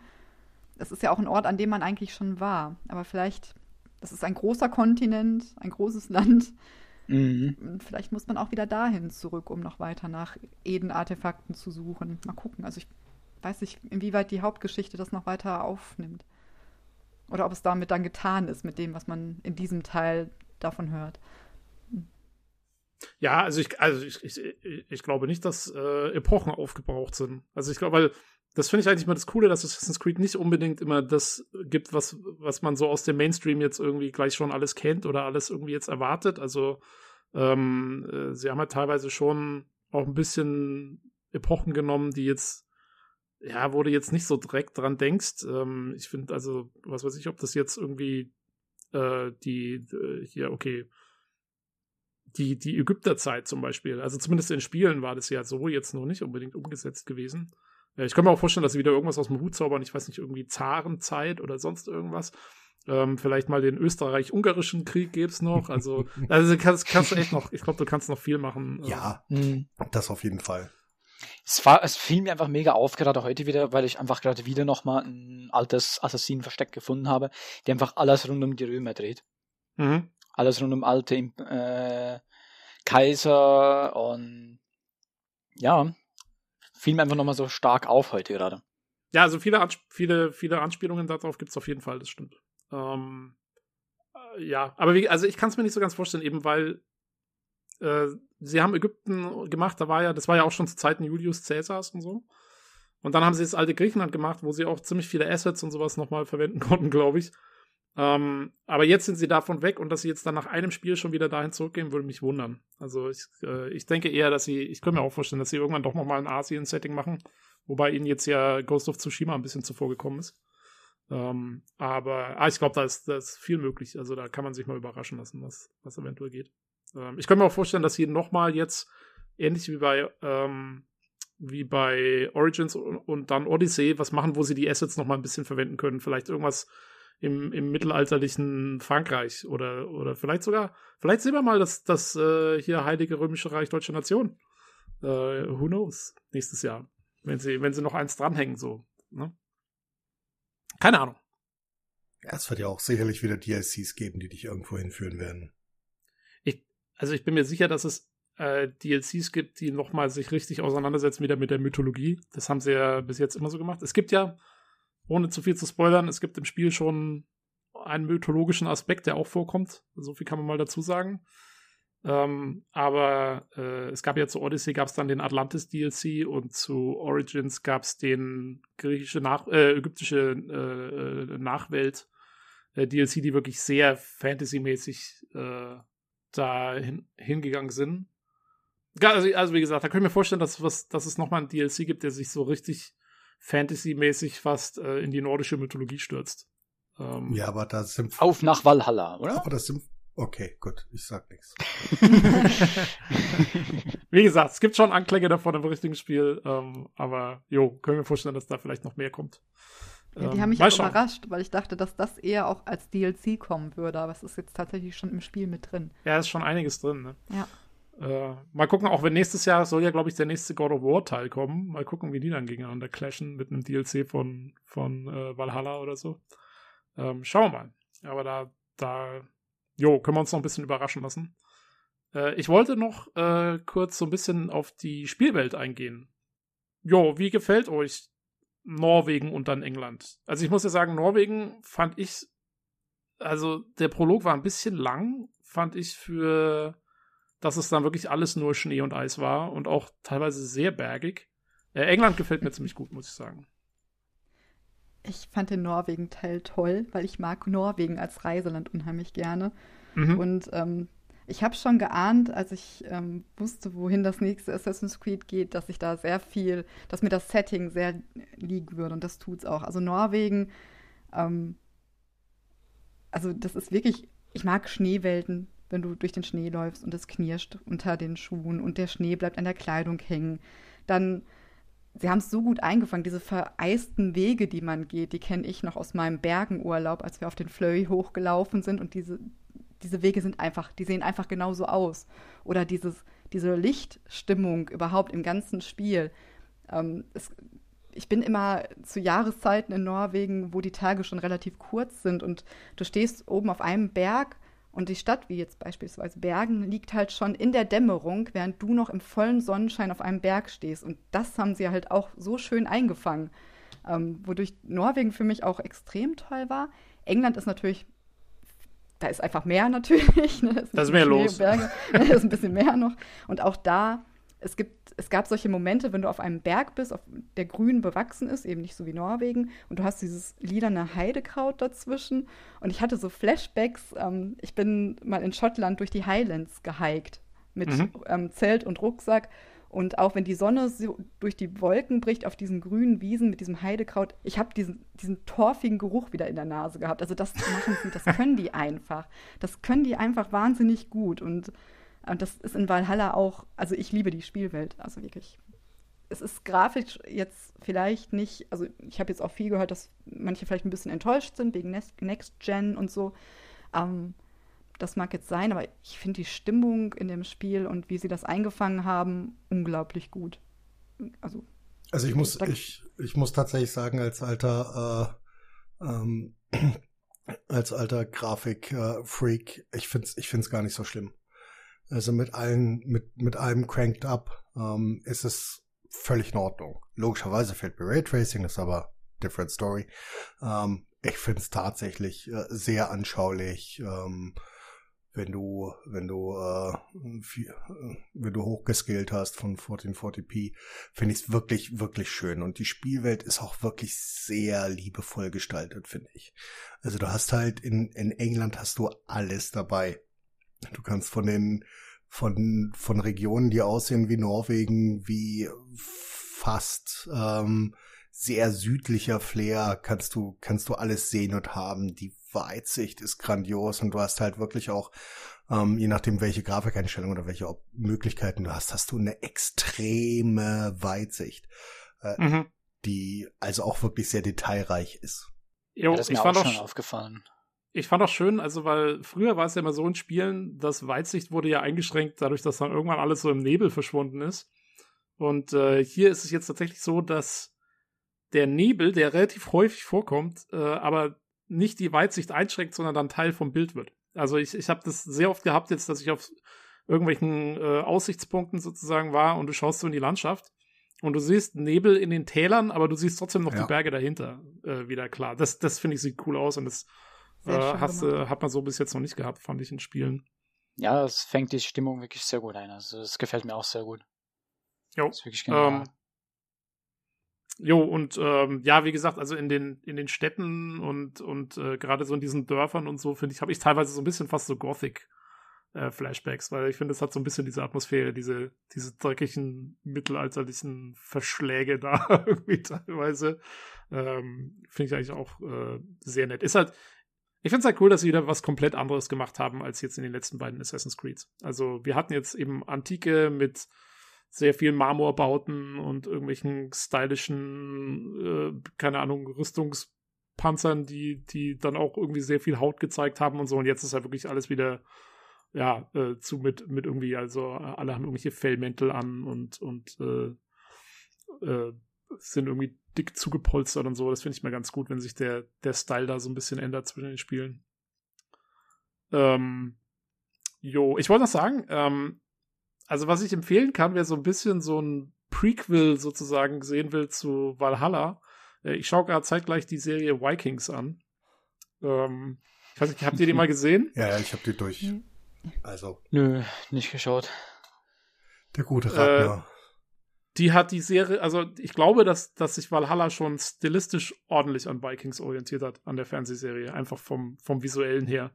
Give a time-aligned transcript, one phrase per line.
[0.77, 2.75] es ist ja auch ein Ort, an dem man eigentlich schon war.
[2.89, 3.55] Aber vielleicht,
[3.99, 6.53] das ist ein großer Kontinent, ein großes Land.
[7.07, 7.79] Mhm.
[7.79, 12.19] Vielleicht muss man auch wieder dahin zurück, um noch weiter nach Eden-Artefakten zu suchen.
[12.25, 12.65] Mal gucken.
[12.65, 12.87] Also ich
[13.41, 16.25] weiß nicht, inwieweit die Hauptgeschichte das noch weiter aufnimmt.
[17.29, 20.29] Oder ob es damit dann getan ist, mit dem, was man in diesem Teil
[20.59, 21.19] davon hört.
[23.19, 24.41] Ja, also ich, also ich, ich,
[24.89, 27.43] ich glaube nicht, dass äh, Epochen aufgebraucht sind.
[27.53, 28.11] Also ich glaube, weil
[28.57, 31.93] das finde ich eigentlich mal das Coole, dass Assassin's Creed nicht unbedingt immer das gibt,
[31.93, 35.51] was, was man so aus dem Mainstream jetzt irgendwie gleich schon alles kennt oder alles
[35.51, 36.39] irgendwie jetzt erwartet.
[36.39, 36.79] Also
[37.35, 42.65] ähm, äh, sie haben halt teilweise schon auch ein bisschen Epochen genommen, die jetzt
[43.39, 45.43] ja, wo du jetzt nicht so direkt dran denkst.
[45.47, 48.33] Ähm, ich finde also, was weiß ich, ob das jetzt irgendwie
[48.91, 50.89] äh, die, äh, hier, okay,
[52.25, 56.05] die, die Ägypterzeit zum Beispiel, also zumindest in Spielen war das ja so jetzt noch
[56.07, 57.53] nicht unbedingt umgesetzt gewesen.
[57.97, 59.93] Ja, ich kann mir auch vorstellen, dass sie wieder irgendwas aus dem Hut zaubern, ich
[59.93, 62.31] weiß nicht, irgendwie Zarenzeit oder sonst irgendwas.
[62.87, 65.69] Ähm, vielleicht mal den österreich-ungarischen Krieg gibt's noch.
[65.69, 68.81] Also, also kannst, kannst du echt noch, ich glaube, du kannst noch viel machen.
[68.83, 69.67] Ja, ähm.
[69.91, 70.71] das auf jeden Fall.
[71.43, 74.45] Es, war, es fiel mir einfach mega auf, gerade heute wieder, weil ich einfach gerade
[74.45, 77.31] wieder nochmal ein altes Assassinenversteck gefunden habe,
[77.65, 79.23] der einfach alles rund um die Römer dreht.
[79.77, 80.11] Mhm.
[80.33, 82.19] Alles rund um alte äh,
[82.85, 84.59] Kaiser und
[85.55, 85.91] ja,
[86.77, 88.61] fiel mir einfach nochmal so stark auf heute gerade.
[89.13, 92.35] Ja, also viele, Ansp viele, viele Anspielungen darauf gibt es auf jeden Fall, das stimmt.
[92.71, 93.35] Ähm,
[94.13, 96.81] äh, ja, aber wie, also ich kann es mir nicht so ganz vorstellen, eben weil
[97.79, 98.07] äh,
[98.39, 101.43] sie haben Ägypten gemacht, da war ja, das war ja auch schon zu Zeiten Julius
[101.43, 102.23] Caesars und so.
[103.01, 105.71] Und dann haben sie das alte Griechenland gemacht, wo sie auch ziemlich viele Assets und
[105.71, 107.31] sowas nochmal verwenden konnten, glaube ich.
[107.99, 110.95] Ähm, aber jetzt sind sie davon weg und dass sie jetzt dann nach einem Spiel
[110.95, 112.59] schon wieder dahin zurückgehen, würde mich wundern.
[112.77, 115.57] Also ich, äh, ich denke eher, dass sie, ich könnte mir auch vorstellen, dass sie
[115.57, 117.23] irgendwann doch nochmal ein Asien-Setting machen,
[117.65, 120.39] wobei ihnen jetzt ja Ghost of Tsushima ein bisschen zuvor gekommen ist.
[121.09, 123.97] Ähm, aber ah, ich glaube, da ist, da ist viel möglich.
[123.97, 126.51] Also da kann man sich mal überraschen lassen, was, was eventuell geht.
[126.95, 128.87] Ähm, ich kann mir auch vorstellen, dass sie nochmal jetzt,
[129.39, 130.85] ähnlich wie bei, ähm,
[131.39, 135.21] wie bei Origins und, und, dann Odyssey, was machen, wo sie die Assets nochmal ein
[135.23, 135.99] bisschen verwenden können.
[135.99, 136.67] Vielleicht irgendwas
[137.19, 142.61] im, im mittelalterlichen Frankreich oder, oder vielleicht sogar, vielleicht sehen wir mal das, das äh,
[142.61, 144.39] hier Heilige Römische Reich Deutsche Nation.
[145.01, 146.13] Äh, who knows?
[146.31, 146.89] Nächstes Jahr.
[147.23, 148.85] Wenn sie, wenn sie noch eins dranhängen, so.
[149.09, 149.35] Ne?
[150.79, 151.15] Keine Ahnung.
[152.23, 155.51] Ja, es wird ja auch sicherlich wieder DLCs geben, die dich irgendwo hinführen werden.
[156.97, 161.23] Also ich bin mir sicher, dass es äh, DLCs gibt, die nochmal sich richtig auseinandersetzen
[161.23, 162.19] wieder mit der Mythologie.
[162.33, 163.81] Das haben sie ja bis jetzt immer so gemacht.
[163.83, 164.37] Es gibt ja,
[165.07, 167.25] ohne zu viel zu spoilern, es gibt im Spiel schon
[167.73, 169.83] einen mythologischen Aspekt, der auch vorkommt.
[169.95, 171.21] So viel kann man mal dazu sagen.
[172.03, 176.53] Ähm, aber äh, es gab ja zu Odyssey gab es dann den Atlantis DLC und
[176.53, 182.07] zu Origins gab es den griechische Nach äh, ägyptische äh, äh Nachwelt
[182.75, 185.75] äh, DLC, die wirklich sehr fantasymäßig äh,
[186.31, 188.07] da hin, hingegangen sind.
[189.01, 191.85] Also, also, wie gesagt, da können wir vorstellen, dass, was, dass es nochmal ein DLC
[191.85, 192.95] gibt, der sich so richtig
[193.39, 196.47] Fantasy-mäßig fast äh, in die nordische Mythologie stürzt.
[196.99, 198.19] Ähm, ja, aber da sind.
[198.21, 199.37] Auf nach Valhalla, oder?
[199.37, 199.83] Aber das sind.
[200.15, 201.53] Okay, gut, ich sag nichts.
[204.09, 208.03] Wie gesagt, es gibt schon Anklänge davon im richtigen Spiel, ähm, aber jo, können wir
[208.03, 209.43] vorstellen, dass da vielleicht noch mehr kommt.
[210.15, 213.39] Ja, die haben mich auch überrascht, weil ich dachte, dass das eher auch als DLC
[213.39, 215.91] kommen würde, aber es ist jetzt tatsächlich schon im Spiel mit drin.
[216.03, 217.15] Ja, ist schon einiges drin, ne?
[217.31, 217.47] Ja.
[217.99, 220.81] Äh, mal gucken, auch wenn nächstes Jahr soll ja, glaube ich, der nächste God of
[220.83, 221.67] War Teil kommen.
[221.67, 225.95] Mal gucken, wie die dann gegeneinander clashen mit einem DLC von, von äh, Valhalla oder
[225.95, 226.21] so.
[226.95, 227.73] Ähm, schauen wir mal.
[228.03, 229.21] Aber da, da,
[229.77, 231.35] jo, können wir uns noch ein bisschen überraschen lassen.
[232.13, 236.09] Äh, ich wollte noch äh, kurz so ein bisschen auf die Spielwelt eingehen.
[236.83, 238.09] Jo, wie gefällt euch
[238.63, 240.19] Norwegen und dann England.
[240.25, 242.27] Also ich muss ja sagen, Norwegen fand ich,
[243.17, 246.75] also der Prolog war ein bisschen lang, fand ich für,
[247.47, 251.29] dass es dann wirklich alles nur Schnee und Eis war und auch teilweise sehr bergig.
[251.73, 253.47] Äh, England gefällt mir ziemlich gut, muss ich sagen.
[255.03, 259.53] Ich fand den Norwegen-Teil toll, weil ich mag Norwegen als Reiseland unheimlich gerne.
[259.95, 260.19] Mhm.
[260.19, 260.89] Und ähm,
[261.25, 265.69] ich habe schon geahnt, als ich ähm, wusste, wohin das nächste Assassin's Creed geht, dass
[265.69, 268.01] ich da sehr viel, dass mir das Setting sehr
[268.35, 269.63] liegen würde und das tut's auch.
[269.63, 270.51] Also Norwegen,
[271.13, 271.55] ähm,
[273.09, 277.07] also das ist wirklich, ich mag Schneewelten, wenn du durch den Schnee läufst und es
[277.07, 280.39] knirscht unter den Schuhen und der Schnee bleibt an der Kleidung hängen.
[280.85, 281.23] Dann,
[281.95, 285.63] sie haben es so gut eingefangen, diese vereisten Wege, die man geht, die kenne ich
[285.63, 289.19] noch aus meinem Bergenurlaub, als wir auf den Flöy hochgelaufen sind und diese
[289.83, 292.07] diese Wege sind einfach, die sehen einfach genauso aus.
[292.43, 293.03] Oder dieses,
[293.33, 296.11] diese Lichtstimmung überhaupt im ganzen Spiel.
[296.71, 297.29] Ähm, es,
[297.91, 302.45] ich bin immer zu Jahreszeiten in Norwegen, wo die Tage schon relativ kurz sind und
[302.75, 304.37] du stehst oben auf einem Berg
[304.77, 308.75] und die Stadt, wie jetzt beispielsweise Bergen, liegt halt schon in der Dämmerung, während du
[308.75, 310.83] noch im vollen Sonnenschein auf einem Berg stehst.
[310.83, 313.31] Und das haben sie halt auch so schön eingefangen.
[313.89, 316.69] Ähm, wodurch Norwegen für mich auch extrem toll war.
[317.05, 317.87] England ist natürlich,
[318.99, 320.43] da ist einfach mehr natürlich.
[320.43, 320.67] Ne?
[320.71, 321.39] Da ist mehr Schnee, los.
[321.39, 322.93] Berge, da ist ein bisschen mehr noch.
[323.27, 324.05] Und auch da,
[324.41, 327.01] es gibt es gab solche Momente, wenn du auf einem Berg bist, auf
[327.37, 331.61] der grün bewachsen ist, eben nicht so wie Norwegen, und du hast dieses lilane Heidekraut
[331.61, 332.27] dazwischen.
[332.59, 333.93] Und ich hatte so Flashbacks.
[333.95, 337.21] Ähm, ich bin mal in Schottland durch die Highlands gehiked
[337.53, 337.91] mit mhm.
[338.07, 339.29] ähm, Zelt und Rucksack.
[339.69, 343.41] Und auch wenn die Sonne so durch die Wolken bricht auf diesen grünen Wiesen mit
[343.41, 347.01] diesem Heidekraut, ich habe diesen, diesen torfigen Geruch wieder in der Nase gehabt.
[347.01, 349.07] Also das machen sie, das können die einfach.
[349.39, 351.21] Das können die einfach wahnsinnig gut.
[351.21, 351.51] Und
[352.09, 355.39] und das ist in Valhalla auch, also ich liebe die Spielwelt, also wirklich.
[356.09, 360.45] Es ist grafisch jetzt vielleicht nicht, also ich habe jetzt auch viel gehört, dass manche
[360.45, 363.13] vielleicht ein bisschen enttäuscht sind wegen Next, Gen und so.
[363.73, 364.13] Ähm,
[364.79, 368.07] das mag jetzt sein, aber ich finde die Stimmung in dem Spiel und wie sie
[368.07, 370.39] das eingefangen haben, unglaublich gut.
[371.19, 371.43] Also,
[371.91, 375.17] also ich muss, ich, ich muss tatsächlich sagen, als alter
[375.81, 376.35] äh, ähm,
[377.47, 381.11] als alter Grafik-Freak, äh, ich finde es ich find's gar nicht so schlimm.
[381.89, 386.81] Also mit allen, mit, mit allem cranked up, ähm, ist es völlig in Ordnung.
[386.95, 388.93] Logischerweise fehlt mir Raytracing, ist aber
[389.23, 389.87] different story.
[390.41, 394.35] Ähm, ich finde es tatsächlich äh, sehr anschaulich, ähm,
[395.13, 396.77] wenn du, wenn du, äh,
[397.23, 400.53] viel, äh, wenn du hochgeskillt hast von 1440p,
[400.93, 402.43] finde ich es wirklich, wirklich schön.
[402.43, 406.33] Und die Spielwelt ist auch wirklich sehr liebevoll gestaltet, finde ich.
[406.81, 409.99] Also du hast halt in, in England hast du alles dabei.
[410.73, 411.65] Du kannst von den
[412.07, 417.75] von von Regionen, die aussehen wie Norwegen, wie fast ähm,
[418.11, 421.95] sehr südlicher Flair, kannst du kannst du alles sehen und haben.
[421.95, 424.91] Die Weitsicht ist grandios und du hast halt wirklich auch
[425.49, 431.47] ähm, je nachdem, welche Grafikeinstellung oder welche Möglichkeiten du hast, hast du eine extreme Weitsicht,
[432.01, 432.51] äh, mhm.
[432.85, 435.31] die also auch wirklich sehr detailreich ist.
[435.73, 437.23] Jo, ja, das ist mir auch schon aufgefallen.
[437.77, 440.87] Ich fand auch schön, also weil früher war es ja immer so in Spielen, das
[440.87, 444.51] Weitsicht wurde ja eingeschränkt dadurch, dass dann irgendwann alles so im Nebel verschwunden ist.
[445.17, 447.55] Und äh, hier ist es jetzt tatsächlich so, dass
[448.33, 453.31] der Nebel, der relativ häufig vorkommt, äh, aber nicht die Weitsicht einschränkt, sondern dann Teil
[453.31, 453.91] vom Bild wird.
[454.15, 456.29] Also ich, ich habe das sehr oft gehabt jetzt, dass ich auf
[456.87, 460.45] irgendwelchen äh, Aussichtspunkten sozusagen war und du schaust so in die Landschaft
[461.03, 463.61] und du siehst Nebel in den Tälern, aber du siehst trotzdem noch ja.
[463.61, 465.35] die Berge dahinter äh, wieder klar.
[465.35, 466.87] Das, das finde ich sieht cool aus und das
[467.47, 470.25] äh, hast, äh, hat man so bis jetzt noch nicht gehabt, fand ich in Spielen.
[470.75, 472.69] Ja, das fängt die Stimmung wirklich sehr gut ein.
[472.69, 474.05] Also das gefällt mir auch sehr gut.
[474.95, 475.07] Jo.
[475.07, 475.67] Das ist wirklich genial.
[475.73, 475.83] Ähm,
[477.59, 481.77] jo, und ähm, ja, wie gesagt, also in den, in den Städten und, und äh,
[481.77, 484.27] gerade so in diesen Dörfern und so, finde ich, habe ich teilweise so ein bisschen
[484.27, 485.07] fast so Gothic.
[485.73, 489.77] Äh, Flashbacks, weil ich finde, es hat so ein bisschen diese Atmosphäre, diese, diese dreckigen
[489.83, 493.39] mittelalterlichen Verschläge da irgendwie teilweise.
[493.91, 496.41] Ähm, finde ich eigentlich auch äh, sehr nett.
[496.41, 496.73] Ist halt,
[497.47, 499.97] ich finde es halt cool, dass sie wieder was komplett anderes gemacht haben als jetzt
[499.97, 501.31] in den letzten beiden Assassin's Creeds.
[501.41, 503.67] Also wir hatten jetzt eben Antike mit
[504.29, 512.19] sehr vielen Marmorbauten und irgendwelchen stylischen, äh, keine Ahnung, Rüstungspanzern, die, die dann auch irgendwie
[512.19, 513.57] sehr viel Haut gezeigt haben und so.
[513.57, 514.81] Und jetzt ist halt wirklich alles wieder,
[515.53, 521.45] ja, äh, zu mit, mit irgendwie, also alle haben irgendwelche Fellmäntel an und, und äh,
[521.45, 521.71] äh,
[522.17, 524.09] sind irgendwie dick zugepolstert und so.
[524.09, 526.59] Das finde ich mal ganz gut, wenn sich der, der Style da so ein bisschen
[526.59, 527.63] ändert zwischen den Spielen.
[529.11, 529.77] Ähm,
[530.59, 532.21] jo, ich wollte noch sagen, ähm,
[532.87, 537.09] also was ich empfehlen kann, wer so ein bisschen so ein Prequel sozusagen sehen will
[537.09, 538.21] zu Valhalla,
[538.63, 541.01] äh, ich schaue gerade zeitgleich die Serie Vikings an.
[541.81, 542.39] Ähm,
[542.75, 543.91] ich weiß nicht, habt ihr die mal gesehen?
[543.95, 544.83] Ja, ja, ich habe die durch.
[544.83, 545.03] Mhm.
[545.63, 546.01] Also.
[546.11, 547.29] Nö, nicht geschaut.
[548.55, 549.47] Der gute Ragnar.
[549.49, 549.56] Äh,
[550.37, 554.83] die hat die Serie, also ich glaube, dass, dass sich Valhalla schon stilistisch ordentlich an
[554.83, 558.31] Vikings orientiert hat, an der Fernsehserie, einfach vom, vom visuellen her.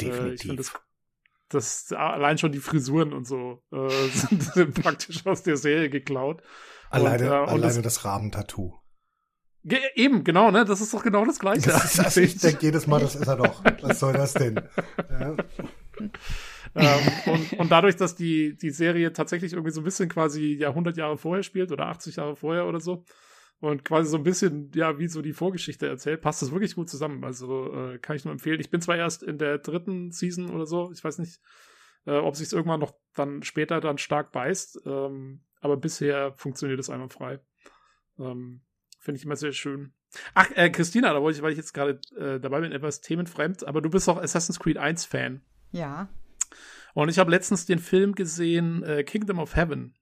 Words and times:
Definitiv. 0.00 0.30
Äh, 0.30 0.34
ich 0.34 0.40
finde 0.42 0.56
das, 0.56 0.72
das, 1.48 1.92
allein 1.92 2.38
schon 2.38 2.52
die 2.52 2.58
Frisuren 2.58 3.12
und 3.12 3.26
so 3.26 3.62
äh, 3.72 3.88
sind, 4.08 4.82
praktisch 4.82 5.26
aus 5.26 5.42
der 5.42 5.56
Serie 5.56 5.90
geklaut. 5.90 6.42
Alleine, 6.90 7.24
und, 7.24 7.30
äh, 7.30 7.50
alleine 7.50 7.82
das, 7.82 7.82
das 7.82 8.04
Rahmentattoo. 9.64 9.88
Eben, 9.94 10.24
genau, 10.24 10.50
ne? 10.50 10.64
Das 10.64 10.80
ist 10.80 10.92
doch 10.94 11.02
genau 11.02 11.24
das 11.24 11.38
Gleiche. 11.38 11.70
Das, 11.70 11.94
das, 11.94 12.16
ich 12.16 12.38
denke 12.38 12.66
jedes 12.66 12.86
Mal, 12.86 13.00
das 13.00 13.14
ist 13.14 13.26
er 13.26 13.36
doch. 13.36 13.62
Was 13.82 14.00
soll 14.00 14.12
das 14.12 14.34
denn? 14.34 14.60
Ja. 15.10 15.36
ähm, 16.74 17.00
und, 17.26 17.52
und 17.54 17.70
dadurch, 17.70 17.96
dass 17.96 18.14
die, 18.14 18.56
die 18.56 18.70
Serie 18.70 19.12
tatsächlich 19.12 19.52
irgendwie 19.52 19.72
so 19.72 19.80
ein 19.80 19.84
bisschen 19.84 20.08
quasi 20.08 20.54
Jahrhundert 20.54 20.96
Jahre 20.96 21.16
vorher 21.16 21.42
spielt 21.42 21.72
oder 21.72 21.86
80 21.86 22.16
Jahre 22.16 22.36
vorher 22.36 22.66
oder 22.66 22.80
so, 22.80 23.04
und 23.60 23.84
quasi 23.84 24.08
so 24.08 24.16
ein 24.16 24.22
bisschen, 24.22 24.70
ja, 24.74 24.98
wie 24.98 25.08
so 25.08 25.20
die 25.20 25.32
Vorgeschichte 25.32 25.88
erzählt, 25.88 26.20
passt 26.20 26.42
das 26.42 26.52
wirklich 26.52 26.76
gut 26.76 26.88
zusammen. 26.88 27.24
Also 27.24 27.72
äh, 27.74 27.98
kann 27.98 28.14
ich 28.14 28.24
nur 28.24 28.32
empfehlen. 28.32 28.60
Ich 28.60 28.70
bin 28.70 28.80
zwar 28.80 28.96
erst 28.96 29.22
in 29.22 29.38
der 29.38 29.58
dritten 29.58 30.12
Season 30.12 30.50
oder 30.50 30.64
so, 30.64 30.92
ich 30.92 31.02
weiß 31.02 31.18
nicht, 31.18 31.40
äh, 32.06 32.18
ob 32.18 32.36
sich 32.36 32.52
irgendwann 32.52 32.80
noch 32.80 32.94
dann 33.14 33.42
später 33.42 33.80
dann 33.80 33.98
stark 33.98 34.30
beißt, 34.30 34.82
ähm, 34.86 35.42
aber 35.60 35.76
bisher 35.76 36.34
funktioniert 36.36 36.78
es 36.78 36.88
einwandfrei. 36.88 37.40
Ähm, 38.20 38.62
Finde 38.98 39.18
ich 39.18 39.24
immer 39.24 39.36
sehr 39.36 39.52
schön. 39.52 39.92
Ach, 40.34 40.50
äh, 40.54 40.70
Christina, 40.70 41.12
da 41.12 41.20
wollte 41.20 41.38
ich, 41.38 41.42
weil 41.42 41.52
ich 41.52 41.58
jetzt 41.58 41.72
gerade 41.72 42.00
äh, 42.16 42.40
dabei 42.40 42.60
bin, 42.60 42.72
etwas 42.72 43.00
themenfremd, 43.00 43.66
aber 43.66 43.80
du 43.80 43.90
bist 43.90 44.08
auch 44.08 44.16
Assassin's 44.16 44.58
Creed 44.58 44.78
1 44.78 45.04
Fan. 45.04 45.42
Ja. 45.70 46.08
Und 46.94 47.08
ich 47.08 47.18
habe 47.18 47.30
letztens 47.30 47.66
den 47.66 47.78
Film 47.78 48.14
gesehen, 48.14 48.82
äh, 48.82 49.04
Kingdom 49.04 49.38
of 49.38 49.54
Heaven. 49.54 49.94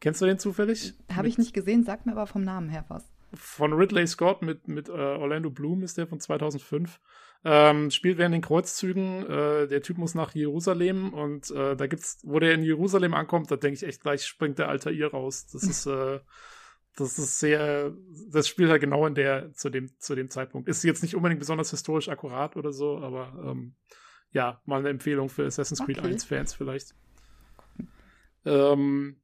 Kennst 0.00 0.20
du 0.20 0.26
den 0.26 0.38
zufällig? 0.38 0.94
Habe 1.12 1.28
ich 1.28 1.38
nicht 1.38 1.52
gesehen, 1.52 1.82
sag 1.82 2.06
mir 2.06 2.12
aber 2.12 2.26
vom 2.26 2.44
Namen 2.44 2.68
her 2.68 2.84
was. 2.88 3.04
Von 3.34 3.72
Ridley 3.72 4.06
Scott 4.06 4.42
mit, 4.42 4.68
mit 4.68 4.88
äh, 4.88 4.92
Orlando 4.92 5.50
Bloom 5.50 5.82
ist 5.82 5.98
der 5.98 6.06
von 6.06 6.20
2005. 6.20 7.00
Ähm, 7.44 7.90
spielt 7.90 8.18
während 8.18 8.34
den 8.34 8.42
Kreuzzügen. 8.42 9.26
Äh, 9.26 9.66
der 9.68 9.82
Typ 9.82 9.98
muss 9.98 10.14
nach 10.14 10.34
Jerusalem 10.34 11.12
und 11.12 11.50
äh, 11.50 11.76
da 11.76 11.86
gibt's, 11.86 12.20
wo 12.22 12.38
der 12.38 12.54
in 12.54 12.62
Jerusalem 12.62 13.14
ankommt, 13.14 13.50
da 13.50 13.56
denke 13.56 13.76
ich 13.76 13.82
echt 13.84 14.02
gleich 14.02 14.24
springt 14.24 14.58
der 14.58 14.68
Altair 14.68 15.10
raus. 15.10 15.46
Das 15.52 15.62
ist, 15.64 15.86
äh, 15.86 16.20
das 17.00 17.18
ist 17.18 17.38
sehr, 17.38 17.92
das 18.30 18.48
spielt 18.48 18.70
halt 18.70 18.80
genau 18.80 19.06
in 19.06 19.14
der, 19.14 19.52
zu 19.54 19.70
dem, 19.70 19.90
zu 19.98 20.14
dem 20.14 20.30
Zeitpunkt. 20.30 20.68
Ist 20.68 20.84
jetzt 20.84 21.02
nicht 21.02 21.14
unbedingt 21.14 21.40
besonders 21.40 21.70
historisch 21.70 22.08
akkurat 22.08 22.56
oder 22.56 22.72
so, 22.72 22.98
aber 22.98 23.32
ähm, 23.44 23.74
ja, 24.30 24.60
mal 24.66 24.80
eine 24.80 24.90
Empfehlung 24.90 25.28
für 25.28 25.46
Assassin's 25.46 25.84
Creed 25.84 25.98
okay. 25.98 26.08
1 26.08 26.24
Fans 26.24 26.54
vielleicht. 26.54 26.94
Ähm, 28.44 29.20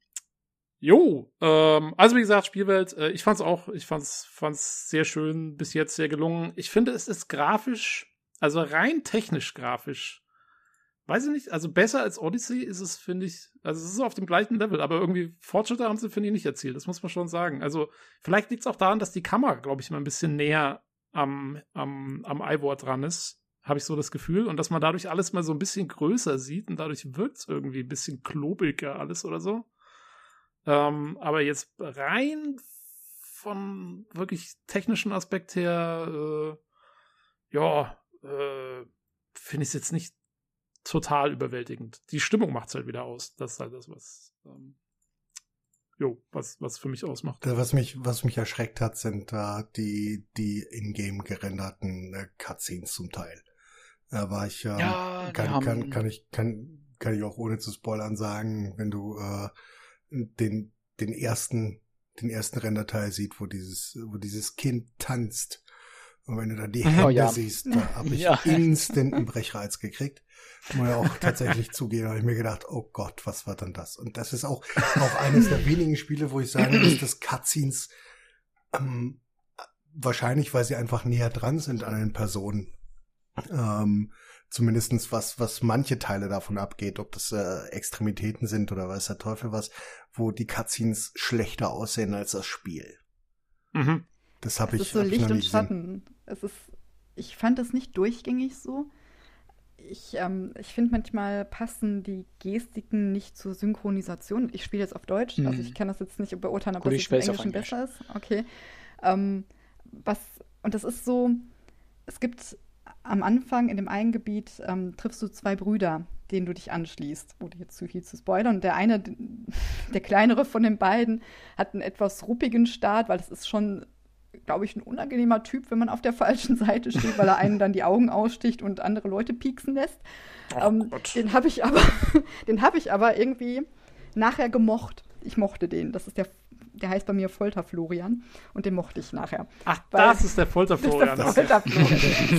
Jo, 0.80 1.32
ähm, 1.40 1.94
also 1.96 2.14
wie 2.14 2.20
gesagt, 2.20 2.46
Spielwelt, 2.46 2.92
äh, 2.92 3.08
ich 3.08 3.22
fand's 3.22 3.40
auch, 3.40 3.70
ich 3.70 3.86
fand's, 3.86 4.26
fand's 4.30 4.90
sehr 4.90 5.04
schön, 5.04 5.56
bis 5.56 5.72
jetzt 5.72 5.96
sehr 5.96 6.10
gelungen. 6.10 6.52
Ich 6.56 6.68
finde, 6.68 6.92
es 6.92 7.08
ist 7.08 7.28
grafisch, 7.28 8.14
also 8.38 8.60
rein 8.60 9.02
technisch 9.02 9.54
grafisch, 9.54 10.23
weiß 11.06 11.26
ich 11.26 11.32
nicht, 11.32 11.52
also 11.52 11.70
besser 11.70 12.02
als 12.02 12.18
Odyssey 12.18 12.60
ist 12.60 12.80
es, 12.80 12.96
finde 12.96 13.26
ich, 13.26 13.50
also 13.62 13.84
es 13.84 13.92
ist 13.92 14.00
auf 14.00 14.14
dem 14.14 14.26
gleichen 14.26 14.58
Level, 14.58 14.80
aber 14.80 14.96
irgendwie 14.96 15.36
Fortschritte 15.40 15.84
haben 15.84 15.98
sie, 15.98 16.08
finde 16.08 16.28
ich, 16.28 16.32
nicht 16.32 16.46
erzielt, 16.46 16.76
das 16.76 16.86
muss 16.86 17.02
man 17.02 17.10
schon 17.10 17.28
sagen. 17.28 17.62
Also 17.62 17.90
vielleicht 18.22 18.50
liegt 18.50 18.62
es 18.62 18.66
auch 18.66 18.76
daran, 18.76 18.98
dass 18.98 19.12
die 19.12 19.22
Kamera, 19.22 19.54
glaube 19.54 19.82
ich, 19.82 19.90
mal 19.90 19.98
ein 19.98 20.04
bisschen 20.04 20.36
näher 20.36 20.82
am, 21.12 21.60
am, 21.74 22.24
am 22.24 22.42
Ivor 22.42 22.76
dran 22.76 23.02
ist, 23.02 23.40
habe 23.62 23.78
ich 23.78 23.84
so 23.84 23.96
das 23.96 24.10
Gefühl, 24.10 24.46
und 24.46 24.56
dass 24.58 24.70
man 24.70 24.80
dadurch 24.80 25.08
alles 25.08 25.32
mal 25.32 25.42
so 25.42 25.52
ein 25.52 25.58
bisschen 25.58 25.88
größer 25.88 26.38
sieht 26.38 26.68
und 26.68 26.78
dadurch 26.78 27.16
wirkt 27.16 27.38
es 27.38 27.48
irgendwie 27.48 27.80
ein 27.80 27.88
bisschen 27.88 28.22
klobiger 28.22 28.98
alles 28.98 29.24
oder 29.24 29.40
so. 29.40 29.64
Ähm, 30.66 31.18
aber 31.18 31.42
jetzt 31.42 31.74
rein 31.78 32.56
von 33.32 34.06
wirklich 34.12 34.54
technischen 34.66 35.12
Aspekt 35.12 35.54
her, 35.54 36.08
äh, 36.10 37.54
ja, 37.54 37.98
äh, 38.22 38.86
finde 39.34 39.62
ich 39.62 39.68
es 39.68 39.74
jetzt 39.74 39.92
nicht 39.92 40.14
total 40.84 41.32
überwältigend. 41.32 42.02
Die 42.10 42.20
Stimmung 42.20 42.52
macht 42.52 42.68
es 42.68 42.74
halt 42.74 42.86
wieder 42.86 43.04
aus. 43.04 43.34
Das 43.36 43.54
ist 43.54 43.60
halt 43.60 43.72
das, 43.72 43.88
was, 43.88 44.34
ähm, 44.44 44.76
jo, 45.98 46.22
was, 46.30 46.60
was 46.60 46.78
für 46.78 46.88
mich 46.88 47.04
ausmacht. 47.04 47.40
Was 47.44 47.72
mich, 47.72 47.96
was 47.98 48.24
mich 48.24 48.38
erschreckt 48.38 48.80
hat, 48.80 48.96
sind 48.96 49.32
äh, 49.32 49.64
die, 49.76 50.26
die 50.36 50.64
in-game 50.70 51.24
gerenderten 51.24 52.14
äh, 52.14 52.28
Cutscenes 52.38 52.92
zum 52.92 53.10
Teil. 53.10 53.42
Da 54.10 54.30
war 54.30 54.46
ich, 54.46 54.64
ähm, 54.64 54.78
ja, 54.78 55.30
kann, 55.32 55.60
kann, 55.62 55.90
kann 55.90 56.06
ich, 56.06 56.28
kann, 56.30 56.84
kann 56.98 57.14
ich 57.14 57.22
auch 57.22 57.36
ohne 57.38 57.58
zu 57.58 57.72
spoilern 57.72 58.16
sagen, 58.16 58.74
wenn 58.76 58.90
du 58.90 59.18
äh, 59.18 59.48
den, 60.10 60.72
den 61.00 61.12
ersten, 61.12 61.80
den 62.20 62.30
ersten 62.30 62.58
Renderteil 62.58 63.10
sieht, 63.10 63.40
wo 63.40 63.46
dieses, 63.46 63.98
wo 64.06 64.18
dieses 64.18 64.56
Kind 64.56 64.88
tanzt. 64.98 65.64
Und 66.26 66.38
wenn 66.38 66.50
du 66.50 66.56
da 66.56 66.66
die 66.66 66.84
Hände 66.84 67.04
oh, 67.04 67.08
ja. 67.08 67.28
siehst, 67.28 67.66
da 67.66 67.94
habe 67.94 68.08
ich 68.08 68.20
ja. 68.20 68.38
instant 68.44 69.14
einen 69.14 69.26
Brechreiz 69.26 69.78
gekriegt. 69.78 70.23
Muss 70.74 70.88
ja 70.88 70.96
auch 70.96 71.18
tatsächlich 71.18 71.72
zugehen, 71.72 72.08
habe 72.08 72.18
ich 72.18 72.24
mir 72.24 72.34
gedacht, 72.34 72.64
oh 72.68 72.88
Gott, 72.92 73.26
was 73.26 73.46
war 73.46 73.56
denn 73.56 73.72
das? 73.72 73.96
Und 73.96 74.16
das 74.16 74.32
ist 74.32 74.44
auch, 74.44 74.64
auch 74.76 75.20
eines 75.20 75.48
der 75.48 75.66
wenigen 75.66 75.96
Spiele, 75.96 76.30
wo 76.30 76.40
ich 76.40 76.50
sagen 76.50 76.82
muss, 76.82 76.98
dass 76.98 77.20
Cutscenes 77.20 77.88
ähm, 78.72 79.20
wahrscheinlich, 79.94 80.52
weil 80.54 80.64
sie 80.64 80.76
einfach 80.76 81.04
näher 81.04 81.30
dran 81.30 81.58
sind 81.58 81.84
an 81.84 81.98
den 81.98 82.12
Personen, 82.12 82.72
ähm, 83.50 84.12
zumindestens 84.50 85.10
was, 85.12 85.38
was 85.38 85.62
manche 85.62 85.98
Teile 85.98 86.28
davon 86.28 86.58
abgeht, 86.58 86.98
ob 86.98 87.12
das 87.12 87.32
äh, 87.32 87.66
Extremitäten 87.70 88.46
sind 88.46 88.70
oder 88.72 88.88
weiß 88.88 89.06
der 89.06 89.18
Teufel 89.18 89.52
was, 89.52 89.70
wo 90.12 90.30
die 90.30 90.46
Cutscenes 90.46 91.12
schlechter 91.16 91.70
aussehen 91.70 92.14
als 92.14 92.32
das 92.32 92.46
Spiel. 92.46 92.98
Mhm. 93.72 94.04
Das 94.40 94.60
habe 94.60 94.76
ich. 94.76 94.82
Es 94.82 94.88
ist 94.88 94.94
so 94.94 95.02
Licht 95.02 95.30
und 95.30 95.44
Schatten. 95.44 96.04
Es 96.26 96.42
ist, 96.42 96.54
ich 97.16 97.36
fand 97.36 97.58
es 97.58 97.72
nicht 97.72 97.96
durchgängig 97.96 98.56
so. 98.58 98.90
Ich, 99.88 100.14
ähm, 100.14 100.52
ich 100.58 100.68
finde, 100.68 100.92
manchmal 100.92 101.44
passen 101.44 102.02
die 102.02 102.24
Gestiken 102.38 103.12
nicht 103.12 103.36
zur 103.36 103.54
Synchronisation. 103.54 104.50
Ich 104.52 104.64
spiele 104.64 104.82
jetzt 104.82 104.96
auf 104.96 105.06
Deutsch, 105.06 105.38
mhm. 105.38 105.46
also 105.46 105.60
ich 105.60 105.74
kann 105.74 105.88
das 105.88 105.98
jetzt 105.98 106.18
nicht 106.18 106.38
beurteilen, 106.40 106.76
ob 106.76 106.84
Gut, 106.84 106.94
das 106.94 107.06
im 107.06 107.20
Englischen 107.20 107.52
besser 107.52 107.84
ist. 107.84 107.94
Okay. 108.14 108.44
Ähm, 109.02 109.44
was, 109.84 110.18
und 110.62 110.74
das 110.74 110.84
ist 110.84 111.04
so, 111.04 111.30
es 112.06 112.20
gibt 112.20 112.56
am 113.02 113.22
Anfang 113.22 113.68
in 113.68 113.76
dem 113.76 113.88
einen 113.88 114.12
Gebiet 114.12 114.62
ähm, 114.66 114.96
triffst 114.96 115.22
du 115.22 115.28
zwei 115.28 115.56
Brüder, 115.56 116.06
denen 116.30 116.46
du 116.46 116.54
dich 116.54 116.72
anschließt, 116.72 117.36
ohne 117.40 117.54
jetzt 117.58 117.76
zu 117.76 117.86
viel 117.86 118.02
zu 118.02 118.16
spoilern. 118.16 118.56
Und 118.56 118.64
der 118.64 118.74
eine, 118.74 119.02
der 119.92 120.00
kleinere 120.00 120.44
von 120.44 120.62
den 120.62 120.78
beiden, 120.78 121.22
hat 121.56 121.74
einen 121.74 121.82
etwas 121.82 122.26
ruppigen 122.26 122.66
Start, 122.66 123.08
weil 123.08 123.18
das 123.18 123.30
ist 123.30 123.48
schon, 123.48 123.86
glaube 124.46 124.64
ich, 124.64 124.76
ein 124.76 124.82
unangenehmer 124.82 125.42
Typ, 125.42 125.70
wenn 125.70 125.78
man 125.78 125.88
auf 125.88 126.02
der 126.02 126.12
falschen 126.12 126.56
Seite 126.56 126.90
steht, 126.90 127.18
weil 127.18 127.28
er 127.28 127.38
einen 127.38 127.58
dann 127.58 127.72
die 127.72 127.84
Augen 127.84 128.10
aussticht 128.10 128.62
und 128.62 128.80
andere 128.80 129.08
Leute 129.08 129.34
pieksen 129.34 129.74
lässt. 129.74 129.98
Oh, 130.54 130.66
ähm, 130.66 130.90
den 131.14 131.32
habe 131.32 131.48
ich 131.48 131.64
aber, 131.64 131.80
den 132.48 132.62
habe 132.62 132.78
ich 132.78 132.92
aber 132.92 133.16
irgendwie 133.18 133.62
nachher 134.14 134.48
gemocht. 134.48 135.02
Ich 135.22 135.36
mochte 135.36 135.68
den. 135.68 135.92
Das 135.92 136.06
ist 136.06 136.18
der 136.18 136.26
der 136.74 136.90
heißt 136.90 137.06
bei 137.06 137.12
mir 137.12 137.28
Folter-Florian 137.28 138.22
und 138.52 138.66
den 138.66 138.74
mochte 138.74 139.00
ich 139.00 139.12
nachher. 139.12 139.46
Ach, 139.64 139.80
das 139.90 140.24
ist 140.24 140.36
der 140.36 140.46
Folter-Florian. 140.46 141.16
Folter 141.18 141.62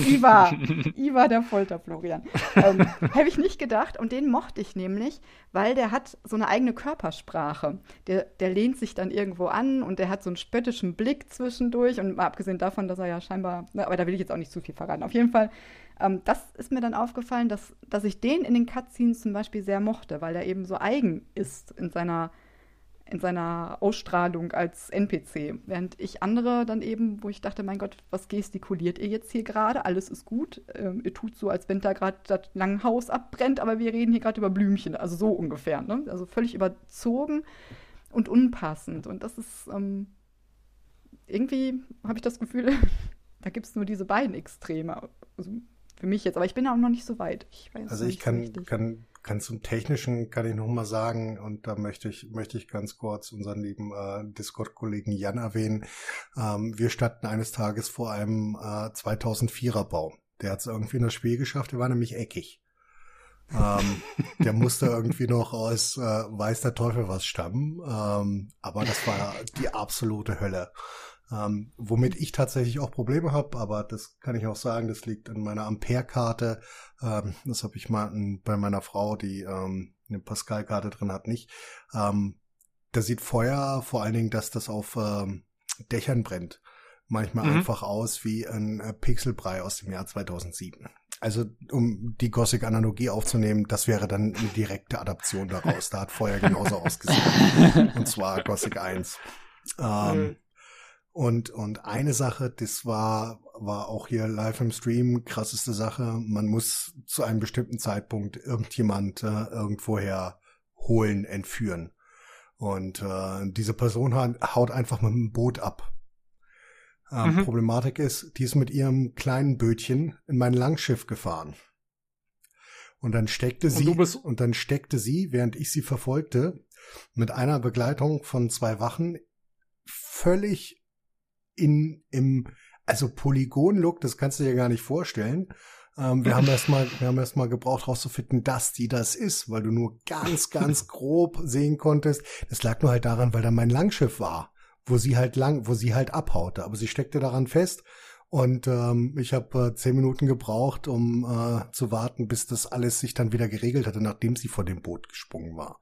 Iva, 0.06 0.52
Iva 0.96 1.28
der 1.28 1.42
Folter-Florian. 1.42 2.22
Ähm, 2.54 2.86
Habe 3.14 3.28
ich 3.28 3.38
nicht 3.38 3.58
gedacht 3.58 3.98
und 3.98 4.12
den 4.12 4.30
mochte 4.30 4.60
ich 4.60 4.76
nämlich, 4.76 5.20
weil 5.52 5.74
der 5.74 5.90
hat 5.90 6.18
so 6.24 6.36
eine 6.36 6.48
eigene 6.48 6.72
Körpersprache. 6.72 7.78
Der, 8.06 8.26
der 8.40 8.50
lehnt 8.50 8.78
sich 8.78 8.94
dann 8.94 9.10
irgendwo 9.10 9.46
an 9.46 9.82
und 9.82 9.98
der 9.98 10.08
hat 10.08 10.22
so 10.22 10.30
einen 10.30 10.36
spöttischen 10.36 10.94
Blick 10.94 11.32
zwischendurch 11.32 11.98
und 12.00 12.16
mal 12.16 12.26
abgesehen 12.26 12.58
davon, 12.58 12.88
dass 12.88 12.98
er 12.98 13.06
ja 13.06 13.20
scheinbar, 13.20 13.66
ne, 13.72 13.86
aber 13.86 13.96
da 13.96 14.06
will 14.06 14.14
ich 14.14 14.20
jetzt 14.20 14.32
auch 14.32 14.36
nicht 14.36 14.52
zu 14.52 14.60
viel 14.60 14.74
verraten. 14.74 15.02
Auf 15.02 15.12
jeden 15.12 15.30
Fall 15.30 15.50
ähm, 16.00 16.20
das 16.24 16.42
ist 16.56 16.72
mir 16.72 16.80
dann 16.80 16.94
aufgefallen, 16.94 17.48
dass, 17.48 17.74
dass 17.88 18.04
ich 18.04 18.20
den 18.20 18.42
in 18.42 18.54
den 18.54 18.66
Cutscenes 18.66 19.20
zum 19.20 19.32
Beispiel 19.32 19.62
sehr 19.62 19.80
mochte, 19.80 20.20
weil 20.20 20.36
er 20.36 20.44
eben 20.44 20.64
so 20.64 20.76
eigen 20.78 21.26
ist 21.34 21.70
in 21.72 21.90
seiner 21.90 22.30
in 23.08 23.20
seiner 23.20 23.78
Ausstrahlung 23.80 24.52
als 24.52 24.90
NPC. 24.90 25.60
Während 25.66 25.98
ich 26.00 26.22
andere 26.22 26.66
dann 26.66 26.82
eben, 26.82 27.22
wo 27.22 27.28
ich 27.28 27.40
dachte, 27.40 27.62
mein 27.62 27.78
Gott, 27.78 27.96
was 28.10 28.28
gestikuliert 28.28 28.98
ihr 28.98 29.06
jetzt 29.06 29.30
hier 29.30 29.44
gerade? 29.44 29.84
Alles 29.84 30.08
ist 30.08 30.24
gut. 30.24 30.62
Ähm, 30.74 31.02
ihr 31.04 31.14
tut 31.14 31.36
so, 31.36 31.48
als 31.48 31.68
wenn 31.68 31.80
da 31.80 31.92
gerade 31.92 32.18
das 32.26 32.40
Langhaus 32.54 33.08
abbrennt, 33.08 33.60
aber 33.60 33.78
wir 33.78 33.92
reden 33.92 34.10
hier 34.10 34.20
gerade 34.20 34.40
über 34.40 34.50
Blümchen. 34.50 34.96
Also 34.96 35.16
so 35.16 35.28
ungefähr. 35.28 35.82
Ne? 35.82 36.04
Also 36.08 36.26
völlig 36.26 36.54
überzogen 36.54 37.44
und 38.10 38.28
unpassend. 38.28 39.06
Und 39.06 39.22
das 39.22 39.38
ist 39.38 39.68
ähm, 39.72 40.08
irgendwie, 41.26 41.80
habe 42.02 42.18
ich 42.18 42.22
das 42.22 42.40
Gefühl, 42.40 42.72
da 43.40 43.50
gibt 43.50 43.66
es 43.66 43.76
nur 43.76 43.84
diese 43.84 44.04
beiden 44.04 44.34
Extreme. 44.34 45.08
Also 45.36 45.52
für 45.96 46.06
mich 46.06 46.24
jetzt, 46.24 46.36
aber 46.36 46.44
ich 46.44 46.54
bin 46.54 46.66
auch 46.66 46.76
noch 46.76 46.88
nicht 46.88 47.04
so 47.04 47.20
weit. 47.20 47.46
Ich 47.52 47.70
also 47.74 48.04
ich 48.04 48.18
kann, 48.18 48.52
kann 48.64 49.04
kann 49.26 49.40
zum 49.40 49.60
Technischen 49.60 50.30
kann 50.30 50.46
ich 50.46 50.54
noch 50.54 50.68
mal 50.68 50.84
sagen 50.84 51.38
und 51.38 51.66
da 51.66 51.74
möchte 51.74 52.08
ich 52.08 52.30
möchte 52.30 52.56
ich 52.58 52.68
ganz 52.68 52.96
kurz 52.96 53.32
unseren 53.32 53.60
lieben 53.60 53.92
äh, 53.92 54.22
Discord-Kollegen 54.24 55.10
Jan 55.10 55.38
erwähnen. 55.38 55.84
Ähm, 56.36 56.78
wir 56.78 56.90
standen 56.90 57.26
eines 57.26 57.50
Tages 57.50 57.88
vor 57.88 58.12
einem 58.12 58.54
äh, 58.54 58.88
2004er 58.88 59.84
Baum. 59.84 60.14
Der 60.40 60.52
hat 60.52 60.60
es 60.60 60.66
irgendwie 60.66 60.98
in 60.98 61.02
das 61.02 61.14
Spiel 61.14 61.38
geschafft. 61.38 61.72
Der 61.72 61.80
war 61.80 61.88
nämlich 61.88 62.14
eckig. 62.14 62.62
ähm, 63.50 64.00
der 64.38 64.52
musste 64.52 64.86
irgendwie 64.86 65.26
noch 65.26 65.52
aus 65.52 65.96
äh, 65.96 66.00
weiß 66.00 66.60
der 66.60 66.76
Teufel 66.76 67.08
was 67.08 67.24
stammen. 67.24 67.80
Ähm, 67.84 68.52
aber 68.62 68.84
das 68.84 69.04
war 69.08 69.34
die 69.58 69.74
absolute 69.74 70.38
Hölle. 70.38 70.70
Ähm, 71.32 71.72
womit 71.76 72.14
ich 72.14 72.30
tatsächlich 72.30 72.78
auch 72.78 72.90
Probleme 72.90 73.32
habe, 73.32 73.58
aber 73.58 73.82
das 73.82 74.18
kann 74.20 74.36
ich 74.36 74.46
auch 74.46 74.56
sagen, 74.56 74.86
das 74.86 75.06
liegt 75.06 75.28
an 75.28 75.40
meiner 75.40 75.64
Ampere-Karte. 75.64 76.60
Ähm, 77.02 77.34
das 77.44 77.64
habe 77.64 77.76
ich 77.76 77.88
mal 77.88 78.12
bei 78.44 78.56
meiner 78.56 78.80
Frau, 78.80 79.16
die 79.16 79.40
ähm, 79.40 79.94
eine 80.08 80.20
Pascal-Karte 80.20 80.90
drin 80.90 81.10
hat, 81.10 81.26
nicht. 81.26 81.50
Ähm, 81.92 82.38
da 82.92 83.02
sieht 83.02 83.20
Feuer 83.20 83.82
vor 83.82 84.04
allen 84.04 84.14
Dingen, 84.14 84.30
dass 84.30 84.50
das 84.50 84.68
auf 84.68 84.96
ähm, 84.96 85.44
Dächern 85.90 86.22
brennt. 86.22 86.62
Manchmal 87.08 87.46
mhm. 87.46 87.56
einfach 87.58 87.82
aus 87.82 88.24
wie 88.24 88.46
ein 88.46 88.80
äh, 88.80 88.92
Pixelbrei 88.92 89.62
aus 89.62 89.78
dem 89.78 89.92
Jahr 89.92 90.06
2007. 90.06 90.88
Also, 91.20 91.44
um 91.70 92.14
die 92.20 92.30
Gothic-Analogie 92.30 93.10
aufzunehmen, 93.10 93.64
das 93.68 93.88
wäre 93.88 94.06
dann 94.06 94.34
eine 94.34 94.48
direkte 94.48 95.00
Adaption 95.00 95.48
daraus. 95.48 95.88
Da 95.90 96.02
hat 96.02 96.12
Feuer 96.12 96.38
genauso 96.38 96.76
ausgesehen. 96.84 97.92
Und 97.96 98.06
zwar 98.06 98.42
Gothic 98.44 98.76
1. 98.76 99.18
Ähm, 99.78 100.36
Und, 101.16 101.48
und 101.48 101.86
eine 101.86 102.12
Sache, 102.12 102.50
das 102.50 102.84
war, 102.84 103.40
war 103.54 103.88
auch 103.88 104.08
hier 104.08 104.28
live 104.28 104.60
im 104.60 104.70
Stream, 104.70 105.24
krasseste 105.24 105.72
Sache. 105.72 106.20
Man 106.26 106.44
muss 106.44 106.92
zu 107.06 107.24
einem 107.24 107.40
bestimmten 107.40 107.78
Zeitpunkt 107.78 108.36
irgendjemand 108.36 109.22
äh, 109.22 109.44
irgendwoher 109.44 110.38
holen, 110.76 111.24
entführen. 111.24 111.94
Und 112.58 113.00
äh, 113.00 113.50
diese 113.50 113.72
Person 113.72 114.14
haut 114.14 114.70
einfach 114.70 115.00
mit 115.00 115.14
dem 115.14 115.32
Boot 115.32 115.58
ab. 115.58 115.90
Äh, 117.10 117.28
mhm. 117.28 117.44
Problematik 117.44 117.98
ist, 117.98 118.32
die 118.36 118.44
ist 118.44 118.54
mit 118.54 118.68
ihrem 118.68 119.14
kleinen 119.14 119.56
Bötchen 119.56 120.18
in 120.26 120.36
mein 120.36 120.52
Langschiff 120.52 121.06
gefahren. 121.06 121.54
Und 122.98 123.12
dann 123.12 123.26
steckte 123.26 123.70
sie, 123.70 123.88
und, 123.88 124.16
und 124.16 124.40
dann 124.40 124.52
steckte 124.52 124.98
sie, 124.98 125.28
während 125.32 125.56
ich 125.56 125.72
sie 125.72 125.80
verfolgte, 125.80 126.62
mit 127.14 127.30
einer 127.30 127.58
Begleitung 127.58 128.22
von 128.22 128.50
zwei 128.50 128.80
Wachen 128.80 129.16
völlig 129.86 130.82
in, 131.56 132.04
im, 132.10 132.46
also 132.84 133.08
Polygon-Look, 133.08 134.00
das 134.00 134.16
kannst 134.16 134.40
du 134.40 134.44
dir 134.44 134.54
gar 134.54 134.68
nicht 134.68 134.82
vorstellen. 134.82 135.48
Ähm, 135.98 136.24
wir 136.24 136.36
haben 136.36 136.46
erstmal, 136.46 136.88
wir 136.98 137.08
haben 137.08 137.18
erstmal 137.18 137.48
gebraucht, 137.48 137.88
rauszufinden, 137.88 138.44
dass 138.44 138.72
die 138.72 138.88
das 138.88 139.14
ist, 139.14 139.50
weil 139.50 139.62
du 139.62 139.70
nur 139.70 139.98
ganz, 140.06 140.50
ganz 140.50 140.86
grob 140.88 141.38
sehen 141.42 141.78
konntest. 141.78 142.22
Das 142.48 142.62
lag 142.62 142.82
nur 142.82 142.90
halt 142.90 143.04
daran, 143.04 143.32
weil 143.32 143.42
da 143.42 143.50
mein 143.50 143.70
Langschiff 143.70 144.20
war, 144.20 144.52
wo 144.84 144.98
sie 144.98 145.16
halt 145.16 145.36
lang, 145.36 145.66
wo 145.66 145.74
sie 145.74 145.94
halt 145.94 146.12
abhaute. 146.12 146.64
Aber 146.64 146.76
sie 146.76 146.88
steckte 146.88 147.18
daran 147.18 147.46
fest 147.46 147.82
und 148.28 148.66
ähm, 148.66 149.16
ich 149.18 149.32
habe 149.32 149.68
äh, 149.68 149.74
zehn 149.74 149.96
Minuten 149.96 150.26
gebraucht, 150.26 150.88
um 150.88 151.24
äh, 151.24 151.72
zu 151.72 151.90
warten, 151.90 152.28
bis 152.28 152.46
das 152.46 152.66
alles 152.66 153.00
sich 153.00 153.14
dann 153.14 153.32
wieder 153.32 153.48
geregelt 153.48 153.86
hatte, 153.86 154.02
nachdem 154.02 154.36
sie 154.36 154.48
vor 154.48 154.64
dem 154.64 154.82
Boot 154.82 155.08
gesprungen 155.08 155.56
war. 155.56 155.80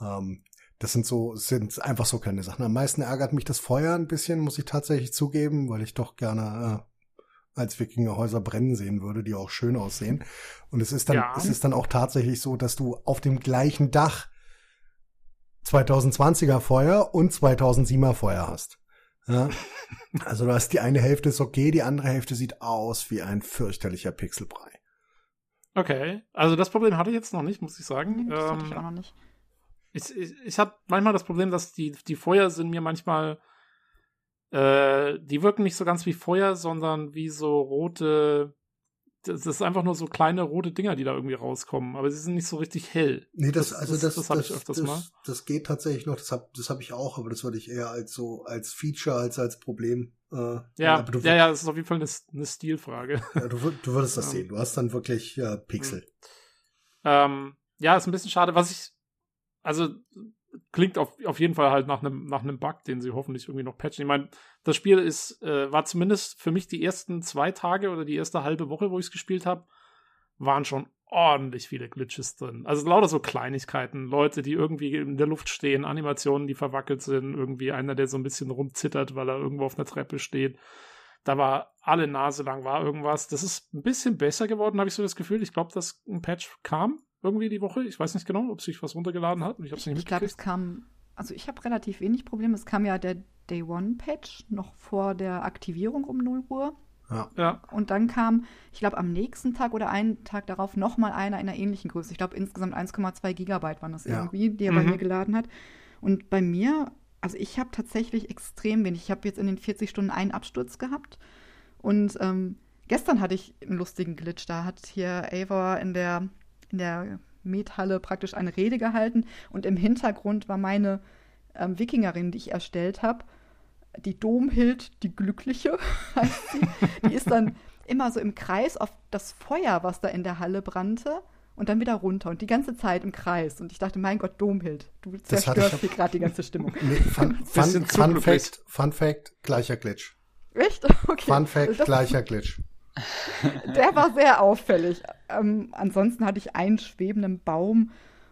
Ähm, 0.00 0.44
das 0.80 0.92
sind 0.92 1.04
so, 1.04 1.36
sind 1.36 1.80
einfach 1.82 2.06
so 2.06 2.18
kleine 2.18 2.42
Sachen. 2.42 2.64
Am 2.64 2.72
meisten 2.72 3.02
ärgert 3.02 3.34
mich 3.34 3.44
das 3.44 3.58
Feuer 3.58 3.94
ein 3.94 4.08
bisschen, 4.08 4.40
muss 4.40 4.58
ich 4.58 4.64
tatsächlich 4.64 5.12
zugeben, 5.12 5.68
weil 5.68 5.82
ich 5.82 5.92
doch 5.92 6.16
gerne 6.16 6.82
äh, 6.86 7.20
als 7.54 7.78
Wikingerhäuser 7.78 8.40
brennen 8.40 8.74
sehen 8.74 9.02
würde, 9.02 9.22
die 9.22 9.34
auch 9.34 9.50
schön 9.50 9.76
aussehen. 9.76 10.24
Und 10.70 10.80
es 10.80 10.90
ist 10.90 11.10
dann, 11.10 11.16
ja. 11.16 11.34
es 11.36 11.44
ist 11.44 11.64
dann 11.64 11.74
auch 11.74 11.86
tatsächlich 11.86 12.40
so, 12.40 12.56
dass 12.56 12.76
du 12.76 12.96
auf 13.04 13.20
dem 13.20 13.40
gleichen 13.40 13.90
Dach 13.90 14.28
2020er 15.66 16.60
Feuer 16.60 17.14
und 17.14 17.30
2007er 17.30 18.14
Feuer 18.14 18.48
hast. 18.48 18.78
Ja? 19.26 19.50
Also 20.24 20.44
du 20.44 20.52
hast 20.52 20.72
die 20.72 20.80
eine 20.80 21.00
Hälfte 21.00 21.28
ist 21.28 21.40
okay, 21.40 21.70
die 21.70 21.82
andere 21.82 22.08
Hälfte 22.08 22.34
sieht 22.34 22.62
aus 22.62 23.10
wie 23.12 23.22
ein 23.22 23.42
fürchterlicher 23.42 24.10
Pixelbrei. 24.10 24.70
Okay, 25.74 26.22
also 26.32 26.56
das 26.56 26.70
Problem 26.70 26.96
hatte 26.96 27.10
ich 27.10 27.14
jetzt 27.14 27.32
noch 27.32 27.42
nicht, 27.42 27.62
muss 27.62 27.78
ich 27.78 27.86
sagen. 27.86 28.28
Das 28.28 28.42
ähm, 28.42 28.50
hatte 28.50 28.64
ich 28.64 28.72
ähm, 28.72 28.78
auch 28.78 28.82
noch 28.82 28.90
nicht. 28.90 29.14
Ich, 29.92 30.16
ich, 30.16 30.32
ich 30.44 30.58
habe 30.58 30.74
manchmal 30.88 31.12
das 31.12 31.24
Problem, 31.24 31.50
dass 31.50 31.72
die, 31.72 31.92
die 32.06 32.16
Feuer 32.16 32.50
sind 32.50 32.70
mir 32.70 32.80
manchmal, 32.80 33.40
äh, 34.50 35.18
die 35.20 35.42
wirken 35.42 35.62
nicht 35.62 35.76
so 35.76 35.84
ganz 35.84 36.06
wie 36.06 36.12
Feuer, 36.12 36.56
sondern 36.56 37.14
wie 37.14 37.28
so 37.28 37.60
rote, 37.60 38.54
das 39.22 39.46
ist 39.46 39.62
einfach 39.62 39.82
nur 39.82 39.94
so 39.94 40.06
kleine 40.06 40.42
rote 40.42 40.72
Dinger, 40.72 40.96
die 40.96 41.04
da 41.04 41.12
irgendwie 41.12 41.34
rauskommen, 41.34 41.96
aber 41.96 42.10
sie 42.10 42.18
sind 42.18 42.34
nicht 42.34 42.46
so 42.46 42.56
richtig 42.56 42.94
hell. 42.94 43.26
Nee, 43.32 43.52
das, 43.52 43.72
also 43.72 43.94
das, 43.94 44.02
das, 44.02 44.14
das 44.14 44.30
habe 44.30 44.40
ich 44.40 44.52
öfters 44.52 44.76
das, 44.78 44.86
mal. 44.86 45.02
Das 45.26 45.44
geht 45.44 45.66
tatsächlich 45.66 46.06
noch, 46.06 46.16
das 46.16 46.32
habe 46.32 46.48
das 46.54 46.70
hab 46.70 46.80
ich 46.80 46.92
auch, 46.92 47.18
aber 47.18 47.28
das 47.28 47.44
würde 47.44 47.58
ich 47.58 47.70
eher 47.70 47.90
als 47.90 48.12
so, 48.12 48.44
als 48.44 48.72
Feature, 48.72 49.16
als 49.16 49.38
als 49.38 49.58
Problem. 49.58 50.12
Äh, 50.32 50.60
ja, 50.78 51.02
du, 51.02 51.18
ja, 51.18 51.34
ja, 51.34 51.48
das 51.48 51.62
ist 51.62 51.68
auf 51.68 51.76
jeden 51.76 51.88
Fall 51.88 51.96
eine, 51.96 52.08
eine 52.32 52.46
Stilfrage. 52.46 53.22
Ja, 53.34 53.48
du, 53.48 53.58
du 53.58 53.92
würdest 53.92 54.16
das 54.16 54.30
sehen, 54.30 54.48
du 54.48 54.58
hast 54.58 54.76
dann 54.76 54.92
wirklich 54.92 55.36
äh, 55.38 55.58
Pixel. 55.58 56.06
Ähm, 57.04 57.56
ja, 57.78 57.96
ist 57.96 58.06
ein 58.06 58.12
bisschen 58.12 58.30
schade, 58.30 58.54
was 58.54 58.70
ich 58.70 58.92
also 59.62 59.88
klingt 60.72 60.98
auf, 60.98 61.16
auf 61.24 61.40
jeden 61.40 61.54
Fall 61.54 61.70
halt 61.70 61.86
nach 61.86 62.00
einem 62.02 62.26
nach 62.26 62.42
Bug, 62.42 62.84
den 62.84 63.00
sie 63.00 63.12
hoffentlich 63.12 63.48
irgendwie 63.48 63.64
noch 63.64 63.78
patchen. 63.78 64.02
Ich 64.02 64.08
meine, 64.08 64.28
das 64.64 64.76
Spiel 64.76 64.98
ist 64.98 65.42
äh, 65.42 65.70
war 65.72 65.84
zumindest 65.84 66.40
für 66.40 66.50
mich 66.50 66.66
die 66.66 66.84
ersten 66.84 67.22
zwei 67.22 67.52
Tage 67.52 67.90
oder 67.90 68.04
die 68.04 68.16
erste 68.16 68.42
halbe 68.42 68.68
Woche, 68.68 68.90
wo 68.90 68.98
ich 68.98 69.06
es 69.06 69.12
gespielt 69.12 69.46
habe, 69.46 69.66
waren 70.38 70.64
schon 70.64 70.88
ordentlich 71.06 71.68
viele 71.68 71.88
Glitches 71.88 72.36
drin. 72.36 72.66
Also 72.66 72.88
lauter 72.88 73.08
so 73.08 73.18
Kleinigkeiten, 73.18 74.06
Leute, 74.06 74.42
die 74.42 74.52
irgendwie 74.52 74.94
in 74.94 75.16
der 75.16 75.26
Luft 75.26 75.48
stehen, 75.48 75.84
Animationen, 75.84 76.46
die 76.46 76.54
verwackelt 76.54 77.02
sind, 77.02 77.34
irgendwie 77.34 77.72
einer, 77.72 77.94
der 77.94 78.06
so 78.06 78.16
ein 78.16 78.22
bisschen 78.22 78.50
rumzittert, 78.50 79.14
weil 79.16 79.28
er 79.28 79.38
irgendwo 79.38 79.64
auf 79.64 79.76
einer 79.76 79.86
Treppe 79.86 80.18
steht. 80.18 80.56
Da 81.24 81.36
war 81.36 81.74
alle 81.82 82.06
Nase 82.06 82.44
lang 82.44 82.64
war 82.64 82.82
irgendwas. 82.82 83.28
Das 83.28 83.42
ist 83.42 83.74
ein 83.74 83.82
bisschen 83.82 84.16
besser 84.16 84.46
geworden, 84.46 84.78
habe 84.78 84.88
ich 84.88 84.94
so 84.94 85.02
das 85.02 85.16
Gefühl. 85.16 85.42
Ich 85.42 85.52
glaube, 85.52 85.72
dass 85.74 86.02
ein 86.08 86.22
Patch 86.22 86.56
kam 86.62 87.00
irgendwie 87.22 87.48
die 87.48 87.60
Woche. 87.60 87.84
Ich 87.84 87.98
weiß 87.98 88.14
nicht 88.14 88.26
genau, 88.26 88.50
ob 88.50 88.60
sich 88.60 88.82
was 88.82 88.94
runtergeladen 88.94 89.44
hat. 89.44 89.58
Ich, 89.60 89.86
ich 89.86 90.06
glaube, 90.06 90.24
es 90.24 90.36
kam, 90.36 90.86
also 91.14 91.34
ich 91.34 91.48
habe 91.48 91.64
relativ 91.64 92.00
wenig 92.00 92.24
Probleme. 92.24 92.54
Es 92.54 92.64
kam 92.64 92.84
ja 92.84 92.98
der 92.98 93.16
Day 93.48 93.62
One 93.62 93.96
Patch 93.98 94.44
noch 94.48 94.74
vor 94.74 95.14
der 95.14 95.44
Aktivierung 95.44 96.04
um 96.04 96.18
0 96.18 96.44
Uhr. 96.48 96.76
Ja. 97.10 97.30
ja. 97.36 97.62
Und 97.72 97.90
dann 97.90 98.06
kam, 98.06 98.44
ich 98.72 98.78
glaube, 98.78 98.96
am 98.96 99.12
nächsten 99.12 99.52
Tag 99.52 99.74
oder 99.74 99.90
einen 99.90 100.22
Tag 100.24 100.46
darauf 100.46 100.76
nochmal 100.76 101.12
einer 101.12 101.40
in 101.40 101.48
einer 101.48 101.58
ähnlichen 101.58 101.90
Größe. 101.90 102.12
Ich 102.12 102.18
glaube, 102.18 102.36
insgesamt 102.36 102.74
1,2 102.74 103.34
Gigabyte 103.34 103.82
waren 103.82 103.92
das 103.92 104.04
ja. 104.04 104.18
irgendwie, 104.18 104.50
die 104.50 104.64
er 104.64 104.72
mhm. 104.72 104.76
bei 104.76 104.84
mir 104.84 104.98
geladen 104.98 105.36
hat. 105.36 105.48
Und 106.00 106.30
bei 106.30 106.40
mir, 106.40 106.92
also 107.20 107.36
ich 107.36 107.58
habe 107.58 107.70
tatsächlich 107.72 108.30
extrem 108.30 108.84
wenig. 108.84 109.02
Ich 109.02 109.10
habe 109.10 109.26
jetzt 109.26 109.38
in 109.38 109.46
den 109.46 109.58
40 109.58 109.90
Stunden 109.90 110.10
einen 110.10 110.30
Absturz 110.30 110.78
gehabt. 110.78 111.18
Und 111.78 112.16
ähm, 112.20 112.56
gestern 112.88 113.20
hatte 113.20 113.34
ich 113.34 113.54
einen 113.60 113.76
lustigen 113.76 114.14
Glitch. 114.14 114.46
Da 114.46 114.64
hat 114.64 114.86
hier 114.86 115.32
Eivor 115.32 115.78
in 115.78 115.94
der 115.94 116.28
in 116.70 116.78
der 116.78 117.18
Methalle 117.42 118.00
praktisch 118.00 118.34
eine 118.34 118.56
Rede 118.56 118.78
gehalten 118.78 119.26
und 119.50 119.66
im 119.66 119.76
Hintergrund 119.76 120.48
war 120.48 120.58
meine 120.58 121.00
ähm, 121.54 121.78
Wikingerin, 121.78 122.30
die 122.30 122.38
ich 122.38 122.52
erstellt 122.52 123.02
habe, 123.02 123.24
die 123.98 124.18
Domhild, 124.18 125.02
die 125.02 125.14
Glückliche 125.14 125.78
heißt 126.14 126.52
sie. 126.52 126.60
Die 127.08 127.14
ist 127.14 127.30
dann 127.30 127.56
immer 127.86 128.10
so 128.10 128.20
im 128.20 128.34
Kreis 128.34 128.76
auf 128.76 128.92
das 129.10 129.32
Feuer, 129.32 129.82
was 129.82 130.00
da 130.00 130.08
in 130.08 130.22
der 130.22 130.38
Halle 130.38 130.62
brannte 130.62 131.22
und 131.56 131.68
dann 131.68 131.80
wieder 131.80 131.94
runter 131.94 132.30
und 132.30 132.40
die 132.40 132.46
ganze 132.46 132.76
Zeit 132.76 133.04
im 133.04 133.12
Kreis. 133.12 133.60
Und 133.60 133.72
ich 133.72 133.78
dachte, 133.78 133.98
mein 133.98 134.18
Gott, 134.18 134.40
Domhild, 134.40 134.90
du 135.02 135.16
zerstörst 135.18 135.80
hier 135.80 135.88
gerade 135.88 136.12
die 136.12 136.20
ganze 136.20 136.42
Stimmung. 136.42 136.72
Nee, 136.80 136.96
fun, 136.96 137.38
fun, 137.44 137.84
fun, 137.84 138.20
Fact, 138.20 138.62
Fun 138.66 138.92
Fact, 138.92 139.32
gleicher 139.42 139.76
Glitch. 139.76 140.16
Echt? 140.54 140.86
Okay. 141.08 141.24
Fun 141.26 141.46
Fact, 141.46 141.84
gleicher 141.84 142.22
Glitch. 142.22 142.60
Der 143.74 143.94
war 143.94 144.12
sehr 144.12 144.42
auffällig. 144.42 145.02
Ähm, 145.28 145.68
ansonsten 145.72 146.24
hatte 146.24 146.38
ich 146.38 146.56
einen 146.56 146.78
schwebenden 146.78 147.40
Baum 147.42 147.90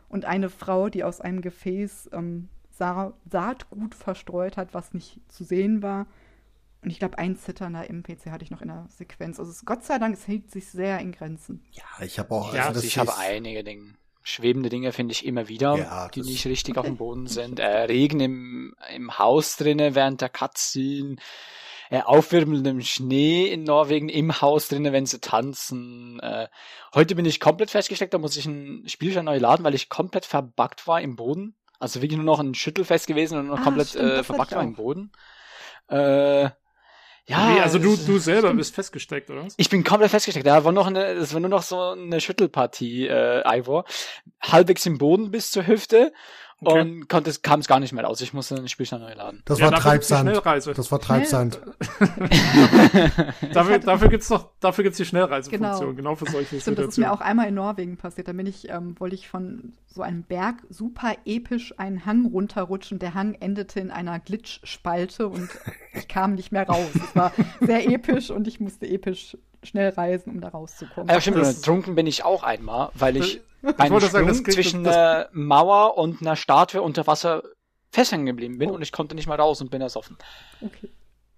und 0.09 0.25
eine 0.25 0.51
Frau, 0.51 0.89
die 0.89 1.05
aus 1.05 1.21
einem 1.21 1.41
Gefäß 1.41 2.11
ähm, 2.13 2.49
Sa 2.71 3.13
Saatgut 3.29 3.95
verstreut 3.95 4.57
hat, 4.57 4.73
was 4.73 4.95
nicht 4.95 5.21
zu 5.29 5.45
sehen 5.45 5.83
war. 5.83 6.07
Und 6.83 6.91
ich 6.91 7.01
glaube, 7.01 7.19
ein 7.19 7.37
zitternder 7.37 7.91
MPC 7.91 8.31
hatte 8.31 8.45
ich 8.45 8.51
noch 8.51 8.63
in 8.63 8.69
der 8.69 8.87
Sequenz. 8.89 9.41
Also 9.41 9.51
es, 9.51 9.65
Gott 9.65 9.85
sei 9.85 9.99
Dank, 9.99 10.15
es 10.15 10.29
hält 10.29 10.51
sich 10.51 10.71
sehr 10.71 11.01
in 11.01 11.11
Grenzen. 11.11 11.65
Ja, 11.73 12.05
ich 12.05 12.19
habe 12.19 12.33
auch. 12.33 12.55
Ja, 12.55 12.67
also, 12.67 12.77
also 12.77 12.87
ich 12.87 12.99
habe 12.99 13.17
einige 13.17 13.65
Dinge. 13.65 13.95
Schwebende 14.23 14.69
Dinge 14.69 14.93
finde 14.93 15.13
ich 15.13 15.25
immer 15.25 15.49
wieder, 15.49 15.77
ja, 15.77 16.09
die 16.09 16.21
nicht 16.21 16.47
richtig 16.47 16.73
okay. 16.77 16.81
auf 16.81 16.87
dem 16.87 16.99
Boden 16.99 17.27
sind. 17.27 17.59
Äh, 17.59 17.85
Regen 17.85 18.21
im, 18.21 18.75
im 18.95 19.19
Haus 19.19 19.57
drinnen 19.57 19.95
während 19.95 20.21
der 20.21 20.29
Cutscene 20.29 21.17
äh, 21.91 22.03
aufwirbelndem 22.03 22.81
Schnee 22.81 23.47
in 23.47 23.65
Norwegen 23.65 24.09
im 24.09 24.41
Haus 24.41 24.69
drinnen, 24.69 24.93
wenn 24.93 25.07
sie 25.07 25.21
tanzen. 25.21 26.21
Äh, 26.21 26.49
heute 26.95 27.15
bin 27.15 27.25
ich 27.25 27.41
komplett 27.41 27.71
festgesteckt, 27.71 28.15
da 28.15 28.19
muss 28.19 28.37
ich 28.37 28.47
ein 28.47 28.85
Spielschein 28.87 29.25
neu 29.25 29.39
laden, 29.39 29.65
weil 29.65 29.75
ich 29.75 29.89
komplett 29.89 30.27
verbuggt 30.27 30.87
war 30.87 31.01
im 31.01 31.17
Boden. 31.17 31.55
Also 31.79 32.03
wirklich 32.03 32.17
nur 32.17 32.27
noch 32.27 32.41
ein 32.41 32.55
Schüttelfest 32.55 33.07
gewesen 33.07 33.39
und 33.39 33.47
noch 33.47 33.61
ah, 33.61 33.65
komplett 33.65 33.89
stimmt, 33.89 34.11
äh, 34.11 34.25
verbuggt 34.25 34.53
war 34.53 34.63
im 34.63 34.75
Boden. 34.75 35.13
Äh, 35.89 36.51
ja, 37.29 37.55
Wie, 37.55 37.61
also 37.61 37.79
du, 37.79 37.95
du 37.95 38.19
selber 38.19 38.55
bist 38.55 38.75
festgesteckt, 38.75 39.29
oder 39.29 39.45
was? 39.45 39.55
Ich 39.59 39.69
bin 39.69 39.85
komplett 39.85 40.11
festgesteckt. 40.11 40.47
Da 40.47 40.65
war 40.65 40.73
noch 40.73 40.87
eine, 40.87 41.15
das 41.15 41.35
war 41.35 41.41
nur 41.41 41.51
noch 41.51 41.63
so 41.63 41.91
eine 41.91 42.23
Schüttelpartie, 42.23 43.07
äh, 43.07 43.43
Ivor. 43.59 43.85
Halbwegs 44.41 44.87
im 44.87 44.97
Boden 44.97 45.31
bis 45.31 45.51
zur 45.51 45.67
Hüfte 45.67 46.13
Okay. 46.61 46.81
Und 46.81 47.09
konnte, 47.09 47.33
kam 47.41 47.61
es 47.61 47.69
gar 47.69 47.79
nicht 47.79 47.93
mehr 47.93 48.03
raus. 48.03 48.21
Ich 48.21 48.33
musste 48.33 48.57
den 48.57 48.67
Spielstand 48.67 49.05
neu 49.05 49.15
laden. 49.15 49.43
Das 49.45 49.61
ja, 49.61 49.71
war 49.71 49.79
Treibsand. 49.79 50.29
Das 50.45 50.91
war 50.91 50.99
Treibsand. 50.99 51.61
dafür, 53.53 53.79
dafür 53.79 54.09
gibt's 54.09 54.27
doch, 54.27 54.49
dafür 54.59 54.83
gibt's 54.83 54.97
die 54.97 55.05
Schnellreisefunktion. 55.05 55.79
Genau. 55.79 55.95
genau 55.95 56.15
für 56.17 56.29
solche 56.29 56.61
Stimmt, 56.61 56.79
Das 56.79 56.89
ist 56.89 56.99
mir 56.99 57.13
auch 57.13 57.21
einmal 57.21 57.47
in 57.47 57.55
Norwegen 57.55 57.97
passiert. 57.97 58.27
Da 58.27 58.33
bin 58.33 58.47
ich, 58.47 58.69
ähm, 58.71 58.99
wollte 58.99 59.15
ich 59.15 59.29
von 59.29 59.75
so 59.87 60.03
einem 60.03 60.25
Berg 60.25 60.57
super 60.69 61.15
episch 61.25 61.79
einen 61.79 62.05
Hang 62.05 62.27
runterrutschen. 62.27 62.99
Der 62.99 63.15
Hang 63.15 63.35
endete 63.35 63.79
in 63.79 63.93
einer 63.93 64.19
Glitch-Spalte 64.19 65.29
und 65.29 65.49
ich 65.95 66.09
kam 66.09 66.35
nicht 66.35 66.51
mehr 66.51 66.67
raus. 66.67 66.91
Es 66.93 67.15
war 67.15 67.33
sehr 67.61 67.89
episch 67.89 68.31
und 68.31 68.49
ich 68.49 68.59
musste 68.59 68.89
episch 68.89 69.37
schnell 69.63 69.91
reisen, 69.91 70.33
um 70.33 70.41
da 70.41 70.49
rauszukommen. 70.49 71.09
Ja, 71.09 71.21
stimmt. 71.21 71.37
Betrunken 71.37 71.95
bin 71.95 72.09
ich 72.09 72.25
auch 72.25 72.43
einmal, 72.43 72.91
weil 72.95 73.17
ich 73.17 73.43
einen 73.63 74.01
Sprung 74.01 74.01
sagen, 74.01 74.45
zwischen 74.45 74.87
einer 74.87 75.29
Mauer 75.33 75.97
und 75.99 76.21
einer 76.21 76.37
Statue 76.37 76.83
unter 76.83 77.07
Wasser 77.07 77.43
festhängen 77.91 78.27
geblieben 78.27 78.59
bin 78.59 78.71
oh. 78.71 78.75
und 78.75 78.83
ich 78.83 78.93
konnte 78.93 79.15
nicht 79.15 79.27
mal 79.27 79.41
raus 79.41 79.61
und 79.61 79.71
bin 79.71 79.81
ersoffen. 79.81 80.17
Okay. 80.61 80.91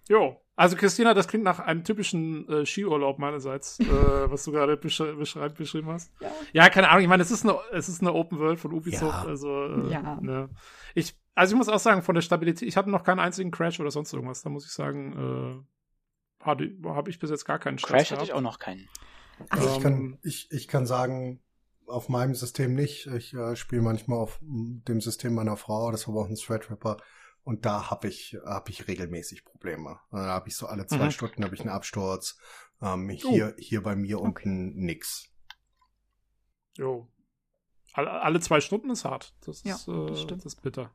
Jo, 0.09 0.41
also 0.57 0.77
Christina, 0.77 1.15
das 1.15 1.29
klingt 1.29 1.45
nach 1.45 1.61
einem 1.61 1.85
typischen 1.85 2.49
äh, 2.49 2.67
Skiurlaub 2.67 3.21
meinerseits, 3.21 3.79
äh, 3.79 3.85
was 4.31 4.45
du 4.45 4.51
gerade 4.51 4.77
besch 4.77 4.99
beschreib, 4.99 5.57
beschrieben 5.57 5.89
hast. 5.89 6.13
Ja. 6.21 6.31
ja, 6.53 6.69
keine 6.69 6.89
Ahnung, 6.89 7.03
ich 7.03 7.09
meine, 7.09 7.23
es 7.23 7.31
ist 7.31 7.45
eine, 7.45 7.57
es 7.73 7.89
ist 7.89 8.01
eine 8.03 8.13
Open 8.13 8.39
World 8.41 8.59
von 8.59 8.73
Ubisoft, 8.73 9.25
ja. 9.25 9.29
also 9.29 9.67
äh, 9.67 9.93
ja. 9.93 10.19
Ne. 10.21 10.49
ich 10.95 11.15
also 11.35 11.55
ich 11.55 11.57
muss 11.57 11.69
auch 11.69 11.79
sagen, 11.79 12.03
von 12.03 12.15
der 12.15 12.21
Stabilität, 12.23 12.69
ich 12.69 12.77
hatte 12.77 12.91
noch 12.91 13.03
keinen 13.03 13.21
einzigen 13.21 13.51
Crash 13.51 13.81
oder 13.81 13.91
sonst 13.91 14.13
irgendwas. 14.13 14.43
Da 14.43 14.51
muss 14.51 14.67
ich 14.67 14.73
sagen, 14.73 15.65
äh, 16.45 16.45
habe 16.45 17.11
ich 17.11 17.19
bis 17.19 17.31
jetzt 17.31 17.47
gar 17.47 17.59
keinen 17.59 17.79
Stress 17.79 18.09
Crash 18.09 18.11
hatte 18.13 18.25
ich 18.25 18.35
auch 18.35 18.43
noch 18.43 18.59
keinen. 18.59 18.89
Also 19.49 19.75
ich, 19.75 19.81
kann, 19.81 20.19
ich, 20.23 20.51
ich 20.51 20.69
kann 20.69 20.85
sagen, 20.85 21.41
auf 21.91 22.09
meinem 22.09 22.35
System 22.35 22.75
nicht. 22.75 23.07
Ich 23.07 23.35
äh, 23.35 23.57
spiele 23.57 23.83
manchmal 23.83 24.19
auf 24.19 24.39
dem 24.43 25.01
System 25.01 25.35
meiner 25.35 25.57
Frau, 25.57 25.91
das 25.91 26.09
war 26.09 26.15
auch 26.15 26.29
ein 26.29 26.37
Threadripper. 26.37 26.99
Und 27.43 27.65
da 27.65 27.91
habe 27.91 28.09
ich, 28.09 28.37
hab 28.45 28.69
ich 28.69 28.87
regelmäßig 28.87 29.45
Probleme. 29.45 29.99
Da 30.11 30.27
habe 30.27 30.49
ich 30.49 30.57
so 30.57 30.67
alle 30.67 30.87
zwei 30.87 31.07
mhm. 31.07 31.11
Stunden 31.11 31.45
habe 31.45 31.55
ich 31.55 31.61
einen 31.61 31.71
Absturz. 31.71 32.39
Ähm, 32.83 33.09
hier, 33.09 33.49
uh. 33.49 33.53
hier 33.61 33.83
bei 33.83 33.97
mir 33.97 34.19
okay. 34.19 34.27
unten 34.27 34.75
nix. 34.77 35.29
Jo. 36.77 37.11
Alle, 37.93 38.11
alle 38.11 38.41
zwei 38.41 38.61
Stunden 38.61 38.91
ist 38.91 39.05
hart. 39.05 39.35
Das, 39.41 39.63
ja, 39.65 39.75
ist, 39.75 39.89
äh, 39.89 40.07
das, 40.07 40.27
das 40.27 40.45
ist 40.45 40.63
bitter. 40.63 40.95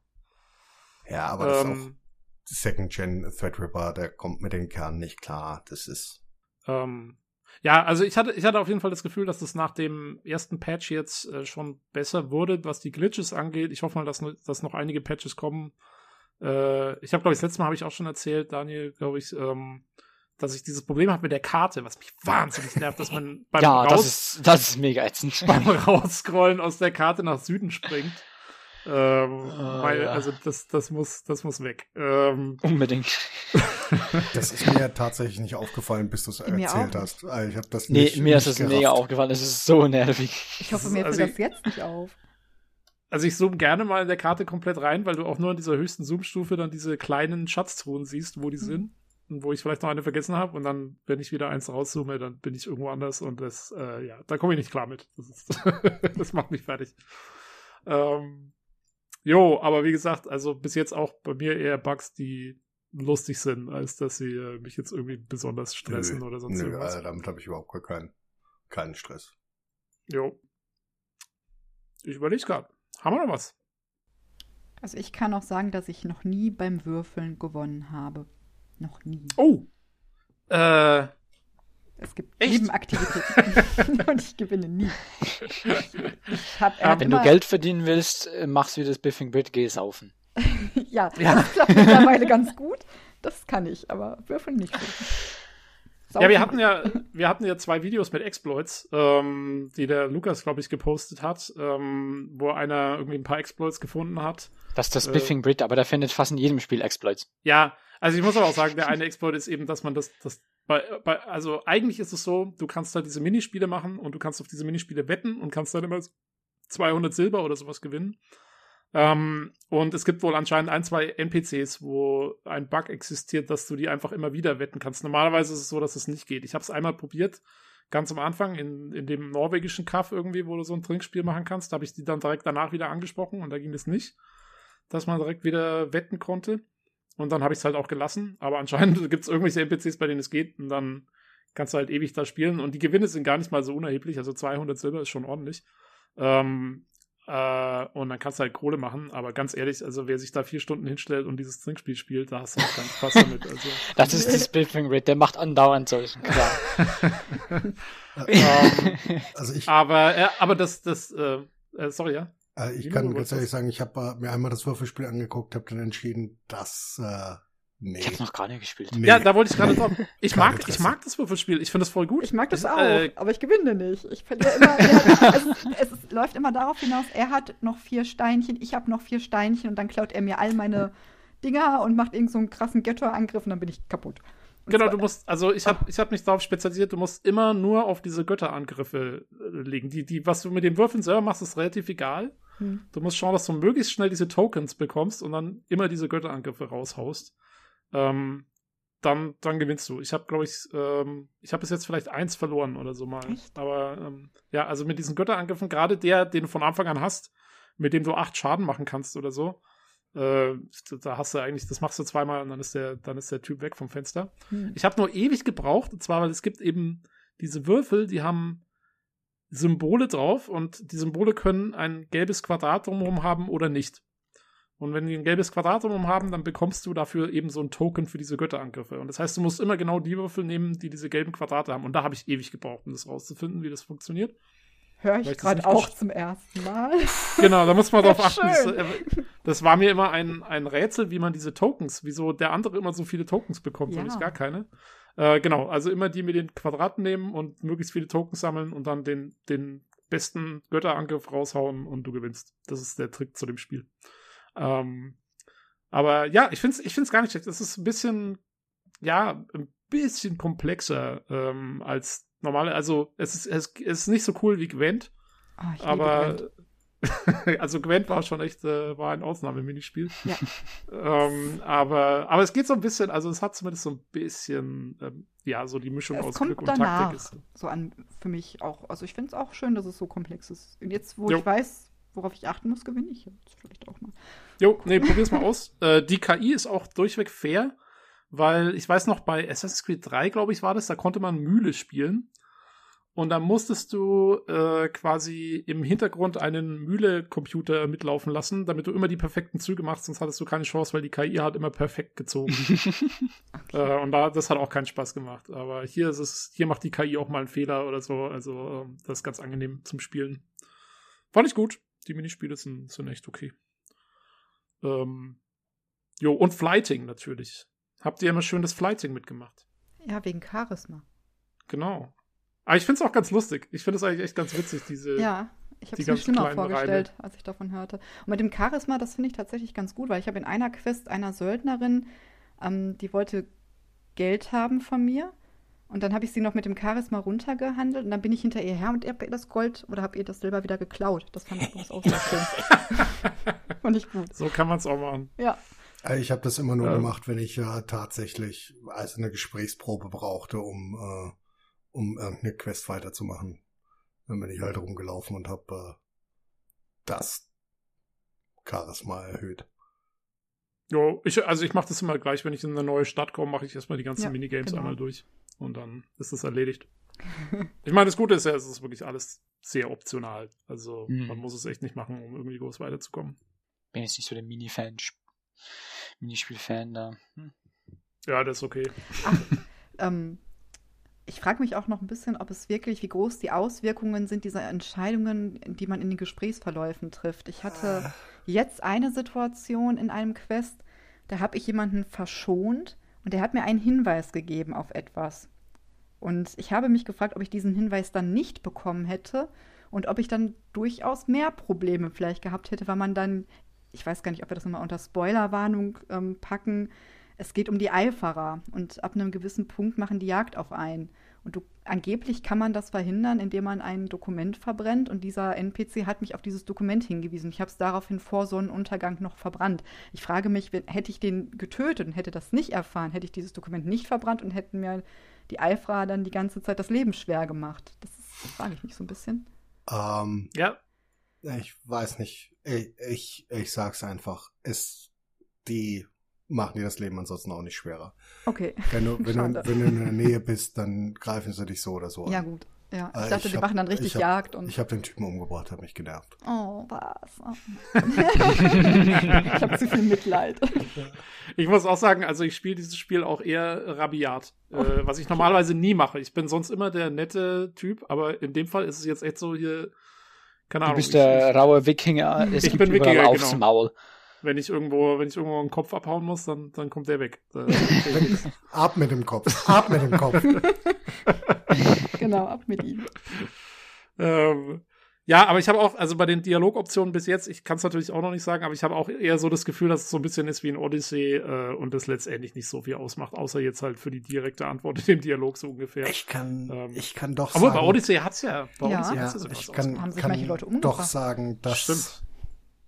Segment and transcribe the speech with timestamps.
[1.10, 2.00] Ja, aber das ist auch ähm.
[2.48, 5.64] Second Gen Threadripper, der kommt mit den Kernen nicht klar.
[5.68, 6.24] Das ist.
[6.68, 7.18] Ähm,
[7.61, 10.19] ja, also ich hatte, ich hatte auf jeden Fall das Gefühl, dass das nach dem
[10.24, 13.72] ersten Patch jetzt äh, schon besser wurde, was die Glitches angeht.
[13.72, 15.74] Ich hoffe mal, dass, dass noch einige Patches kommen.
[16.42, 19.17] Äh, ich habe, glaube ich, das letzte Mal habe ich auch schon erzählt, Daniel, glaube
[19.17, 19.85] ich, ähm,
[20.38, 23.64] dass ich dieses Problem habe mit der Karte, was mich wahnsinnig nervt, dass man beim
[23.64, 25.43] ja, Raus das ist, das ist mega ätzend.
[25.48, 28.11] beim Rausscrollen aus der Karte nach Süden springt.
[28.88, 30.10] Ähm, oh, weil, ja.
[30.12, 31.88] Also das, das muss, das muss weg.
[31.96, 33.08] Ähm, Unbedingt.
[34.34, 37.26] das ist mir tatsächlich nicht aufgefallen, bis du es erzählt hast.
[37.26, 38.18] Also ich habe das nee, nicht.
[38.18, 39.32] Mir ist es mega aufgefallen.
[39.32, 40.58] Es ist so nervig.
[40.60, 42.12] Ich hoffe, mir also fällt das jetzt nicht auf.
[43.10, 45.58] Also ich zoome gerne mal in der Karte komplett rein, weil du auch nur in
[45.58, 48.62] dieser höchsten Zoom-Stufe dann diese kleinen Schatztruhen siehst, wo die mhm.
[48.62, 48.96] sind.
[49.28, 50.56] Und wo ich vielleicht noch eine vergessen habe.
[50.56, 53.22] Und dann, wenn ich wieder eins rauszoome, dann bin ich irgendwo anders.
[53.24, 55.10] Und das, äh, ja, da komme ich nicht klar mit.
[55.18, 55.60] Das, ist
[56.18, 56.94] das macht mich fertig.
[57.88, 58.52] Ähm,
[59.26, 63.70] Jo, aber wie gesagt, also bis jetzt auch bei mir eher Bugs, die lustig sind,
[63.70, 66.95] als dass sie äh, mich jetzt irgendwie besonders stressen nö, oder sonst nö, irgendwas.
[66.95, 68.14] Nö, damit habe ich überhaupt gar keinen,
[68.70, 69.34] keinen Stress.
[70.14, 70.40] Jo.
[72.04, 72.70] Ich überlege gerade.
[73.00, 73.58] Haben wir noch was?
[74.80, 78.28] Also ich kann auch sagen, dass ich noch nie beim Würfeln gewonnen habe.
[78.78, 79.28] Noch nie.
[79.38, 79.66] Oh.
[80.50, 81.08] Äh,
[81.98, 82.54] es gibt Echt?
[82.54, 84.90] Nebenaktivitäten und ich gewinne nie.
[85.22, 89.54] Ich, ich hab, ja, wenn du Geld verdienen willst, äh, machst du das Biffing Brit,
[89.54, 90.14] geh saufen.
[90.90, 92.80] ja, ja, das klappt mittlerweile ganz gut.
[93.22, 94.74] Das kann ich, aber würfeln nicht.
[96.10, 96.24] Saufen.
[96.24, 96.84] Ja, wir hatten ja,
[97.14, 101.52] wir hatten ja zwei Videos mit Exploits, ähm, die der Lukas, glaube ich, gepostet hat,
[101.58, 104.50] ähm, wo einer irgendwie ein paar Exploits gefunden hat.
[104.76, 107.32] Das ist das Biffing Brit, aber der findet fast in jedem Spiel Exploits.
[107.44, 110.12] Ja, also ich muss aber auch sagen, der eine Exploit ist eben, dass man das,
[110.22, 114.14] das bei, bei, also eigentlich ist es so, du kannst halt diese Minispiele machen und
[114.14, 116.00] du kannst auf diese Minispiele wetten und kannst dann immer
[116.69, 118.18] 200 Silber oder sowas gewinnen.
[118.94, 123.76] Ähm, und es gibt wohl anscheinend ein, zwei NPCs, wo ein Bug existiert, dass du
[123.76, 125.03] die einfach immer wieder wetten kannst.
[125.03, 126.45] Normalerweise ist es so, dass es nicht geht.
[126.45, 127.42] Ich habe es einmal probiert,
[127.92, 131.44] ganz am Anfang in, in dem norwegischen Kaff irgendwie, wo du so ein Trinkspiel machen
[131.44, 131.72] kannst.
[131.72, 134.16] Da habe ich die dann direkt danach wieder angesprochen und da ging es nicht,
[134.90, 136.61] dass man direkt wieder wetten konnte.
[137.18, 138.38] Und dann habe ich es halt auch gelassen.
[138.40, 140.60] Aber anscheinend gibt es irgendwelche NPCs, bei denen es geht.
[140.60, 141.08] Und dann
[141.53, 142.60] kannst du halt ewig da spielen.
[142.60, 144.18] Und die Gewinne sind gar nicht mal so unerheblich.
[144.18, 145.64] Also 200 Silber ist schon ordentlich.
[146.18, 146.85] Ähm,
[147.27, 149.11] äh, und dann kannst du halt Kohle machen.
[149.11, 152.42] Aber ganz ehrlich, also wer sich da vier Stunden hinstellt und dieses Trinkspiel spielt, da
[152.42, 153.44] hast du auch keinen Spaß damit.
[153.44, 155.06] Also, das ist die Spiffing Rate.
[155.06, 156.52] Der macht andauernd solchen klar.
[158.27, 158.98] ähm,
[159.34, 161.40] also ich, aber, äh, aber das, das, äh,
[161.77, 162.32] äh sorry, ja.
[162.58, 165.66] Äh, ich kann ganz ehrlich sagen, ich habe äh, mir einmal das Würfelspiel angeguckt, habe
[165.69, 167.35] dann entschieden, dass äh,
[167.80, 168.00] nee.
[168.00, 168.92] Ich habe noch gar nicht gespielt.
[168.95, 169.08] Nee.
[169.08, 169.92] Ja, da wollte ich gerade drauf.
[170.22, 171.61] Ich mag, ich mag das Würfelspiel.
[171.61, 172.24] Ich finde das voll gut.
[172.24, 174.06] Ich mag das ich, auch, äh, aber ich gewinne nicht.
[174.06, 174.77] Ich verliere immer.
[175.80, 179.19] es, es, läuft immer darauf hinaus, er hat noch vier Steinchen, ich habe noch vier
[179.19, 180.93] Steinchen und dann klaut er mir all meine
[181.43, 184.19] Dinger und macht irgend so einen krassen Götterangriff und dann bin ich kaputt.
[184.67, 187.85] Genau, du musst, also ich habe ich hab mich darauf spezialisiert, du musst immer nur
[187.85, 189.90] auf diese Götterangriffe äh, legen.
[189.90, 192.32] Die, die, was du mit den Würfeln selber machst, ist relativ egal.
[192.58, 192.88] Hm.
[192.92, 196.66] Du musst schauen, dass du möglichst schnell diese Tokens bekommst und dann immer diese Götterangriffe
[196.66, 197.35] raushaust.
[197.93, 198.45] Ähm,
[199.01, 200.01] dann, dann gewinnst du.
[200.01, 203.24] Ich habe, glaube ich, ähm, ich habe bis jetzt vielleicht eins verloren oder so mal.
[203.32, 203.58] Echt?
[203.58, 207.32] Aber ähm, ja, also mit diesen Götterangriffen, gerade der, den du von Anfang an hast,
[207.77, 209.61] mit dem du acht Schaden machen kannst oder so,
[210.16, 210.53] äh,
[211.01, 213.42] da hast du eigentlich, das machst du zweimal und dann ist der, dann ist der
[213.42, 214.32] Typ weg vom Fenster.
[214.50, 214.72] Hm.
[214.74, 217.03] Ich habe nur ewig gebraucht, und zwar, weil es gibt eben
[217.42, 218.65] diese Würfel, die haben
[219.50, 224.02] Symbole drauf und die Symbole können ein gelbes Quadrat drumherum haben oder nicht.
[224.78, 227.72] Und wenn die ein gelbes Quadrat drumherum haben, dann bekommst du dafür eben so ein
[227.72, 229.00] Token für diese Götterangriffe.
[229.00, 231.86] Und das heißt, du musst immer genau die Würfel nehmen, die diese gelben Quadrate haben.
[231.86, 234.36] Und da habe ich ewig gebraucht, um das rauszufinden, wie das funktioniert.
[234.98, 236.92] Höre ich gerade auch zum ersten Mal.
[237.38, 238.48] Genau, da muss man drauf achten.
[238.48, 238.86] Das, äh,
[239.44, 242.94] das, war mir immer ein, ein Rätsel, wie man diese Tokens, wieso der andere immer
[242.94, 244.02] so viele Tokens bekommt ja.
[244.02, 244.66] und ich gar keine.
[245.18, 248.85] Äh, genau, also immer die mit den Quadraten nehmen und möglichst viele Tokens sammeln und
[248.88, 252.56] dann den, den besten Götterangriff raushauen und du gewinnst.
[252.68, 253.88] Das ist der Trick zu dem Spiel.
[254.56, 255.18] Ähm,
[255.90, 257.48] aber ja, ich finde es ich find's gar nicht schlecht.
[257.48, 258.38] Es ist ein bisschen,
[259.02, 262.76] ja, ein bisschen komplexer ähm, als normale.
[262.76, 265.11] Also es ist, es ist nicht so cool wie Gwent.
[265.58, 266.50] Oh, aber
[267.59, 270.09] also Gwent war schon echt, äh, war ein Ausnahmeminispiel.
[270.24, 270.35] Ja.
[270.92, 274.98] ähm, aber, aber es geht so ein bisschen, also es hat zumindest so ein bisschen,
[275.01, 277.35] ähm, ja, so die Mischung Es aus kommt Glück und danach Taktik ist.
[277.53, 278.90] so an für mich auch.
[278.90, 280.77] Also ich finde es auch schön, dass es so komplex ist.
[280.82, 281.38] Und jetzt, wo Jo.
[281.38, 284.11] ich weiß, worauf ich achten muss, gewinne ich jetzt vielleicht auch mal.
[284.59, 285.75] Jo, nee, probier's mal aus.
[285.82, 287.75] Äh, die KI ist auch durchweg fair,
[288.30, 291.38] weil ich weiß noch, bei Assassin's Creed 3, glaube ich, war das, da konnte man
[291.38, 292.30] Mühle spielen.
[293.16, 299.08] Und da musstest du äh, quasi im Hintergrund einen Mühle-Computer mitlaufen lassen, damit du immer
[299.08, 302.18] die perfekten Züge machst, sonst hattest du keine Chance, weil die KI hat immer perfekt
[302.18, 302.53] gezogen.
[303.74, 305.50] äh, und da, das hat auch keinen Spaß gemacht.
[305.50, 308.26] Aber hier ist es, hier macht die KI auch mal einen Fehler oder so.
[308.26, 310.44] Also ähm, das ist ganz angenehm zum Spielen.
[311.32, 311.80] Fand ich gut.
[312.10, 313.53] Die Minispiele sind, sind echt okay.
[314.84, 315.40] Ähm,
[316.19, 317.66] jo, und Flighting natürlich.
[318.02, 319.66] Habt ihr immer schön das Flighting mitgemacht?
[320.00, 321.02] Ja, wegen Charisma.
[321.69, 322.14] Genau.
[322.66, 323.68] Aber ich finde es auch ganz lustig.
[323.72, 325.19] Ich finde es eigentlich echt ganz witzig, diese.
[325.19, 327.98] Ja, ich habe die es mir ganz schlimmer kleinen vorgestellt, als ich davon hörte.
[328.26, 330.69] Und mit dem Charisma, das finde ich tatsächlich ganz gut, weil ich habe in einer
[330.72, 332.08] Quest einer Söldnerin,
[332.61, 333.45] ähm, die wollte
[334.16, 335.32] Geld haben von mir.
[335.88, 338.61] Und dann habe ich sie noch mit dem Charisma runtergehandelt und dann bin ich hinter
[338.64, 341.27] ihr her und habe ihr das Gold oder habe ihr das Silber wieder geklaut.
[341.34, 342.40] Das fand ich übrigens auch sehr schön.
[343.84, 344.35] fand ich gut.
[344.35, 345.30] So kann man es auch machen.
[345.38, 345.58] Ja.
[346.03, 346.95] Äh, Ich habe das immer nur Ja.
[346.95, 351.32] gemacht, wenn ich ja tatsächlich also eine Gesprächsprobe brauchte, um, äh,
[351.96, 353.60] um irgendeine Quest weiterzumachen.
[354.28, 356.02] Dann bin ich halt rumgelaufen und habe äh,
[357.06, 357.50] das
[358.68, 359.66] Charisma erhöht.
[360.92, 363.52] Jo, ich, also ich mache das immer gleich, wenn ich in eine neue Stadt komme,
[363.52, 364.78] mache ich erstmal die ganzen Ja, Minigames genau.
[364.80, 365.26] einmal durch.
[365.58, 366.88] Und dann ist das erledigt.
[367.84, 370.50] ich meine, das Gute ist ja, es ist wirklich alles sehr optional.
[370.68, 371.28] Also Mhm.
[371.28, 373.38] man muss es echt nicht machen, um irgendwie groß weiterzukommen.
[373.94, 374.98] Bin jetzt nicht so der Mini-Fan,
[376.20, 377.12] Minispiel-Fan da.
[377.36, 377.54] Hm.
[378.28, 378.90] Ja, das ist okay.
[379.98, 380.40] Ähm,
[381.28, 384.44] ich frage mich auch noch ein bisschen, ob es wirklich, wie groß die Auswirkungen sind
[384.44, 387.50] dieser Entscheidungen, die man in den Gesprächsverläufen trifft.
[387.50, 388.14] Ich hatte
[388.45, 390.84] jetzt eine Situation in einem Quest,
[391.28, 395.50] da habe ich jemanden verschont und der hat mir einen Hinweis gegeben auf etwas.
[396.20, 399.50] Und ich habe mich gefragt, ob ich diesen Hinweis dann nicht bekommen hätte
[399.90, 403.45] und ob ich dann durchaus mehr Probleme vielleicht gehabt hätte, weil man dann,
[403.92, 406.90] ich weiß gar nicht, ob wir das nochmal unter Spoilerwarnung ähm, packen,
[407.38, 411.10] es geht um die Eiferer und ab einem gewissen Punkt machen die Jagd auf einen.
[411.44, 416.08] Und du, angeblich kann man das verhindern, indem man ein Dokument verbrennt und dieser NPC
[416.08, 417.52] hat mich auf dieses Dokument hingewiesen.
[417.52, 419.84] Ich habe es daraufhin vor Sonnenuntergang noch verbrannt.
[420.12, 423.32] Ich frage mich, wenn, hätte ich den getötet und hätte das nicht erfahren, hätte ich
[423.32, 425.04] dieses Dokument nicht verbrannt und hätten mir
[425.52, 427.94] die Eiferer dann die ganze Zeit das Leben schwer gemacht.
[428.00, 429.48] Das, ist, das frage ich mich so ein bisschen.
[429.92, 430.50] Ähm,
[431.44, 432.56] Ja, ich weiß nicht.
[432.64, 434.50] Ich, ich, ich sag's einfach.
[434.64, 435.12] Es,
[435.68, 436.08] die
[436.48, 438.14] machen dir das Leben ansonsten auch nicht schwerer.
[438.46, 438.76] Okay.
[438.92, 441.94] Wenn du, wenn du, wenn du in der Nähe bist, dann greifen sie dich so
[441.94, 442.32] oder so an.
[442.32, 442.68] Ja, gut.
[442.92, 444.70] Ja, ich Äh, dachte, ich die hab- machen dann richtig ich hab- Jagd und.
[444.70, 446.38] Ich habe den Typen umgebracht, hat mich genervt.
[446.48, 447.32] oh, was?
[447.44, 448.00] Oh.
[448.00, 450.60] ich habe zu viel Mitleid.
[451.58, 455.28] ich muss auch sagen, also ich spiele dieses Spiel auch eher rabiat, äh, was ich
[455.30, 456.20] normalerweise nie mache.
[456.20, 459.40] Ich bin sonst immer der nette Typ, aber in dem Fall ist es jetzt echt
[459.40, 459.90] so hier,
[460.70, 460.96] keine Du Ahnung.
[460.98, 462.48] bist ich- der raue Wikinger.
[462.54, 463.58] Es Ich gibt bin Wikinger, aufs genau.
[463.58, 463.92] Maul.
[464.46, 467.42] Wenn ich irgendwo, wenn ich irgendwo einen Kopf abhauen muss, dann, dann kommt der weg.
[467.54, 467.66] Äh,
[468.72, 469.68] Ab mit dem Kopf.
[469.70, 470.42] Ab mit dem Kopf.
[472.20, 473.06] genau, ab mit ihm.
[474.20, 474.82] ähm,
[475.28, 478.12] ja, aber ich habe auch, also bei den Dialogoptionen bis jetzt, ich kann es natürlich
[478.12, 480.18] auch noch nicht sagen, aber ich habe auch eher so das Gefühl, dass es so
[480.18, 483.60] ein bisschen ist wie in Odyssey äh, und das letztendlich nicht so viel ausmacht, außer
[483.60, 486.08] jetzt halt für die direkte Antwort in dem Dialog so ungefähr.
[486.08, 487.80] Ich kann, Ähm, ich kann doch Aber sagen.
[487.80, 489.00] bei Odyssey hat's ja, bei Ja.
[489.00, 491.80] Odyssey ja, hat's ja sogar ich kann, Haben sich kann manche Leute doch sagen, dass
[491.80, 492.22] Stimmt.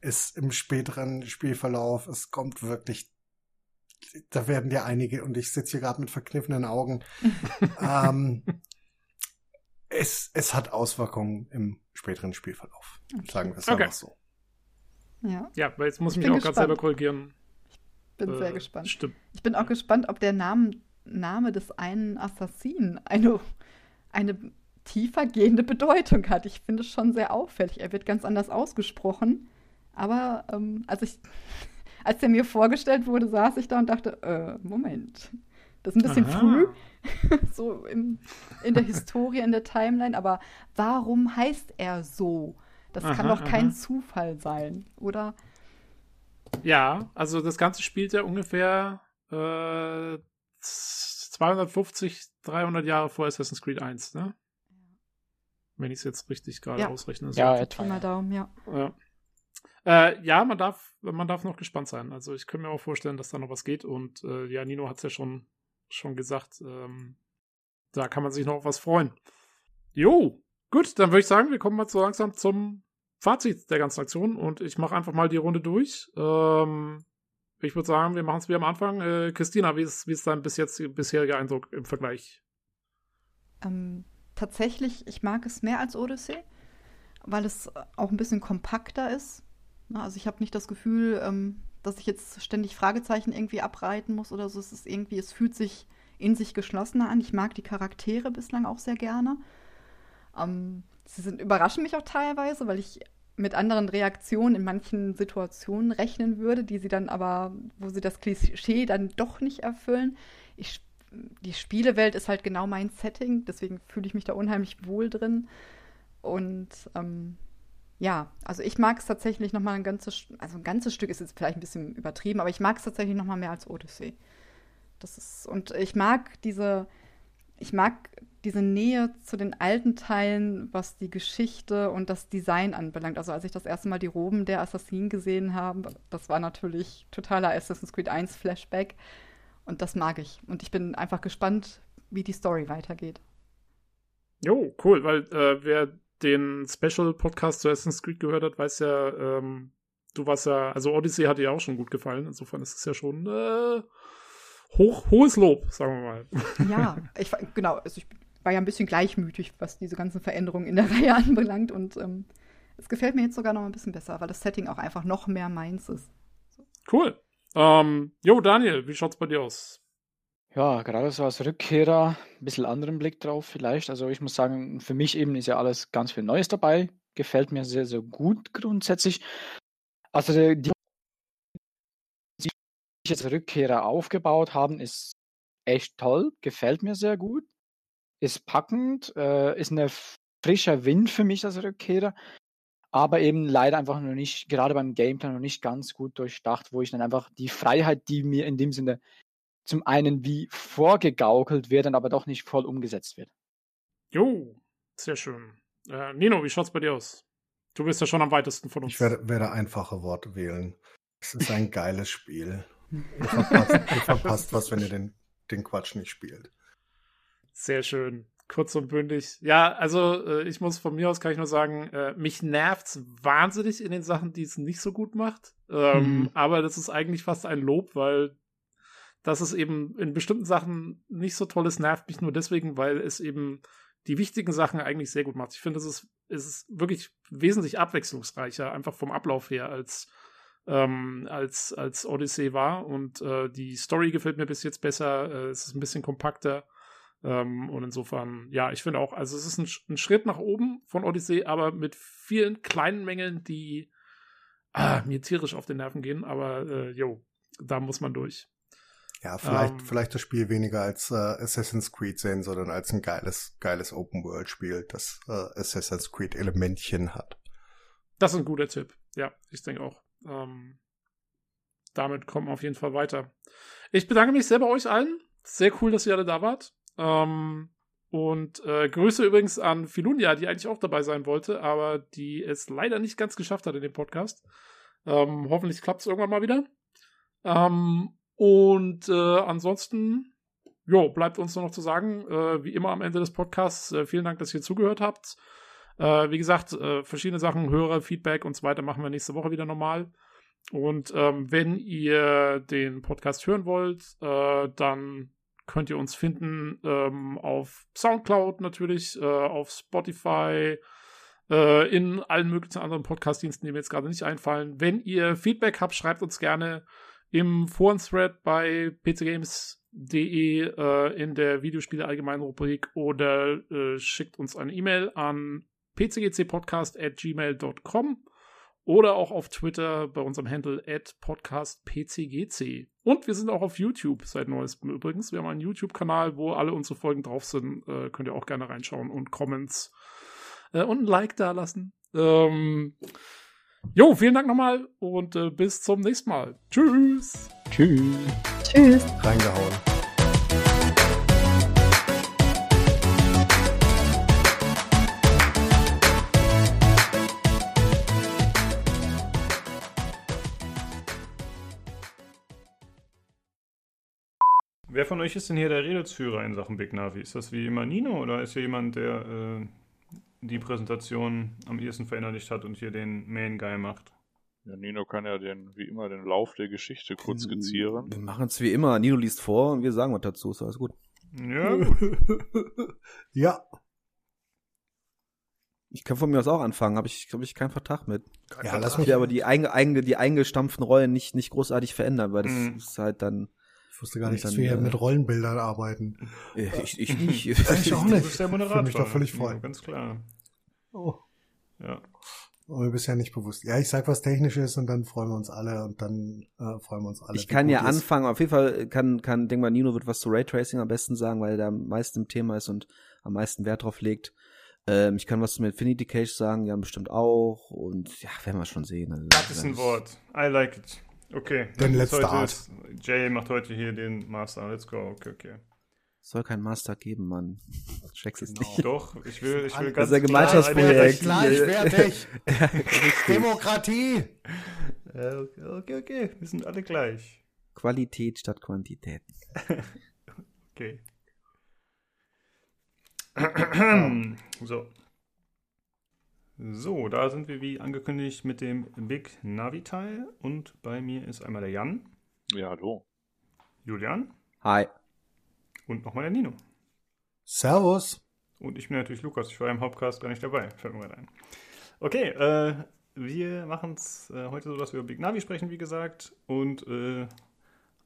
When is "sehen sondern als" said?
262.19-262.93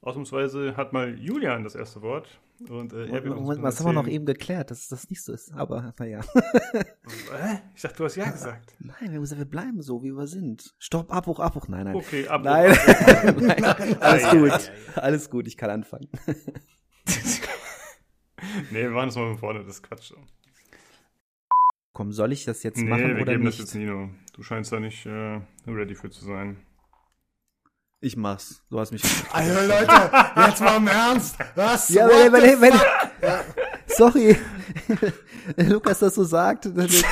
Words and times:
ausnahmsweise 0.02 0.76
hat 0.76 0.92
mal 0.92 1.18
Julian 1.18 1.64
das 1.64 1.74
erste 1.74 2.02
Wort. 2.02 2.38
Und, 2.68 2.92
äh, 2.92 3.06
er 3.06 3.24
uns 3.24 3.40
Moment, 3.40 3.62
was 3.62 3.78
haben 3.80 3.86
wir 3.86 3.92
noch 3.92 4.08
eben 4.08 4.26
geklärt, 4.26 4.70
dass 4.70 4.88
das 4.88 5.08
nicht 5.10 5.22
so 5.22 5.32
ist. 5.32 5.52
Aber 5.52 5.94
naja. 5.98 6.20
Hä? 6.32 7.58
Ich 7.74 7.82
dachte, 7.82 7.96
du 7.96 8.04
hast 8.04 8.16
ja 8.16 8.30
gesagt. 8.30 8.74
Nein, 8.80 9.12
wir, 9.12 9.20
müssen, 9.20 9.38
wir 9.38 9.44
bleiben 9.44 9.82
so, 9.82 10.02
wie 10.02 10.12
wir 10.12 10.26
sind. 10.26 10.74
Stopp, 10.78 11.12
Abbruch, 11.12 11.40
Abbruch. 11.40 11.68
Nein, 11.68 11.84
nein. 11.84 11.96
Okay, 11.96 12.26
ab. 12.28 12.42
Nein, 12.44 12.76
nein, 13.40 13.96
alles 14.00 14.30
gut. 14.30 14.72
Alles 14.96 15.30
gut, 15.30 15.46
ich 15.46 15.56
kann 15.56 15.70
anfangen. 15.70 16.08
Nee, 18.70 18.82
wir 18.82 18.90
machen 18.90 19.06
das 19.08 19.16
mal 19.16 19.28
von 19.30 19.38
vorne, 19.38 19.60
das 19.60 19.76
ist 19.76 19.82
Quatsch. 19.82 20.12
Komm, 21.92 22.12
soll 22.12 22.32
ich 22.32 22.44
das 22.44 22.62
jetzt 22.62 22.78
Nee, 22.78 22.88
machen 22.88 23.08
wir 23.08 23.22
oder 23.22 23.32
geben 23.32 23.44
nicht? 23.44 23.58
das 23.58 23.66
jetzt 23.66 23.74
Nino. 23.74 24.10
Du 24.32 24.42
scheinst 24.42 24.72
da 24.72 24.80
nicht 24.80 25.06
äh, 25.06 25.40
ready 25.66 25.94
für 25.94 26.10
zu 26.10 26.24
sein. 26.24 26.56
Ich 28.04 28.16
mach's. 28.16 28.60
Du 28.68 28.78
hast 28.80 28.90
mich. 28.92 29.02
Also 29.32 29.54
Leute, 29.66 30.10
jetzt 30.48 30.60
mal 30.60 30.76
im 30.76 30.88
Ernst. 30.88 31.36
Was? 31.54 31.88
ja, 31.88 32.08
wenn, 32.08 32.32
wenn, 32.32 32.60
wenn, 32.60 32.72
fuck? 32.72 33.44
sorry. 33.86 34.36
Wenn 35.56 35.70
Lukas 35.70 36.00
das 36.00 36.16
so 36.16 36.24
sagt, 36.24 36.66
dann. 36.66 36.86
Ich 36.86 37.04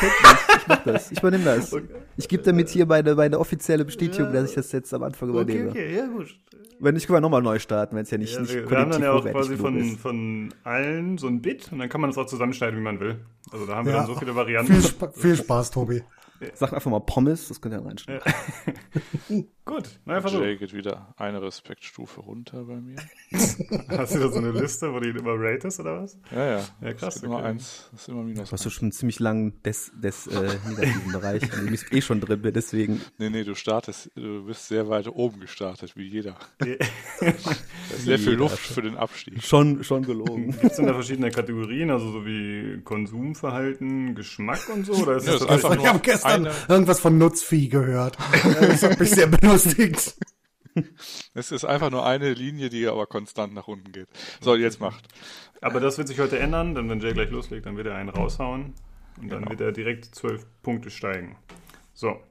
mach 0.66 0.82
das. 0.84 1.12
Ich 1.12 1.18
übernehme 1.20 1.44
das. 1.44 1.74
Ich 2.16 2.28
gebe 2.28 2.42
damit 2.42 2.68
hier 2.70 2.86
meine, 2.86 3.14
meine 3.14 3.38
offizielle 3.38 3.84
Bestätigung, 3.84 4.32
dass 4.32 4.50
ich 4.50 4.54
das 4.56 4.72
jetzt 4.72 4.92
am 4.92 5.04
Anfang 5.04 5.30
Okay, 5.30 5.40
übernehme. 5.42 5.70
okay, 5.70 5.96
ja 5.96 6.06
gut. 6.06 6.36
Wenn 6.80 6.94
nicht, 6.94 7.06
können 7.06 7.18
wir 7.18 7.20
nochmal 7.20 7.42
neu 7.42 7.58
starten, 7.60 7.94
wenn 7.94 8.02
es 8.02 8.10
ja 8.10 8.18
nicht, 8.18 8.34
Ja, 8.34 8.40
nicht 8.40 8.54
wir, 8.70 8.78
haben 8.78 8.90
dann 8.90 9.02
ja 9.02 9.12
auch 9.12 9.24
quasi 9.24 9.56
von, 9.56 9.76
ist. 9.78 10.00
von 10.00 10.52
allen 10.64 11.18
so 11.18 11.26
ein 11.28 11.40
Bit 11.42 11.70
und 11.72 11.78
dann 11.78 11.88
kann 11.88 12.00
man 12.00 12.10
das 12.10 12.18
auch 12.18 12.26
zusammenschneiden, 12.26 12.78
wie 12.78 12.82
man 12.82 12.98
will. 12.98 13.20
Also 13.52 13.66
da 13.66 13.76
haben 13.76 13.86
wir 13.86 13.92
Ja. 13.92 13.98
dann 14.00 14.06
so 14.08 14.14
viele 14.16 14.34
Varianten. 14.34 14.72
Viel, 14.72 14.82
Spa 14.82 15.08
viel 15.14 15.36
Spaß, 15.36 15.70
Tobi. 15.70 16.02
Sag 16.54 16.72
einfach 16.72 16.90
mal 16.90 17.00
Pommes, 17.00 17.48
das 17.48 17.60
könnt 17.60 17.74
ihr 17.74 17.84
reinschneiden. 17.84 18.22
Gut, 19.66 20.00
neuer 20.04 20.20
Versuch. 20.20 20.40
Jay 20.40 20.56
geht 20.56 20.72
wieder 20.74 21.14
eine 21.16 21.40
Respektstufe 21.42 22.20
runter 22.22 22.64
bei 22.64 22.76
mir. 22.76 22.96
Hast 23.88 24.14
du 24.14 24.18
da 24.18 24.28
so 24.28 24.38
eine 24.38 24.50
Liste, 24.52 24.92
wo 24.92 24.98
du 24.98 25.08
ihn 25.10 25.16
immer 25.16 25.34
ratest 25.36 25.78
oder 25.78 26.02
was? 26.02 26.18
Ja, 26.32 26.44
ja. 26.58 26.64
Ja, 26.80 26.92
krass, 26.94 27.00
Das 27.00 27.16
ist 27.16 27.22
immer 27.24 27.36
okay. 27.36 27.44
eins, 27.46 27.88
das 27.92 28.00
ist 28.00 28.08
immer 28.08 28.22
minus 28.22 28.48
Du 28.48 28.52
hast 28.52 28.64
du 28.64 28.70
schon 28.70 28.84
einen 28.86 28.92
ziemlich 28.92 29.20
langen 29.20 29.62
des, 29.62 29.92
des 29.94 30.26
äh, 30.26 30.56
negativen 30.68 31.12
Bereich. 31.12 31.42
Und 31.42 31.66
Du 31.66 31.70
bist 31.70 31.92
eh 31.92 32.00
schon 32.00 32.20
drin, 32.20 32.42
bin, 32.42 32.52
deswegen. 32.52 33.00
Nee, 33.18 33.30
nee, 33.30 33.44
du 33.44 33.54
startest, 33.54 34.10
du 34.16 34.44
bist 34.46 34.66
sehr 34.66 34.88
weit 34.88 35.06
oben 35.08 35.38
gestartet, 35.40 35.94
wie 35.96 36.08
jeder. 36.08 36.36
Gibt 36.58 36.80
Da 37.20 37.26
ist 37.28 38.04
sehr 38.04 38.18
viel. 38.18 38.32
Luft 38.32 38.58
für 38.58 38.82
den 38.82 38.96
Abstieg. 38.96 39.40
Schon, 39.42 39.84
schon 39.84 40.02
gelogen. 40.04 40.52
es 40.62 40.76
denn 40.76 40.86
da 40.86 40.94
verschiedene 40.94 41.30
Kategorien, 41.30 41.90
also 41.90 42.10
so 42.10 42.26
wie 42.26 42.80
Konsumverhalten, 42.82 44.14
Geschmack 44.16 44.68
und 44.74 44.86
so? 44.86 44.94
Oder 44.94 45.16
ist 45.16 45.26
Ja, 45.26 45.32
das, 45.34 45.42
ist 45.42 45.48
einfach 45.48 45.76
Ich 45.76 45.86
habe 45.86 45.98
gestern 46.00 46.46
eine- 46.46 46.54
irgendwas 46.68 46.98
von 46.98 47.18
Nutzvieh 47.18 47.68
gehört. 47.68 48.16
Das 48.70 48.82
hat 48.82 48.98
mich 49.00 49.10
sehr 49.10 49.26
belustigt. 49.50 50.14
Es 51.34 51.50
ist 51.50 51.64
einfach 51.64 51.90
nur 51.90 52.06
eine 52.06 52.32
Linie, 52.32 52.68
die 52.70 52.86
aber 52.86 53.06
konstant 53.06 53.52
nach 53.54 53.66
unten 53.66 53.90
geht. 53.90 54.06
So, 54.40 54.54
jetzt 54.54 54.80
macht. 54.80 55.08
Aber 55.60 55.80
das 55.80 55.98
wird 55.98 56.06
sich 56.06 56.20
heute 56.20 56.38
ändern, 56.38 56.76
denn 56.76 56.88
wenn 56.88 57.00
Jay 57.00 57.12
gleich 57.12 57.28
loslegt, 57.30 57.66
dann 57.66 57.76
wird 57.76 57.88
er 57.88 57.96
einen 57.96 58.08
raushauen 58.08 58.74
und 59.20 59.28
dann 59.32 59.40
Genau. 59.40 59.50
wird 59.50 59.60
er 59.60 59.72
direkt 59.72 60.14
zwölf 60.14 60.46
Punkte 60.62 60.90
steigen. 60.90 61.36
So, 61.92 62.22